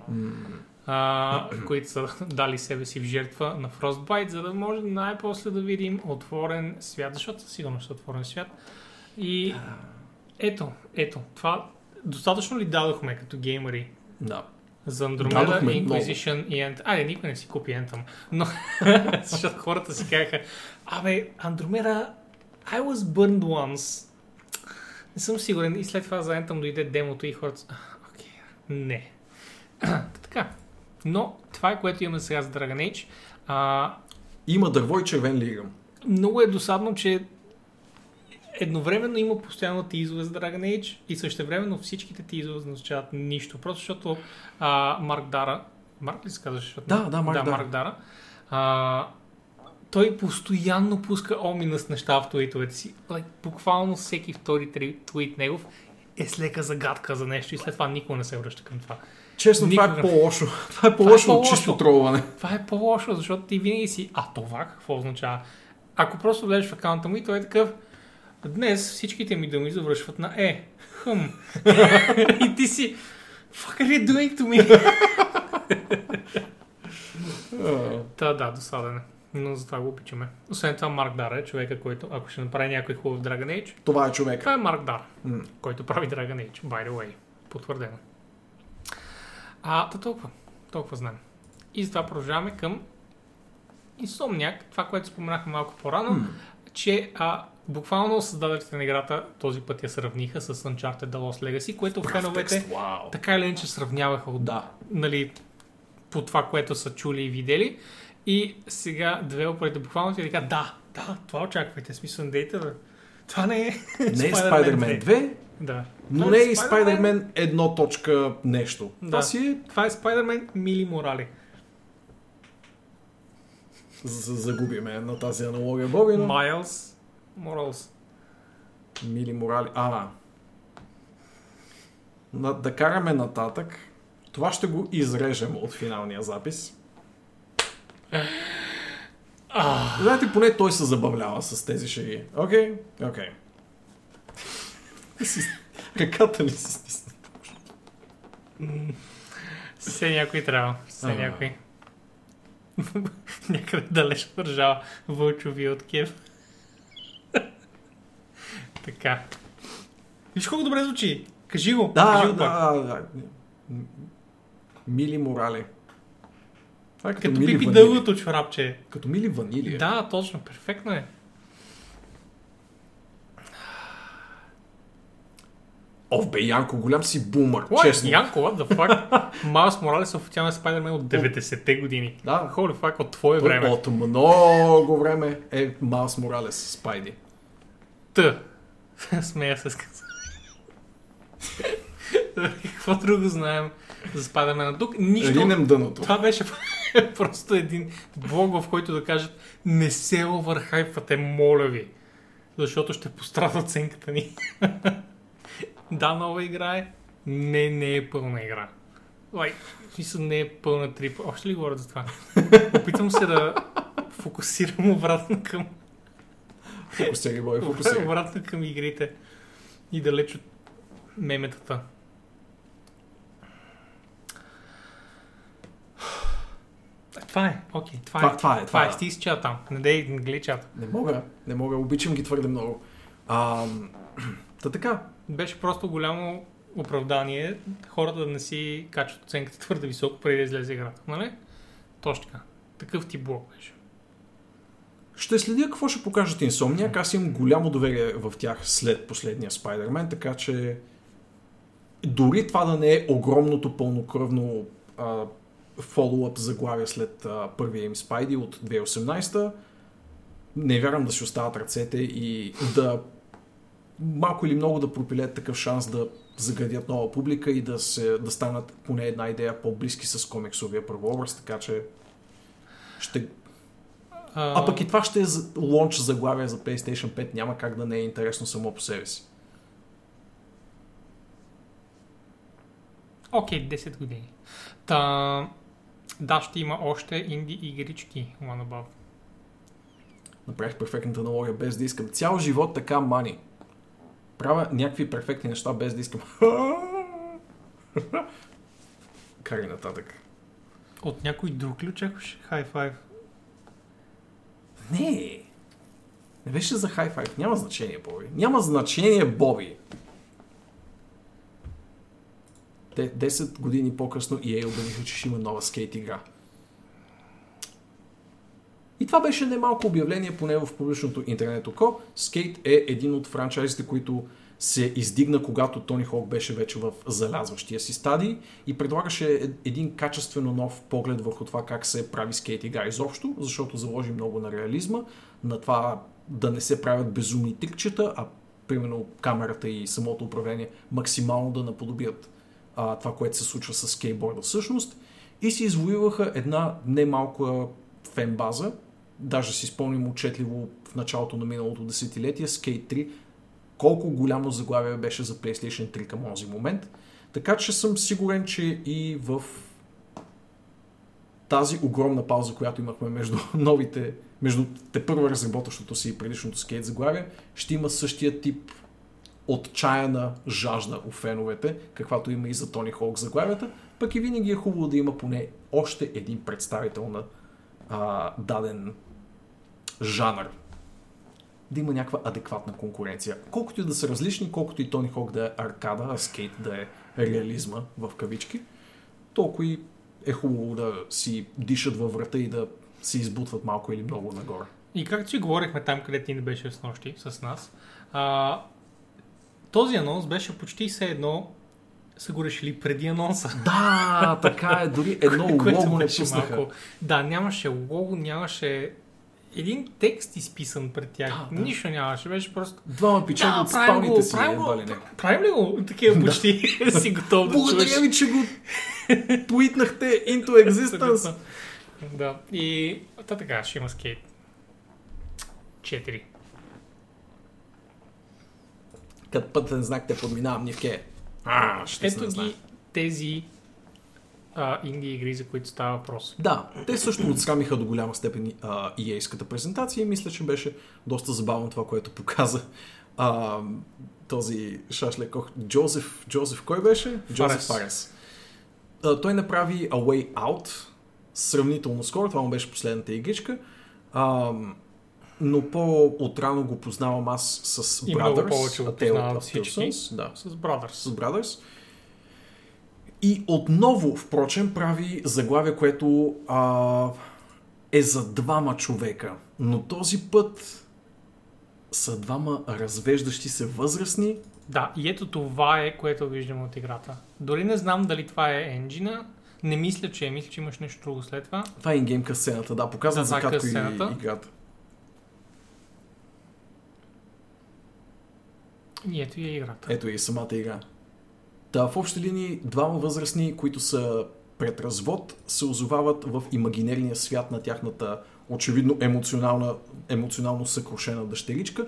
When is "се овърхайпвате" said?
199.91-201.17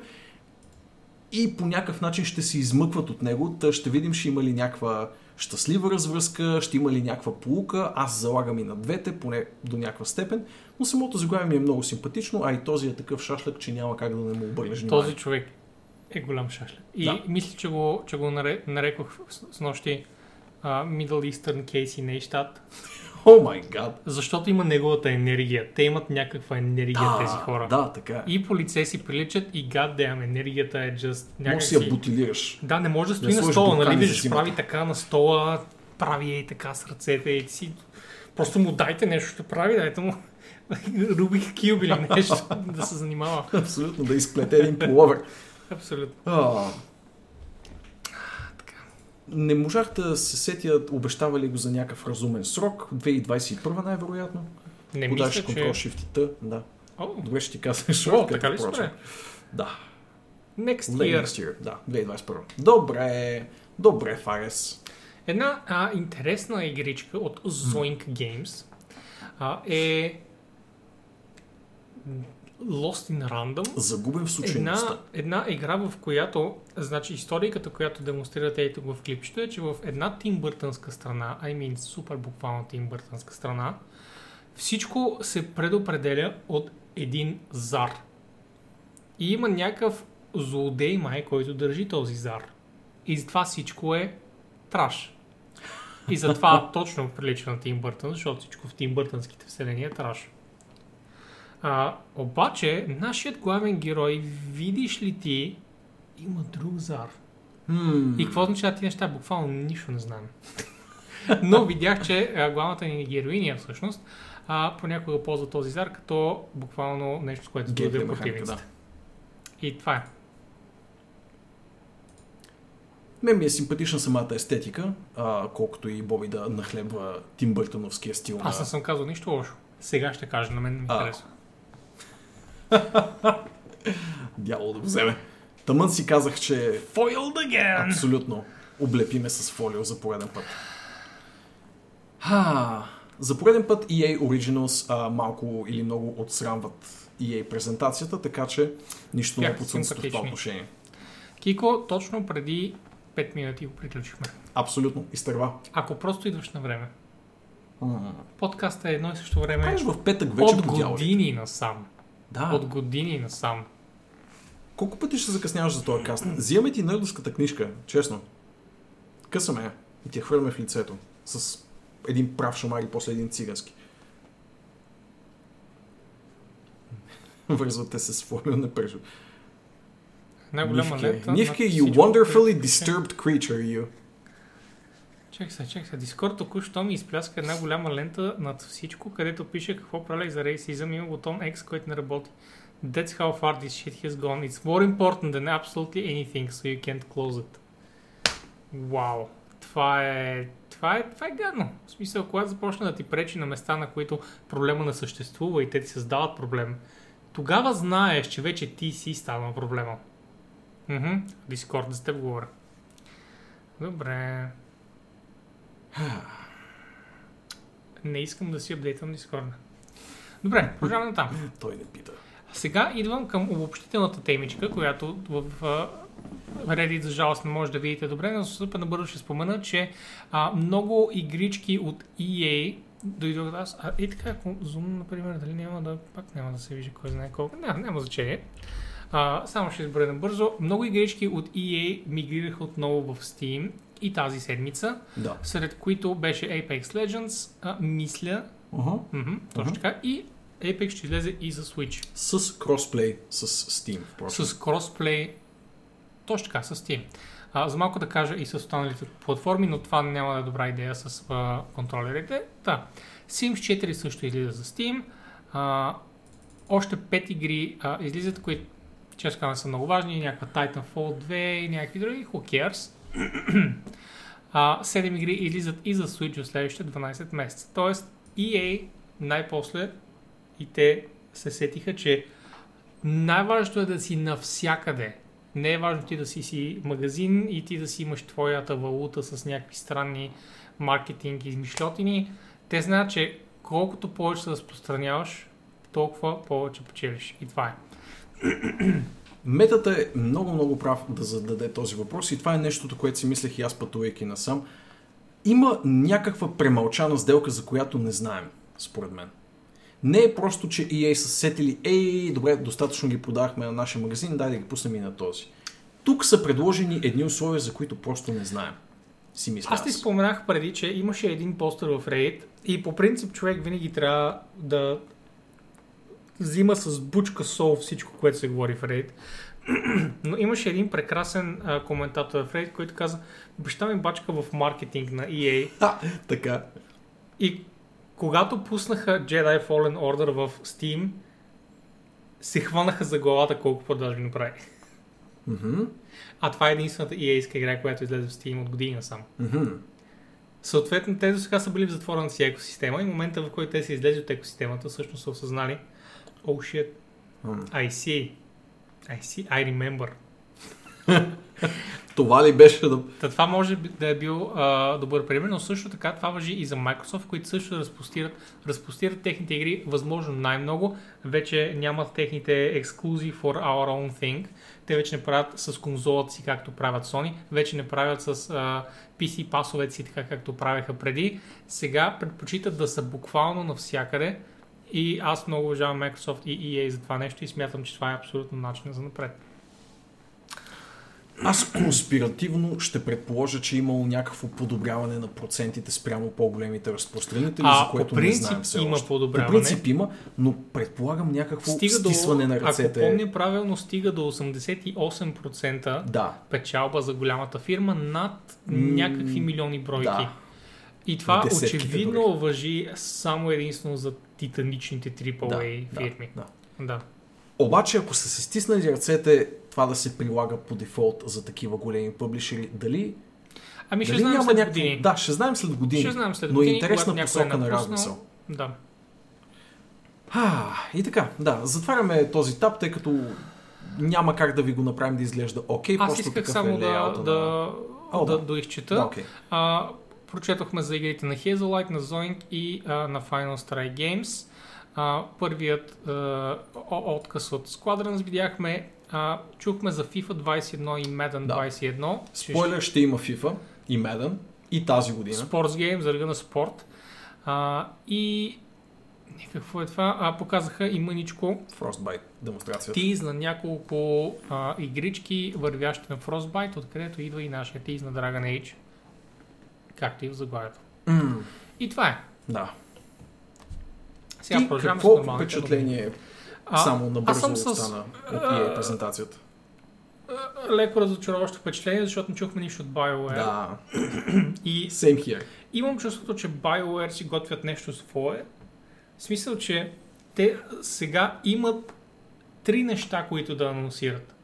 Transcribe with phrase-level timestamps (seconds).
[1.32, 3.56] и по някакъв начин ще се измъкват от него.
[3.60, 7.92] Та ще видим, ще има ли някаква щастлива развръзка, ще има ли някаква полука.
[7.94, 10.44] Аз залагам и на двете, поне до някаква степен.
[10.80, 13.96] Но самото заглавие ми е много симпатично, а и този е такъв шашлък, че няма
[13.96, 15.04] как да не му обърнеш внимание.
[15.04, 15.48] Този човек
[16.10, 16.80] е голям шашлек.
[16.94, 17.22] И Да.
[17.28, 20.04] мисля, че го, че го наре, нарекох с, нощи
[20.62, 22.48] а, Middle Eastern Casey Neistat,
[23.24, 24.02] О май гад!
[24.06, 25.66] защото има неговата енергия.
[25.74, 27.66] Те имат някаква енергия, тези хора.
[27.70, 28.22] Да, така е.
[28.26, 31.74] И по лице си приличат и goddamn, енергията е just Може да си някакси...
[31.74, 32.58] я бутилираш.
[32.62, 33.96] Да, не може да стои Да на стола, нали?
[33.96, 35.60] Виждаш, прави така на стола,
[35.98, 37.72] прави и така с ръцете и си...
[38.36, 40.14] Просто му дайте нещо, ще прави, дайте му
[41.18, 43.44] Рубик Кюб или нещо да се занимава.
[43.52, 45.18] Абсолютно, да изплете един половер.
[45.70, 46.14] Абсолютно.
[46.24, 46.70] А,
[49.28, 52.88] не можах да се сетя, обещава ли го за някакъв разумен срок.
[52.94, 54.46] 2021 най-вероятно.
[54.94, 55.90] Не Подаш мисля, контрол че...
[55.90, 56.30] Shift.
[56.42, 56.62] Да.
[56.98, 58.06] О, Добре ще ти казваш.
[58.06, 58.92] О, така ли сме?
[59.52, 59.78] Да.
[60.60, 61.24] Next year.
[61.24, 61.54] next year.
[61.60, 62.36] Да, 2021.
[62.58, 63.46] Добре.
[63.78, 64.82] Добре, Фарес.
[65.26, 68.64] Една а, интересна игричка от Zoink Games
[69.38, 70.20] а, е
[72.62, 73.78] Lost in Random.
[73.78, 74.98] Загубен в случайността.
[75.12, 79.60] Една, една игра, в която, значи историката, която демонстрирате ето го в клипчето е, че
[79.60, 83.74] в една Тим Бъртънска страна, I mean супер буквално Тим Бъртънска страна,
[84.54, 87.92] всичко се предопределя от един зар.
[89.18, 90.04] И има някакъв
[90.34, 92.44] злодей май, който държи този зар.
[93.06, 94.18] И затова всичко е
[94.70, 95.16] траш.
[96.10, 100.30] И затова точно прилича на Тим Бъртън, защото всичко в Тим Бъртънските вселени е траш.
[101.68, 105.56] А, обаче, нашият главен герой, видиш ли ти,
[106.18, 107.08] има друг зар.
[107.66, 108.20] Хм.
[108.20, 109.08] И какво означава тези неща?
[109.08, 110.20] Буквално нищо не знам.
[111.42, 114.00] Но видях, че а, главната ни героиня всъщност
[114.48, 118.64] а, понякога ползва този зар като буквално нещо, с което механика, противниците.
[119.62, 120.04] И това е.
[123.22, 128.40] Мен ми е симпатична самата естетика, а, колкото и Боби да нахлебва Тим Бъртъновския стил.
[128.42, 129.54] Аз не съм казал нищо лошо.
[129.80, 130.98] Сега ще кажа, на мен ми А.
[130.98, 131.28] харесва.
[134.38, 135.16] Дявол да го вземе.
[135.66, 137.88] Тъмън си казах, че Foiled again!
[137.88, 138.44] абсолютно
[138.80, 140.44] облепиме с фолио за пореден път.
[142.20, 142.82] Ха,
[143.18, 148.72] за пореден път EA Originals а, малко или много отсрамват EA презентацията, така че
[149.14, 150.66] нищо не подсънцето в това отношение.
[151.40, 152.74] Кико, точно преди
[153.16, 154.26] 5 минути го приключихме.
[154.54, 155.52] Абсолютно, изтърва.
[155.72, 156.88] Ако просто идваш на време.
[158.38, 161.86] Подкастът е едно и също време Правиш в петък вече от години насам.
[162.30, 162.50] Да.
[162.54, 163.64] От години насам.
[164.76, 166.24] Колко пъти ще закъсняваш за този каст?
[166.36, 168.20] Взимаме ти нърдовската книжка, честно.
[169.30, 169.72] Късаме я
[170.06, 170.96] и ти я хвърляме в лицето.
[171.24, 171.64] С
[172.08, 173.74] един прав шамар и после един цигански.
[177.48, 178.98] Вързвате се с фолио на пръжо.
[180.52, 181.32] Най-голяма лента.
[181.32, 183.86] Нивке, над you wonderfully disturbed creature, you.
[185.36, 185.96] Чек се, чек се.
[185.96, 190.92] Дискорд току-що ми изпляска една голяма лента над всичко, където пише какво прави за рейсизъм.
[190.92, 192.30] Има бутон X, който не работи.
[192.86, 194.48] That's how far this shit has gone.
[194.48, 197.58] It's more important than absolutely anything, so you can't close it.
[198.74, 199.28] Вау.
[199.60, 200.48] Това е...
[200.70, 201.72] Това е, това е гадно.
[201.86, 205.70] В смисъл, когато започне да ти пречи на места, на които проблема не съществува и
[205.70, 206.76] те ти създават проблем,
[207.32, 209.96] тогава знаеш, че вече ти си станал проблема.
[210.88, 211.14] Мхм.
[211.48, 212.46] Дискорд, за теб говоря.
[213.80, 214.48] Добре.
[218.04, 219.52] Не искам да си апдейтвам Дискорда.
[220.44, 221.50] Добре, продължаваме там.
[221.60, 222.12] Той не пита.
[222.52, 225.44] Сега идвам към обобщителната темичка, която в
[226.66, 229.90] Reddit за жалост не може да видите добре, но супер набързо ще спомена, че
[230.32, 233.76] а, много игрички от EA дойдох да аз.
[233.80, 237.10] А, и така, ако зум, например, дали няма да, пак няма да се вижда кой
[237.10, 237.56] знае колко.
[237.56, 238.40] Няма, няма значение.
[239.12, 240.52] А, само ще изброя набързо.
[240.60, 243.70] Много игрички от EA мигрираха отново в Steam
[244.00, 245.36] и тази седмица, Да.
[245.42, 249.00] сред които беше Apex Legends, а, мисля, Uh-huh.
[249.12, 249.74] мхм, точно Мгм.
[249.74, 250.26] така, и
[250.62, 252.08] Apex ще излезе и за Switch.
[252.14, 254.44] С кросплей с Steam, впрочем.
[254.44, 255.34] С кросплей,
[256.26, 257.02] точно така, с Steam.
[257.52, 260.68] А, за малко да кажа и с останалите платформи, но това няма да е добра
[260.68, 262.42] идея с а, контролерите.
[262.64, 262.86] Да.
[263.28, 265.02] Sims 4 също излиза за Steam.
[265.52, 265.94] А,
[266.68, 268.64] още 5 игри а, излизат, които
[269.16, 270.20] често казвам са много важни.
[270.20, 270.84] Някаква Titanfall
[271.22, 272.26] 2 и някакви други.
[272.26, 272.32] Who
[272.70, 272.92] cares?
[274.52, 277.70] А, 7 игри излизат и за Switch в следващите 12 месеца.
[277.74, 278.84] Тоест EA
[279.20, 279.90] най-после
[280.60, 282.26] и те се сетиха, че
[283.04, 285.16] най-важното е да си навсякъде.
[285.54, 289.22] Не е важно ти да си си магазин и ти да си имаш твоята валута
[289.22, 290.32] с някакви странни
[290.78, 292.32] маркетинг и измишлетини.
[292.68, 295.46] Те знаят, че колкото повече се разпространяваш,
[295.92, 297.36] толкова повече печелиш.
[297.40, 297.74] И това е.
[299.46, 303.26] Метата е много, много прав да зададе този въпрос и това е нещото, което си
[303.26, 304.66] мислех и аз пътувайки насам.
[305.44, 308.44] Има някаква премълчана сделка, за която не знаем,
[308.78, 309.28] според мен.
[310.02, 314.36] Не е просто, че EA са сетили, ей, добре, достатъчно ги продахме на нашия магазин,
[314.36, 315.44] дай да ги пуснем и на този.
[316.04, 318.74] Тук са предложени едни условия, за които просто не знаем.
[319.34, 323.32] Си мисля Аз ти споменах преди, че имаше един постър в Reddit и по принцип
[323.32, 325.00] човек винаги трябва да
[326.40, 329.10] взима с бучка сол всичко, което се говори в Reddit.
[330.24, 333.18] Но имаше един прекрасен а, коментатор в Reddit, който каза,
[333.58, 335.98] баща ми бачка в маркетинг на EA Ха,
[336.28, 336.64] така.
[337.40, 337.62] и
[338.16, 341.08] когато пуснаха Jedi Fallen Order в Steam,
[342.40, 344.60] се хванаха за главата колко продажби направи.
[345.46, 345.82] Мгм,
[346.40, 349.24] А това е единствената EA-ска игра, която излезе в Steam от година само.
[349.40, 349.64] мгм.
[350.62, 353.82] Съответно, те до сега са били в затворената си екосистема и момента, в който те
[353.82, 355.78] са излезли от екосистемата, всъщност са осъзнали
[356.46, 356.88] Oh shit.
[357.72, 358.22] I see.
[359.08, 360.08] I see, I remember.
[362.16, 363.02] Това ли беше да...
[363.20, 366.64] Та това може да е бил а, добър пример, но също така това въжи и
[366.64, 368.32] за Microsoft, които също разпостират,
[368.68, 370.96] разпостират техните игри възможно най-много.
[371.24, 374.46] Вече нямат техните exclusive for our own thing.
[374.86, 377.32] Те вече не правят с конзолата си, както правят Sony.
[377.52, 378.84] Вече не правят с а,
[379.20, 381.40] PC пасовете си, така както правеха преди.
[381.68, 384.38] Сега предпочитат да са буквално навсякъде.
[384.92, 388.14] И аз много уважавам Microsoft и EA за това нещо и смятам, че това е
[388.14, 389.38] абсолютно начин за напред.
[391.42, 397.84] Аз конспиративно ще предположа, че е имало някакво подобряване на процентите спрямо по-големите разпространители, А,
[397.84, 399.08] за което не знаем все има още.
[399.08, 399.46] подобряване.
[399.46, 400.08] По принцип има,
[400.38, 403.00] но предполагам някакво Стига до, стисване на ръцете.
[403.00, 410.04] ако помня правилно, стига до 88% Да, печалба за голямата фирма над някакви милиони бройки.
[410.04, 410.32] да.
[411.06, 416.30] И това Десетките очевидно въжи само единствено за титаничните AAA да, фирми.
[416.36, 416.44] да.
[416.80, 417.00] Да.
[417.58, 422.12] Обаче, ако са се стиснали ръцете, това да се прилага по дефолт за такива големи
[422.12, 423.14] публишери, дали,
[423.90, 424.80] Ами ще дали знаем след някакво...
[424.80, 425.00] години.
[425.00, 426.02] Да, ще знаем след години.
[426.02, 427.78] Ще знаем след но е години, интересна е посока на напуснал.
[427.78, 428.18] размисъл.
[428.48, 428.70] Да.
[430.30, 433.20] А, и така, да, затваряме този таб, тъй като
[433.98, 436.78] няма как да ви го направим да изглежда окей, Аз просто исках такъв само е
[436.78, 437.70] да, да, на...
[438.12, 438.44] О, да, да.
[438.44, 438.94] доизчета.
[438.94, 439.24] Да, окей.
[439.50, 439.88] А,
[440.36, 444.48] прочетохме за игрите на Hazelite, на Zoink и а, на Final Strike Games.
[444.94, 446.58] А, първият а,
[446.90, 448.90] отказ от Squadrons видяхме.
[449.10, 451.54] А, чухме за FIFA 21 и Madden Да.
[451.54, 452.18] 21.
[452.32, 453.54] Спойлер, ще има FIFA
[453.88, 454.32] и Madden
[454.70, 455.36] и тази година.
[455.36, 456.86] Sports Game, за ръга на спорт.
[457.44, 458.58] А, и
[459.52, 460.16] какво е това?
[460.20, 462.92] А, показаха и мъничко Frostbite демонстрацията.
[462.92, 468.42] тиз на няколко а, игрички, вървящи на Frostbite, откъдето идва и нашия тиз на Dragon
[468.42, 468.74] Age.
[469.98, 470.78] Както и в заглавието.
[471.06, 471.44] М,
[471.80, 472.18] И това е.
[472.48, 472.72] да.
[474.42, 476.10] Сега Ти с какво нормалните впечатление
[476.66, 479.38] А, само набързо съм с- остана от EA презентацията?
[480.70, 483.34] Леко разочароващо впечатление, защото не чухме нищо от BioWare.
[483.34, 483.76] Да,
[484.64, 485.42] И same here.
[485.72, 488.44] имам чувството, че BioWare си готвят нещо свое.
[489.18, 489.92] В смисъл, че
[490.34, 491.92] те сега имат
[492.64, 494.34] три неща, които да анонсират.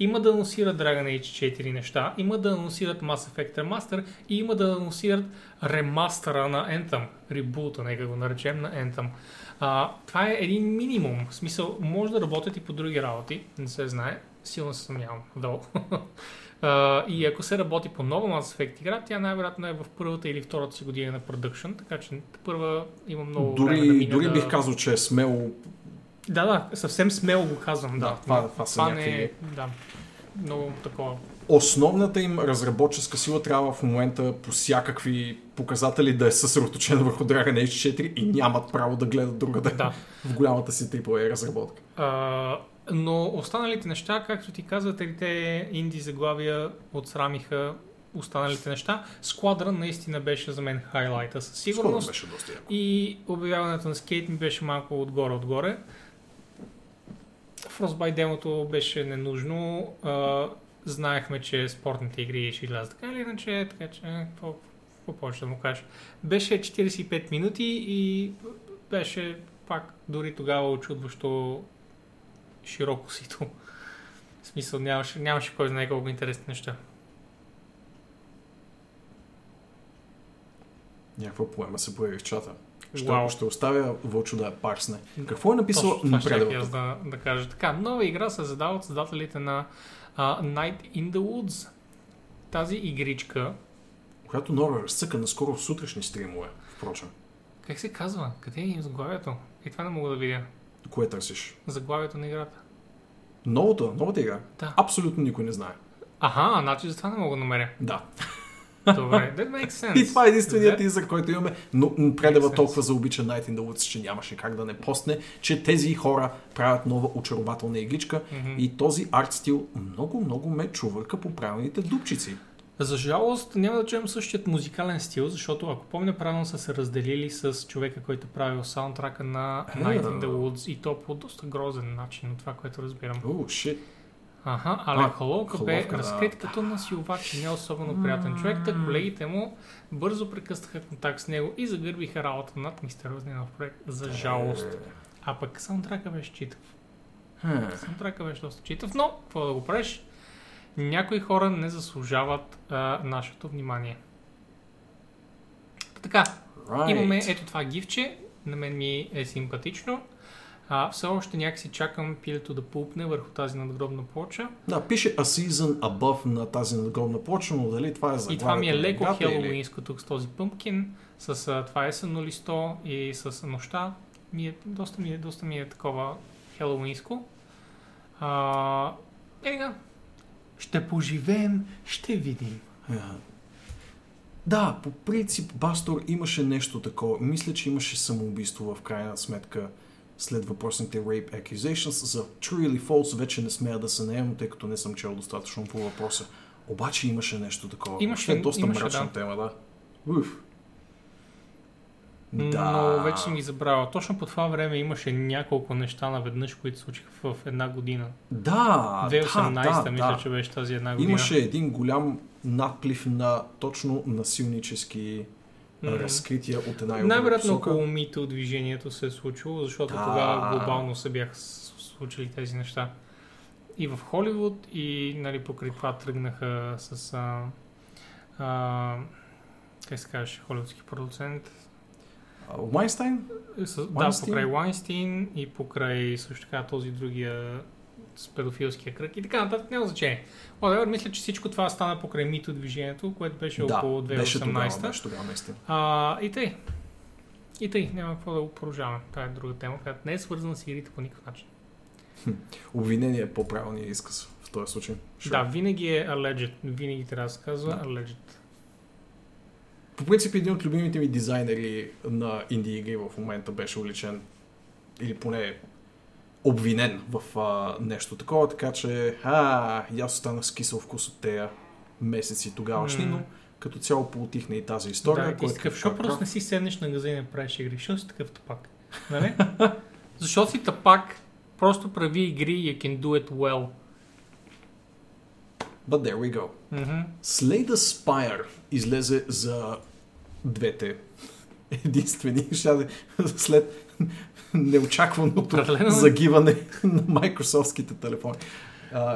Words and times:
Има 0.00 0.20
да 0.20 0.30
анонсират 0.30 0.78
Dragon 0.78 1.20
Age 1.20 1.56
4 1.58 1.72
неща, 1.72 2.14
има 2.18 2.38
да 2.38 2.50
анонсират 2.50 3.00
Mass 3.00 3.16
Effect 3.16 3.56
Remaster 3.56 4.04
и 4.28 4.38
има 4.38 4.54
да 4.54 4.72
анонсират 4.72 5.24
ремастъра 5.64 6.48
на 6.48 6.68
Anthem, 6.68 7.06
ребута, 7.30 7.84
нека 7.84 8.06
го 8.06 8.16
наречем 8.16 8.60
на 8.60 8.70
Anthem. 8.70 9.06
А, 9.60 9.90
това 10.06 10.28
е 10.28 10.36
един 10.40 10.76
минимум. 10.76 11.26
В 11.30 11.34
смисъл, 11.34 11.78
може 11.80 12.12
да 12.12 12.20
работят 12.20 12.56
и 12.56 12.60
по 12.60 12.72
други 12.72 13.02
работи, 13.02 13.42
не 13.58 13.68
се 13.68 13.88
знае. 13.88 14.20
Силно 14.44 14.74
се 14.74 14.84
съмнявам. 14.84 15.18
Долу. 15.36 15.60
Uh, 16.62 17.06
и 17.06 17.26
ако 17.26 17.42
се 17.42 17.58
работи 17.58 17.88
по 17.88 18.02
нова 18.02 18.28
Mass 18.28 18.40
Effect 18.40 18.80
игра, 18.80 19.02
тя 19.06 19.18
най-вероятно 19.18 19.66
е 19.66 19.72
в 19.72 19.86
първата 19.98 20.28
или 20.28 20.42
втората 20.42 20.76
си 20.76 20.84
година 20.84 21.12
на 21.12 21.20
продъкшн, 21.20 21.72
така 21.72 21.98
че 21.98 22.20
първа 22.44 22.84
има 23.08 23.24
много 23.24 23.54
Дори, 23.54 23.74
време 23.74 23.86
да 23.86 23.92
мине 23.92 24.10
дори 24.10 24.24
да... 24.24 24.32
бих 24.32 24.48
казал, 24.48 24.74
че 24.74 24.92
е 24.92 24.96
смело. 24.96 25.50
Да, 26.30 26.44
да, 26.44 26.76
съвсем 26.76 27.10
смело 27.10 27.44
го 27.44 27.56
казвам, 27.56 27.92
да. 27.92 27.98
Да, 28.00 28.16
това- 28.16 28.48
това 28.48 28.66
са 28.66 28.82
не 28.82 28.88
някакви- 28.90 29.10
е, 29.12 29.30
да, 29.46 29.66
много 30.36 30.72
такова. 30.82 31.16
Основната 31.48 32.20
им 32.20 32.38
разработческа 32.38 33.16
сила 33.16 33.42
трябва 33.42 33.72
в 33.72 33.82
момента 33.82 34.34
по 34.34 34.50
всякакви 34.50 35.38
показатели 35.56 36.12
да 36.12 36.26
е 36.26 36.32
съсредоточена 36.32 37.04
върху 37.04 37.24
Dragon 37.24 37.54
Age 37.56 37.66
4 37.94 38.12
и 38.16 38.22
нямат 38.24 38.72
право 38.72 38.96
да 38.96 39.06
гледат 39.06 39.38
другаде 39.38 39.70
Да. 39.70 39.92
в 40.24 40.34
голямата 40.34 40.72
си 40.72 40.84
AAA 40.86 41.30
разработка. 41.30 41.82
А, 41.96 42.58
но 42.90 43.26
останалите 43.26 43.88
неща, 43.88 44.24
както 44.26 44.52
ти 44.52 44.62
каза, 44.62 44.96
трите 44.96 45.26
инди 45.72 46.00
заглавия 46.00 46.70
отсрамиха 46.92 47.74
останалите 48.14 48.68
неща. 48.68 49.04
Squadron 49.22 49.70
наистина 49.70 50.20
беше 50.20 50.52
за 50.52 50.62
мен 50.62 50.80
хайлайта 50.82 51.40
със 51.40 51.56
Скоро 51.56 51.74
сигурност. 51.74 52.08
беше 52.08 52.26
доста 52.26 52.52
яко. 52.52 52.64
И 52.70 53.16
обявяването 53.28 53.88
на 53.88 53.94
скейт 53.94 54.28
ми 54.28 54.36
беше 54.36 54.64
малко 54.64 55.02
отгоре-отгоре. 55.02 55.78
Frostbite 57.68 58.14
демото 58.14 58.68
беше 58.70 59.04
ненужно. 59.04 59.94
А, 60.02 60.48
знаехме, 60.84 61.40
че 61.40 61.68
спортните 61.68 62.22
игри 62.22 62.52
ще 62.52 62.64
излязат 62.64 62.98
така 62.98 63.12
или 63.12 63.20
иначе, 63.20 63.66
така 63.70 63.90
че 63.90 64.00
какво, 64.02 64.54
какво 64.96 65.12
повече 65.12 65.40
да 65.40 65.46
му 65.46 65.58
кажеш. 65.58 65.84
Беше 66.24 66.60
45 66.60 67.30
минути 67.30 67.84
и 67.88 68.32
беше 68.90 69.40
пак 69.66 69.94
дори 70.08 70.34
тогава 70.34 70.70
очудващо 70.70 71.62
широко 72.64 73.12
сито. 73.12 73.38
В 74.42 74.46
смисъл 74.46 74.80
нямаше, 74.80 75.18
нямаше 75.18 75.56
кой 75.56 75.68
знае 75.68 75.88
колко 75.88 76.08
интересни 76.08 76.44
неща. 76.48 76.76
Някаква 81.18 81.50
поема 81.50 81.78
се 81.78 81.96
появи 81.96 82.18
в 82.18 82.22
чата. 82.22 82.54
Ще, 82.94 83.08
Вау. 83.08 83.28
ще 83.28 83.44
оставя 83.44 83.94
Вълчо 84.04 84.36
да 84.36 84.44
я 84.44 84.56
парсне. 84.56 84.98
Какво 85.26 85.52
е 85.52 85.56
написал 85.56 85.90
Точно 85.90 86.08
това 86.08 86.20
ще 86.20 86.44
да, 86.44 86.96
да 87.04 87.16
кажа. 87.16 87.48
Така, 87.48 87.72
нова 87.72 88.04
игра 88.04 88.30
се 88.30 88.44
задава 88.44 88.74
от 88.76 88.84
създателите 88.84 89.38
на 89.38 89.66
а, 90.16 90.42
Night 90.42 90.94
in 90.94 91.10
the 91.10 91.18
Woods. 91.18 91.68
Тази 92.50 92.76
игричка, 92.76 93.52
Която 94.26 94.52
Нора 94.52 94.82
разцъка 94.82 95.18
наскоро 95.18 95.54
в 95.54 95.62
сутрешни 95.62 96.02
стримове, 96.02 96.48
впрочем. 96.76 97.08
как 97.66 97.78
се 97.78 97.92
казва? 97.92 98.30
Къде 98.40 98.60
е 98.78 98.82
заглавието? 98.82 99.34
И 99.64 99.70
това 99.70 99.84
не 99.84 99.90
мога 99.90 100.10
да 100.10 100.16
видя. 100.16 100.40
Кое 100.90 101.08
търсиш? 101.08 101.56
Заглавието 101.66 102.18
на 102.18 102.26
играта. 102.26 102.58
Новата, 103.46 103.84
новата 103.84 104.20
игра? 104.20 104.40
Да. 104.58 104.74
Абсолютно 104.76 105.22
никой 105.22 105.44
не 105.44 105.52
знае. 105.52 105.74
Аха, 106.20 106.60
значи 106.62 106.90
за 106.90 106.96
това 106.96 107.10
не 107.10 107.16
мога 107.16 107.36
да 107.36 107.40
намеря. 107.40 107.68
Да. 107.80 108.02
Добре, 108.86 109.34
that 109.36 109.50
makes 109.50 109.70
sense. 109.70 110.02
И 110.04 110.06
това 110.08 110.26
е 110.26 110.28
единственият 110.28 110.80
That- 110.80 111.06
който 111.06 111.30
имаме. 111.30 111.56
Но 111.74 112.16
предава 112.16 112.52
толкова 112.52 112.82
заобича 112.82 113.24
Night 113.24 113.48
in 113.48 113.54
the 113.54 113.60
Woods, 113.60 113.90
че 113.90 114.00
нямаше 114.00 114.36
как 114.36 114.56
да 114.56 114.64
не 114.64 114.74
постне, 114.74 115.18
че 115.40 115.62
тези 115.62 115.94
хора 115.94 116.32
правят 116.54 116.86
нова 116.86 117.10
очарователна 117.14 117.78
игличка 117.78 118.20
Мгм. 118.32 118.54
и 118.58 118.76
този 118.76 119.08
арт 119.12 119.32
стил 119.32 119.66
много, 119.76 120.20
много 120.24 120.50
ме 120.50 120.66
чувърка 120.68 121.16
по 121.16 121.30
правилните 121.30 121.80
дупчици. 121.82 122.36
За 122.78 122.96
жалост 122.96 123.54
няма 123.56 123.76
да 123.76 123.86
чуем 123.86 124.08
същият 124.08 124.46
музикален 124.46 125.00
стил, 125.00 125.28
защото 125.28 125.70
ако 125.70 125.84
помня 125.86 126.12
правилно 126.12 126.46
са 126.46 126.58
се 126.58 126.74
разделили 126.74 127.30
с 127.30 127.66
човека, 127.68 128.00
който 128.00 128.26
е 128.26 128.30
правил 128.30 128.64
саундтрака 128.64 129.24
на 129.24 129.64
Night 129.76 130.02
in 130.02 130.20
the 130.20 130.26
Woods 130.26 130.70
и 130.70 130.76
то 130.76 131.00
по 131.06 131.14
доста 131.14 131.46
грозен 131.46 131.94
начин, 131.94 132.30
от 132.32 132.38
това, 132.38 132.52
което 132.52 132.82
разбирам. 132.82 133.16
О, 133.26 133.48
шит. 133.48 133.78
Аха, 134.44 134.78
Алек 134.86 135.06
А, 135.06 135.10
Холовка 135.10 135.64
бе 135.64 135.86
да. 135.90 135.98
разкрит 135.98 136.38
като 136.38 136.62
насилвач 136.62 137.34
и 137.34 137.42
не 137.42 137.48
особено 137.50 138.02
приятен 138.02 138.36
човек, 138.36 138.58
та 138.64 138.74
колегите 138.84 139.26
му 139.26 139.56
бързо 139.92 140.30
прекъснаха 140.30 140.80
контакт 140.80 141.20
с 141.20 141.28
него 141.28 141.54
и 141.56 141.66
загърбиха 141.66 142.22
работа 142.24 142.52
над 142.56 142.82
мистериозния 142.82 143.36
нов 143.36 143.50
проект, 143.50 143.76
за 143.86 144.12
жалост. 144.12 144.78
А 145.22 145.34
пък 145.34 145.60
саундтрака 145.60 146.10
беше 146.10 146.32
читав. 146.32 146.58
Саундтрака 147.76 148.24
беше 148.24 148.40
доста 148.40 148.62
читав, 148.62 148.94
но 148.94 149.18
какво 149.22 149.46
да 149.46 149.52
го 149.52 149.64
правиш? 149.64 150.02
Някои 150.76 151.20
хора 151.20 151.50
не 151.50 151.70
заслужават 151.70 152.58
а, 152.70 153.00
нашето 153.04 153.48
внимание. 153.48 153.96
Така, 156.02 156.24
Right. 156.68 156.90
имаме 156.90 157.20
ето 157.28 157.44
това 157.46 157.64
гифче, 157.64 158.18
на 158.46 158.56
мен 158.56 158.76
ми 158.76 159.10
е 159.12 159.24
симпатично. 159.24 160.02
А, 160.72 160.90
все 160.90 161.06
още 161.06 161.36
някакси 161.36 161.68
чакам 161.68 162.16
пилето 162.22 162.54
да 162.54 162.62
пупне 162.62 163.06
върху 163.06 163.30
тази 163.30 163.58
надгробна 163.58 164.02
плоча. 164.02 164.48
Да, 164.68 164.80
пише 164.80 165.16
A 165.16 165.20
Season 165.20 165.78
Above 165.78 166.26
на 166.26 166.46
тази 166.46 166.76
надгробна 166.76 167.24
плоча, 167.24 167.54
но 167.54 167.70
дали 167.70 167.94
това 167.94 168.14
е 168.14 168.18
за 168.18 168.32
И 168.32 168.38
това 168.38 168.56
ми 168.56 168.68
е 168.68 168.78
леко 168.78 169.04
хелоуинско 169.18 169.80
тук 169.80 170.00
с 170.00 170.04
този 170.04 170.28
пъмпкин, 170.28 170.94
с 171.18 171.48
а, 171.48 171.64
това 171.64 171.86
есенно 171.86 172.24
листо 172.24 172.76
и 172.84 173.14
с 173.14 173.46
нощта. 173.46 173.94
Ми 174.32 174.46
е, 174.46 174.54
доста, 174.66 175.02
ми 175.02 175.10
е, 175.10 175.18
доста 175.18 175.46
ми 175.46 175.58
е 175.58 175.68
такова 175.68 176.14
хелоуинско. 176.56 177.24
А, 178.20 178.92
е, 179.44 179.56
да. 179.56 179.74
Ще 180.58 180.88
поживеем, 180.88 181.66
ще 181.84 182.16
видим. 182.16 182.60
Да, 184.46 184.78
по 184.82 184.90
принцип 184.90 185.52
Бастор 185.54 186.02
имаше 186.08 186.42
нещо 186.42 186.80
такова. 186.80 187.16
Мисля, 187.20 187.54
че 187.54 187.70
имаше 187.70 187.98
самоубийство 187.98 188.74
в 188.74 188.80
крайна 188.82 189.16
сметка 189.16 189.68
след 190.20 190.44
въпросните 190.44 191.04
rape 191.04 191.42
accusations. 191.42 192.04
За 192.04 192.24
true 192.24 192.66
или 192.66 192.80
false 192.80 193.16
вече 193.16 193.42
не 193.42 193.50
смея 193.50 193.78
да 193.78 193.88
се 193.88 194.04
наемам, 194.04 194.34
тъй 194.34 194.48
като 194.48 194.66
не 194.66 194.76
съм 194.76 194.94
чел 194.94 195.14
достатъчно 195.14 195.64
по 195.64 195.78
въпроса. 195.78 196.26
Обаче 196.68 197.08
имаше 197.08 197.38
нещо 197.38 197.68
такова. 197.68 197.96
Имаше- 198.00 198.32
е 198.32 198.40
доста 198.40 198.60
имаше, 198.60 198.82
мрачна 198.82 199.04
да. 199.04 199.12
тема, 199.12 199.36
да. 199.36 199.50
Уф. 200.12 200.36
Но 202.32 203.02
вече 203.02 203.22
съм 203.22 203.34
ги 203.34 203.42
забравил. 203.42 203.90
Точно 203.92 204.18
по 204.18 204.26
това 204.26 204.46
време 204.46 204.76
имаше 204.76 205.12
няколко 205.12 205.74
неща 205.74 206.10
наведнъж, 206.10 206.54
които 206.54 206.78
случиха 206.78 207.10
в 207.22 207.36
една 207.46 207.68
година. 207.68 208.06
Да, 208.30 209.08
2018 209.10 209.84
да, 209.84 209.90
мисля, 209.90 210.06
да. 210.06 210.18
че 210.22 210.28
беше 210.28 210.50
тази 210.50 210.74
една 210.74 210.94
година. 210.94 211.10
Имаше 211.10 211.36
един 211.36 211.70
голям 211.70 212.20
надплив 212.44 213.06
на 213.06 213.42
точно 213.58 214.02
насилнически 214.06 215.24
Мгм. 215.82 215.94
разкрития 215.94 216.58
от 216.58 216.82
една 216.82 216.98
и 216.98 217.02
Най-вероятно 217.02 217.54
около 217.54 217.86
мито 217.86 218.26
движението 218.26 218.90
се 218.90 219.06
е 219.06 219.10
случило, 219.10 219.64
защото 219.64 219.94
Да. 219.94 220.04
тогава 220.04 220.50
глобално 220.50 220.94
се 220.94 221.10
бяха 221.10 221.34
случили 221.34 222.30
тези 222.30 222.56
неща. 222.56 222.90
И 223.78 223.86
в 223.86 223.96
Холивуд, 223.96 224.66
и 224.72 225.14
нали, 225.18 225.44
покрай 225.44 225.70
това 225.70 225.98
тръгнаха 225.98 226.74
с... 226.78 227.14
А, 227.14 227.44
а, 228.38 228.96
как 229.88 229.98
се 229.98 230.08
казваше, 230.08 230.40
холивудски 230.40 230.82
продуцент? 230.82 231.50
А, 232.50 232.54
Вайнстайн? 232.56 233.24
С, 233.64 233.86
да, 233.86 234.10
покрай 234.20 234.44
Вайнстин 234.44 235.30
и 235.36 235.50
покрай 235.50 236.18
също 236.18 236.46
така 236.46 236.66
този 236.66 236.90
другия 236.90 237.60
с 238.20 238.28
педофилския 238.28 238.94
кръг 238.94 239.16
и 239.16 239.22
така 239.22 239.44
нататък, 239.44 239.70
няма 239.70 239.86
значение. 239.86 240.24
Whatever, 240.60 240.84
мисля, 240.86 241.10
че 241.10 241.20
всичко 241.20 241.50
това 241.50 241.68
стана 241.68 242.00
покрай 242.00 242.24
мито 242.24 242.52
движението, 242.52 243.14
което 243.14 243.36
беше 243.36 243.62
Да, 243.66 243.76
около 243.76 244.02
беше 244.02 244.40
тогава, 244.40 244.64
2018. 244.70 244.86
беше 244.88 245.02
тогава. 245.02 245.22
А, 245.66 246.18
и 246.22 246.30
тъй. 246.30 246.54
И 247.60 247.70
тъй, 247.70 247.90
няма 247.94 248.14
какво 248.14 248.34
да 248.34 248.40
го 248.40 248.54
продължаваме. 248.54 248.98
Това 249.10 249.24
е 249.24 249.28
друга 249.28 249.54
тема, 249.54 249.78
която 249.82 249.98
не 250.06 250.12
е 250.12 250.18
свързана 250.18 250.56
с 250.56 250.66
игрите 250.66 250.90
по 250.90 251.00
никакъв 251.00 251.26
начин. 251.26 251.46
Обвинение 252.74 253.20
е 253.20 253.32
по-правилният 253.32 253.90
изказ 253.90 254.28
в 254.42 254.50
този 254.50 254.72
случай. 254.72 254.94
Sure. 255.20 255.30
Да, 255.30 255.42
винаги 255.42 255.88
е 255.88 256.06
alleged. 256.08 256.50
Винаги 256.64 257.04
трябва 257.04 257.26
да 257.26 257.32
се 257.32 257.40
казва 257.44 257.76
Да. 257.76 257.84
alleged. 257.84 258.16
По 259.96 260.04
принцип, 260.04 260.34
един 260.34 260.52
от 260.52 260.64
любимите 260.64 260.98
ми 260.98 261.08
дизайнери 261.08 261.90
на 262.04 262.44
инди 262.50 262.76
игри 262.76 262.96
в 262.96 263.08
момента 263.18 263.52
беше 263.52 263.78
уличен 263.78 264.20
или 265.00 265.14
поне 265.14 265.56
обвинен 266.44 267.02
в 267.10 267.38
а, 267.38 267.76
нещо 267.80 268.16
такова, 268.16 268.48
така 268.48 268.72
че 268.72 269.16
а, 269.24 269.84
и 269.94 270.00
аз 270.00 270.14
останах 270.14 270.44
с 270.44 270.52
кисел 270.54 270.80
вкус 270.80 271.08
от 271.08 271.20
тея 271.20 271.50
месеци 272.00 272.54
тогавашни, 272.54 273.04
М. 273.04 273.10
но 273.10 273.22
като 273.58 273.78
цяло 273.78 274.10
поутихна 274.10 274.56
и 274.56 274.62
тази 274.66 274.90
история. 274.90 275.24
да, 275.24 275.36
ти 275.36 275.54
такъв, 275.54 275.66
е 275.66 275.70
защо 275.70 275.88
прав. 275.88 275.98
просто 275.98 276.20
не 276.20 276.26
си 276.26 276.40
седнеш 276.40 276.80
на 276.80 276.90
газа 276.90 277.08
и 277.08 277.14
не 277.14 277.24
правиш 277.26 277.58
игри? 277.58 277.74
Защо 277.76 277.98
си 277.98 278.08
такъв 278.08 278.30
тъпак? 278.30 278.68
Нали? 279.10 279.34
Защо 280.18 280.46
си 280.46 280.62
тъпак? 280.62 281.20
Просто 281.58 281.92
прави 281.92 282.20
игри 282.22 282.52
и 282.52 282.78
you 282.78 282.82
can 282.84 282.98
do 283.00 283.24
it 283.24 283.30
well. 283.30 283.66
But 285.90 286.02
there 286.02 286.16
we 286.16 286.34
go. 286.36 286.48
Мгм. 286.72 287.00
Slay 287.22 287.66
the 287.68 287.74
Spire 287.74 288.44
излезе 288.70 289.24
за 289.28 289.76
двете 290.44 290.96
единствени. 291.84 292.46
След 293.36 293.89
неочакваното 294.54 295.40
Определено. 295.40 295.90
загиване 295.90 296.56
на 296.84 297.02
майкрософтските 297.08 297.94
телефони. 297.94 298.36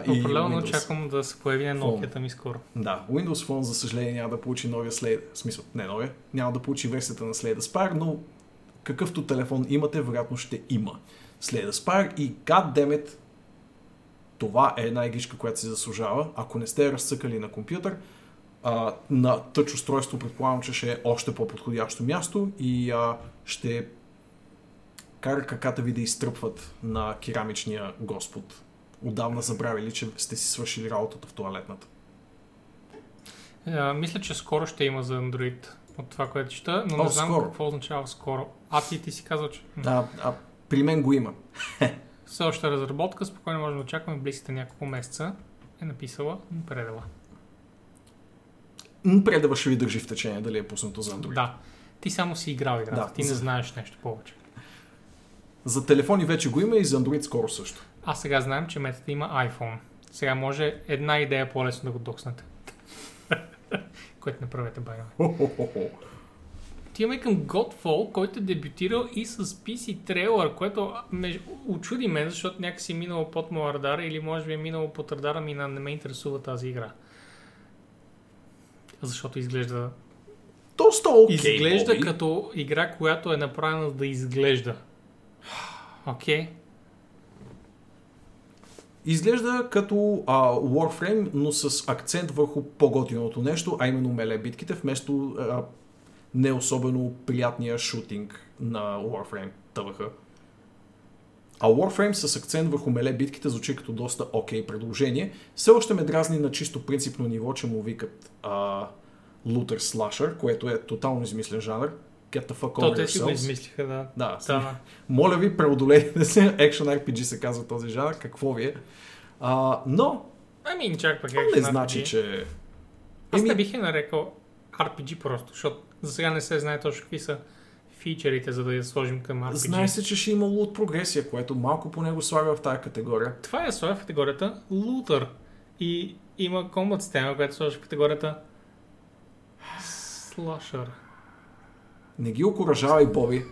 Определено 0.01 0.57
очаквам 0.57 1.09
да 1.09 1.25
се 1.25 1.39
появи 1.39 1.67
на. 1.67 1.81
Nokia 1.81 2.19
ми 2.19 2.31
скоро. 2.31 2.59
Да, 2.77 3.05
Windows 3.13 3.47
Phone 3.47 3.61
за 3.61 3.75
съжаление 3.75 4.13
няма 4.13 4.31
да 4.31 4.41
получи 4.41 4.69
новия 4.69 4.93
Slade, 4.93 5.21
в 5.35 5.39
смисъл, 5.39 5.65
не 5.75 5.85
новия, 5.85 6.13
няма 6.35 6.53
да 6.53 6.59
получи 6.59 6.89
версията 6.89 7.25
на 7.25 7.35
Slade 7.35 7.59
Aspire, 7.59 7.93
но 7.95 8.17
какъвто 8.85 9.23
телефон 9.23 9.67
имате, 9.69 10.03
вероятно 10.03 10.37
ще 10.37 10.63
има 10.71 10.99
Slade 11.43 11.71
Aspire 11.71 12.21
и 12.21 12.33
goddammit, 12.33 13.09
това 14.39 14.75
е 14.79 14.83
една 14.83 15.07
игричка, 15.07 15.37
която 15.37 15.61
си 15.61 15.67
заслужава. 15.67 16.29
Ако 16.37 16.59
не 16.59 16.67
сте 16.67 16.93
разцъкали 16.93 17.39
на 17.39 17.49
компютър, 17.49 17.97
а, 18.63 18.95
на 19.11 19.43
тъч 19.43 19.75
устройство 19.75 20.19
предполагам, 20.19 20.61
че 20.61 20.73
ще 20.73 20.93
е 20.93 20.97
още 21.05 21.35
по-подходящо 21.35 22.03
място 22.03 22.51
и 22.59 22.91
а, 22.91 23.17
ще 23.45 23.87
кара 25.25 25.43
краката 25.43 25.83
ви 25.83 25.93
да 25.93 26.01
изтръпват 26.01 26.75
на 26.83 27.17
керамичния 27.21 27.93
господ. 28.01 28.63
Отдавна 29.03 29.43
забравили, 29.43 29.93
че 29.93 30.09
сте 30.17 30.37
си 30.37 30.47
свършили 30.49 30.91
работата 30.91 31.29
в 31.29 31.33
туалетната. 31.33 31.87
А, 33.67 33.95
мисля, 33.95 34.21
че 34.21 34.35
скоро 34.35 34.67
ще 34.67 34.85
има 34.85 35.03
за 35.03 35.15
Android 35.15 35.67
от 35.99 36.09
това, 36.09 36.31
което 36.31 36.51
чета, 36.51 36.85
но 36.89 36.97
О, 36.97 37.05
не 37.05 37.11
знам 37.11 37.27
скоро. 37.27 37.45
какво 37.45 37.67
означава 37.67 38.07
скоро. 38.07 38.47
А 38.71 38.81
ти, 38.81 39.03
ти 39.03 39.13
си 39.13 39.25
казал, 39.25 39.49
че 39.49 39.63
А, 39.87 40.05
а 40.23 40.33
при 40.69 40.83
мен 40.83 41.03
го 41.03 41.13
има. 41.13 41.35
все 42.27 42.45
още 42.45 42.67
е 42.67 42.71
разработка, 42.71 43.25
спокойно 43.25 43.61
можем 43.61 43.77
да 43.77 43.85
очакваме 43.85 44.19
близките 44.19 44.53
няколко 44.53 44.87
месеца. 44.87 45.33
Е 45.83 45.85
написала, 45.85 46.39
предала. 46.67 47.03
М, 49.05 49.25
Предава 49.25 49.57
ще 49.57 49.71
ви 49.71 49.77
държи 49.77 49.99
в 49.99 50.07
течение 50.07 50.41
дали 50.41 50.59
е 50.59 50.69
пуснато 50.69 51.03
за 51.03 51.11
Android. 51.13 51.35
Да. 51.35 51.55
Ти 52.01 52.11
само 52.11 52.37
си 52.37 52.51
играл 52.51 52.77
играта, 52.77 53.01
Да, 53.01 53.13
ти 53.13 53.23
не 53.23 53.29
за- 53.29 53.35
знаеш 53.35 53.75
нещо 53.75 53.99
повече. 54.03 54.35
За 55.65 55.87
телефони 55.87 56.25
вече 56.25 56.51
го 56.51 56.61
има 56.61 56.77
и 56.77 56.85
за 56.85 57.01
Android 57.01 57.21
скоро 57.21 57.49
също. 57.49 57.87
А 58.05 58.15
сега 58.15 58.41
знаем, 58.41 58.67
че 58.67 58.79
метата 58.79 59.13
има 59.13 59.29
iPhone. 59.29 59.77
Сега 60.11 60.35
може 60.35 60.75
една 60.89 61.19
идея 61.19 61.53
по-лесно 61.53 61.87
да 61.87 61.93
го 61.93 61.99
докснете. 61.99 62.45
Което 64.21 64.45
не 64.45 64.51
правете 64.51 64.81
байна. 64.81 65.05
Хо-хо-хо-хо. 65.17 65.91
Отиваме 66.91 67.21
към 67.21 67.37
Godfall, 67.37 68.13
който 68.13 68.39
е 68.39 68.43
дебютирал 68.43 69.09
и 69.15 69.27
с 69.27 69.45
PC 69.45 69.99
трейлър, 70.05 70.55
което 70.55 70.95
ме 71.13 71.41
очуди 71.69 72.09
мен, 72.09 72.31
защото 72.31 72.63
някакси 72.63 72.93
е 72.93 72.97
минало 72.97 73.31
под 73.31 73.51
моя 73.51 73.75
радар 73.75 73.99
или 73.99 74.21
може 74.21 74.47
би 74.47 74.53
е 74.53 74.57
минало 74.57 74.93
под 74.93 75.13
радара 75.13 75.41
ми 75.41 75.55
на 75.55 75.69
не 75.69 75.81
ме 75.81 75.91
интересува 75.91 76.43
тази 76.43 76.69
игра. 76.69 76.93
Защото 79.03 79.39
изглежда... 79.39 79.91
Доста 80.77 81.09
окей, 81.09 81.35
изглежда 81.37 81.95
Боби. 81.95 82.07
като 82.07 82.51
игра, 82.55 82.91
която 82.91 83.33
е 83.33 83.37
направена 83.37 83.91
да 83.91 84.07
изглежда. 84.07 84.77
Окей? 86.07 86.49
Изглежда 89.07 89.69
като 89.71 90.25
а, 90.27 90.53
Warframe, 90.53 91.31
но 91.35 91.53
с 91.53 91.89
акцент 91.89 92.31
върху 92.31 92.63
по-готиното 92.63 93.43
нещо, 93.43 93.77
а 93.81 93.89
именно 93.89 94.13
меле 94.13 94.39
битките, 94.39 94.75
вместо 94.75 95.37
а, 95.39 95.63
не 96.35 96.53
особено 96.53 97.13
приятния 97.27 97.79
шутинг 97.79 98.41
на 98.61 98.99
Warframe 98.99 99.51
ТВХ. 99.75 100.01
А 101.61 101.69
Warframe 101.69 102.13
с 102.13 102.37
акцент 102.37 102.71
върху 102.71 102.91
меле 102.91 103.13
битките 103.13 103.49
звучи 103.49 103.77
като 103.77 103.93
доста 103.93 104.27
окей 104.33 104.67
предложение. 104.67 105.33
Все 105.55 105.71
още 105.71 105.95
ме 105.95 106.05
дразни 106.05 106.39
на 106.39 106.51
чисто 106.51 106.87
принципно 106.87 107.29
ниво, 107.29 107.53
че 107.53 107.67
му 107.67 107.83
викат 107.83 108.31
а, 108.43 108.87
Looter 109.47 109.79
Slasher, 109.79 110.37
което 110.37 110.69
е 110.69 110.81
тотално 110.81 111.23
измислен 111.23 111.61
жанр. 111.61 111.89
Get 112.35 112.47
the 112.49 112.55
fuck 112.55 112.75
То 112.75 112.81
over 112.81 112.97
те 112.97 113.09
си 113.09 113.19
го 113.21 113.31
измислиха, 113.31 113.87
да. 113.87 114.07
Да, 114.17 114.39
Да, 114.47 114.75
моля 115.09 115.37
ви, 115.37 115.57
преодолейте 115.57 116.25
се. 116.25 116.41
Action 116.57 116.99
RPG 116.99 117.23
се 117.23 117.41
казва 117.41 117.67
този 117.67 117.89
жанр. 117.89 118.15
Какво 118.19 118.53
ви 118.53 118.65
е? 118.65 118.75
А, 119.41 119.81
но, 119.87 120.27
Ами, 120.65 120.99
чак 120.99 121.21
пък 121.23 121.31
това 121.31 121.43
не 121.43 121.49
RPG. 121.49 121.71
значи, 121.71 122.05
че... 122.05 122.45
Аз 123.33 123.41
Еми- 123.41 123.49
не 123.49 123.55
бих 123.55 123.73
я 123.75 123.81
нарекал 123.81 124.33
RPG 124.81 125.19
просто, 125.19 125.53
защото 125.53 125.83
за 126.03 126.13
сега 126.13 126.31
не 126.31 126.41
се 126.41 126.59
знае 126.59 126.81
точно 126.81 127.03
какви 127.03 127.19
са 127.19 127.39
фичерите, 127.99 128.53
за 128.53 128.65
да 128.65 128.75
я 128.75 128.85
сложим 128.85 129.23
към 129.23 129.43
RPG. 129.43 129.55
Знае 129.55 129.89
се, 129.89 130.03
че 130.03 130.17
ще 130.17 130.31
има 130.31 130.47
лут 130.47 130.75
прогресия, 130.75 131.31
което 131.31 131.55
малко 131.55 131.91
по 131.91 132.03
него 132.03 132.23
слага 132.23 132.57
в 132.57 132.63
тази 132.63 132.81
категория. 132.81 133.35
Това 133.43 133.67
е 133.67 133.73
сложа 133.73 133.95
в 133.95 134.01
категорията 134.01 134.63
Looter. 134.73 135.27
И 135.81 136.17
има 136.39 136.71
комбат 136.71 137.03
система, 137.03 137.37
която 137.37 137.55
сложа 137.55 137.79
в 137.79 137.81
категорията 137.81 138.39
Slasher. 139.83 140.87
Не 142.19 142.33
ги 142.33 142.45
окоръжавай, 142.45 143.07
Боби. 143.07 143.45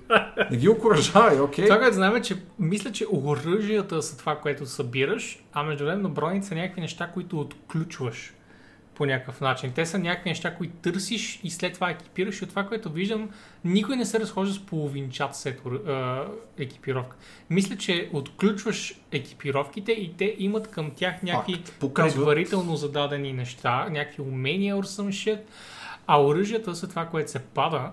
Не 0.50 0.56
ги 0.56 0.68
окоръжавай, 0.68 1.40
окей? 1.40 1.64
Това, 1.64 1.78
което 1.78 1.94
знаем 1.94 2.16
е, 2.16 2.22
че 2.22 2.36
мисля, 2.58 2.92
че 2.92 3.06
оръжията 3.12 4.02
са 4.02 4.18
това, 4.18 4.38
което 4.38 4.66
събираш, 4.66 5.44
а 5.52 5.62
междувременно 5.62 6.08
броните 6.08 6.46
са 6.46 6.54
някакви 6.54 6.80
неща, 6.80 7.10
които 7.14 7.40
отключваш 7.40 8.34
по 8.94 9.06
някакъв 9.06 9.40
начин. 9.40 9.72
Те 9.74 9.86
са 9.86 9.98
някакви 9.98 10.30
неща, 10.30 10.54
които 10.54 10.74
търсиш 10.82 11.40
и 11.44 11.50
след 11.50 11.74
това 11.74 11.90
екипираш. 11.90 12.40
И 12.40 12.44
от 12.44 12.50
това, 12.50 12.66
което 12.66 12.90
виждам, 12.90 13.30
никой 13.64 13.96
не 13.96 14.06
се 14.06 14.20
разхожда 14.20 14.54
с 14.54 14.66
половинчат 14.66 15.36
сет 15.36 15.62
а, 15.66 16.24
екипировка. 16.58 17.16
Мисля, 17.50 17.76
че 17.76 18.10
отключваш 18.12 19.00
екипировките 19.12 19.92
и 19.92 20.14
те 20.16 20.34
имат 20.38 20.70
към 20.70 20.90
тях 20.90 21.22
някакви 21.22 21.62
предварително 21.94 22.76
зададени 22.76 23.32
неща, 23.32 23.88
някакви 23.90 24.22
умения 24.22 24.76
or 24.76 24.84
some 24.84 25.08
shit, 25.08 25.40
а 26.06 26.24
оръжията 26.24 26.74
са 26.74 26.88
това, 26.88 27.06
което 27.06 27.30
се 27.30 27.38
пада 27.38 27.90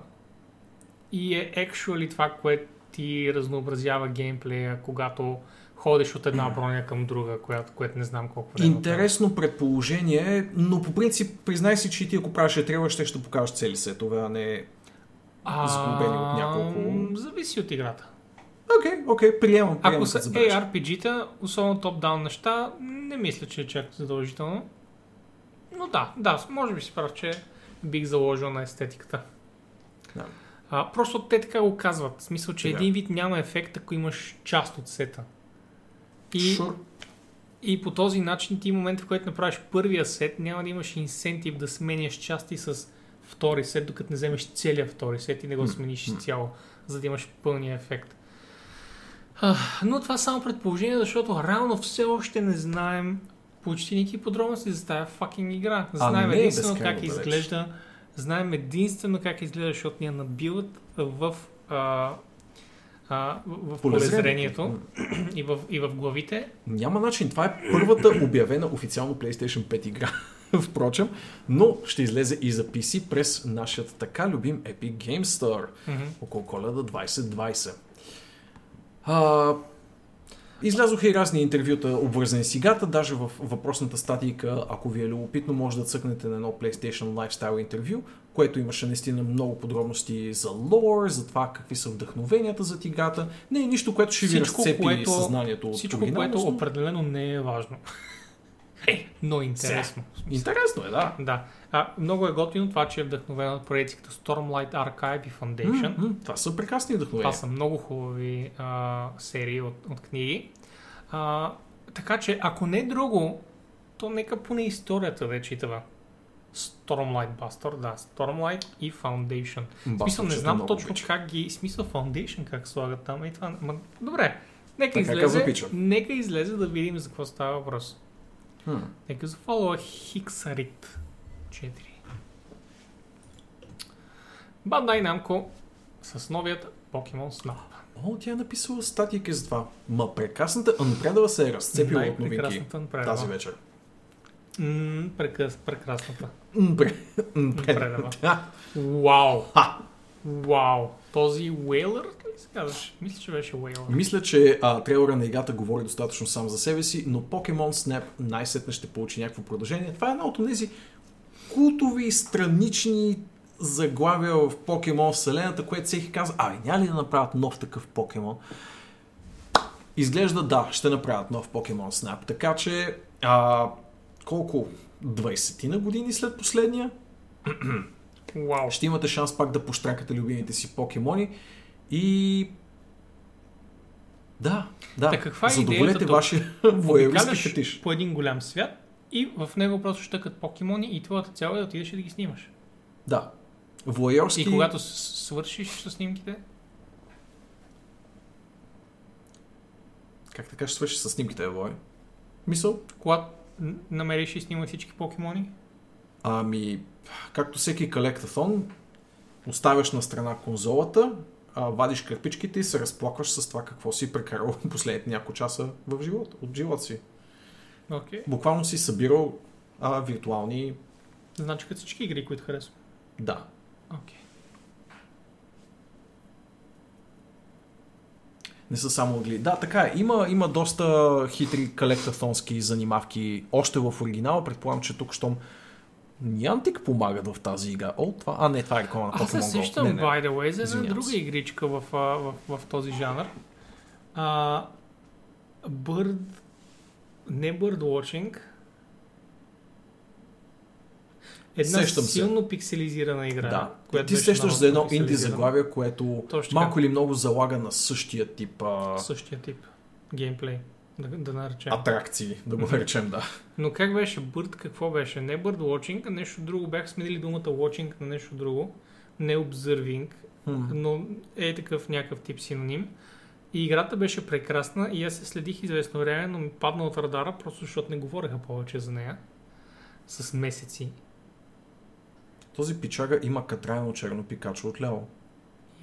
и 1.11 1.35
е 1.35 1.51
actually 1.57 2.09
това, 2.09 2.29
което 2.41 2.63
ти 2.91 3.33
разнообразява 3.33 4.07
геймплея, 4.07 4.79
когато 4.81 5.37
ходиш 5.75 6.15
от 6.15 6.25
една 6.25 6.49
броня 6.49 6.85
към 6.85 7.05
друга, 7.05 7.41
която, 7.41 7.73
което 7.75 7.99
не 7.99 8.05
знам 8.05 8.27
колко 8.27 8.51
време. 8.53 8.75
Интересно 8.75 9.35
предположение, 9.35 10.49
но 10.55 10.81
по 10.81 10.93
принцип 10.93 11.39
признай 11.45 11.77
си, 11.77 11.91
че 11.91 12.09
ти 12.09 12.15
ако 12.15 12.33
правиш 12.33 12.53
трейлър, 12.53 12.89
ще 12.89 13.05
ще 13.05 13.23
покажеш 13.23 13.55
цели 13.55 13.75
сетове, 13.75 14.19
а 14.21 14.29
не... 14.29 14.65
А, 15.43 15.63
от 15.99 16.39
няколко. 16.39 17.15
Зависи 17.15 17.59
от 17.59 17.71
играта. 17.71 18.07
Окей, 18.79 18.91
окей, 19.07 19.39
приемам, 19.39 19.81
приемам 19.81 19.97
Ако 19.97 20.05
са. 20.05 20.19
ARPG-та, 20.19 21.27
особено 21.41 21.81
топ-даун 21.81 22.23
неща, 22.23 22.73
не 22.79 23.17
мисля, 23.17 23.47
че 23.47 23.61
е 23.61 23.67
чак 23.67 23.85
задължително. 23.93 24.69
Но 25.77 25.87
да, 25.87 26.13
да, 26.17 26.45
може 26.49 26.73
би 26.73 26.81
си 26.81 26.91
прав, 26.95 27.13
че 27.13 27.31
бих 27.83 28.05
заложил 28.05 28.49
на 28.49 28.61
естетиката. 28.61 29.21
Да. 30.15 30.25
А, 30.69 30.91
просто 30.91 31.21
те 31.21 31.41
така 31.41 31.61
го 31.61 31.77
казват. 31.77 32.19
В 32.19 32.23
смисъл, 32.23 32.55
че 32.55 32.67
Сега. 32.67 32.77
един 32.77 32.93
вид 32.93 33.09
няма 33.09 33.39
ефект, 33.39 33.77
ако 33.77 33.93
имаш 33.93 34.37
част 34.43 34.77
от 34.77 34.87
сета. 34.87 35.23
И, 36.33 36.39
Sure. 36.39 36.73
и 37.61 37.81
по 37.81 37.91
този 37.91 38.21
начин 38.21 38.59
ти 38.59 38.71
в 38.71 38.75
момента, 38.75 39.03
в 39.03 39.07
който 39.07 39.25
направиш 39.25 39.61
първия 39.71 40.05
сет, 40.05 40.39
няма 40.39 40.63
да 40.63 40.69
имаш 40.69 40.95
инсентив 40.95 41.57
да 41.57 41.67
сменяш 41.67 42.13
части 42.13 42.57
с 42.57 42.87
втори 43.23 43.63
сет, 43.63 43.85
докато 43.85 44.09
не 44.13 44.15
вземеш 44.15 44.47
целия 44.47 44.87
втори 44.87 45.19
сет 45.19 45.43
и 45.43 45.47
не 45.47 45.55
го 45.55 45.67
смениш 45.67 46.07
изцяло, 46.07 46.49
за 46.87 47.01
да 47.01 47.07
имаш 47.07 47.29
пълния 47.43 47.75
ефект. 47.75 48.15
А, 49.41 49.55
но 49.85 49.99
това 49.99 50.17
само 50.17 50.43
предположение, 50.43 50.97
защото 50.97 51.43
реално 51.47 51.77
все 51.77 52.03
още 52.03 52.41
не 52.41 52.57
знаем 52.57 53.19
почти 53.61 53.95
никакви 53.95 54.17
подробности 54.17 54.71
за 54.71 54.85
тази 54.85 55.11
fucking 55.19 55.53
игра. 55.53 55.87
Знаем 55.93 56.31
е 56.31 56.37
единствено 56.37 56.79
как 56.79 57.01
далеч. 57.01 57.49
Знаем 58.15 58.53
единствено 58.53 59.19
как 59.23 59.41
изглежда, 59.41 59.73
защото 59.73 59.95
ни 59.99 60.05
я 60.05 60.11
набиват 60.11 60.79
в, 60.97 61.35
а, 61.69 62.13
а, 63.09 63.41
в, 63.47 63.81
полезрението 63.81 64.79
и 65.35 65.43
в, 65.43 65.59
и 65.69 65.79
в 65.79 65.95
главите. 65.95 66.47
Няма 66.67 66.99
начин. 66.99 67.29
Това 67.29 67.45
е 67.45 67.61
първата 67.71 68.07
обявена 68.23 68.65
официално 68.65 69.15
PlayStation 69.15 69.63
5 69.63 69.87
игра. 69.87 70.11
Впрочем, 70.61 71.09
но 71.49 71.77
ще 71.85 72.03
излезе 72.03 72.39
и 72.41 72.51
за 72.51 72.67
PC 72.67 73.09
през 73.09 73.45
нашия 73.45 73.87
така 73.87 74.29
любим 74.29 74.61
Epic 74.61 74.93
Game 74.93 75.23
Store 75.23 75.65
около 76.21 76.45
коледа 76.45 76.83
2020. 76.83 77.75
А, 79.03 79.53
излязоха 80.63 81.09
и 81.09 81.13
разни 81.13 81.41
интервюта, 81.41 81.87
обвързани 81.89 82.43
с 82.43 82.55
играта, 82.55 82.87
даже 82.87 83.15
в 83.15 83.31
въпросната 83.39 83.97
статийка, 83.97 84.65
ако 84.69 84.89
ви 84.89 85.01
е 85.01 85.07
любопитно, 85.07 85.53
може 85.53 85.77
да 85.77 85.83
цъкнете 85.83 86.27
на 86.27 86.35
едно 86.35 86.51
PlayStation 86.51 87.03
Lifestyle 87.03 87.59
интервю, 87.59 88.01
което 88.33 88.59
имаше 88.59 88.85
наистина 88.85 89.23
много 89.23 89.59
подробности 89.59 90.33
за 90.33 90.49
лор, 90.49 91.09
за 91.09 91.27
това 91.27 91.51
какви 91.53 91.75
са 91.75 91.89
вдъхновенията 91.89 92.63
за 92.63 92.77
играта. 92.83 93.27
Не 93.51 93.59
е 93.59 93.67
нищо, 93.67 93.95
което 93.95 94.11
ще 94.11 94.25
ви 94.27 94.35
Всичко, 94.35 94.57
разцепи 94.57 94.81
което- 94.83 95.11
съзнанието 95.11 95.67
от 95.67 95.75
Всичко, 95.75 95.99
което 96.15 96.37
но- 96.37 96.43
определено 96.47 97.01
не 97.01 97.33
е 97.33 97.41
важно. 97.41 97.75
Е, 98.89 99.07
но 99.23 99.41
интересно. 99.41 100.03
В 100.13 100.19
смисъл. 100.19 100.37
Интересно 100.37 100.85
е, 100.85 100.89
да. 100.89 101.15
Да. 101.19 101.43
А, 101.71 101.87
много 101.97 102.27
е 102.27 102.31
готино 102.31 102.69
това, 102.69 102.87
че 102.87 103.01
е 103.01 103.03
вдъхновено 103.03 103.55
от 103.55 103.65
проекти 103.65 103.95
като 103.95 104.09
Stormlight 104.11 104.71
Archive 104.71 105.27
и 105.27 105.31
Foundation. 105.31 105.97
М, 105.97 106.15
това 106.23 106.35
са 106.35 106.55
прекрасни 106.55 106.95
вдъхновения. 106.95 107.31
Това 107.31 107.39
са 107.39 107.47
много 107.47 107.77
хубави 107.77 108.51
а, 108.57 109.07
серии 109.17 109.61
от, 109.61 109.85
от 109.89 109.99
книги. 109.99 110.49
А, 111.11 111.51
така 111.93 112.19
че, 112.19 112.39
ако 112.41 112.67
не 112.67 112.83
друго, 112.83 113.41
то 113.97 114.09
нека 114.09 114.43
поне 114.43 114.61
историята 114.61 115.27
да 115.27 115.35
е 115.35 115.41
читава. 115.41 115.81
Stormlight 116.55 117.35
Buster, 117.39 117.77
да, 117.77 117.95
Stormlight 117.97 118.65
и 118.81 118.93
Foundation. 118.93 119.63
В 119.85 119.99
смисъл, 119.99 120.25
не 120.25 120.31
знам 120.31 120.65
точно 120.67 120.89
обичам. 120.89 121.07
как 121.07 121.27
ги... 121.27 121.49
Смисъл 121.49 121.85
Foundation 121.85 122.43
как 122.43 122.67
слагат 122.67 123.03
там 123.03 123.25
и 123.25 123.33
това... 123.33 123.55
Ма, 123.61 123.75
добре, 124.01 124.37
нека 124.79 124.93
Така 124.93 125.11
излезе, 125.11 125.53
нека 125.73 126.13
излезе 126.13 126.55
да 126.55 126.67
видим 126.67 126.99
за 126.99 127.09
какво 127.09 127.25
става 127.25 127.57
въпрос. 127.57 127.97
Хм. 128.63 128.77
Нека 129.09 129.27
зафолва 129.27 129.77
Хиксарит 129.77 130.99
4. 131.49 131.71
Bandai 134.67 135.01
Namco 135.01 135.45
с 136.01 136.29
новият 136.29 136.67
Pokemon 136.93 137.29
Snap. 137.29 137.53
О, 138.05 138.17
тя 138.19 138.31
е 138.31 138.35
написала 138.35 138.83
статика 138.83 139.33
за 139.33 139.45
това. 139.45 139.65
Ма 139.89 140.15
прекрасната 140.15 140.75
Анпредава 140.79 141.29
се 141.29 141.49
е 141.49 141.53
разцепила 141.53 142.01
от 142.01 142.19
новинки 142.19 142.63
тази 142.91 143.27
вечер. 143.27 143.55
М, 144.59 145.09
прекъс, 145.17 145.57
прекрасната. 145.57 146.29
Да. 148.21 148.45
Вау! 148.75 149.41
Вау! 150.25 150.87
Този 151.13 151.51
Whaler 151.51 152.03
ли 152.03 152.39
се 152.39 152.47
казваш? 152.53 152.93
Мисля, 153.01 153.19
че 153.19 153.31
беше 153.31 153.53
Whaler. 153.53 153.89
Мисля, 153.89 154.21
че 154.21 154.59
а, 154.61 154.83
трейлера 154.83 155.15
на 155.15 155.25
играта 155.25 155.53
говори 155.53 155.83
достатъчно 155.83 156.27
сам 156.27 156.49
за 156.49 156.57
себе 156.57 156.83
си, 156.83 157.03
но 157.07 157.21
Pokemon 157.21 157.71
Snap 157.71 158.03
най-сетне 158.19 158.73
ще 158.73 158.87
получи 158.87 159.21
някакво 159.21 159.41
продължение. 159.41 159.93
Това 159.93 160.07
е 160.09 160.11
една 160.11 160.25
от 160.25 160.37
тези 160.47 160.69
култови, 161.53 162.11
странични 162.11 163.19
заглавия 163.59 164.35
в 164.35 164.55
Pokemon 164.55 165.11
вселената, 165.11 165.65
което 165.65 165.85
всеки 165.85 166.11
казва, 166.11 166.35
ай, 166.37 166.59
няма 166.65 166.83
ли 166.83 166.87
да 166.87 166.93
направят 166.93 167.35
нов 167.35 167.59
такъв 167.59 167.87
Покемон? 167.87 168.35
Изглежда 169.97 170.43
да, 170.43 170.67
ще 170.71 170.89
направят 170.89 171.31
нов 171.31 171.49
Pokemon 171.49 171.89
Snap. 171.89 172.25
Така 172.27 172.55
че, 172.55 172.97
а, 173.21 173.67
колко? 174.25 174.67
20 175.05 175.67
на 175.67 175.79
години 175.79 176.13
след 176.13 176.37
последния? 176.37 176.91
Вау! 178.35 178.71
ще 178.71 178.85
имате 178.85 179.07
шанс 179.07 179.37
пак 179.37 179.51
да 179.51 179.65
поштракате 179.65 180.13
любимите 180.13 180.53
си 180.53 180.75
покемони 180.75 181.29
и 181.91 182.49
да, 184.41 184.69
да, 184.97 185.11
Та 185.11 185.19
каква 185.19 185.47
е 185.47 185.51
задоволете 185.51 186.05
вашия 186.05 186.53
Обикаляш 186.63 187.43
фетиш. 187.43 187.81
по 187.81 187.91
един 187.91 188.13
голям 188.13 188.41
свят 188.41 188.85
и 189.11 189.31
в 189.37 189.49
него 189.57 189.81
просто 189.81 190.03
щъкат 190.03 190.35
покемони 190.35 190.95
и 190.95 191.03
твоята 191.03 191.31
цел 191.31 191.51
е 191.55 191.57
да 191.57 191.63
отидеш 191.63 191.93
и 191.93 191.95
да 191.95 192.01
ги 192.01 192.09
снимаш. 192.09 192.51
Да. 193.07 193.31
Воерски... 193.85 194.41
И 194.41 194.45
когато 194.45 194.79
свършиш 194.79 195.69
с 195.69 195.91
снимките, 195.91 196.35
Как 200.35 200.49
така 200.49 200.67
ще 200.67 200.75
свършиш 200.75 200.97
с 200.97 201.09
снимките, 201.09 201.47
Вой? 201.47 201.71
Мисъл? 202.47 202.79
когато 202.99 203.33
намериш 203.91 204.35
и 204.35 204.41
снимаш 204.41 204.67
всички 204.67 204.93
покемони, 204.93 205.49
Ами, 206.23 206.79
както 207.33 207.59
всеки 207.59 207.91
колектафон, 207.91 208.71
оставяш 209.47 209.91
на 209.91 210.01
страна 210.01 210.35
конзолата, 210.35 211.15
вадиш 211.55 212.01
кърпичките 212.01 212.59
и 212.59 212.63
се 212.63 212.79
разплакваш 212.79 213.31
с 213.31 213.49
това 213.49 213.65
какво 213.65 213.91
си 213.91 214.13
прекарал 214.13 214.55
последните 214.69 215.09
няколко 215.09 215.33
часа 215.33 215.69
в 215.87 216.03
живота, 216.03 216.37
от 216.41 216.55
живота 216.55 216.83
си. 216.83 216.99
окей. 217.91 218.23
Буквално 218.27 218.65
си 218.65 218.77
събирал 218.77 219.37
а, 219.81 219.99
виртуални... 219.99 220.73
Значи 221.35 221.67
като 221.67 221.77
всички 221.77 222.03
игри, 222.03 222.25
които 222.25 222.43
харесвам. 222.43 222.75
Да, 223.19 223.45
Окей. 223.93 224.17
Не 228.71 228.77
са 228.77 228.89
само 228.89 229.19
игли. 229.21 229.37
Да, 229.37 229.55
така 229.55 229.81
е. 229.81 229.93
Има, 229.95 230.25
има 230.29 230.47
доста 230.47 231.27
хитри 231.29 231.75
колектафонски 231.75 232.61
занимавки 232.61 233.45
още 233.51 233.79
в 233.79 233.93
оригинала. 234.01 234.43
Предполагам, 234.43 234.81
че 234.81 234.97
тук 234.97 235.13
щом 235.13 235.37
Niantic 236.25 236.83
помагат 236.83 237.27
в 237.27 237.39
тази 237.39 237.71
игра. 237.71 237.93
О, 237.97 238.13
това... 238.19 238.35
А, 238.39 238.49
не, 238.49 238.63
това 238.63 238.79
е 238.79 238.83
реклама 238.83 239.07
на 239.07 239.13
Аз 239.15 239.31
се 239.31 239.37
Pokemon 239.37 239.41
сещам, 239.41 239.87
Не, 239.87 239.93
не. 239.93 240.01
by 240.01 240.27
the 240.27 240.29
way, 240.29 240.49
за 240.49 240.77
една 240.77 240.89
друга 240.89 241.03
се. 241.03 241.17
игричка 241.17 241.67
в, 241.67 241.83
в, 241.91 242.33
в, 242.49 242.65
този 242.69 242.91
жанр. 242.91 243.25
А, 244.15 244.65
Bird... 245.69 246.17
Не 247.29 247.59
Birdwatching. 247.59 248.37
Една 251.57 251.79
Сещам 251.79 252.03
се. 252.03 252.11
силно 252.11 252.47
пикселизирана 252.47 253.27
игра. 253.27 253.49
Да. 253.49 253.73
която 253.87 254.07
Ти 254.07 254.15
сещаш 254.15 254.53
за 254.53 254.67
едно 254.67 254.87
инди 254.91 255.15
заглавие, 255.15 255.69
което 255.69 256.23
малко 256.53 256.79
или 256.79 256.89
много 256.89 257.13
залага 257.13 257.57
на 257.57 257.71
същия 257.71 258.35
тип 258.35 258.61
а, 258.61 258.97
Същия 258.97 259.39
тип 259.39 259.57
геймплей, 260.15 260.57
да, 260.99 261.07
да 261.07 261.33
наречем. 261.33 261.73
атракции, 261.73 262.37
да 262.45 262.55
го 262.55 262.67
наречем, 262.71 263.09
да. 263.09 263.23
Но 263.57 263.73
как 263.73 263.93
беше 263.93 264.21
Bird, 264.21 264.49
какво 264.49 264.91
беше? 264.91 265.21
Не 265.21 265.43
Bird 265.43 265.57
Watching, 265.57 266.07
а 266.07 266.09
нещо 266.09 266.41
друго. 266.41 266.67
Бях 266.67 266.89
сменили 266.89 267.19
думата 267.19 267.41
Watching 267.41 268.01
на 268.01 268.07
нещо 268.07 268.35
друго. 268.35 268.75
Не 269.19 269.37
Observing, 269.37 270.07
Хм. 270.43 270.63
но 270.73 271.05
е 271.35 271.55
такъв 271.55 271.89
някакъв 271.89 272.21
тип 272.21 272.39
синоним. 272.39 272.89
И 273.53 273.65
играта 273.65 273.97
беше 273.97 274.27
прекрасна 274.27 274.89
и 274.93 275.03
аз 275.03 275.13
се 275.13 275.25
следих 275.25 275.63
известно 275.63 275.99
време, 275.99 276.27
но 276.27 276.39
ми 276.39 276.49
падна 276.49 276.83
от 276.83 276.97
радара, 276.97 277.35
просто 277.43 277.65
защото 277.65 277.91
не 277.91 277.97
говореха 277.97 278.37
повече 278.37 278.79
за 278.79 278.91
нея. 278.91 279.17
С 280.07 280.33
месеци. 280.33 280.91
Този 282.55 282.81
пичага 282.81 283.19
има 283.23 283.47
катрайно 283.47 283.93
черно 283.93 284.23
пикачо 284.23 284.67
отляво. 284.67 285.07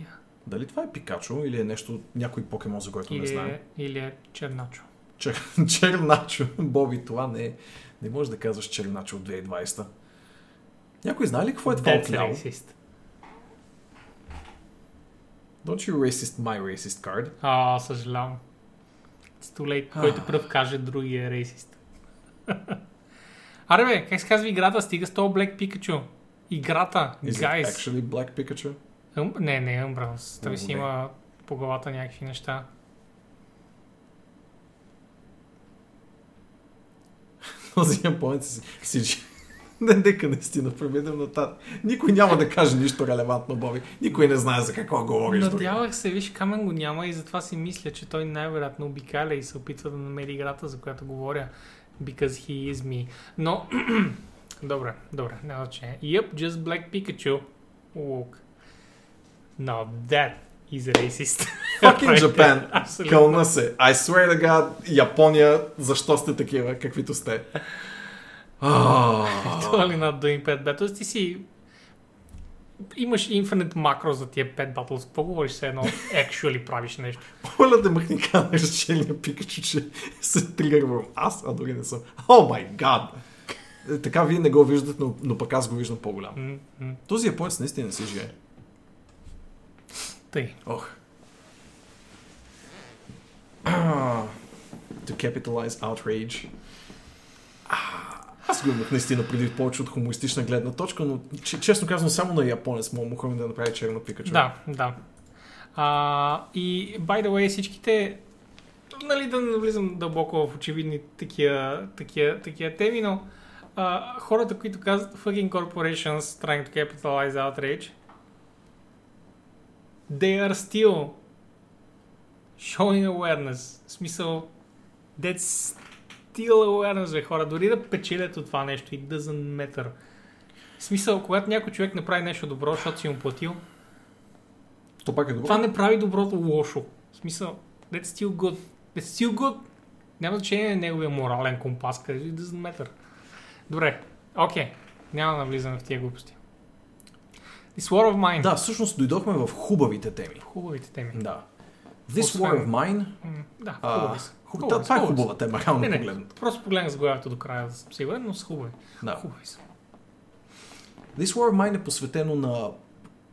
Я. 0.00 0.06
Дали 0.46 0.66
това 0.66 0.82
е 0.82 0.92
пикачо 0.92 1.42
или 1.44 1.60
е 1.60 1.64
нещо, 1.64 2.00
някой 2.14 2.42
покемон, 2.42 2.80
за 2.80 2.92
който 2.92 3.12
не 3.14 3.18
Или, 3.18 3.26
знаем? 3.26 3.50
е, 3.50 3.60
или 3.78 3.98
е 3.98 4.14
черначо. 4.32 4.82
Чер... 5.18 5.42
Черначо. 5.68 6.46
Боби, 6.58 7.04
това 7.04 7.26
не 7.26 7.44
е. 7.44 7.52
Не 8.02 8.10
можеш 8.10 8.30
да 8.30 8.38
казваш 8.38 8.66
Черначо 8.66 9.16
от 9.16 9.28
2020. 9.28 9.86
Някой 11.04 11.26
знае 11.26 11.46
ли 11.46 11.50
какво 11.52 11.72
е 11.72 11.76
това 11.76 11.92
That's 11.92 12.04
отляво? 12.04 12.34
racist. 12.34 12.72
Don't 15.66 15.90
you 15.90 15.94
racist 15.94 16.40
my 16.40 16.60
racist 16.74 16.88
card? 16.88 17.30
А, 17.42 17.78
съжалявам. 17.78 18.36
It's 19.40 19.58
too 19.58 19.62
late. 19.62 20.00
Който 20.00 20.26
пръв 20.26 20.48
каже, 20.48 20.78
другия 20.78 21.26
е 21.26 21.30
рейсист. 21.30 21.78
Аре 23.68 23.84
бе, 23.84 24.06
как 24.06 24.20
се 24.20 24.28
казва 24.28 24.48
играта? 24.48 24.82
Стига 24.82 25.06
с 25.06 25.10
този 25.10 25.34
Black 25.34 25.56
Pikachu. 25.58 26.00
Играта, 26.50 27.14
Is 27.24 27.30
it 27.30 27.42
guys. 27.42 27.64
actually 27.64 28.02
Black 28.02 28.30
Pikachu? 28.30 28.72
Ум, 29.16 29.34
не, 29.40 29.60
не, 29.60 29.84
Umbreons. 29.84 30.42
Той 30.42 30.52
О, 30.52 30.56
си 30.56 30.72
има 30.72 31.08
по 31.46 31.56
главата 31.56 31.90
някакви 31.90 32.24
неща. 32.24 32.64
Този 37.76 38.00
японец 38.04 38.62
си... 38.82 39.00
си... 39.00 39.24
Не, 39.80 39.94
нека 39.94 40.28
наистина 40.28 40.70
преминем 40.70 41.18
нататък. 41.18 41.58
Никой 41.84 42.12
няма 42.12 42.36
да 42.36 42.48
каже 42.48 42.76
нищо 42.76 43.06
релевантно, 43.06 43.56
Боби. 43.56 43.82
Никой 44.02 44.28
не 44.28 44.36
знае 44.36 44.60
за 44.60 44.72
какво 44.72 45.04
говориш. 45.04 45.44
Надявах 45.44 45.94
се, 45.94 46.10
виж, 46.10 46.30
Камен 46.30 46.64
го 46.64 46.72
няма 46.72 47.06
и 47.06 47.12
затова 47.12 47.40
си 47.40 47.56
мисля, 47.56 47.90
че 47.90 48.08
той 48.08 48.24
най-вероятно 48.24 48.86
обикаля 48.86 49.34
и 49.34 49.42
се 49.42 49.58
опитва 49.58 49.90
да 49.90 49.96
намери 49.96 50.32
играта, 50.32 50.68
за 50.68 50.80
която 50.80 51.04
говоря. 51.04 51.48
Because 52.02 52.26
he 52.26 52.72
is 52.72 52.74
me. 52.74 53.06
Но, 53.38 53.66
добре, 54.62 54.94
добре, 55.12 55.34
няма 55.44 55.64
значение. 55.64 55.98
Yep, 56.02 56.34
just 56.34 56.50
Black 56.50 56.90
Pikachu. 56.90 57.40
Look. 57.96 58.36
Now 59.60 59.86
that 60.08 60.32
is 60.72 60.92
racist. 60.92 61.46
Fucking 61.82 62.18
Japan. 62.18 62.68
Абсолютно. 62.72 63.18
Кълна 63.18 63.44
се. 63.44 63.76
I 63.76 63.92
swear 63.92 64.32
to 64.32 64.46
God, 64.46 64.68
Япония, 64.88 65.60
защо 65.78 66.16
сте 66.16 66.36
такива, 66.36 66.74
каквито 66.74 67.14
сте? 67.14 67.42
Ah. 68.62 69.26
Totally 69.62 69.96
not 69.96 70.20
doing 70.20 70.44
pet 70.44 70.64
battles. 70.64 70.96
Ти 70.98 71.04
си... 71.04 71.38
Имаш 72.96 73.28
infinite 73.28 73.76
макро 73.76 74.12
за 74.12 74.26
тия 74.26 74.56
pet 74.56 74.74
battles. 74.74 75.04
Какво 75.04 75.22
говориш 75.22 75.52
се 75.52 75.66
едно? 75.66 75.82
Actually 76.12 76.64
правиш 76.66 76.96
нещо. 76.96 77.22
Моля 77.58 77.82
да 77.82 77.90
махни 77.90 78.20
канеш 78.20 78.70
челния 78.70 79.22
пикачу, 79.22 79.62
че 79.62 79.86
се 80.20 80.46
тригървам 80.46 81.02
аз, 81.14 81.44
а 81.46 81.52
дори 81.52 81.72
не 81.72 81.84
съм. 81.84 81.98
О 82.28 82.48
май 82.48 82.68
гад! 82.72 83.02
Е, 83.90 83.98
Така 83.98 84.24
вие 84.24 84.38
не 84.38 84.50
го 84.50 84.64
виждате, 84.64 84.96
но, 85.00 85.14
но 85.22 85.38
пък 85.38 85.52
аз 85.52 85.68
го 85.68 85.76
виждам 85.76 85.96
по-голям. 85.96 86.58
М. 86.80 86.92
Този 87.08 87.26
японец 87.26 87.60
наистина 87.60 87.86
не 87.86 87.92
си 87.92 88.06
живее. 88.06 88.28
Тъй. 90.36 90.54
Ох. 90.66 90.90
To 95.06 95.12
capitalize 95.12 95.68
outrage. 95.68 96.48
Аз 98.48 98.64
го 98.64 98.70
имах 98.70 98.90
наистина 98.90 99.28
преди 99.28 99.50
повече 99.50 99.82
от 99.82 99.88
хумористична 99.88 100.42
гледна 100.42 100.72
точка, 100.72 101.04
но 101.04 101.20
че- 101.42 101.60
честно 101.60 101.88
казвам, 101.88 102.10
само 102.10 102.34
на 102.34 102.48
японец 102.48 102.92
мога 102.92 103.28
му 103.28 103.36
да 103.36 103.46
направи 103.46 103.74
черно 103.74 104.00
пикачу. 104.00 104.32
Да, 104.32 104.54
да. 104.68 104.94
А, 105.76 106.44
и, 106.54 106.96
by 107.00 107.26
the 107.26 107.28
way, 107.28 107.48
всичките, 107.48 108.18
нали 109.04 109.26
да 109.26 109.40
не 109.40 109.58
влизам 109.58 109.94
дълбоко 109.98 110.46
в 110.46 110.54
очевидни 110.56 111.00
такива, 111.16 111.86
такива, 111.96 112.40
такива 112.40 112.76
теми, 112.76 113.00
но 113.00 113.22
а, 113.76 114.18
хората, 114.20 114.58
които 114.58 114.80
казват 114.80 115.18
fucking 115.18 115.48
corporations 115.48 116.20
trying 116.20 116.68
to 116.68 116.74
capitalize 116.74 117.32
outrage, 117.32 117.90
they 120.12 120.48
are 120.48 120.54
still 120.54 121.08
showing 122.58 123.06
awareness. 123.06 123.86
В 123.86 123.92
смисъл, 123.92 124.48
that's 125.20 125.76
still 126.34 126.50
awareness, 126.52 127.12
бе, 127.12 127.22
хора. 127.22 127.46
Дори 127.46 127.68
да 127.68 127.82
печелят 127.82 128.36
от 128.36 128.46
това 128.46 128.64
нещо, 128.64 128.90
it 128.90 129.04
doesn't 129.06 129.66
matter. 129.66 129.86
В 130.78 130.84
смисъл, 130.84 131.22
когато 131.22 131.50
някой 131.50 131.72
човек 131.72 131.94
направи 131.94 132.22
нещо 132.22 132.46
добро, 132.46 132.72
защото 132.72 133.00
си 133.00 133.08
му 133.08 133.18
платил, 133.18 133.54
То 135.04 135.14
пак 135.14 135.28
е 135.28 135.32
добро. 135.32 135.44
това 135.46 135.58
не 135.58 135.72
прави 135.72 135.98
доброто 135.98 136.36
лошо. 136.36 136.84
В 137.12 137.16
смисъл, 137.16 137.58
that's 137.92 138.04
still 138.04 138.28
good. 138.28 138.58
That's 138.96 139.00
still 139.00 139.34
good. 139.34 139.56
Няма 140.20 140.36
значение 140.36 140.68
на 140.68 140.76
неговия 140.76 141.10
морален 141.10 141.58
компас, 141.58 142.02
къде 142.02 142.20
it 142.20 142.34
doesn't 142.34 142.72
matter. 142.72 142.88
Добре, 143.70 144.00
окей. 144.36 144.72
Няма 145.14 145.32
да 145.32 145.38
навлизаме 145.38 145.78
в 145.78 145.82
тия 145.82 146.00
глупости. 146.00 146.35
This 147.78 147.90
War 147.90 148.04
of 148.06 148.16
Mine. 148.16 148.42
Да, 148.42 148.54
всъщност 148.54 148.98
дойдохме 148.98 149.32
в 149.34 149.48
хубавите 149.48 150.10
теми. 150.10 150.40
Хубавите 150.42 150.90
теми. 150.90 151.10
Да. 151.14 151.40
This 152.10 152.20
Освен- 152.20 152.40
War 152.40 152.56
of 152.56 152.66
Mine... 152.66 153.06
М, 153.24 153.30
Да, 153.60 153.72
хубави 153.74 154.18
са. 154.18 154.32
хуб... 154.44 154.60
Хубави 154.60 154.82
това 154.82 154.96
е 154.96 155.00
хубава 155.00 155.36
тема, 155.36 155.60
реално 155.60 155.80
Не, 155.80 155.88
не, 155.88 155.96
погледнато. 155.98 156.34
просто 156.34 156.62
погледнах 156.62 156.92
заглавието 156.92 157.28
до 157.28 157.38
края, 157.38 157.70
съм 157.70 157.92
сигурен, 157.92 158.22
но 158.22 158.34
са 158.34 158.44
хубави. 158.46 158.70
Да. 159.02 159.14
Хубави 159.14 159.46
са. 159.46 159.58
This 161.18 161.24
War 161.26 161.50
of 161.50 161.70
Mine 161.70 161.76
е 161.76 161.84
посветено 161.84 162.34
на 162.34 162.70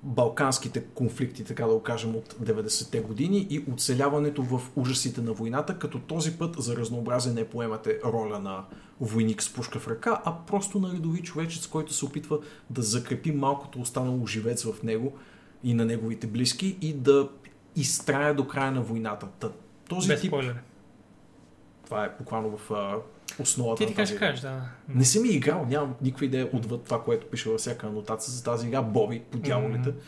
балканските 0.03 0.83
конфликти, 0.83 1.43
така 1.43 1.67
да 1.67 1.73
го 1.73 1.83
кажем, 1.83 2.15
от 2.15 2.33
90-те 2.33 2.99
години 2.99 3.47
и 3.49 3.65
оцеляването 3.73 4.43
в 4.43 4.61
ужасите 4.75 5.21
на 5.21 5.33
войната, 5.33 5.79
като 5.79 5.99
този 5.99 6.37
път 6.37 6.55
за 6.57 6.75
разнообразие 6.75 7.33
не 7.33 7.49
поемате 7.49 7.99
роля 8.05 8.39
на 8.39 8.63
войник 9.01 9.43
с 9.43 9.53
пушка 9.53 9.79
в 9.79 9.87
ръка, 9.87 10.21
а 10.25 10.35
просто 10.47 10.79
на 10.79 10.93
редови 10.93 11.21
човечец, 11.21 11.67
който 11.67 11.93
се 11.93 12.05
опитва 12.05 12.39
да 12.69 12.81
закрепи 12.81 13.31
малкото 13.31 13.81
останало 13.81 14.27
живец 14.27 14.63
в 14.63 14.83
него 14.83 15.13
и 15.63 15.73
на 15.73 15.85
неговите 15.85 16.27
близки 16.27 16.77
и 16.81 16.93
да 16.93 17.29
изтрая 17.75 18.35
до 18.35 18.47
края 18.47 18.71
на 18.71 18.81
войната. 18.81 19.27
Та, 19.39 19.49
този 19.89 20.07
Без 20.07 20.21
тип, 20.21 20.29
спойлери. 20.29 20.57
това 21.85 22.05
е 22.05 22.15
буквално 22.19 22.57
в 22.57 22.71
основата 23.39 23.83
Ти 23.83 23.87
ти 23.87 23.95
тази 23.95 24.17
кажеш, 24.17 24.39
да. 24.39 24.61
Не 24.89 25.05
съм 25.05 25.25
и 25.25 25.29
играл, 25.29 25.65
нямам 25.69 25.95
никаква 26.01 26.25
идея 26.25 26.49
отвъд 26.53 26.83
това, 26.83 27.03
което 27.03 27.27
пише 27.27 27.49
във 27.49 27.59
всяка 27.59 27.87
анотация 27.87 28.33
за 28.33 28.43
тази 28.43 28.67
игра. 28.67 28.81
Боби, 28.81 29.19
по 29.31 29.37
дяволите. 29.37 29.89
Мгм. 29.89 29.99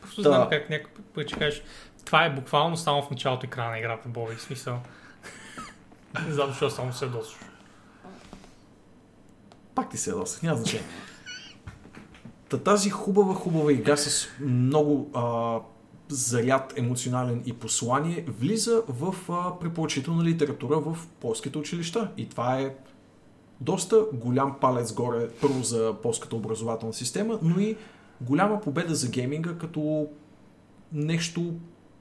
Просто 0.00 0.22
Та- 0.22 0.28
знам 0.28 0.48
как 0.50 0.70
някой 0.70 0.90
път 1.14 1.28
ще 1.28 1.38
кажеш, 1.38 1.62
това 2.04 2.24
е 2.24 2.34
буквално 2.34 2.76
само 2.76 3.02
в 3.02 3.10
началото 3.10 3.46
екрана 3.46 3.70
на 3.70 3.78
играта, 3.78 4.08
Боби, 4.08 4.34
в 4.34 4.42
смисъл. 4.42 4.78
Не 6.26 6.32
знам 6.32 6.48
защо 6.48 6.70
само 6.70 6.92
се 6.92 7.06
досваш. 7.06 7.40
Пак 9.74 9.90
ти 9.90 9.96
се 9.96 10.10
ядосах, 10.10 10.42
няма 10.42 10.56
значение. 10.56 10.86
Та 12.48 12.58
тази 12.58 12.90
хубава, 12.90 13.34
хубава 13.34 13.72
игра 13.72 13.96
с 13.96 14.28
много 14.40 15.10
а, 15.14 15.58
заряд 16.08 16.78
емоционален 16.78 17.42
и 17.46 17.52
послание 17.52 18.24
влиза 18.28 18.82
в 18.88 19.14
а, 19.28 19.58
препоръчителна 19.58 20.24
литература 20.24 20.80
в 20.80 20.98
полските 21.20 21.58
училища. 21.58 22.10
И 22.16 22.28
това 22.28 22.60
е 22.60 22.74
доста 23.60 24.04
голям 24.12 24.56
палец 24.60 24.94
горе, 24.94 25.28
първо 25.40 25.62
за 25.62 25.94
полската 26.02 26.36
образователна 26.36 26.92
система, 26.92 27.38
но 27.42 27.58
и 27.58 27.76
голяма 28.20 28.60
победа 28.60 28.94
за 28.94 29.10
гейминга 29.10 29.54
като 29.58 30.08
нещо 30.92 31.54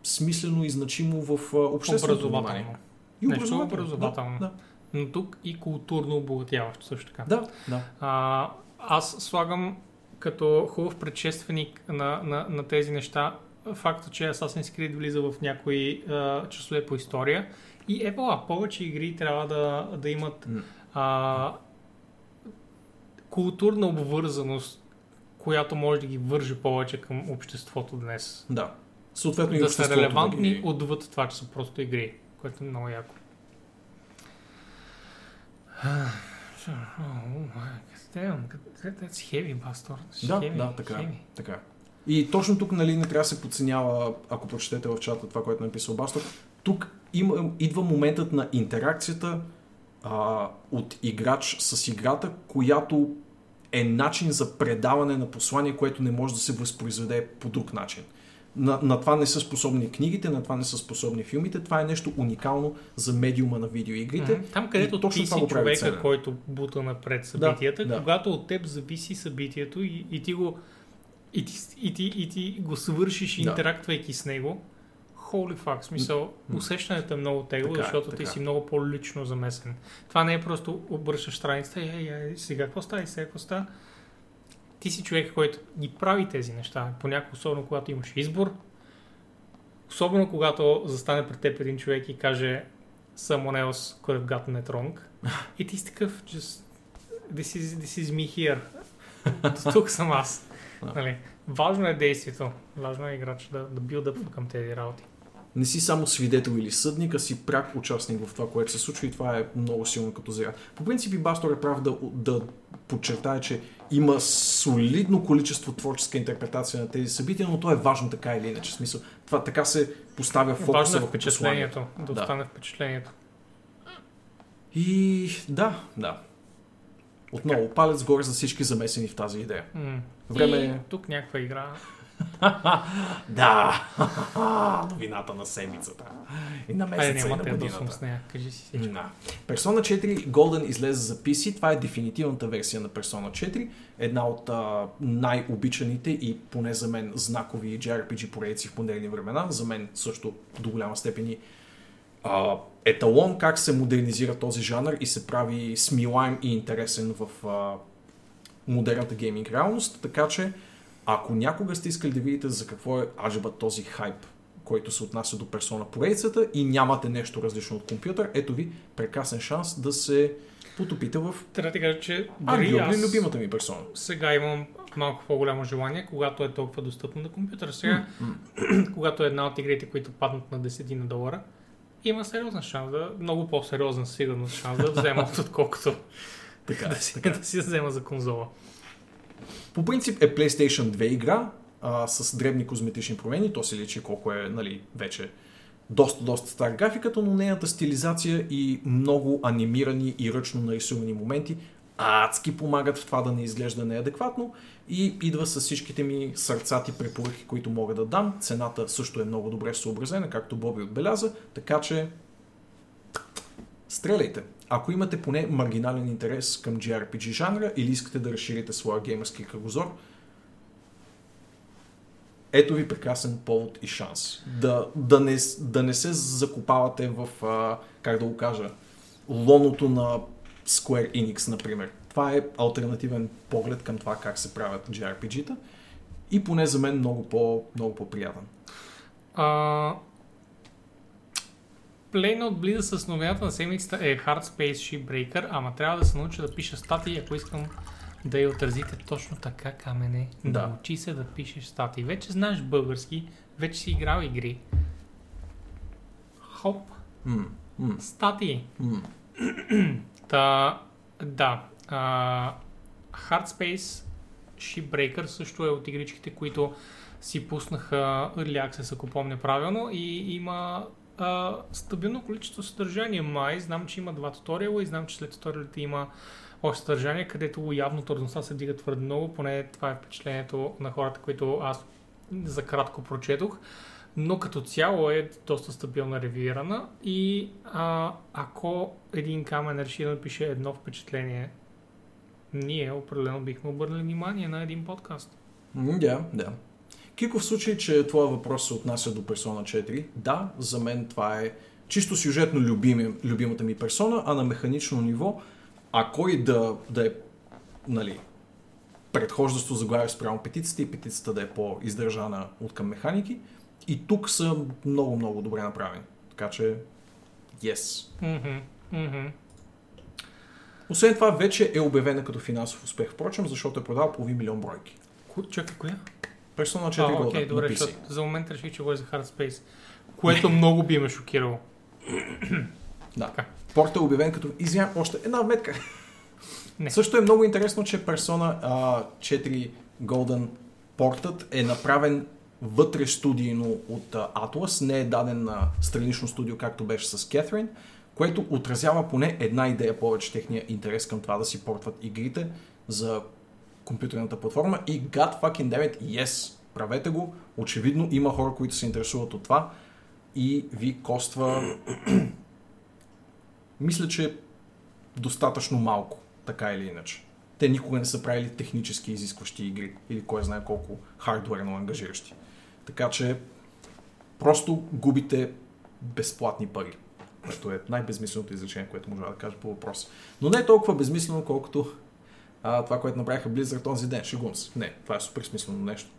смислено 0.04 0.64
и 0.64 0.70
значимо 0.70 1.22
в 1.22 1.54
а, 1.54 1.58
общественото. 1.58 2.28
Образователно. 2.28 2.76
И 3.22 3.28
Нещо 3.28 3.60
образователно. 3.60 4.40
Да, 4.40 4.52
Но 4.94 5.12
тук 5.12 5.38
и 5.44 5.60
културно 5.60 6.16
обогатяващо 6.16 6.86
също 6.86 7.12
така. 7.12 7.24
да, 7.28 7.48
да. 7.68 7.82
А, 8.00 8.52
аз 8.80 9.16
слагам 9.20 9.78
като 10.20 10.68
хубав 10.72 10.96
предшественик 10.96 11.84
на, 11.90 12.24
на, 12.24 12.46
на 12.50 12.64
тези 12.64 12.92
неща 12.92 13.36
факта, 13.74 14.10
че 14.10 14.24
Assassin's 14.24 14.62
Creed 14.80 14.96
влиза 14.96 15.22
в 15.22 15.34
някои 15.42 16.04
а, 16.10 16.50
часове 16.50 16.86
по 16.86 16.96
история 16.96 17.48
и 17.88 18.08
епала, 18.08 18.48
повече 18.48 18.84
игри 18.84 19.16
трябва 19.16 19.48
да, 19.48 19.98
да 19.98 20.10
имат 20.10 20.48
а, 20.94 21.54
културна 23.30 23.88
обвързаност, 23.88 24.84
която 25.38 25.76
може 25.76 26.02
да 26.02 26.08
ги 26.08 26.18
върже 26.18 26.56
повече 26.56 27.02
към 27.02 27.30
обществото 27.32 27.98
днес. 27.98 28.46
да. 28.50 28.74
Съответно 29.14 29.56
и 29.56 29.60
да 29.60 29.70
са 29.70 29.96
релевантни 29.96 30.50
ги- 30.50 30.62
отвъд 30.64 31.12
това, 31.12 31.28
че 31.28 31.38
са 31.38 31.48
просто 31.48 31.82
игри, 31.82 32.14
което 32.38 32.64
е 32.64 32.68
много 32.68 32.90
яко. 32.90 33.16
That's 38.84 39.10
heavy, 39.10 39.56
Бастор. 39.56 39.98
Да, 40.24 40.40
да, 40.40 40.74
така 40.76 40.94
е. 40.94 41.20
Така. 41.36 41.60
И 42.08 42.32
точно 42.32 42.58
тук 42.58 42.72
нали, 42.72 42.98
не 42.98 43.06
трябва 43.06 43.22
да 43.22 43.24
се 43.24 43.42
подценява, 43.42 44.14
ако 44.30 44.48
прочетете 44.48 44.88
в 44.88 45.00
чата 45.00 45.30
това, 45.30 45.44
което 45.44 45.64
е 45.64 45.68
написал 45.68 45.96
Бастор. 45.96 46.22
Тук 46.64 46.88
има, 47.14 47.52
идва 47.60 47.84
моментът 47.84 48.34
на 48.34 48.50
интеракцията 48.54 49.40
а, 50.04 50.48
от 50.72 50.98
играч 51.04 51.58
с 51.60 51.88
играта, 51.88 52.32
която 52.48 53.10
е 53.72 53.84
начин 53.84 54.32
за 54.32 54.58
предаване 54.58 55.18
на 55.18 55.32
послание, 55.32 55.76
което 55.76 56.04
не 56.04 56.12
може 56.12 56.34
да 56.34 56.40
се 56.40 56.54
възпроизведе 56.54 57.28
по 57.40 57.50
друг 57.50 57.74
начин. 57.74 58.04
На, 58.56 58.80
на 58.84 59.00
това 59.00 59.16
не 59.16 59.26
са 59.26 59.40
способни 59.40 59.92
книгите, 59.92 60.30
на 60.30 60.44
това 60.44 60.56
не 60.56 60.64
са 60.64 60.78
способни 60.78 61.24
филмите. 61.24 61.60
Това 61.60 61.82
е 61.82 61.86
нещо 61.86 62.14
уникално 62.18 62.76
за 62.96 63.14
медиума 63.14 63.60
на 63.60 63.68
видеоигрите. 63.68 64.34
Мгм. 64.34 64.44
Там, 64.54 64.70
където 64.70 64.96
И 64.96 65.02
точно 65.02 65.22
ти 65.22 65.28
си 65.28 65.46
човека, 65.50 66.02
който 66.02 66.34
бута 66.48 66.84
напред 66.84 67.26
събитията, 67.26 67.86
да. 67.86 68.00
когато 68.00 68.30
от 68.30 68.48
теб 68.48 68.66
зависи 68.66 69.16
събитието 69.16 69.84
и, 69.84 70.06
и 70.12 70.24
ти 70.24 70.34
го 70.34 70.58
и 71.34 71.46
ти, 71.46 71.54
и, 71.82 71.94
ти, 71.94 72.04
и 72.16 72.30
ти 72.30 72.58
го 72.60 72.76
свършиш, 72.76 73.36
Да. 73.42 73.50
интерактвайки 73.50 74.14
с 74.14 74.26
него, 74.26 74.62
holy 75.18 75.58
fuck, 75.58 75.82
смисъл, 75.82 76.34
усещането 76.54 77.14
е 77.14 77.18
много 77.18 77.44
тегло, 77.44 77.74
Така 77.74 77.82
е, 77.82 77.84
защото 77.84 78.10
така 78.10 78.18
ти 78.18 78.24
е. 78.24 78.26
си 78.26 78.40
много 78.40 78.66
по-лично 78.66 79.26
замесен. 79.26 79.76
Това 80.10 80.24
не 80.24 80.34
е 80.34 80.42
просто 80.42 80.82
обръщаш 80.90 81.38
страницата 81.38 81.80
и 81.82 81.90
ей, 81.90 82.14
ей, 82.14 82.38
сега 82.38 82.66
какво 82.66 82.82
става 82.82 83.02
и 83.02 83.08
сега 83.08 83.26
какво 83.26 83.40
става. 83.40 83.66
Ти 84.80 84.92
си 84.92 85.04
човек, 85.04 85.34
който 85.34 85.60
ги 85.80 85.90
прави 85.90 86.30
тези 86.30 86.54
неща. 86.54 86.94
Понякога, 87.00 87.38
особено 87.38 87.66
когато 87.66 87.92
имаш 87.92 88.14
избор, 88.16 88.54
особено 89.90 90.30
когато 90.30 90.84
застане 90.86 91.28
пред 91.28 91.40
теб 91.40 91.60
един 91.60 91.78
човек 91.78 92.10
и 92.10 92.18
каже 92.18 92.64
someone 93.18 93.72
else 93.72 94.02
could 94.02 94.20
have 94.20 94.26
gotten 94.26 94.64
it 94.64 94.70
wrong. 94.70 95.00
И 95.60 95.68
ти 95.68 95.78
си 95.78 95.86
такъв, 95.86 96.24
just, 96.24 96.62
this 97.34 97.60
is, 97.60 97.84
this 97.84 98.04
is 98.04 98.12
me 98.16 98.30
here. 98.38 98.60
Тук 99.74 99.90
съм 99.90 100.12
аз. 100.12 100.48
Да. 100.86 100.94
Нали? 100.96 101.18
Важно 101.48 101.88
е 101.88 101.94
действието. 101.94 102.52
Важно 102.78 103.08
е 103.08 103.14
играч 103.14 103.50
да, 103.52 103.60
да 103.60 103.82
билдъпва 103.82 104.32
към 104.32 104.48
тези 104.48 104.76
работи. 104.76 105.04
не 105.56 105.66
си 105.66 105.80
само 105.82 106.08
свидетел 106.08 106.52
или 106.52 106.72
съдник, 106.72 107.14
а 107.14 107.20
си 107.20 107.46
пряк 107.46 107.76
участник 107.76 108.28
в 108.28 108.34
това, 108.34 108.50
което 108.50 108.72
се 108.72 108.80
случва 108.80 109.08
и 109.08 109.12
това 109.12 109.38
е 109.38 109.46
много 109.56 109.86
силно 109.86 110.14
като 110.14 110.32
заряд. 110.32 110.56
По 110.76 110.86
принцип 110.86 111.14
и 111.14 111.18
Бастор 111.18 111.52
е 111.52 111.60
прав 111.60 111.82
да, 111.82 111.98
да 112.02 112.42
подчертая, 112.88 113.40
че 113.42 113.62
има 113.92 114.20
солидно 114.20 115.24
количество 115.26 115.74
творческа 115.74 116.18
интерпретация 116.18 116.82
на 116.82 116.92
тези 116.92 117.10
събития, 117.10 117.48
но 117.50 117.60
то 117.60 117.72
е 117.72 117.76
важно 117.76 118.10
така 118.10 118.36
или 118.36 118.48
иначе. 118.48 118.72
В 118.72 118.76
Смисъл, 118.76 119.02
това 119.26 119.44
така 119.44 119.66
се 119.66 119.94
поставя 120.18 120.52
Важно 120.52 120.66
фокуса 120.66 120.98
е 120.98 121.00
върху 121.00 121.14
посланието. 121.14 121.80
впечатлението. 121.80 122.06
Да, 122.06 122.14
Да. 122.14 122.22
остане 122.22 122.44
впечатлението. 122.46 123.12
И 124.76 125.30
да, 125.50 125.84
да. 125.98 126.22
Отново, 127.34 127.70
палец 127.70 128.04
горе 128.04 128.24
за 128.24 128.32
всички 128.34 128.64
замесени 128.64 129.08
в 129.08 129.16
тази 129.16 129.40
идея. 129.40 129.64
Време 130.30 130.58
И 130.58 130.66
е- 130.66 130.80
тук 130.90 131.10
някаква 131.10 131.40
игра. 131.40 131.74
Да! 133.30 133.84
Новината 134.90 135.34
на 135.34 135.46
седмицата. 135.46 136.04
И 136.70 136.74
на 136.74 136.88
месеца, 136.88 137.28
и 137.28 137.30
на 137.30 137.42
те 137.42 137.52
да 137.52 137.70
с 137.92 138.02
нея. 138.02 138.22
Кажи 138.32 138.52
си 138.52 138.64
всичко. 138.64 138.94
Да. 138.94 139.10
Persona 139.48 139.80
4 139.80 140.28
Golden 140.28 140.66
излезе 140.66 141.02
за 141.02 141.16
PC. 141.16 141.56
Това 141.56 141.72
е 141.72 141.76
дефинитивната 141.76 142.48
версия 142.48 142.82
на 142.82 142.90
Persona 142.90 143.32
4. 143.32 143.70
Една 144.00 144.28
от 144.28 144.50
а, 144.50 144.88
най-обичаните 145.02 146.12
и 146.12 146.38
поне 146.40 146.74
за 146.74 146.88
мен 146.88 147.12
знакови 147.16 147.80
JRPG 147.80 148.30
поредици 148.30 148.68
в 148.68 148.78
модерни 148.78 149.08
времена. 149.08 149.46
За 149.50 149.66
мен 149.66 149.90
също 149.94 150.34
до 150.60 150.70
голяма 150.70 150.98
степен 150.98 151.28
и 151.28 151.38
а, 152.24 152.58
еталон 152.86 153.38
как 153.38 153.60
се 153.60 153.74
модернизира 153.74 154.36
този 154.36 154.62
жанр 154.62 154.94
и 155.00 155.06
се 155.06 155.28
прави 155.28 155.78
смилаем 155.78 156.40
и 156.42 156.54
интересен 156.54 157.14
в 157.20 157.48
а, 157.48 157.74
модерната 158.68 159.16
гейминг 159.16 159.52
реалност. 159.52 160.02
Така 160.02 160.28
че, 160.28 160.54
ако 161.06 161.36
някога 161.36 161.76
сте 161.76 161.90
искали 161.90 162.12
да 162.12 162.20
видите 162.20 162.50
за 162.50 162.68
какво 162.68 163.00
е 163.00 163.08
аджеба 163.26 163.52
този 163.52 163.84
хайп, 163.84 164.26
който 164.64 164.92
се 164.92 165.04
отнася 165.04 165.38
до 165.38 165.52
персона 165.52 165.86
поредицата 165.86 166.48
и 166.54 166.66
нямате 166.66 167.10
нещо 167.10 167.44
различно 167.44 167.78
от 167.78 167.88
компютър, 167.90 168.30
ето 168.34 168.54
ви 168.54 168.72
прекрасен 168.96 169.40
шанс 169.40 169.82
да 169.82 169.94
се 169.94 170.34
потопите 170.78 171.18
в 171.18 171.36
Трябва 171.54 171.72
да 171.72 171.80
кажа, 171.80 172.00
че 172.00 172.30
дори 172.40 172.78
аз 172.78 173.04
любимата 173.04 173.38
ми 173.38 173.50
персона. 173.50 173.80
сега 173.94 174.34
имам 174.34 174.66
малко 174.98 175.24
по-голямо 175.28 175.64
желание, 175.64 176.06
когато 176.10 176.44
е 176.44 176.54
толкова 176.54 176.82
достъпно 176.82 177.22
на 177.22 177.30
компютъра. 177.30 177.74
Сега, 177.74 178.06
когато 178.94 179.24
е 179.24 179.28
една 179.28 179.48
от 179.48 179.58
игрите, 179.58 179.86
които 179.86 180.12
паднат 180.12 180.52
на 180.52 180.60
10 180.60 180.96
на 180.96 181.06
долара, 181.06 181.42
има 182.06 182.26
сериозен 182.26 182.62
шанс 182.62 182.92
да, 182.92 183.12
много 183.20 183.48
по-сериозен 183.48 184.06
сигурност 184.06 184.62
шанс 184.62 184.78
да 184.78 184.92
взема, 184.92 185.30
отколкото 185.40 185.96
Така, 186.66 186.88
да 186.88 186.96
е, 186.96 187.00
си, 187.00 187.14
така. 187.14 187.30
е. 187.30 187.32
да 187.32 187.44
си 187.44 187.60
взема 187.60 187.92
за 187.92 188.04
конзола. 188.04 188.48
По 189.74 189.86
принцип 189.86 190.24
е 190.24 190.36
PlayStation 190.36 190.84
2 190.84 191.04
игра 191.04 191.52
а, 191.82 192.08
с 192.08 192.38
дребни 192.38 192.68
козметични 192.68 193.18
промени. 193.18 193.54
То 193.54 193.64
се 193.64 193.76
личи 193.78 194.04
колко 194.04 194.32
е 194.32 194.50
нали, 194.50 194.82
вече 194.96 195.30
доста, 195.90 196.24
доста 196.24 196.50
стар 196.50 196.72
графиката, 196.72 197.22
но 197.22 197.34
нейната 197.34 197.68
стилизация 197.68 198.48
и 198.50 198.82
много 198.86 199.40
анимирани 199.44 200.16
и 200.20 200.34
ръчно 200.34 200.62
нарисувани 200.62 201.14
моменти 201.14 201.58
адски 201.98 202.58
помагат 202.58 202.98
в 202.98 203.06
това 203.06 203.22
да 203.22 203.32
не 203.32 203.44
изглежда 203.44 203.86
неадекватно 203.86 204.54
и 204.90 205.18
идва 205.24 205.46
с 205.46 205.60
всичките 205.60 206.04
ми 206.04 206.32
сърцати 206.36 206.92
препоръки, 206.92 207.46
които 207.48 207.70
мога 207.70 207.96
да 207.96 208.06
дам. 208.06 208.38
Цената 208.40 208.90
също 208.90 209.22
е 209.22 209.26
много 209.26 209.50
добре 209.50 209.74
съобразена, 209.74 210.30
както 210.30 210.56
Боби 210.56 210.84
отбеляза, 210.84 211.34
така 211.54 211.82
че 211.82 212.10
стреляйте. 213.90 214.44
Ако 214.70 214.92
имате 214.92 215.22
поне 215.22 215.48
маргинален 215.50 216.08
интерес 216.08 216.58
към 216.58 216.78
JRPG 216.78 217.32
жанра 217.32 217.72
или 217.78 217.92
искате 217.92 218.20
да 218.20 218.34
разширите 218.34 218.74
своя 218.74 219.02
геймърски 219.02 219.44
кръгозор, 219.44 219.92
ето 222.52 222.74
ви 222.74 222.88
прекрасен 222.88 223.40
повод 223.46 223.80
и 223.82 223.88
шанс. 223.88 224.44
Да, 224.62 224.88
да, 224.96 225.20
не, 225.20 225.38
да 225.60 225.84
не 225.84 225.94
се 225.94 226.14
закопавате 226.14 227.10
в, 227.10 227.30
как 228.02 228.20
да 228.20 228.26
го 228.26 228.38
кажа, 228.38 228.70
лоното 229.30 229.90
на 229.90 230.20
Square 230.66 231.12
Enix, 231.12 231.48
например. 231.48 231.92
Това 232.10 232.34
е 232.34 232.42
альтернативен 232.58 233.30
поглед 233.50 233.84
към 233.84 233.98
това 233.98 234.16
как 234.16 234.38
се 234.38 234.54
правят 234.54 234.90
JRPG-та 234.90 235.56
и 236.32 236.44
поне 236.44 236.66
за 236.66 236.80
мен 236.80 236.98
много, 236.98 237.30
по, 237.30 237.64
много 237.76 237.96
по-приятен. 237.96 238.44
А... 239.36 239.96
Плейна 242.12 242.46
от 242.46 242.62
близа 242.62 243.00
с 243.00 243.08
новината 243.08 243.46
на 243.46 243.52
седмицата 243.52 243.96
е 243.96 244.18
Hard 244.18 244.44
Space 244.44 244.74
Shipbreaker, 244.74 245.48
ама 245.50 245.76
трябва 245.76 246.00
да 246.00 246.06
се 246.06 246.18
науча 246.18 246.42
да 246.42 246.56
пиша 246.56 246.78
статии, 246.78 247.18
ако 247.18 247.36
искам 247.36 247.66
да 248.26 248.40
я 248.40 248.50
отразите 248.50 248.98
точно 249.08 249.38
така, 249.38 249.72
камене. 249.72 250.30
Да. 250.46 250.68
Научи 250.68 250.98
се 250.98 251.14
да 251.14 251.24
пишеш 251.24 251.66
статии. 251.66 252.04
Вече 252.04 252.32
знаеш 252.32 252.62
български, 252.62 253.30
вече 253.60 253.80
си 253.80 253.92
играл 253.92 254.22
игри. 254.22 254.60
Хоп, 256.40 256.82
М, 257.26 257.46
м, 257.80 257.96
статии. 258.00 258.68
м. 258.80 259.02
Та, 260.34 260.82
да. 261.24 261.64
А, 261.88 262.54
Hard 263.12 263.46
Space 263.46 264.06
Shipbreaker 264.58 265.26
също 265.26 265.66
е 265.66 265.70
от 265.70 265.88
игричките, 265.88 266.30
които 266.30 266.74
си 267.22 267.48
пуснаха 267.48 268.32
Early 268.38 268.70
Access, 268.70 268.94
ако 268.94 269.08
помня 269.08 269.38
правилно, 269.38 269.90
и 269.92 270.36
има 270.36 270.88
а, 271.18 271.58
стабилно 271.72 272.26
количество 272.26 272.64
съдържание 272.64 273.22
май. 273.22 273.60
Знам, 273.60 273.86
че 273.86 274.02
има 274.02 274.14
два 274.14 274.32
туториала 274.32 274.84
и 274.84 274.86
знам, 274.86 275.06
че 275.06 275.16
след 275.16 275.32
туториалите 275.32 275.82
има 275.82 276.08
още 276.64 276.86
съдържание, 276.86 277.28
където 277.28 277.74
явно 277.74 278.02
трудността 278.02 278.42
се 278.42 278.54
дига 278.54 278.76
твърде 278.76 279.02
много, 279.02 279.34
поне 279.34 279.64
това 279.64 279.90
е 279.90 279.96
впечатлението 279.96 280.76
на 280.80 280.92
хората, 280.92 281.20
които 281.20 281.60
аз 281.62 281.86
за 282.44 282.66
кратко 282.66 283.04
прочетох. 283.04 283.58
Но 284.18 284.40
като 284.40 284.62
цяло 284.62 285.10
е 285.10 285.30
доста 285.48 285.72
стабилно 285.72 286.22
ревюирана 286.22 286.90
и 287.04 287.50
а, 287.66 288.14
ако 288.34 288.92
един 289.14 289.44
камен 289.44 289.80
реши 289.80 290.04
да 290.04 290.10
напише 290.10 290.46
едно 290.46 290.74
впечатление, 290.74 291.50
ние 292.54 292.92
определено 292.92 293.42
бихме 293.42 293.70
обърнали 293.70 294.02
внимание 294.02 294.48
на 294.48 294.64
един 294.64 294.86
подкаст. 294.86 295.38
Да, 295.76 296.26
да. 296.34 296.54
Кико, 297.16 297.40
в 297.40 297.46
случай, 297.46 297.78
че 297.78 298.08
твоя 298.08 298.28
въпрос 298.28 298.68
се 298.68 298.74
отнася 298.74 299.14
до 299.14 299.22
Persona 299.22 299.86
4, 299.86 300.06
да, 300.16 300.50
за 300.58 300.80
мен 300.80 301.08
това 301.08 301.40
е 301.40 301.52
чисто 301.88 302.16
сюжетно 302.16 302.60
любими, 302.60 303.14
любимата 303.24 303.64
ми 303.64 303.76
персона, 303.76 304.24
а 304.26 304.34
на 304.34 304.44
механично 304.44 305.02
ниво, 305.02 305.42
ако 305.92 306.30
и 306.30 306.44
да, 306.44 306.76
да 306.90 307.08
е 307.08 307.12
нали, 307.88 308.20
предхождащо 309.12 309.76
заглавие 309.76 310.10
спрямо 310.10 310.44
петицата 310.44 310.82
и 310.82 310.92
петицата 310.92 311.34
да 311.34 311.42
е 311.42 311.50
по-издържана 311.50 312.48
от 312.62 312.74
към 312.74 312.88
механики, 312.88 313.40
и 313.88 314.08
тук 314.08 314.30
са 314.30 314.56
много, 314.86 315.16
много 315.16 315.42
добре 315.42 315.62
направени. 315.62 316.04
Така 316.30 316.50
че, 316.50 316.76
yes. 317.64 318.08
Освен 320.90 321.14
това, 321.14 321.30
вече 321.32 321.72
е 321.76 321.80
обявена 321.80 322.24
като 322.24 322.40
финансов 322.40 322.84
успех, 322.84 323.12
впрочем, 323.12 323.48
защото 323.48 323.80
е 323.80 323.84
продал 323.84 324.12
половин 324.12 324.38
милион 324.38 324.62
бройки. 324.62 324.98
Чакай, 325.50 325.76
коя? 325.78 325.96
Persona 326.58 326.90
4 326.90 327.00
А, 327.00 327.28
окей, 327.28 327.46
добре, 327.46 327.68
защото 327.70 328.14
за 328.14 328.22
момент 328.22 328.52
реших, 328.52 328.72
че 328.72 328.82
говори 328.82 328.98
за 328.98 329.04
Hard 329.04 329.24
Space, 329.24 329.62
което 330.18 330.50
много 330.50 330.84
би 330.84 331.00
ме 331.00 331.10
шокирало. 331.10 331.58
Да. 333.18 333.28
Така. 333.28 333.46
Порта 333.74 334.00
е 334.00 334.02
обявен 334.02 334.32
като... 334.32 334.50
Извинявам, 334.60 334.94
още 334.98 335.18
една 335.26 335.42
вметка. 335.42 335.74
Не. 336.80 336.90
Също 336.90 337.18
е 337.18 337.22
много 337.22 337.44
интересно, 337.44 337.84
че 337.84 338.06
Persona 338.06 338.58
а, 338.62 339.04
4 339.20 339.70
Golden 340.04 340.48
портът 340.98 341.48
е 341.52 341.64
направен 341.64 342.26
вътре 342.64 343.08
студийно 343.08 343.78
от 343.90 344.16
а, 344.16 344.30
Atlas, 344.36 344.86
не 344.86 345.00
е 345.00 345.04
даден 345.04 345.44
на 345.44 345.68
странично 345.82 346.28
студио, 346.28 346.58
както 346.58 346.84
беше 346.84 347.08
с 347.08 347.18
Catherine, 347.18 347.68
което 348.16 348.46
отразява 348.50 349.10
поне 349.10 349.38
една 349.40 349.68
идея 349.68 350.00
повече 350.00 350.32
техния 350.32 350.66
интерес 350.68 351.08
към 351.08 351.22
това 351.22 351.38
да 351.38 351.46
си 351.46 351.66
портват 351.66 351.96
игрите 352.02 352.48
за 352.88 353.22
компютърната 353.86 354.40
платформа 354.40 354.80
и 354.88 355.02
God 355.02 355.42
fucking 355.42 355.70
damn 355.70 355.94
it, 355.94 356.02
yes, 356.02 356.54
правете 356.74 357.10
го. 357.10 357.36
Очевидно 357.58 358.08
има 358.12 358.30
хора, 358.30 358.56
които 358.56 358.76
се 358.76 358.86
интересуват 358.86 359.34
от 359.34 359.44
това 359.44 359.72
и 360.36 360.66
ви 360.72 361.02
коства 361.02 361.78
мисля, 363.82 364.08
че 364.08 364.38
достатъчно 365.18 365.80
малко, 365.80 366.20
така 366.46 366.74
или 366.74 366.88
иначе. 366.88 367.24
Те 367.58 367.70
никога 367.70 368.00
не 368.00 368.06
са 368.06 368.24
правили 368.24 368.50
технически 368.50 369.12
изискващи 369.12 369.66
игри 369.66 369.94
или 370.10 370.22
кой 370.22 370.44
знае 370.44 370.64
колко 370.66 370.98
хардуерно 371.18 371.76
ангажиращи. 371.76 372.34
Така 372.86 373.10
че 373.10 373.40
просто 374.40 374.84
губите 374.94 375.52
безплатни 376.02 376.68
пари. 376.68 376.98
Което 377.46 377.72
е 377.72 377.82
най-безмисленото 377.90 378.54
изречение, 378.54 378.90
което 378.90 379.10
може 379.10 379.22
да 379.22 379.36
кажа 379.36 379.58
по 379.58 379.70
въпроса. 379.70 380.08
Но 380.42 380.50
не 380.50 380.58
е 380.58 380.66
толкова 380.66 380.96
безмислено, 380.96 381.46
колкото 381.46 381.94
а, 382.64 382.86
това, 382.86 383.02
което 383.02 383.18
направиха 383.18 383.50
Blizzard 383.50 383.84
този 383.84 384.10
ден. 384.10 384.24
Шегувам 384.24 384.56
се. 384.56 384.72
Не, 384.76 384.94
това 385.04 385.16
е 385.16 385.20
супер 385.20 385.42
смислено 385.42 385.80
нещо. 385.80 386.10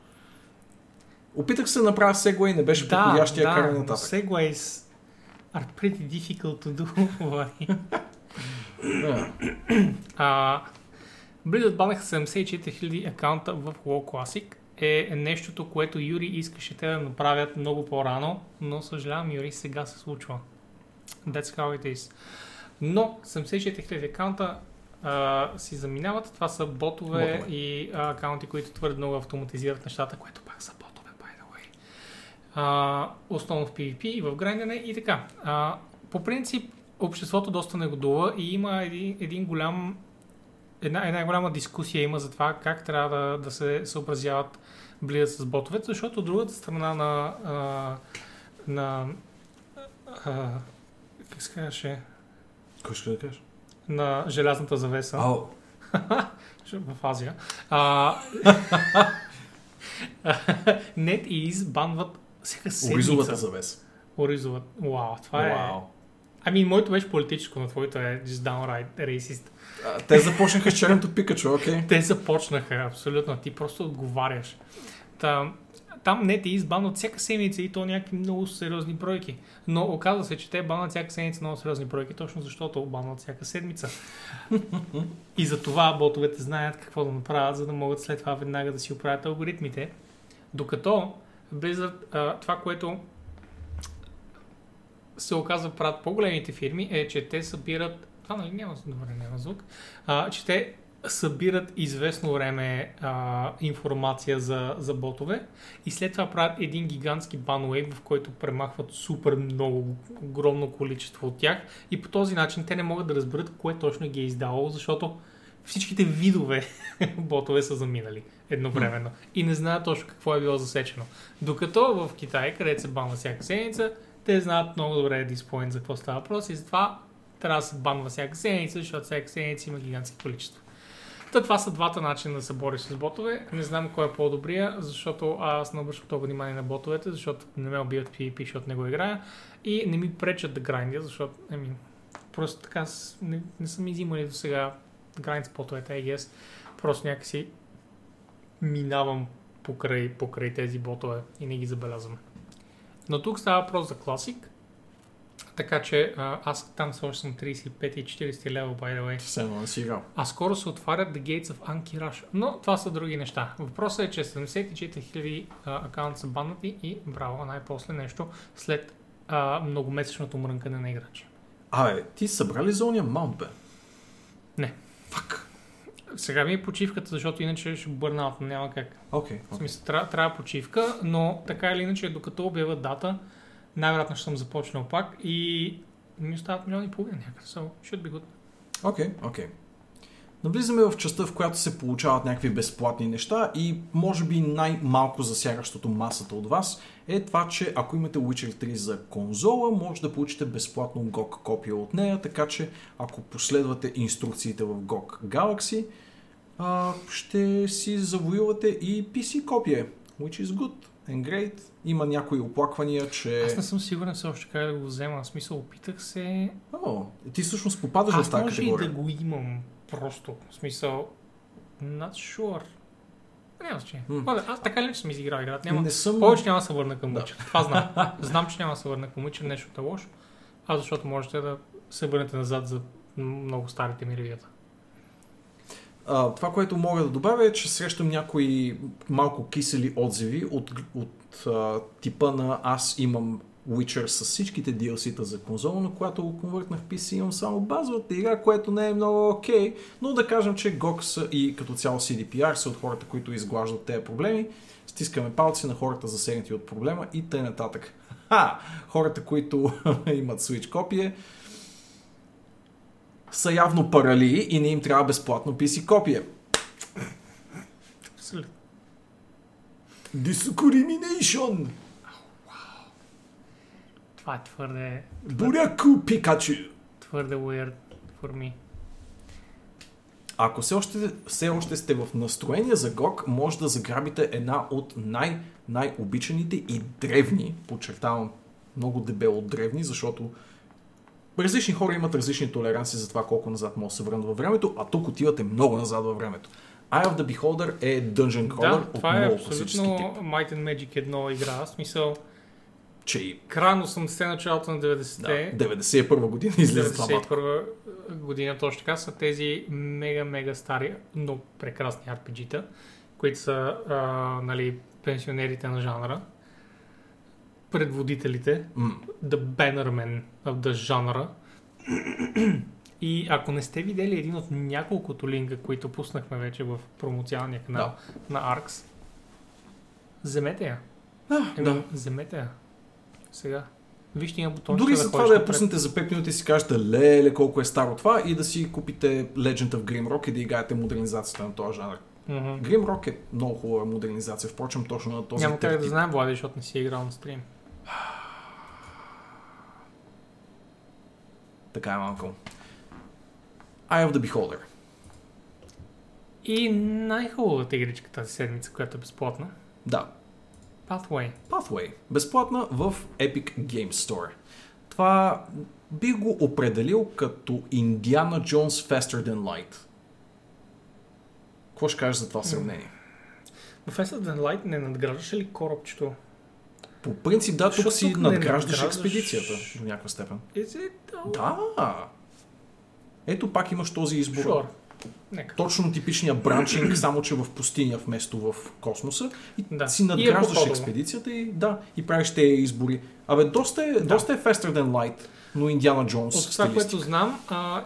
Опитах 1.34 1.68
се 1.68 1.78
да 1.78 1.84
направя 1.84 2.50
и 2.50 2.54
не 2.54 2.62
беше 2.62 2.88
подходящия 2.88 3.48
да, 3.48 3.54
каране 3.54 3.72
но 3.72 3.78
нататък. 3.78 4.04
Segways 4.04 4.84
are 5.54 5.64
pretty 5.80 6.08
difficult 6.08 6.64
to 6.64 6.74
do. 6.74 7.78
Да. 8.84 9.32
А, 10.16 10.62
Blizzard 11.46 11.76
банаха 11.76 12.04
74 12.04 12.58
000 12.58 13.08
акаунта 13.08 13.54
в 13.54 13.74
WoW 13.86 14.04
Classic 14.04 14.44
е 14.80 15.16
нещото, 15.16 15.70
което 15.70 15.98
Юри 16.00 16.26
искаше 16.26 16.76
те 16.76 16.86
да 16.86 16.98
направят 16.98 17.56
много 17.56 17.84
по-рано, 17.84 18.42
но 18.60 18.82
съжалявам, 18.82 19.32
Юри, 19.32 19.52
сега 19.52 19.86
се 19.86 19.98
случва. 19.98 20.38
That's 21.28 21.56
how 21.56 21.78
it 21.78 21.94
is. 21.94 22.12
Но 22.80 23.18
74 23.24 23.88
000 23.88 24.10
акаунта 24.10 24.58
а, 25.02 25.50
си 25.56 25.76
заминават. 25.76 26.32
Това 26.34 26.48
са 26.48 26.66
ботове, 26.66 27.32
Ботове. 27.36 27.54
и 27.56 27.90
а, 27.94 28.10
акаунти, 28.10 28.46
които 28.46 28.70
твърде 28.70 28.96
много 28.96 29.14
автоматизират 29.14 29.84
нещата, 29.84 30.16
което 30.16 30.42
пак 30.42 30.62
са 30.62 30.72
ботове, 30.74 31.10
by 31.20 31.24
the 31.24 31.56
way. 31.56 31.78
А, 32.54 33.10
основно 33.30 33.66
в 33.66 33.72
PvP 33.72 34.04
и 34.04 34.20
в 34.20 34.34
грандене 34.36 34.74
и 34.74 34.94
така. 34.94 35.26
А, 35.44 35.78
по 36.10 36.24
принцип, 36.24 36.72
обществото 37.00 37.50
доста 37.50 37.76
негодува 37.76 38.34
и 38.38 38.54
има 38.54 38.82
един, 38.82 39.16
един 39.20 39.44
голям 39.44 39.96
една, 40.82 41.08
една 41.08 41.24
голяма 41.24 41.52
дискусия 41.52 42.02
има 42.02 42.18
за 42.18 42.30
това 42.30 42.54
как 42.62 42.84
трябва 42.84 43.16
да, 43.16 43.38
да 43.38 43.50
се 43.50 43.86
съобразяват 43.86 44.58
близът 45.06 45.38
с 45.38 45.44
ботовете, 45.44 45.84
защото 45.86 46.20
от 46.20 46.26
другата 46.26 46.52
страна 46.52 46.94
на, 46.94 47.34
а, 47.44 47.96
на 48.68 49.06
а, 50.24 50.48
как 51.30 51.42
се 51.42 51.52
казваше, 51.54 52.00
Кой 52.82 52.94
ще 52.94 53.10
да 53.10 53.18
кажеш? 53.18 53.42
на 53.88 54.24
желязната 54.28 54.76
завеса 54.76 55.16
Ау. 55.20 55.46
в 56.72 56.96
Азия, 57.04 57.34
а, 57.70 58.14
NetEase 60.98 61.64
банват 61.68 62.18
всяка 62.42 62.68
Оризовата 62.92 63.24
седмица. 63.24 63.46
завеса. 63.46 63.78
Оризоват. 64.18 64.62
Вау, 64.80 65.16
това 65.24 65.46
е... 65.46 65.50
Вау. 65.50 65.80
Ами, 66.46 66.64
моето 66.64 66.90
беше 66.90 67.10
политическо, 67.10 67.60
но 67.60 67.66
твоето 67.66 67.98
е 67.98 68.22
just 68.26 68.30
downright 68.30 68.86
racist. 68.98 69.42
А, 69.86 69.98
Те 69.98 70.18
започнаха 70.18 70.70
с 70.70 70.78
черното 70.78 71.14
пикачу, 71.14 71.54
окей. 71.54 71.86
Те 71.88 72.00
започнаха, 72.00 72.74
абсолютно. 72.74 73.36
Ти 73.36 73.54
просто 73.54 73.84
отговаряш. 73.84 74.56
Та, 75.24 75.52
там 76.02 76.26
не 76.26 76.42
те 76.42 76.48
избанват 76.48 76.96
всяка 76.96 77.20
седмица 77.20 77.62
и 77.62 77.72
то 77.72 77.86
някакви 77.86 78.16
много 78.16 78.46
сериозни 78.46 78.94
бройки. 78.94 79.36
Но 79.68 79.82
оказва 79.84 80.24
се, 80.24 80.36
че 80.36 80.50
те 80.50 80.62
банват 80.62 80.90
всяка 80.90 81.10
седмица 81.10 81.40
много 81.40 81.56
сериозни 81.56 81.84
бройки, 81.84 82.14
точно 82.14 82.42
защото 82.42 82.86
банват 82.86 83.18
всяка 83.18 83.44
седмица. 83.44 83.88
и 85.38 85.46
за 85.46 85.62
това 85.62 85.92
ботовете 85.92 86.42
знаят 86.42 86.76
какво 86.76 87.04
да 87.04 87.12
направят, 87.12 87.56
за 87.56 87.66
да 87.66 87.72
могат 87.72 88.00
след 88.00 88.18
това 88.18 88.34
веднага 88.34 88.72
да 88.72 88.78
си 88.78 88.92
оправят 88.92 89.26
алгоритмите. 89.26 89.90
Докато 90.54 91.14
Blizzard, 91.54 91.94
а, 92.12 92.36
това, 92.40 92.56
което 92.56 92.98
се 95.16 95.34
оказва 95.34 95.70
правят 95.70 96.02
по-големите 96.02 96.52
фирми, 96.52 96.88
е, 96.90 97.08
че 97.08 97.28
те 97.28 97.42
събират. 97.42 98.06
Това 98.22 98.36
нали 98.36 98.50
няма 98.50 98.74
добре, 98.86 99.14
няма 99.18 99.38
звук. 99.38 99.64
А, 100.06 100.30
че 100.30 100.44
те 100.44 100.74
събират 101.06 101.72
известно 101.76 102.32
време 102.32 102.94
а, 103.00 103.52
информация 103.60 104.40
за, 104.40 104.74
за 104.78 104.94
ботове 104.94 105.46
и 105.86 105.90
след 105.90 106.12
това 106.12 106.30
правят 106.30 106.56
един 106.60 106.86
гигантски 106.86 107.36
бануейт, 107.36 107.94
в 107.94 108.00
който 108.00 108.30
премахват 108.30 108.92
супер 108.92 109.34
много, 109.34 109.96
огромно 110.22 110.70
количество 110.70 111.26
от 111.26 111.36
тях 111.36 111.58
и 111.90 112.02
по 112.02 112.08
този 112.08 112.34
начин 112.34 112.64
те 112.64 112.76
не 112.76 112.82
могат 112.82 113.06
да 113.06 113.14
разберат 113.14 113.52
кое 113.58 113.78
точно 113.78 114.08
ги 114.08 114.20
е 114.20 114.24
издавало, 114.24 114.68
защото 114.68 115.16
всичките 115.64 116.04
видове 116.04 116.64
ботове 117.18 117.62
са 117.62 117.76
заминали 117.76 118.22
едновременно 118.50 119.10
и 119.34 119.42
не 119.42 119.54
знаят 119.54 119.84
точно 119.84 120.08
какво 120.08 120.34
е 120.34 120.40
било 120.40 120.56
засечено. 120.56 121.04
Докато 121.42 121.94
в 121.94 122.14
Китай, 122.14 122.54
където 122.54 122.82
се 122.82 122.88
банва 122.88 123.16
всяка 123.16 123.44
седмица, 123.44 123.92
те 124.24 124.40
знаят 124.40 124.76
много 124.76 124.94
добре 124.94 125.24
диспоинт 125.24 125.72
за 125.72 125.78
какво 125.78 125.96
става 125.96 126.20
въпрос 126.20 126.48
и 126.48 126.56
затова 126.56 126.98
трябва 127.40 127.60
да 127.60 127.66
се 127.66 127.76
банва 127.76 128.08
всяка 128.08 128.36
седмица, 128.36 128.78
защото 128.78 129.04
всяка 129.04 129.28
седмица 129.28 129.70
има 129.70 129.78
гигантски 129.78 130.16
количество. 130.22 130.63
Та, 131.34 131.42
това 131.42 131.58
са 131.58 131.70
двата 131.70 132.00
начина 132.00 132.34
да 132.34 132.42
се 132.42 132.52
бориш 132.52 132.80
с 132.80 132.96
ботове. 132.96 133.46
Не 133.52 133.62
знам 133.62 133.90
кой 133.94 134.06
е 134.06 134.12
по-добрия, 134.12 134.76
защото 134.78 135.36
аз 135.40 135.74
не 135.74 135.80
обръщам 135.80 136.08
толкова 136.08 136.26
внимание 136.26 136.54
на 136.54 136.62
ботовете, 136.62 137.10
защото 137.10 137.46
не 137.56 137.70
ме 137.70 137.78
убиват 137.78 138.16
PvP, 138.16 138.40
защото 138.40 138.68
не 138.68 138.74
го 138.74 138.86
играя. 138.86 139.22
И 139.64 139.84
не 139.86 139.98
ми 139.98 140.14
пречат 140.14 140.54
да 140.54 140.60
грайндя, 140.60 141.02
защото 141.02 141.34
ами, 141.50 141.70
просто 142.32 142.62
така 142.62 142.84
не, 143.22 143.42
не 143.60 143.66
са 143.66 143.82
ми 143.82 144.24
до 144.24 144.30
сега 144.30 144.74
грайнд 145.20 145.46
с 145.46 145.48
ботовете, 145.48 145.92
I 145.92 146.14
guess. 146.14 146.30
Просто 146.82 147.08
някакси 147.08 147.48
минавам 148.62 149.26
покрай, 149.62 150.08
покрай 150.08 150.54
тези 150.54 150.78
ботове 150.78 151.20
и 151.40 151.46
не 151.46 151.56
ги 151.56 151.66
забелязвам. 151.66 152.18
Но 153.08 153.22
тук 153.22 153.38
става 153.38 153.62
въпрос 153.62 153.88
за 153.88 153.98
класик. 153.98 154.50
Така 155.56 155.82
че 155.82 156.14
а, 156.16 156.40
аз 156.44 156.74
там 156.74 156.92
все 156.92 157.06
още 157.06 157.20
съм 157.20 157.34
35 157.34 157.84
и 157.84 158.04
40 158.04 158.50
лева, 158.50 158.74
by 158.74 159.00
the 159.00 159.18
way. 159.18 159.42
Едно 159.42 159.60
не 159.60 159.66
си 159.66 159.80
играл. 159.80 160.02
А 160.16 160.24
скоро 160.24 160.56
се 160.56 160.68
отварят 160.68 161.14
The 161.14 161.22
Gates 161.22 161.46
of 161.46 161.54
Anki 161.54 161.98
Rush. 161.98 162.24
Но 162.34 162.58
това 162.60 162.76
са 162.76 162.90
други 162.90 163.16
неща. 163.16 163.54
Въпросът 163.58 164.06
е, 164.06 164.10
че 164.10 164.24
74 164.24 164.98
000 164.98 165.46
а, 165.64 165.86
акаунта 165.86 166.20
са 166.20 166.26
баннати 166.26 166.76
и 166.82 166.98
браво, 167.06 167.44
най-после 167.44 167.92
нещо 167.92 168.28
след 168.56 168.94
а, 169.28 169.60
многомесечното 169.60 170.38
мрънкане 170.38 170.78
на 170.78 170.90
играчи. 170.90 171.26
Абе, 171.70 172.04
ти 172.14 172.28
събрали 172.28 172.72
за 172.72 172.84
ония 172.84 173.02
маунт, 173.02 173.36
бе? 173.36 173.44
Не. 174.58 174.74
Фак. 175.10 175.48
Сега 176.16 176.44
ми 176.44 176.52
е 176.52 176.62
почивката, 176.62 177.10
защото 177.10 177.42
иначе 177.42 177.76
ще 177.76 177.88
бърнаут, 177.88 178.40
няма 178.40 178.70
как. 178.70 178.96
Окей. 179.12 179.40
В 179.50 179.56
смисъл, 179.56 179.84
трябва, 179.84 180.08
трябва 180.08 180.36
почивка, 180.36 180.94
но 181.02 181.42
така 181.46 181.70
или 181.70 181.82
иначе, 181.82 182.10
докато 182.10 182.46
обявят 182.46 182.82
дата, 182.82 183.18
най-вероятно 183.76 184.16
ще 184.16 184.24
съм 184.24 184.36
започнал 184.36 184.84
пак 184.84 185.16
и 185.24 185.78
ми 186.18 186.34
остават 186.34 186.66
милиони 186.66 186.86
и 186.86 186.90
половина 186.90 187.18
някъде. 187.18 187.46
So, 187.46 187.68
should 187.84 188.02
be 188.02 188.10
good. 188.10 188.22
Окей, 188.84 189.10
окей. 189.24 189.46
Навлизаме 190.44 190.82
в 190.82 190.96
частта, 190.96 191.26
в 191.26 191.34
която 191.34 191.58
се 191.58 191.78
получават 191.78 192.24
някакви 192.24 192.50
безплатни 192.50 193.06
неща 193.06 193.52
и 193.54 193.78
може 193.94 194.24
би 194.24 194.40
най-малко 194.40 195.22
засягащото 195.22 195.88
масата 195.88 196.34
от 196.34 196.46
вас 196.46 196.80
е 197.08 197.20
това, 197.20 197.48
че 197.48 197.72
ако 197.76 197.96
имате 197.96 198.18
Witcher 198.18 198.54
3 198.54 198.74
за 198.74 199.02
конзола, 199.02 199.70
може 199.70 200.02
да 200.02 200.12
получите 200.12 200.44
безплатно 200.44 201.02
GOG 201.02 201.30
копия 201.30 201.76
от 201.76 201.94
нея, 201.94 202.20
така 202.20 202.48
че 202.48 202.70
ако 202.98 203.20
последвате 203.20 203.92
инструкциите 203.94 204.64
в 204.64 204.74
GOG 204.74 205.24
Galaxy, 205.24 205.86
ще 207.10 207.68
си 207.68 207.98
завоювате 207.98 208.68
и 208.68 209.08
PC 209.08 209.44
копие, 209.44 209.86
which 210.20 210.44
is 210.44 210.46
good 210.46 210.72
and 211.08 211.28
great. 211.30 211.60
Има 211.84 212.06
някои 212.06 212.40
оплаквания, 212.40 213.10
че... 213.10 213.44
Аз 213.44 213.56
не 213.56 213.62
съм 213.62 213.80
сигурен 213.80 214.14
все 214.14 214.26
още 214.26 214.48
как 214.52 214.66
да 214.66 214.78
го 214.78 214.86
взема. 214.86 215.22
В 215.22 215.26
смисъл, 215.26 215.58
опитах 215.58 216.02
се. 216.02 216.50
О, 216.72 217.06
ти 217.32 217.42
всъщност 217.42 217.80
попадаш 217.80 218.14
в 218.14 218.18
Аз 218.18 218.30
тази 218.30 218.42
може 218.44 218.62
и 218.62 218.64
категория. 218.64 218.88
да 218.88 218.94
го 218.94 219.08
имам 219.08 219.58
просто. 219.90 220.36
В 220.50 220.54
смисъл, 220.54 221.08
not 221.82 222.12
sure. 222.12 222.62
Няма 223.62 223.80
значение. 223.80 224.04
Аз 224.48 224.62
така 224.62 224.82
ли 224.82 224.94
съм 224.94 225.10
изиграл 225.10 225.42
играта? 225.42 225.68
Няма. 225.68 225.82
Не 225.82 225.90
съм... 225.90 226.20
Повече 226.20 226.44
няма 226.44 226.58
да 226.58 226.64
се 226.64 226.72
върна 226.72 226.98
към 226.98 227.14
Да. 227.14 227.20
Witcher. 227.20 227.46
Това 227.46 227.62
знам. 227.62 227.88
знам, 228.20 228.46
че 228.46 228.58
няма 228.58 228.72
да 228.72 228.76
се 228.76 228.88
върна 228.88 229.10
към 229.10 229.26
Witcher, 229.26 229.42
нещо 229.42 229.80
е 229.80 229.84
лошо. 229.84 230.08
А 230.66 230.76
защото 230.76 231.06
можете 231.06 231.40
да 231.40 231.58
се 231.90 232.06
върнете 232.06 232.36
назад 232.36 232.68
за 232.68 232.80
много 233.16 233.68
старите 233.68 234.04
ми 234.04 234.16
ревюта. 234.16 234.48
А, 236.06 236.34
това, 236.34 236.52
което 236.52 236.76
мога 236.76 237.02
да 237.02 237.08
добавя 237.08 237.46
е, 237.46 237.52
че 237.52 237.70
срещам 237.70 238.08
някои 238.08 238.78
малко 239.10 239.48
кисели 239.48 239.92
отзиви 239.96 240.44
от, 240.50 240.72
от 240.94 241.46
а, 241.46 241.80
типа 242.00 242.30
на 242.30 242.60
аз 242.62 242.98
имам 242.98 243.40
Witcher 243.70 244.06
с 244.06 244.24
всичките 244.24 244.74
DLC-та 244.74 245.24
за 245.24 245.40
конзола, 245.40 245.80
но 245.80 245.90
когато 245.90 246.22
го 246.22 246.38
конвъртнах 246.40 246.80
в 246.80 246.84
PC 246.84 247.16
имам 247.16 247.32
само 247.32 247.60
базовата 247.60 248.14
игра, 248.14 248.42
което 248.42 248.70
не 248.70 248.88
е 248.88 248.94
много 248.94 249.28
окей, 249.28 249.74
но 250.02 250.14
да 250.14 250.26
кажем, 250.26 250.54
че 250.54 250.78
са 251.00 251.28
и 251.32 251.56
като 251.56 251.74
цяло 251.74 251.98
CDPR 251.98 252.54
са 252.54 252.68
от 252.68 252.80
хората, 252.80 253.06
които 253.06 253.32
изглаждат 253.32 253.84
тези 253.84 254.04
проблеми. 254.04 254.46
Стискаме 254.86 255.30
палци 255.30 255.66
на 255.66 255.74
хората 255.74 256.08
засегнати 256.08 256.54
от 256.54 256.66
проблема 256.66 257.06
и 257.12 257.22
т.н. 257.22 257.70
Ха! 258.28 258.60
Хората, 258.88 259.24
които 259.24 259.72
имат 260.14 260.40
Switch 260.40 260.70
копие, 260.70 261.14
са 263.34 263.52
явно 263.52 263.90
парали 263.90 264.46
и 264.50 264.60
не 264.60 264.68
им 264.68 264.80
трябва 264.80 265.04
безплатно 265.04 265.52
PC 265.52 265.86
копие. 265.86 266.22
Абсолютно. 268.14 268.50
Discrimination! 270.16 271.66
Това 274.16 274.34
е 274.34 274.42
твърде, 274.44 275.02
Буряку 275.22 276.00
Пикачу! 276.06 276.52
твърде 277.00 277.34
weird 277.34 277.72
for 278.22 278.32
me. 278.32 278.52
Ако 280.38 280.62
все 280.62 280.74
още, 280.74 280.98
все 281.26 281.48
още 281.48 281.76
сте 281.76 281.94
в 281.94 282.08
настроение 282.14 282.76
за 282.76 282.94
GOG, 282.94 283.26
може 283.26 283.58
да 283.58 283.68
заграбите 283.68 284.28
една 284.32 284.66
от 284.70 284.94
най- 284.96 285.40
най-обичаните 285.68 286.56
и 286.56 286.78
древни, 287.00 287.54
подчертавам 287.68 288.30
много 288.76 289.00
дебело 289.00 289.42
древни, 289.42 289.84
защото 289.84 290.30
различни 291.38 291.74
хора 291.74 291.94
имат 291.94 292.14
различни 292.14 292.52
толеранции 292.52 292.98
за 292.98 293.08
това 293.08 293.26
колко 293.26 293.50
назад 293.50 293.76
може 293.76 293.88
да 293.88 293.94
се 293.96 294.02
върнат 294.02 294.24
във 294.24 294.36
времето, 294.36 294.74
а 294.78 294.84
тук 294.84 295.08
отивате 295.08 295.44
много 295.44 295.76
назад 295.76 296.04
във 296.04 296.18
времето. 296.18 296.50
Eye 296.92 297.04
of 297.04 297.16
the 297.16 297.36
Beholder 297.36 297.82
е 297.82 298.02
Dungeon 298.02 298.48
Crawler 298.48 298.80
Да, 298.80 298.92
това 298.92 299.24
е 299.24 299.26
абсолютно 299.26 299.96
тип. 299.96 300.22
Might 300.22 300.52
and 300.52 300.62
Magic 300.62 301.08
1 301.08 301.32
игра. 301.32 301.64
В 301.64 301.68
смисъл, 301.68 302.14
Че 303.04 303.18
и 303.18 303.38
край 303.48 303.74
на 303.74 303.86
80-те, 303.86 304.26
началото 304.26 304.70
на 304.70 304.80
90-те. 304.80 305.52
да, 305.54 305.76
91 305.76 306.16
година 306.16 306.54
излезе 306.58 306.92
това 306.92 307.14
матко. 307.14 307.34
91 307.34 307.64
година 308.14 308.58
точно 308.58 308.78
така 308.78 308.96
са 308.96 309.12
тези 309.12 309.64
мега, 309.68 310.24
мега 310.24 310.54
стари, 310.54 310.94
но 311.14 311.38
прекрасни 311.58 312.12
RPG-та, 312.12 312.64
които 313.18 313.38
са 313.38 313.76
а, 313.88 313.96
нали, 314.42 314.76
пенсионерите 315.04 315.68
на 315.68 315.80
жанра, 315.80 316.20
предводителите, 317.78 318.64
М, 318.76 319.00
the 319.24 319.36
bannermen 319.36 320.22
of 320.46 320.54
the 320.54 320.72
жанра. 320.72 321.28
И 323.00 323.26
ако 323.30 323.52
не 323.52 323.62
сте 323.62 323.82
видели 323.82 324.18
един 324.18 324.34
от 324.34 324.44
няколкото 324.50 325.28
линка, 325.28 325.56
които 325.56 325.88
пуснахме 325.88 326.38
вече 326.38 326.64
в 326.64 326.78
промоционалния 326.98 327.60
канал 327.60 327.94
на 328.30 328.40
ARX, 328.40 328.84
вземете 330.24 330.64
я. 330.64 330.78
А, 331.30 331.36
Еми, 331.56 331.64
да. 331.64 331.82
Вземете 331.92 332.36
я. 332.36 332.48
Сега. 333.32 333.64
Вижте 334.16 334.40
има 334.40 334.50
бутон. 334.50 334.76
Дори 334.76 334.96
за 334.96 335.10
това 335.10 335.26
да 335.26 335.34
я 335.34 335.44
пуснете 335.44 335.76
за 335.76 335.88
5 335.88 336.10
минути 336.10 336.30
и 336.30 336.32
си 336.32 336.44
кажете 336.44 336.78
леле 336.78 337.34
колко 337.34 337.60
е 337.60 337.64
старо 337.64 337.96
това 337.96 338.22
и 338.26 338.34
да 338.34 338.44
си 338.44 338.72
купите 338.72 339.28
Legend 339.36 339.70
of 339.70 339.82
Grimrock 339.82 340.28
и 340.28 340.32
да 340.32 340.40
играете 340.40 340.74
модернизацията 340.74 341.42
на 341.42 341.54
този 341.54 341.76
жанр. 341.76 341.98
Grimrock 342.62 343.08
е 343.08 343.18
много 343.32 343.54
хубава 343.54 343.84
модернизация, 343.84 344.50
впрочем 344.50 344.84
точно 344.84 345.16
на 345.16 345.28
този 345.28 345.44
Няма 345.44 345.58
как 345.58 345.80
да 345.80 345.88
знаем, 345.88 346.10
Влади, 346.10 346.32
защото 346.32 346.54
не 346.56 346.62
си 346.62 346.78
е 346.78 346.82
играл 346.82 347.04
на 347.04 347.12
стрим. 347.12 347.42
Така 351.72 351.90
е 351.90 351.96
малко. 351.96 352.34
Eye 353.90 354.10
of 354.10 354.12
the 354.12 354.30
Beholder. 354.30 354.58
И 356.44 356.72
най-хубавата 356.72 357.76
игричка 357.76 358.10
тази 358.10 358.32
седмица, 358.32 358.72
която 358.72 358.96
е 358.96 359.00
безплатна. 359.00 359.46
Да, 359.86 360.12
Pathway. 360.88 361.32
Pathway. 361.50 361.94
Безплатна 362.10 362.68
в 362.70 362.94
Epic 363.18 363.58
Games 363.58 363.92
Store. 363.92 364.28
Това 364.88 365.44
бих 365.90 366.18
го 366.18 366.36
определил 366.40 367.10
като 367.16 367.52
Indiana 367.52 368.42
Jones 368.42 368.68
Faster 368.68 369.28
Than 369.28 369.38
Light. 369.38 369.74
Какво 371.70 371.88
ще 371.88 371.98
кажеш 371.98 372.22
за 372.22 372.28
това 372.28 372.42
сравнение? 372.42 372.90
В 373.86 373.96
Faster 373.96 374.18
Than 374.20 374.38
Light 374.38 374.64
не 374.64 374.78
надграждаше 374.78 375.36
ли 375.36 375.52
корабчето? 375.52 376.14
По 377.04 377.14
принцип, 377.14 377.56
да, 377.56 377.70
тук 377.70 377.92
си 377.92 378.06
не 378.06 378.12
надграждаш 378.12 378.80
надграждаш- 378.80 378.86
експедицията 378.86 379.52
до 379.78 379.84
някаква 379.84 380.08
степен. 380.08 380.38
Да. 381.32 381.56
Ето 383.26 383.52
пак 383.52 383.72
имаш 383.72 383.90
този 383.90 384.16
избор. 384.18 384.44
Sure. 384.44 384.64
Нека. 385.32 385.56
Точно 385.56 385.92
типичния 385.92 386.34
бранчинг, 386.34 386.96
само 386.96 387.22
че 387.22 387.34
в 387.34 387.50
пустиня 387.50 387.98
вместо 387.98 388.38
в 388.38 388.54
космоса. 388.80 389.30
И 389.58 389.64
Да. 389.70 389.88
си 389.88 390.02
И 390.02 390.04
е 390.04 390.08
надграждаш 390.08 390.66
експедицията 390.66 391.32
и 391.32 391.44
да, 391.44 391.78
и 391.96 392.06
правиш 392.06 392.30
тези 392.30 392.46
избори. 392.62 393.00
Абе, 393.28 393.44
доста 393.44 393.84
е, 393.84 394.00
доста 394.00 394.32
е 394.32 394.36
faster 394.36 394.72
than 394.72 394.84
light, 394.84 395.14
но 395.54 395.68
Индиана 395.68 396.06
Джонс 396.06 396.46
От 396.46 396.52
това, 396.52 396.72
което 396.72 396.98
знам, 396.98 397.40
а, 397.48 397.84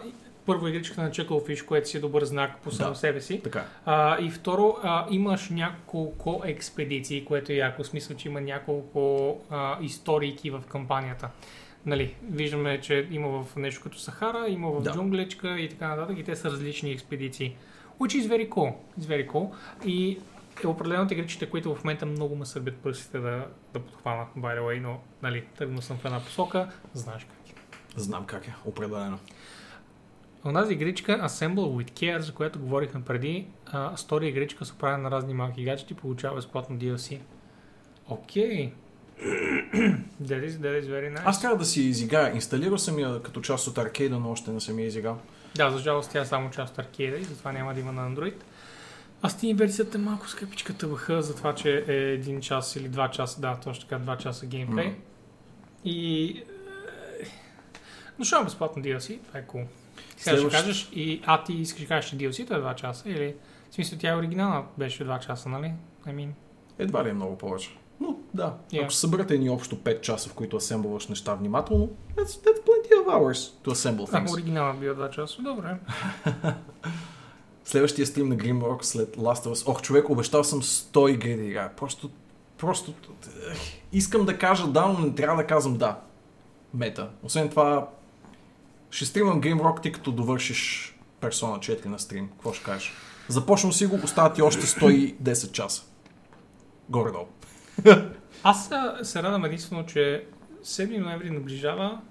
първо 0.49 0.67
игричка 0.67 1.01
на 1.01 1.11
Chucklefish, 1.11 1.65
което 1.65 1.89
си 1.89 1.97
е 1.97 1.99
добър 1.99 2.23
знак 2.23 2.57
по 2.57 2.71
само 2.71 2.89
Да. 2.91 2.95
себе 2.99 3.21
си. 3.21 3.41
Така. 3.43 3.65
А, 3.85 4.21
и 4.21 4.29
второ, 4.29 4.77
а, 4.83 5.05
имаш 5.09 5.49
няколко 5.49 6.41
експедиции, 6.45 7.25
което 7.25 7.51
е 7.51 7.55
яко. 7.55 7.83
В 7.83 7.87
смисъл, 7.87 8.17
че 8.17 8.27
има 8.27 8.41
няколко 8.41 9.37
а, 9.49 9.77
историйки 9.81 10.49
в 10.49 10.63
кампанията. 10.69 11.29
нали, 11.85 12.15
виждаме, 12.23 12.81
че 12.81 13.07
има 13.11 13.43
в 13.43 13.55
нещо 13.55 13.83
като 13.83 13.97
Сахара, 13.99 14.45
има 14.49 14.71
в 14.71 14.81
Да. 14.81 14.91
джунгличка 14.91 15.59
и 15.59 15.69
така 15.69 15.87
нататък 15.87 16.17
и 16.19 16.23
те 16.23 16.35
са 16.35 16.51
различни 16.51 16.91
експедиции. 16.91 17.55
Which 17.99 18.21
is 18.21 18.27
very 18.27 18.49
cool. 18.49 18.73
It's 18.99 19.03
very 19.05 19.27
cool. 19.27 19.49
И 19.85 20.17
е 20.63 20.67
определено 20.67 21.03
от 21.03 21.11
игричите, 21.11 21.49
които 21.49 21.75
в 21.75 21.83
момента 21.83 22.05
много 22.05 22.35
ме 22.35 22.45
сърбят 22.45 22.75
пръстите 22.75 23.19
да, 23.19 23.45
да 23.73 23.79
подхвана, 23.79 24.25
by 24.37 24.59
the 24.59 24.61
way, 24.61 24.79
но 24.81 24.99
нали, 25.23 25.43
тръгнал 25.57 25.81
съм 25.81 25.97
в 25.97 26.05
една 26.05 26.19
посока, 26.19 26.69
знаеш 26.93 27.23
как 27.23 27.49
е. 27.49 27.53
Знам 27.95 28.25
как 28.25 28.47
е, 28.47 28.53
определено. 28.65 29.19
Онази 30.45 30.73
игричка 30.73 31.11
Assemble 31.11 31.55
with 31.55 31.91
Care, 31.91 32.19
за 32.19 32.33
която 32.33 32.59
говорихме 32.59 33.01
преди, 33.01 33.47
а, 33.65 33.97
стори 33.97 34.27
игричка 34.27 34.65
с 34.65 34.71
оправена 34.71 35.03
на 35.03 35.11
разни 35.11 35.33
малки 35.33 35.63
гаджети, 35.63 35.93
получава 35.93 36.35
безплатно 36.35 36.77
DLC. 36.77 37.19
Окей. 38.07 38.71
That 40.23 40.47
is, 40.47 40.49
that 40.49 40.81
is 40.81 40.85
very 40.85 41.17
nice. 41.17 41.21
Аз 41.25 41.41
трябва 41.41 41.57
да 41.57 41.65
си 41.65 41.81
изиграя. 41.81 42.35
Инсталирал 42.35 42.77
съм 42.77 42.99
я 42.99 43.21
като 43.23 43.41
част 43.41 43.67
от 43.67 43.77
аркейда, 43.77 44.19
но 44.19 44.31
още 44.31 44.51
не 44.51 44.59
съм 44.59 44.79
я 44.79 44.85
изиграл. 44.85 45.17
Да, 45.55 45.71
за 45.71 45.77
жалост 45.77 46.11
тя 46.11 46.21
е 46.21 46.25
само 46.25 46.49
част 46.49 46.73
от 46.73 46.79
аркейда 46.79 47.17
и 47.17 47.23
затова 47.23 47.51
няма 47.51 47.73
да 47.73 47.79
има 47.79 47.91
на 47.91 48.09
Android. 48.09 48.33
А 49.21 49.29
Steam 49.29 49.55
версията 49.55 49.97
е 49.97 50.01
малко 50.01 50.29
скъпичка 50.29 50.73
ТВХ 50.73 51.09
за 51.19 51.35
това, 51.35 51.55
че 51.55 51.83
е 51.87 51.93
един 51.93 52.41
час 52.41 52.75
или 52.75 52.89
два 52.89 53.11
часа, 53.11 53.41
да, 53.41 53.57
точно 53.63 53.83
така, 53.87 53.99
два 53.99 54.17
часа 54.17 54.45
геймплей. 54.45 54.87
Мгм. 54.87 54.97
И... 55.85 56.27
е, 57.23 57.27
Но 58.19 58.25
ще 58.25 58.43
безплатно 58.43 58.83
DLC, 58.83 59.19
това 59.27 59.39
е 59.39 59.43
cool. 59.43 59.65
Сега 60.19 60.31
ще 60.31 60.41
Следващ- 60.41 60.57
кажеш, 60.57 60.89
и, 60.93 61.21
а 61.25 61.43
ти 61.43 61.53
искаш 61.53 61.81
да 61.81 61.87
кажеш, 61.87 62.09
че 62.09 62.17
DLC-то 62.17 62.53
е 62.53 62.57
2 62.57 62.75
часа 62.75 63.09
или... 63.09 63.35
В 63.71 63.73
смисъл, 63.73 63.99
тя 63.99 64.09
е 64.09 64.15
оригинална, 64.15 64.63
беше 64.77 65.05
2 65.05 65.19
часа, 65.19 65.49
нали? 65.49 65.73
I 66.07 66.09
mean, 66.09 66.29
Едва 66.79 67.03
ли 67.05 67.09
е 67.09 67.13
много 67.13 67.37
повече. 67.37 67.77
Но 68.01 68.15
да, 68.33 68.57
Yeah. 68.71 68.81
ако 68.81 68.93
съберете 68.93 69.37
ни 69.37 69.49
общо 69.49 69.75
5 69.75 70.01
часа, 70.01 70.29
в 70.29 70.33
които 70.33 70.57
асемблваш 70.57 71.07
неща 71.07 71.33
внимателно, 71.33 71.89
that's, 72.15 72.25
that's 72.25 72.59
plenty 72.59 72.93
of 72.95 73.07
hours 73.07 73.33
to 73.63 73.69
assemble 73.69 74.03
ако 74.03 74.11
things. 74.27 74.33
оригинална 74.33 74.73
била 74.73 74.95
2 74.95 75.09
часа, 75.09 75.41
добре. 75.41 75.77
Следващия 77.63 78.05
стрим 78.07 78.29
на 78.29 78.35
Grimrock 78.37 78.83
след 78.83 79.17
Last 79.17 79.45
of 79.45 79.53
Us. 79.53 79.67
Ох, 79.67 79.81
човек, 79.81 80.09
обещал 80.09 80.43
съм 80.43 80.61
100 80.61 81.09
игри 81.09 81.35
да 81.35 81.43
играя. 81.43 81.75
Просто, 81.75 82.09
просто 82.57 82.93
искам 83.91 84.25
да 84.25 84.37
кажа 84.37 84.67
да, 84.67 84.85
но 84.87 84.99
не 84.99 85.15
трябва 85.15 85.37
да 85.37 85.47
казвам 85.47 85.77
да. 85.77 85.99
Мета. 86.73 87.09
Освен 87.23 87.49
това, 87.49 87.89
ще 88.91 89.05
стримам 89.05 89.41
Grimrock, 89.41 89.81
ти 89.81 89.91
като 89.91 90.11
довършиш 90.11 90.95
Persona 91.21 91.57
4 91.57 91.85
на 91.85 91.99
стрим. 91.99 92.29
Какво 92.29 92.53
ще 92.53 92.65
кажеш? 92.65 92.93
Започвам 93.27 93.73
си 93.73 93.85
го, 93.85 93.99
остават 94.03 94.35
ти 94.35 94.41
още 94.41 94.65
110 94.65 95.51
часа. 95.51 95.83
Горе-долу. 96.89 97.27
Аз 98.43 98.69
се 99.03 99.23
радвам 99.23 99.45
единствено, 99.45 99.85
че 99.85 100.25
7 100.63 100.97
ноември 100.97 101.29
наближава, 101.29 102.01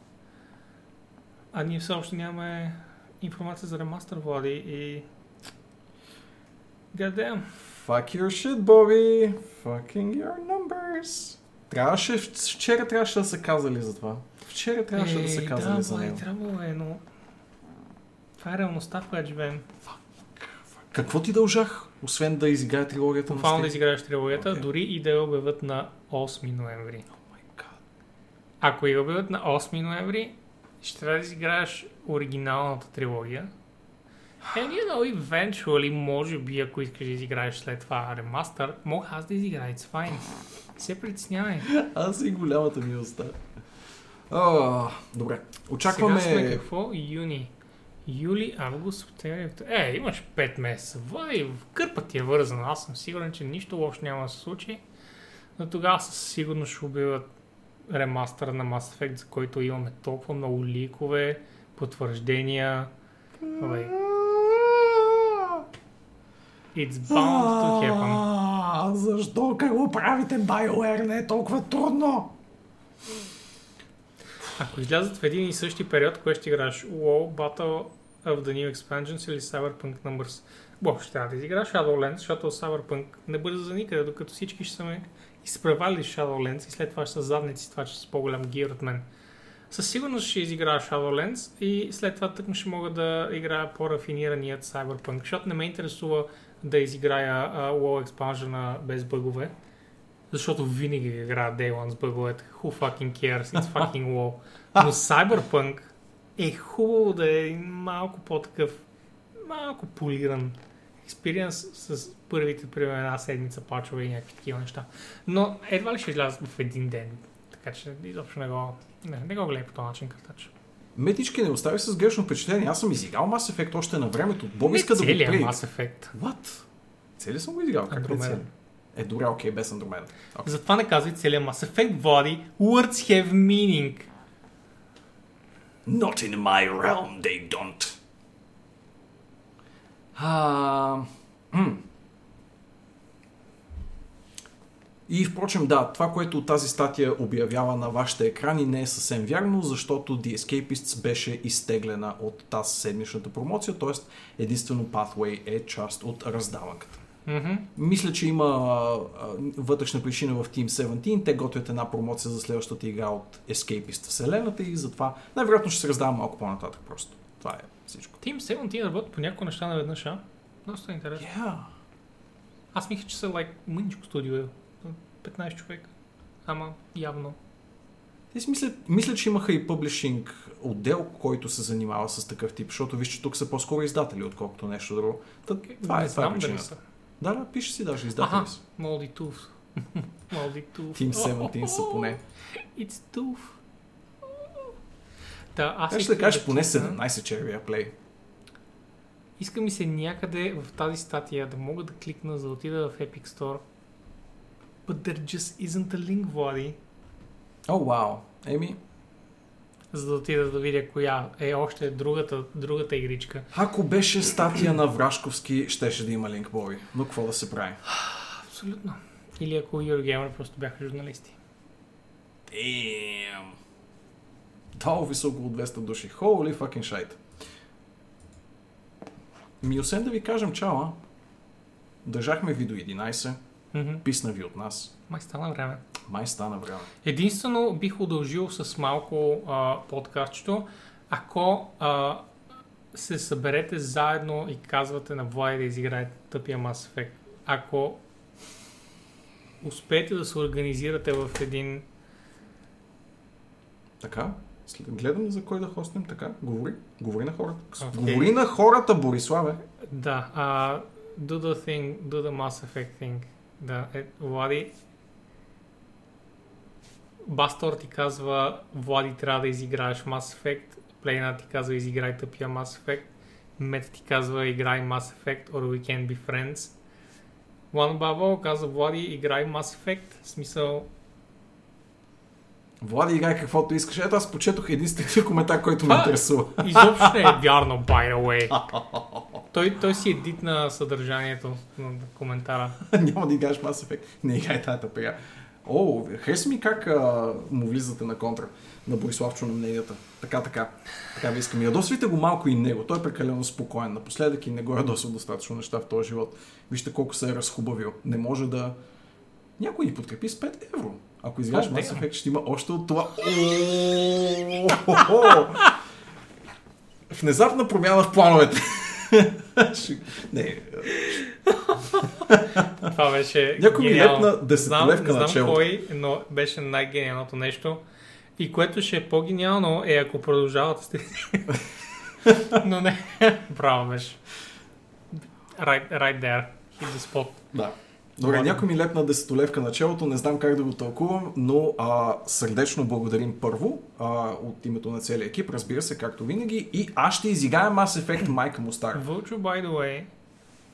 а 1.53 1.63
ние 1.63 1.81
все 1.81 1.93
още 1.93 2.17
нямаме 2.17 2.75
информация 3.23 3.69
за 3.69 3.79
ремастър, 3.79 4.19
Влади, 4.19 4.63
и... 4.67 5.03
God 6.97 7.15
damn. 7.15 7.41
Fuck 7.87 8.07
your 8.15 8.29
shit, 8.29 8.59
Bobby. 8.61 9.35
Fucking 9.65 10.09
your 10.23 10.37
numbers. 10.51 11.39
Трябваше, 11.71 12.19
вчера 12.19 12.89
трябваше 12.89 13.19
да 13.19 13.25
са 13.25 13.43
казали 13.43 13.83
за 13.83 13.97
това. 13.97 14.17
Вчера 14.59 14.87
трябваше 14.87 15.23
да 15.23 15.29
са 15.29 15.45
казали 15.45 15.77
да, 15.77 15.83
за 15.83 15.99
него. 15.99 16.17
трябвало 16.17 16.63
е, 16.63 16.73
но... 16.73 16.99
Това 18.39 18.55
е 18.55 18.59
реалността, 18.59 19.01
в 19.01 19.09
която 19.09 19.29
живеем. 19.29 19.61
Какво 20.93 21.23
ти 21.23 21.33
дължах, 21.33 21.85
освен 22.03 22.37
да 22.37 22.49
изиграя 22.49 22.89
трилогията 22.89 23.33
на 23.33 23.37
Буквално 23.37 23.61
да 23.61 23.67
изиграеш 23.67 24.03
трилогията, 24.03 24.51
Окей. 24.51 24.63
дори 24.63 24.83
и 24.83 25.03
да 25.03 25.11
я 25.11 25.23
обявят 25.23 25.63
на 25.63 25.89
8 26.13 26.57
ноември. 26.57 27.05
Oh. 27.57 27.63
Ако 28.61 28.87
я 28.87 29.03
обявят 29.03 29.31
на 29.31 29.39
8 29.39 29.83
ноември, 29.83 30.35
ще 30.83 31.01
трябва 31.01 31.19
да 31.19 31.25
изиграеш 31.25 31.87
оригиналната 32.09 32.91
трилогия. 32.91 33.49
And 34.57 34.71
you 34.71 34.93
know, 34.93 35.15
eventually, 35.15 35.91
може 35.91 36.39
би, 36.39 36.61
ако 36.61 36.81
искаш 36.81 37.07
да 37.07 37.13
изиграеш 37.13 37.57
след 37.57 37.81
това 37.81 38.15
ремастър, 38.17 38.75
мога 38.85 39.07
аз 39.11 39.27
да 39.27 39.35
изиграя, 39.35 39.75
it's 39.75 39.93
fine. 39.93 40.11
Не 40.11 40.19
се 40.81 41.01
притеснявай. 41.01 41.61
Аз 41.95 42.23
и 42.23 42.31
голямата 42.31 42.81
ми 42.81 42.97
уста. 42.97 43.31
О, 44.31 44.89
добре. 45.15 45.41
Очакваме... 45.71 46.21
Сега 46.21 46.41
сме 46.41 46.51
какво? 46.51 46.91
Юни. 46.95 47.51
Юли, 48.09 48.55
август, 48.59 49.01
септември. 49.01 49.51
Е, 49.67 49.97
имаш 49.97 50.25
5 50.37 50.61
месеца. 50.61 50.99
Вай, 50.99 51.43
в 51.43 51.67
кърпа 51.67 52.03
ти 52.03 52.19
е 52.19 52.23
вързана. 52.23 52.63
Аз 52.67 52.85
съм 52.85 52.97
сигурен, 52.97 53.33
че 53.33 53.45
нищо 53.45 53.77
лошо 53.77 54.01
няма 54.03 54.23
да 54.23 54.29
се 54.29 54.39
случи. 54.39 54.81
Но 55.59 55.71
тогава 55.71 56.01
със 56.01 56.33
сигурност 56.33 56.77
ще 56.77 56.85
убиват 56.85 57.31
ремастъра 57.93 58.53
на 58.53 58.65
Mass 58.65 58.81
Effect, 58.81 59.17
за 59.17 59.27
който 59.27 59.61
имаме 59.61 59.93
толкова 60.03 60.35
много 60.35 60.65
ликове, 60.65 61.41
потвърждения. 61.77 62.87
Вай, 63.43 63.89
it's 66.77 66.91
bound 66.91 67.45
to 67.63 67.83
happen. 67.83 68.15
А, 68.73 68.95
защо? 68.95 69.57
Как 69.57 69.73
го 69.75 69.91
правите, 69.91 70.41
BioWare? 70.41 71.07
Не 71.07 71.19
е 71.19 71.27
толкова 71.27 71.63
трудно. 71.63 72.37
Ако 74.61 74.81
излязат 74.81 75.17
в 75.17 75.25
един 75.25 75.49
и 75.49 75.53
същи 75.53 75.89
период, 75.89 76.19
кое 76.19 76.35
ще 76.35 76.49
играеш? 76.49 76.85
WoW, 76.85 77.35
Battle 77.35 77.87
of 78.27 78.43
the 78.43 78.53
New 78.53 78.73
Expansions 78.75 79.33
или 79.33 79.41
Cyberpunk 79.41 79.99
Numbers? 80.05 80.43
Бо, 80.83 80.99
ще 80.99 81.13
трябва 81.13 81.29
да 81.29 81.37
изиграеш 81.37 81.69
Shadowlands, 81.69 82.17
защото 82.17 82.51
Cyberpunk 82.51 83.05
не 83.29 83.39
бърза 83.39 83.65
за 83.65 83.75
никъде, 83.75 84.05
докато 84.05 84.33
всички 84.33 84.65
ще 84.65 84.77
са 84.77 84.85
ме 84.85 85.03
изпревали 85.45 86.05
Shadowlands 86.05 86.69
и 86.69 86.71
след 86.71 86.91
това 86.91 87.07
ще 87.07 87.13
са 87.13 87.23
задници, 87.23 87.71
това 87.71 87.87
ще 87.87 87.99
са 87.99 88.11
по-голям 88.11 88.43
гир 88.43 88.71
от 88.71 88.83
мен. 88.83 89.03
Със 89.71 89.91
сигурност 89.91 90.27
ще 90.27 90.41
изиграя 90.41 90.81
Shadowlands 90.81 91.63
и 91.63 91.93
след 91.93 92.15
това 92.15 92.33
тъкмо 92.33 92.55
ще 92.55 92.69
мога 92.69 92.91
да 92.91 93.29
играя 93.33 93.75
по-рафинираният 93.75 94.65
Cyberpunk, 94.65 95.19
защото 95.19 95.49
не 95.49 95.55
ме 95.55 95.65
интересува 95.65 96.25
да 96.65 96.79
изиграя 96.79 97.35
uh, 97.35 97.71
WoW 97.73 98.09
Expansion 98.09 98.81
без 98.81 99.05
бъгове, 99.05 99.51
защото 100.33 100.65
винаги 100.65 101.09
играя 101.09 101.57
Day 101.57 101.73
One 101.73 101.91
с 101.91 101.95
бъговете. 101.95 102.45
Who 102.63 102.73
fucking 102.73 103.13
cares? 103.13 103.43
It's 103.43 103.73
fucking 103.73 104.07
WoW. 104.07 104.33
Но 104.75 104.93
Cyberpunk 104.93 105.81
е 106.39 106.55
хубаво 106.55 107.13
да 107.13 107.49
е 107.49 107.51
малко 107.67 108.21
по-такъв, 108.21 108.81
малко 109.49 109.87
полиран 109.87 110.53
експириенс 111.05 111.67
с 111.73 112.11
първите, 112.29 112.67
примерно, 112.67 112.99
една 112.99 113.19
седмица 113.19 113.61
пачове 113.61 114.05
и 114.05 114.09
някакви 114.09 114.35
такива 114.35 114.59
неща. 114.59 114.85
Но 115.27 115.61
едва 115.71 115.95
ли 115.95 115.99
ще 115.99 116.11
излязат 116.11 116.49
в 116.49 116.59
един 116.59 116.89
ден. 116.89 117.09
Така 117.51 117.73
че 117.73 117.95
изобщо 118.05 118.41
не 118.41 118.49
го, 118.49 118.77
не, 119.05 119.21
не 119.29 119.37
го 119.37 119.47
гледай 119.47 119.67
по 119.67 119.73
този 119.73 119.87
начин, 119.87 120.09
картач. 120.09 120.51
Метички 120.97 121.43
не 121.43 121.51
остави 121.51 121.79
с 121.79 121.97
грешно 121.97 122.25
впечатление. 122.25 122.69
Аз 122.69 122.81
съм 122.81 122.93
изиграл 122.93 123.27
Mass 123.27 123.53
Effect 123.53 123.75
още 123.75 123.99
на 123.99 124.09
времето. 124.09 124.49
Не 124.61 124.77
иска 124.77 124.95
да 124.95 125.03
го 125.03 125.07
целият 125.07 125.31
плей. 125.31 125.41
Mass 125.41 125.67
Effect. 125.67 126.17
What? 126.17 126.63
Цели 127.19 127.41
съм 127.41 127.55
го 127.55 127.61
изиграл. 127.61 127.89
Как 127.89 128.07
да 128.07 128.39
е? 128.99 129.03
Е, 129.03 129.05
добре, 129.05 129.27
окей, 129.27 129.51
без 129.51 129.73
Андромеда. 129.73 130.07
Okay. 130.37 130.49
Затова 130.49 130.77
не 130.77 130.85
казвай 130.85 131.13
целият 131.13 131.45
Mass 131.45 131.67
Effect, 131.67 132.01
Влади. 132.01 132.45
Words 132.61 132.91
have 132.91 133.31
meaning. 133.33 133.95
Not 135.89 136.17
in 136.23 136.37
my 136.37 136.69
realm, 136.69 137.23
they 137.23 137.49
don't. 137.49 137.99
А... 140.17 141.03
м. 141.53 141.79
И 145.11 145.25
впрочем, 145.25 145.67
да, 145.67 145.93
това, 145.93 146.13
което 146.13 146.45
тази 146.45 146.69
статия 146.69 147.15
обявява 147.19 147.77
на 147.77 147.91
вашите 147.91 148.27
екрани 148.27 148.67
не 148.67 148.83
е 148.83 148.87
съвсем 148.87 149.27
вярно, 149.27 149.63
защото 149.63 150.19
The 150.19 150.37
Escapists 150.37 151.03
беше 151.03 151.41
изтеглена 151.45 152.15
от 152.21 152.45
тази 152.45 152.81
седмичната 152.81 153.31
промоция, 153.31 153.79
т.е. 153.79 153.93
единствено 154.43 154.85
Pathway 154.85 155.43
е 155.47 155.67
част 155.67 156.03
от 156.03 156.27
раздаванката. 156.27 156.99
Мисля, 157.79 158.13
че 158.13 158.29
има 158.29 158.45
а, 158.45 158.99
вътрешна 159.57 160.03
причина 160.03 160.35
в 160.35 160.49
Team 160.49 160.67
17. 160.67 161.25
Те 161.25 161.35
готвят 161.35 161.69
една 161.69 161.91
промоция 161.91 162.31
за 162.31 162.41
следващата 162.41 162.89
игра 162.89 163.09
от 163.09 163.41
Escapist 163.49 164.07
вселената 164.07 164.63
и 164.63 164.77
затова 164.77 165.15
най-вероятно 165.37 165.71
ще 165.71 165.81
се 165.81 165.89
раздава 165.89 166.13
малко 166.13 166.39
по-нататък 166.39 166.81
просто. 166.89 167.17
Това 167.39 167.53
е 167.53 167.67
всичко. 167.87 168.19
Team 168.19 168.39
17 168.39 168.85
работят 168.85 169.13
по 169.13 169.21
някои 169.21 169.45
неща 169.45 169.67
наведнъж, 169.67 170.07
а? 170.07 170.19
Доста 170.67 170.93
интересно. 170.93 171.27
Yeah. 171.27 171.57
Аз 172.75 172.91
мисля, 172.91 173.09
че 173.09 173.17
са 173.17 173.29
like 173.29 173.51
мъничко 173.69 174.05
студио. 174.05 174.37
е. 174.37 174.45
15 175.25 175.55
човека. 175.57 175.91
Ама 176.47 176.73
явно. 176.97 177.35
Те 178.33 178.41
си 178.41 178.51
мисля, 178.51 178.73
мисля, 178.89 179.15
че 179.15 179.29
имаха 179.29 179.53
и 179.53 179.67
публишинг 179.67 180.51
отдел, 180.63 181.07
който 181.21 181.49
се 181.49 181.63
занимава 181.63 182.09
с 182.09 182.29
такъв 182.29 182.53
тип, 182.53 182.67
защото 182.67 182.97
виж, 182.97 183.09
че 183.09 183.23
тук 183.23 183.37
са 183.37 183.51
по-скоро 183.51 183.83
издатели, 183.83 184.25
отколкото 184.25 184.69
нещо 184.69 184.95
друго. 184.95 185.21
Та, 185.47 185.57
това 185.83 185.99
не 185.99 186.05
е, 186.05 186.09
това 186.09 186.27
е 186.27 186.35
причината. 186.35 186.77
Да, 187.23 187.35
да, 187.35 187.45
пише 187.53 187.73
си 187.73 187.85
даже 187.85 188.07
издатели 188.07 188.37
Аха. 188.37 188.47
са. 188.47 188.61
Moldy 188.81 189.13
Tooth. 189.13 189.49
Moldy 190.31 190.65
Tooth. 190.77 190.93
Team 190.93 191.13
17 191.13 191.67
са 191.67 191.83
поне. 191.91 192.19
It's 192.79 192.89
Tooth. 192.91 193.39
Да, 195.57 195.75
аз 195.79 195.95
Аз 195.95 196.03
ще 196.03 196.13
да 196.15 196.19
кажеш 196.19 196.45
поне 196.45 196.63
кликна. 196.63 196.81
17 196.81 197.23
червия 197.23 197.65
плей. 197.65 197.93
Иска 199.41 199.61
ми 199.61 199.71
се 199.71 199.87
някъде 199.87 200.53
в 200.53 200.73
тази 200.73 200.97
статия 200.97 201.47
да 201.47 201.57
мога 201.57 201.85
да 201.85 201.93
кликна 201.93 202.39
за 202.39 202.47
да 202.47 202.53
отида 202.53 202.89
в 202.89 202.99
Epic 202.99 203.27
Store. 203.27 203.59
But 204.89 204.95
there 204.95 205.19
just 205.19 205.67
isn't 205.67 205.95
a 205.95 205.97
link, 205.97 206.27
Влади. 206.27 206.75
О, 207.69 207.85
вау. 207.85 208.17
Еми, 208.47 208.77
за 209.93 210.07
да 210.07 210.15
отида 210.15 210.51
да 210.51 210.59
видя 210.59 210.89
коя 210.89 211.31
е 211.41 211.55
още 211.55 211.91
другата, 211.91 212.45
другата 212.55 212.97
игричка. 212.97 213.43
Ако 213.57 213.83
беше 213.83 214.23
статия 214.23 214.75
на 214.75 214.87
Врашковски, 214.87 215.69
щеше 215.69 216.07
да 216.07 216.13
има 216.13 216.31
линк 216.31 216.51
бой. 216.51 216.79
Но 216.95 217.05
какво 217.05 217.27
да 217.27 217.33
се 217.33 217.51
прави? 217.51 217.75
Абсолютно. 218.47 218.95
Или 219.41 219.57
ако 219.57 219.77
Eurogamer 219.77 220.33
просто 220.33 220.61
бяха 220.61 220.85
журналисти. 220.85 221.35
Damn. 222.53 223.53
Дал 224.75 225.05
високо 225.05 225.37
около 225.37 225.51
200 225.51 225.81
души. 225.81 226.11
Holy 226.11 226.55
fucking 226.55 226.81
shit. 226.81 227.13
Ми 229.63 229.81
освен 229.81 230.05
да 230.05 230.11
ви 230.11 230.21
кажем 230.21 230.53
чао, 230.53 230.77
а? 230.77 230.93
Държахме 232.07 232.53
ви 232.53 232.65
до 232.65 232.75
11. 232.75 233.33
Мгм. 233.75 233.99
Писна 234.05 234.33
ви 234.33 234.45
от 234.45 234.57
нас. 234.57 234.98
Май 235.11 235.21
стана 235.21 235.53
време. 235.53 235.77
Май 236.09 236.27
стана 236.27 236.59
време. 236.59 236.79
Единствено 237.05 237.73
бих 237.73 238.01
удължил 238.01 238.51
с 238.51 238.79
малко 238.79 239.43
а, 239.47 239.77
подкастчето, 239.89 240.67
ако 241.11 241.71
а, 241.79 242.21
се 242.95 243.19
съберете 243.19 243.79
заедно 243.79 244.47
и 244.49 244.57
казвате 244.57 245.15
на 245.15 245.25
Влади 245.25 245.59
да 245.59 245.65
изиграе 245.65 246.11
тъпия 246.31 246.59
Mass 246.59 246.73
Effect. 246.73 247.11
Ако 247.47 247.99
успеете 249.65 250.15
да 250.15 250.25
се 250.25 250.39
организирате 250.39 251.13
в 251.13 251.31
един... 251.41 251.83
Така? 254.01 254.33
Гледам 254.89 255.31
за 255.31 255.45
кой 255.45 255.61
да 255.61 255.67
хостнем 255.67 256.05
така. 256.05 256.33
Говори. 256.43 256.75
Говори 257.01 257.25
на 257.25 257.33
хората. 257.33 257.59
Окей. 257.89 258.15
Говори 258.15 258.33
на 258.33 258.47
хората, 258.47 258.95
Бориславе. 258.95 259.55
Да, 259.93 260.31
а, 260.35 260.81
do 261.21 261.39
the 261.39 261.55
thing, 261.67 261.99
do 262.01 262.23
the 262.23 262.31
Mass 262.31 262.67
Effect 262.67 263.03
thing. 263.03 263.17
Да, 263.61 263.87
е, 263.95 264.07
Влади... 264.21 264.73
Бастор 267.29 267.73
ти 267.73 267.87
казва, 267.87 268.61
Влади 268.75 269.15
трябва 269.15 269.41
да 269.41 269.49
изиграеш 269.49 270.05
Mass 270.05 270.19
Effect, 270.19 270.63
Плейна 271.03 271.37
ти 271.37 271.45
казва, 271.53 271.75
изиграй 271.75 272.17
тъпия 272.17 272.49
Mass 272.49 272.65
Effect, 272.65 273.03
Мет 273.61 273.91
ти 273.93 274.03
казва, 274.03 274.47
играй 274.47 274.81
Mass 274.81 274.99
Effect, 274.99 275.51
or 275.51 275.79
we 275.79 275.81
can 275.81 276.07
be 276.07 276.17
friends. 276.17 276.73
One 277.75 277.99
Bubble 277.99 278.41
казва, 278.41 278.69
Влади, 278.69 278.99
играй 278.99 279.47
Mass 279.47 279.61
Effect, 279.61 280.23
в 280.23 280.29
смисъл, 280.29 280.87
Влади, 282.83 283.15
играй 283.15 283.37
каквото 283.37 283.75
искаш. 283.75 283.99
Ето 283.99 284.17
аз 284.17 284.33
почетох 284.33 284.71
единствения 284.71 285.27
коментар, 285.27 285.63
който 285.63 285.87
ме 285.87 285.95
интересува. 285.95 286.45
изобщо 286.67 287.11
не 287.15 287.21
е 287.21 287.37
вярно, 287.43 287.85
by 287.87 288.15
the 288.15 288.17
way. 288.17 288.63
Той, 289.53 289.77
той 289.81 289.95
си 289.95 290.11
едит 290.11 290.43
на 290.43 290.71
съдържанието 290.71 291.57
на 291.79 291.91
коментара. 292.15 292.71
Няма 293.01 293.27
да 293.27 293.35
играеш 293.35 293.61
Mass 293.61 293.73
Effect. 293.73 294.01
Не 294.25 294.37
играй 294.37 294.63
тази 294.63 294.81
тъпега. 294.81 295.17
О, 295.69 296.07
хареса 296.19 296.49
ми 296.49 296.61
как 296.61 296.87
а, 296.87 297.33
му 297.51 297.69
влизате 297.69 298.05
на 298.05 298.15
контра 298.15 298.45
на 298.89 298.97
Бориславчо 298.97 299.47
на 299.47 299.53
мненията. 299.53 299.95
Така, 300.21 300.43
така. 300.43 300.69
Така 301.15 301.31
ви 301.31 301.39
искам. 301.39 301.63
Ядосвайте 301.63 302.07
го 302.07 302.17
малко 302.17 302.49
и 302.49 302.55
него. 302.55 302.85
Той 302.85 302.99
е 302.99 303.03
прекалено 303.03 303.45
спокоен 303.45 303.93
напоследък 303.93 304.47
и 304.47 304.51
не 304.51 304.63
го 304.63 304.77
ядосва 304.77 305.11
достатъчно 305.11 305.57
неща 305.57 305.79
в 305.79 305.89
този 305.89 306.09
живот. 306.09 306.37
Вижте 306.71 306.93
колко 306.93 307.15
се 307.15 307.31
е 307.31 307.35
разхубавил. 307.35 307.93
Не 308.05 308.17
може 308.17 308.47
да... 308.47 308.73
Някой 309.61 309.87
ни 309.87 309.95
подкрепи 309.95 310.29
с 310.29 310.41
5 310.41 310.75
евро. 310.77 310.95
Ако 311.23 311.41
О, 311.41 311.45
Mass. 311.45 311.83
Effect, 311.83 312.13
ще 312.13 312.29
има 312.29 312.41
още 312.47 312.73
от 312.73 312.87
това. 312.87 313.09
Внезапна 317.21 317.69
промяна 317.69 318.03
в 318.03 318.13
плановете. 318.13 318.63
Не, 320.33 320.61
Това 322.91 323.11
беше 323.11 323.59
Някой 323.61 323.85
ми 323.85 323.95
лепна 323.95 324.37
десетолевка 324.43 325.13
знам, 325.13 325.21
на 325.21 325.29
знам 325.29 325.55
кой, 325.55 325.85
но 325.95 326.23
беше 326.31 326.61
най-гениалното 326.61 327.37
нещо. 327.37 327.77
И 328.39 328.53
което 328.53 328.83
ще 328.83 328.97
е 328.97 329.09
по-гениално 329.09 329.83
е 329.87 329.95
ако 329.95 330.21
продължават 330.21 330.83
сте. 330.83 330.99
но 332.65 332.81
не. 332.81 332.99
Браво 333.51 333.91
беше. 333.91 334.17
Right, 335.61 335.91
right 335.91 336.21
there. 336.21 336.45
Hit 336.81 336.87
the 336.87 336.99
spot. 336.99 337.27
Да. 337.55 337.71
Добре, 338.19 338.43
някой 338.43 338.69
ми 338.69 338.77
лепна 338.77 339.07
десетолевка 339.07 339.61
на 339.61 339.73
челото, 339.73 340.07
не 340.07 340.17
знам 340.17 340.39
как 340.39 340.57
да 340.57 340.63
го 340.63 340.73
тълкувам, 340.73 341.33
но 341.37 341.75
а, 341.79 342.17
сърдечно 342.27 342.85
благодарим 342.85 343.41
първо 343.41 343.83
а, 343.99 344.05
от 344.43 344.67
името 344.67 344.91
на 344.91 345.01
целия 345.01 345.27
екип, 345.27 345.51
разбира 345.51 345.83
се, 345.83 345.99
както 345.99 346.25
винаги. 346.25 346.69
И 346.73 346.89
аз 346.95 347.15
ще 347.15 347.29
изиграя 347.29 347.71
Mass 347.71 348.01
Effect 348.01 348.29
майка 348.29 348.61
му 348.63 348.73
стара. 348.73 348.99
Вълчо, 349.05 349.35
by 349.35 349.67
the 349.67 349.69
way, 349.69 350.03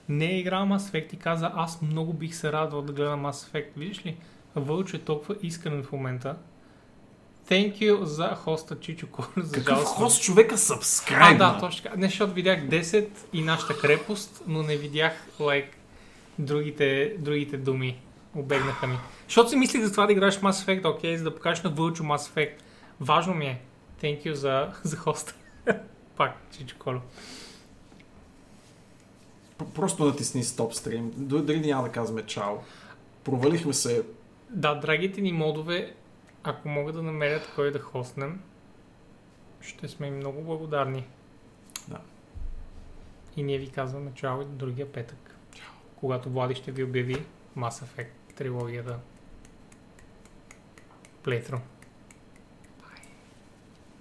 не 0.08 0.26
е 0.26 0.38
играл 0.38 0.66
Mass 0.66 0.78
Effect 0.92 1.14
и 1.14 1.18
каза, 1.18 1.50
аз 1.54 1.82
много 1.82 2.12
бих 2.12 2.34
се 2.34 2.52
радвал 2.52 2.82
да 2.82 2.92
гледам 2.92 3.22
Mass 3.22 3.50
Effect. 3.52 3.66
Видиш 3.76 4.06
ли, 4.06 4.16
Вълчо 4.56 4.96
е 4.96 5.00
толкова 5.00 5.34
искрен 5.42 5.82
в 5.82 5.92
момента. 5.92 6.36
Thank 7.48 7.74
you 7.74 8.02
за 8.02 8.34
хоста 8.34 8.80
Чичо 8.80 9.06
Кор. 9.06 9.32
За 9.36 9.52
Какъв 9.52 9.74
жалост. 9.78 9.94
хост 9.94 10.22
човека 10.22 10.54
А, 10.54 10.58
subscribe? 10.58 11.38
да, 11.38 11.58
точно 11.60 11.82
така. 11.82 11.96
Не, 11.96 12.06
защото 12.06 12.32
видях 12.32 12.60
10 12.60 13.08
и 13.32 13.42
нашата 13.42 13.78
крепост, 13.78 14.42
но 14.46 14.62
не 14.62 14.76
видях, 14.76 15.12
like, 15.40 15.68
другите, 16.38 17.16
другите 17.18 17.56
думи. 17.56 18.00
Обегнаха 18.34 18.86
ми. 18.86 18.96
Защото 19.28 19.50
си 19.50 19.56
мислих 19.56 19.82
за 19.84 19.90
това 19.92 20.06
да 20.06 20.12
играеш 20.12 20.38
Mass 20.40 20.52
Effect, 20.66 20.96
окей, 20.96 21.16
за 21.16 21.24
да 21.24 21.34
покажеш 21.34 21.64
на 21.64 21.70
Вълчо 21.70 22.02
Mass 22.02 22.34
Effect. 22.34 22.52
Важно 23.00 23.34
ми 23.34 23.46
е. 23.46 23.60
Thank 24.02 24.26
you 24.26 24.32
за, 24.32 24.68
за 24.82 24.96
хоста. 24.96 25.34
Пак, 26.16 26.36
Чичо 26.56 26.76
Коло. 26.78 27.00
Просто 29.74 30.04
натисни 30.04 30.44
стоп 30.44 30.74
стрим. 30.74 31.10
Д- 31.10 31.42
Дали 31.42 31.60
няма 31.60 31.82
да 31.82 31.92
казваме 31.92 32.22
чао. 32.22 32.54
Провалихме 33.24 33.72
се. 33.72 34.04
Да, 34.50 34.74
драгите 34.74 35.20
ни 35.20 35.32
модове, 35.32 35.94
ако 36.42 36.68
могат 36.68 36.94
да 36.94 37.02
намерят 37.02 37.52
кой 37.54 37.70
да 37.70 37.78
хостнем, 37.78 38.40
ще 39.60 39.88
сме 39.88 40.06
им 40.06 40.16
много 40.16 40.42
благодарни. 40.42 41.06
Да. 41.88 42.00
И 43.36 43.42
ние 43.42 43.58
ви 43.58 43.68
казваме 43.68 44.12
чао 44.14 44.42
и 44.42 44.44
до 44.44 44.50
другия 44.50 44.92
петък. 44.92 45.36
Когато 45.96 46.30
Влади 46.30 46.54
ще 46.54 46.72
ви 46.72 46.84
обяви 46.84 47.24
Mass 47.56 47.84
Effect 47.84 48.08
трилогията. 48.36 48.98
Плейтро. 51.22 51.60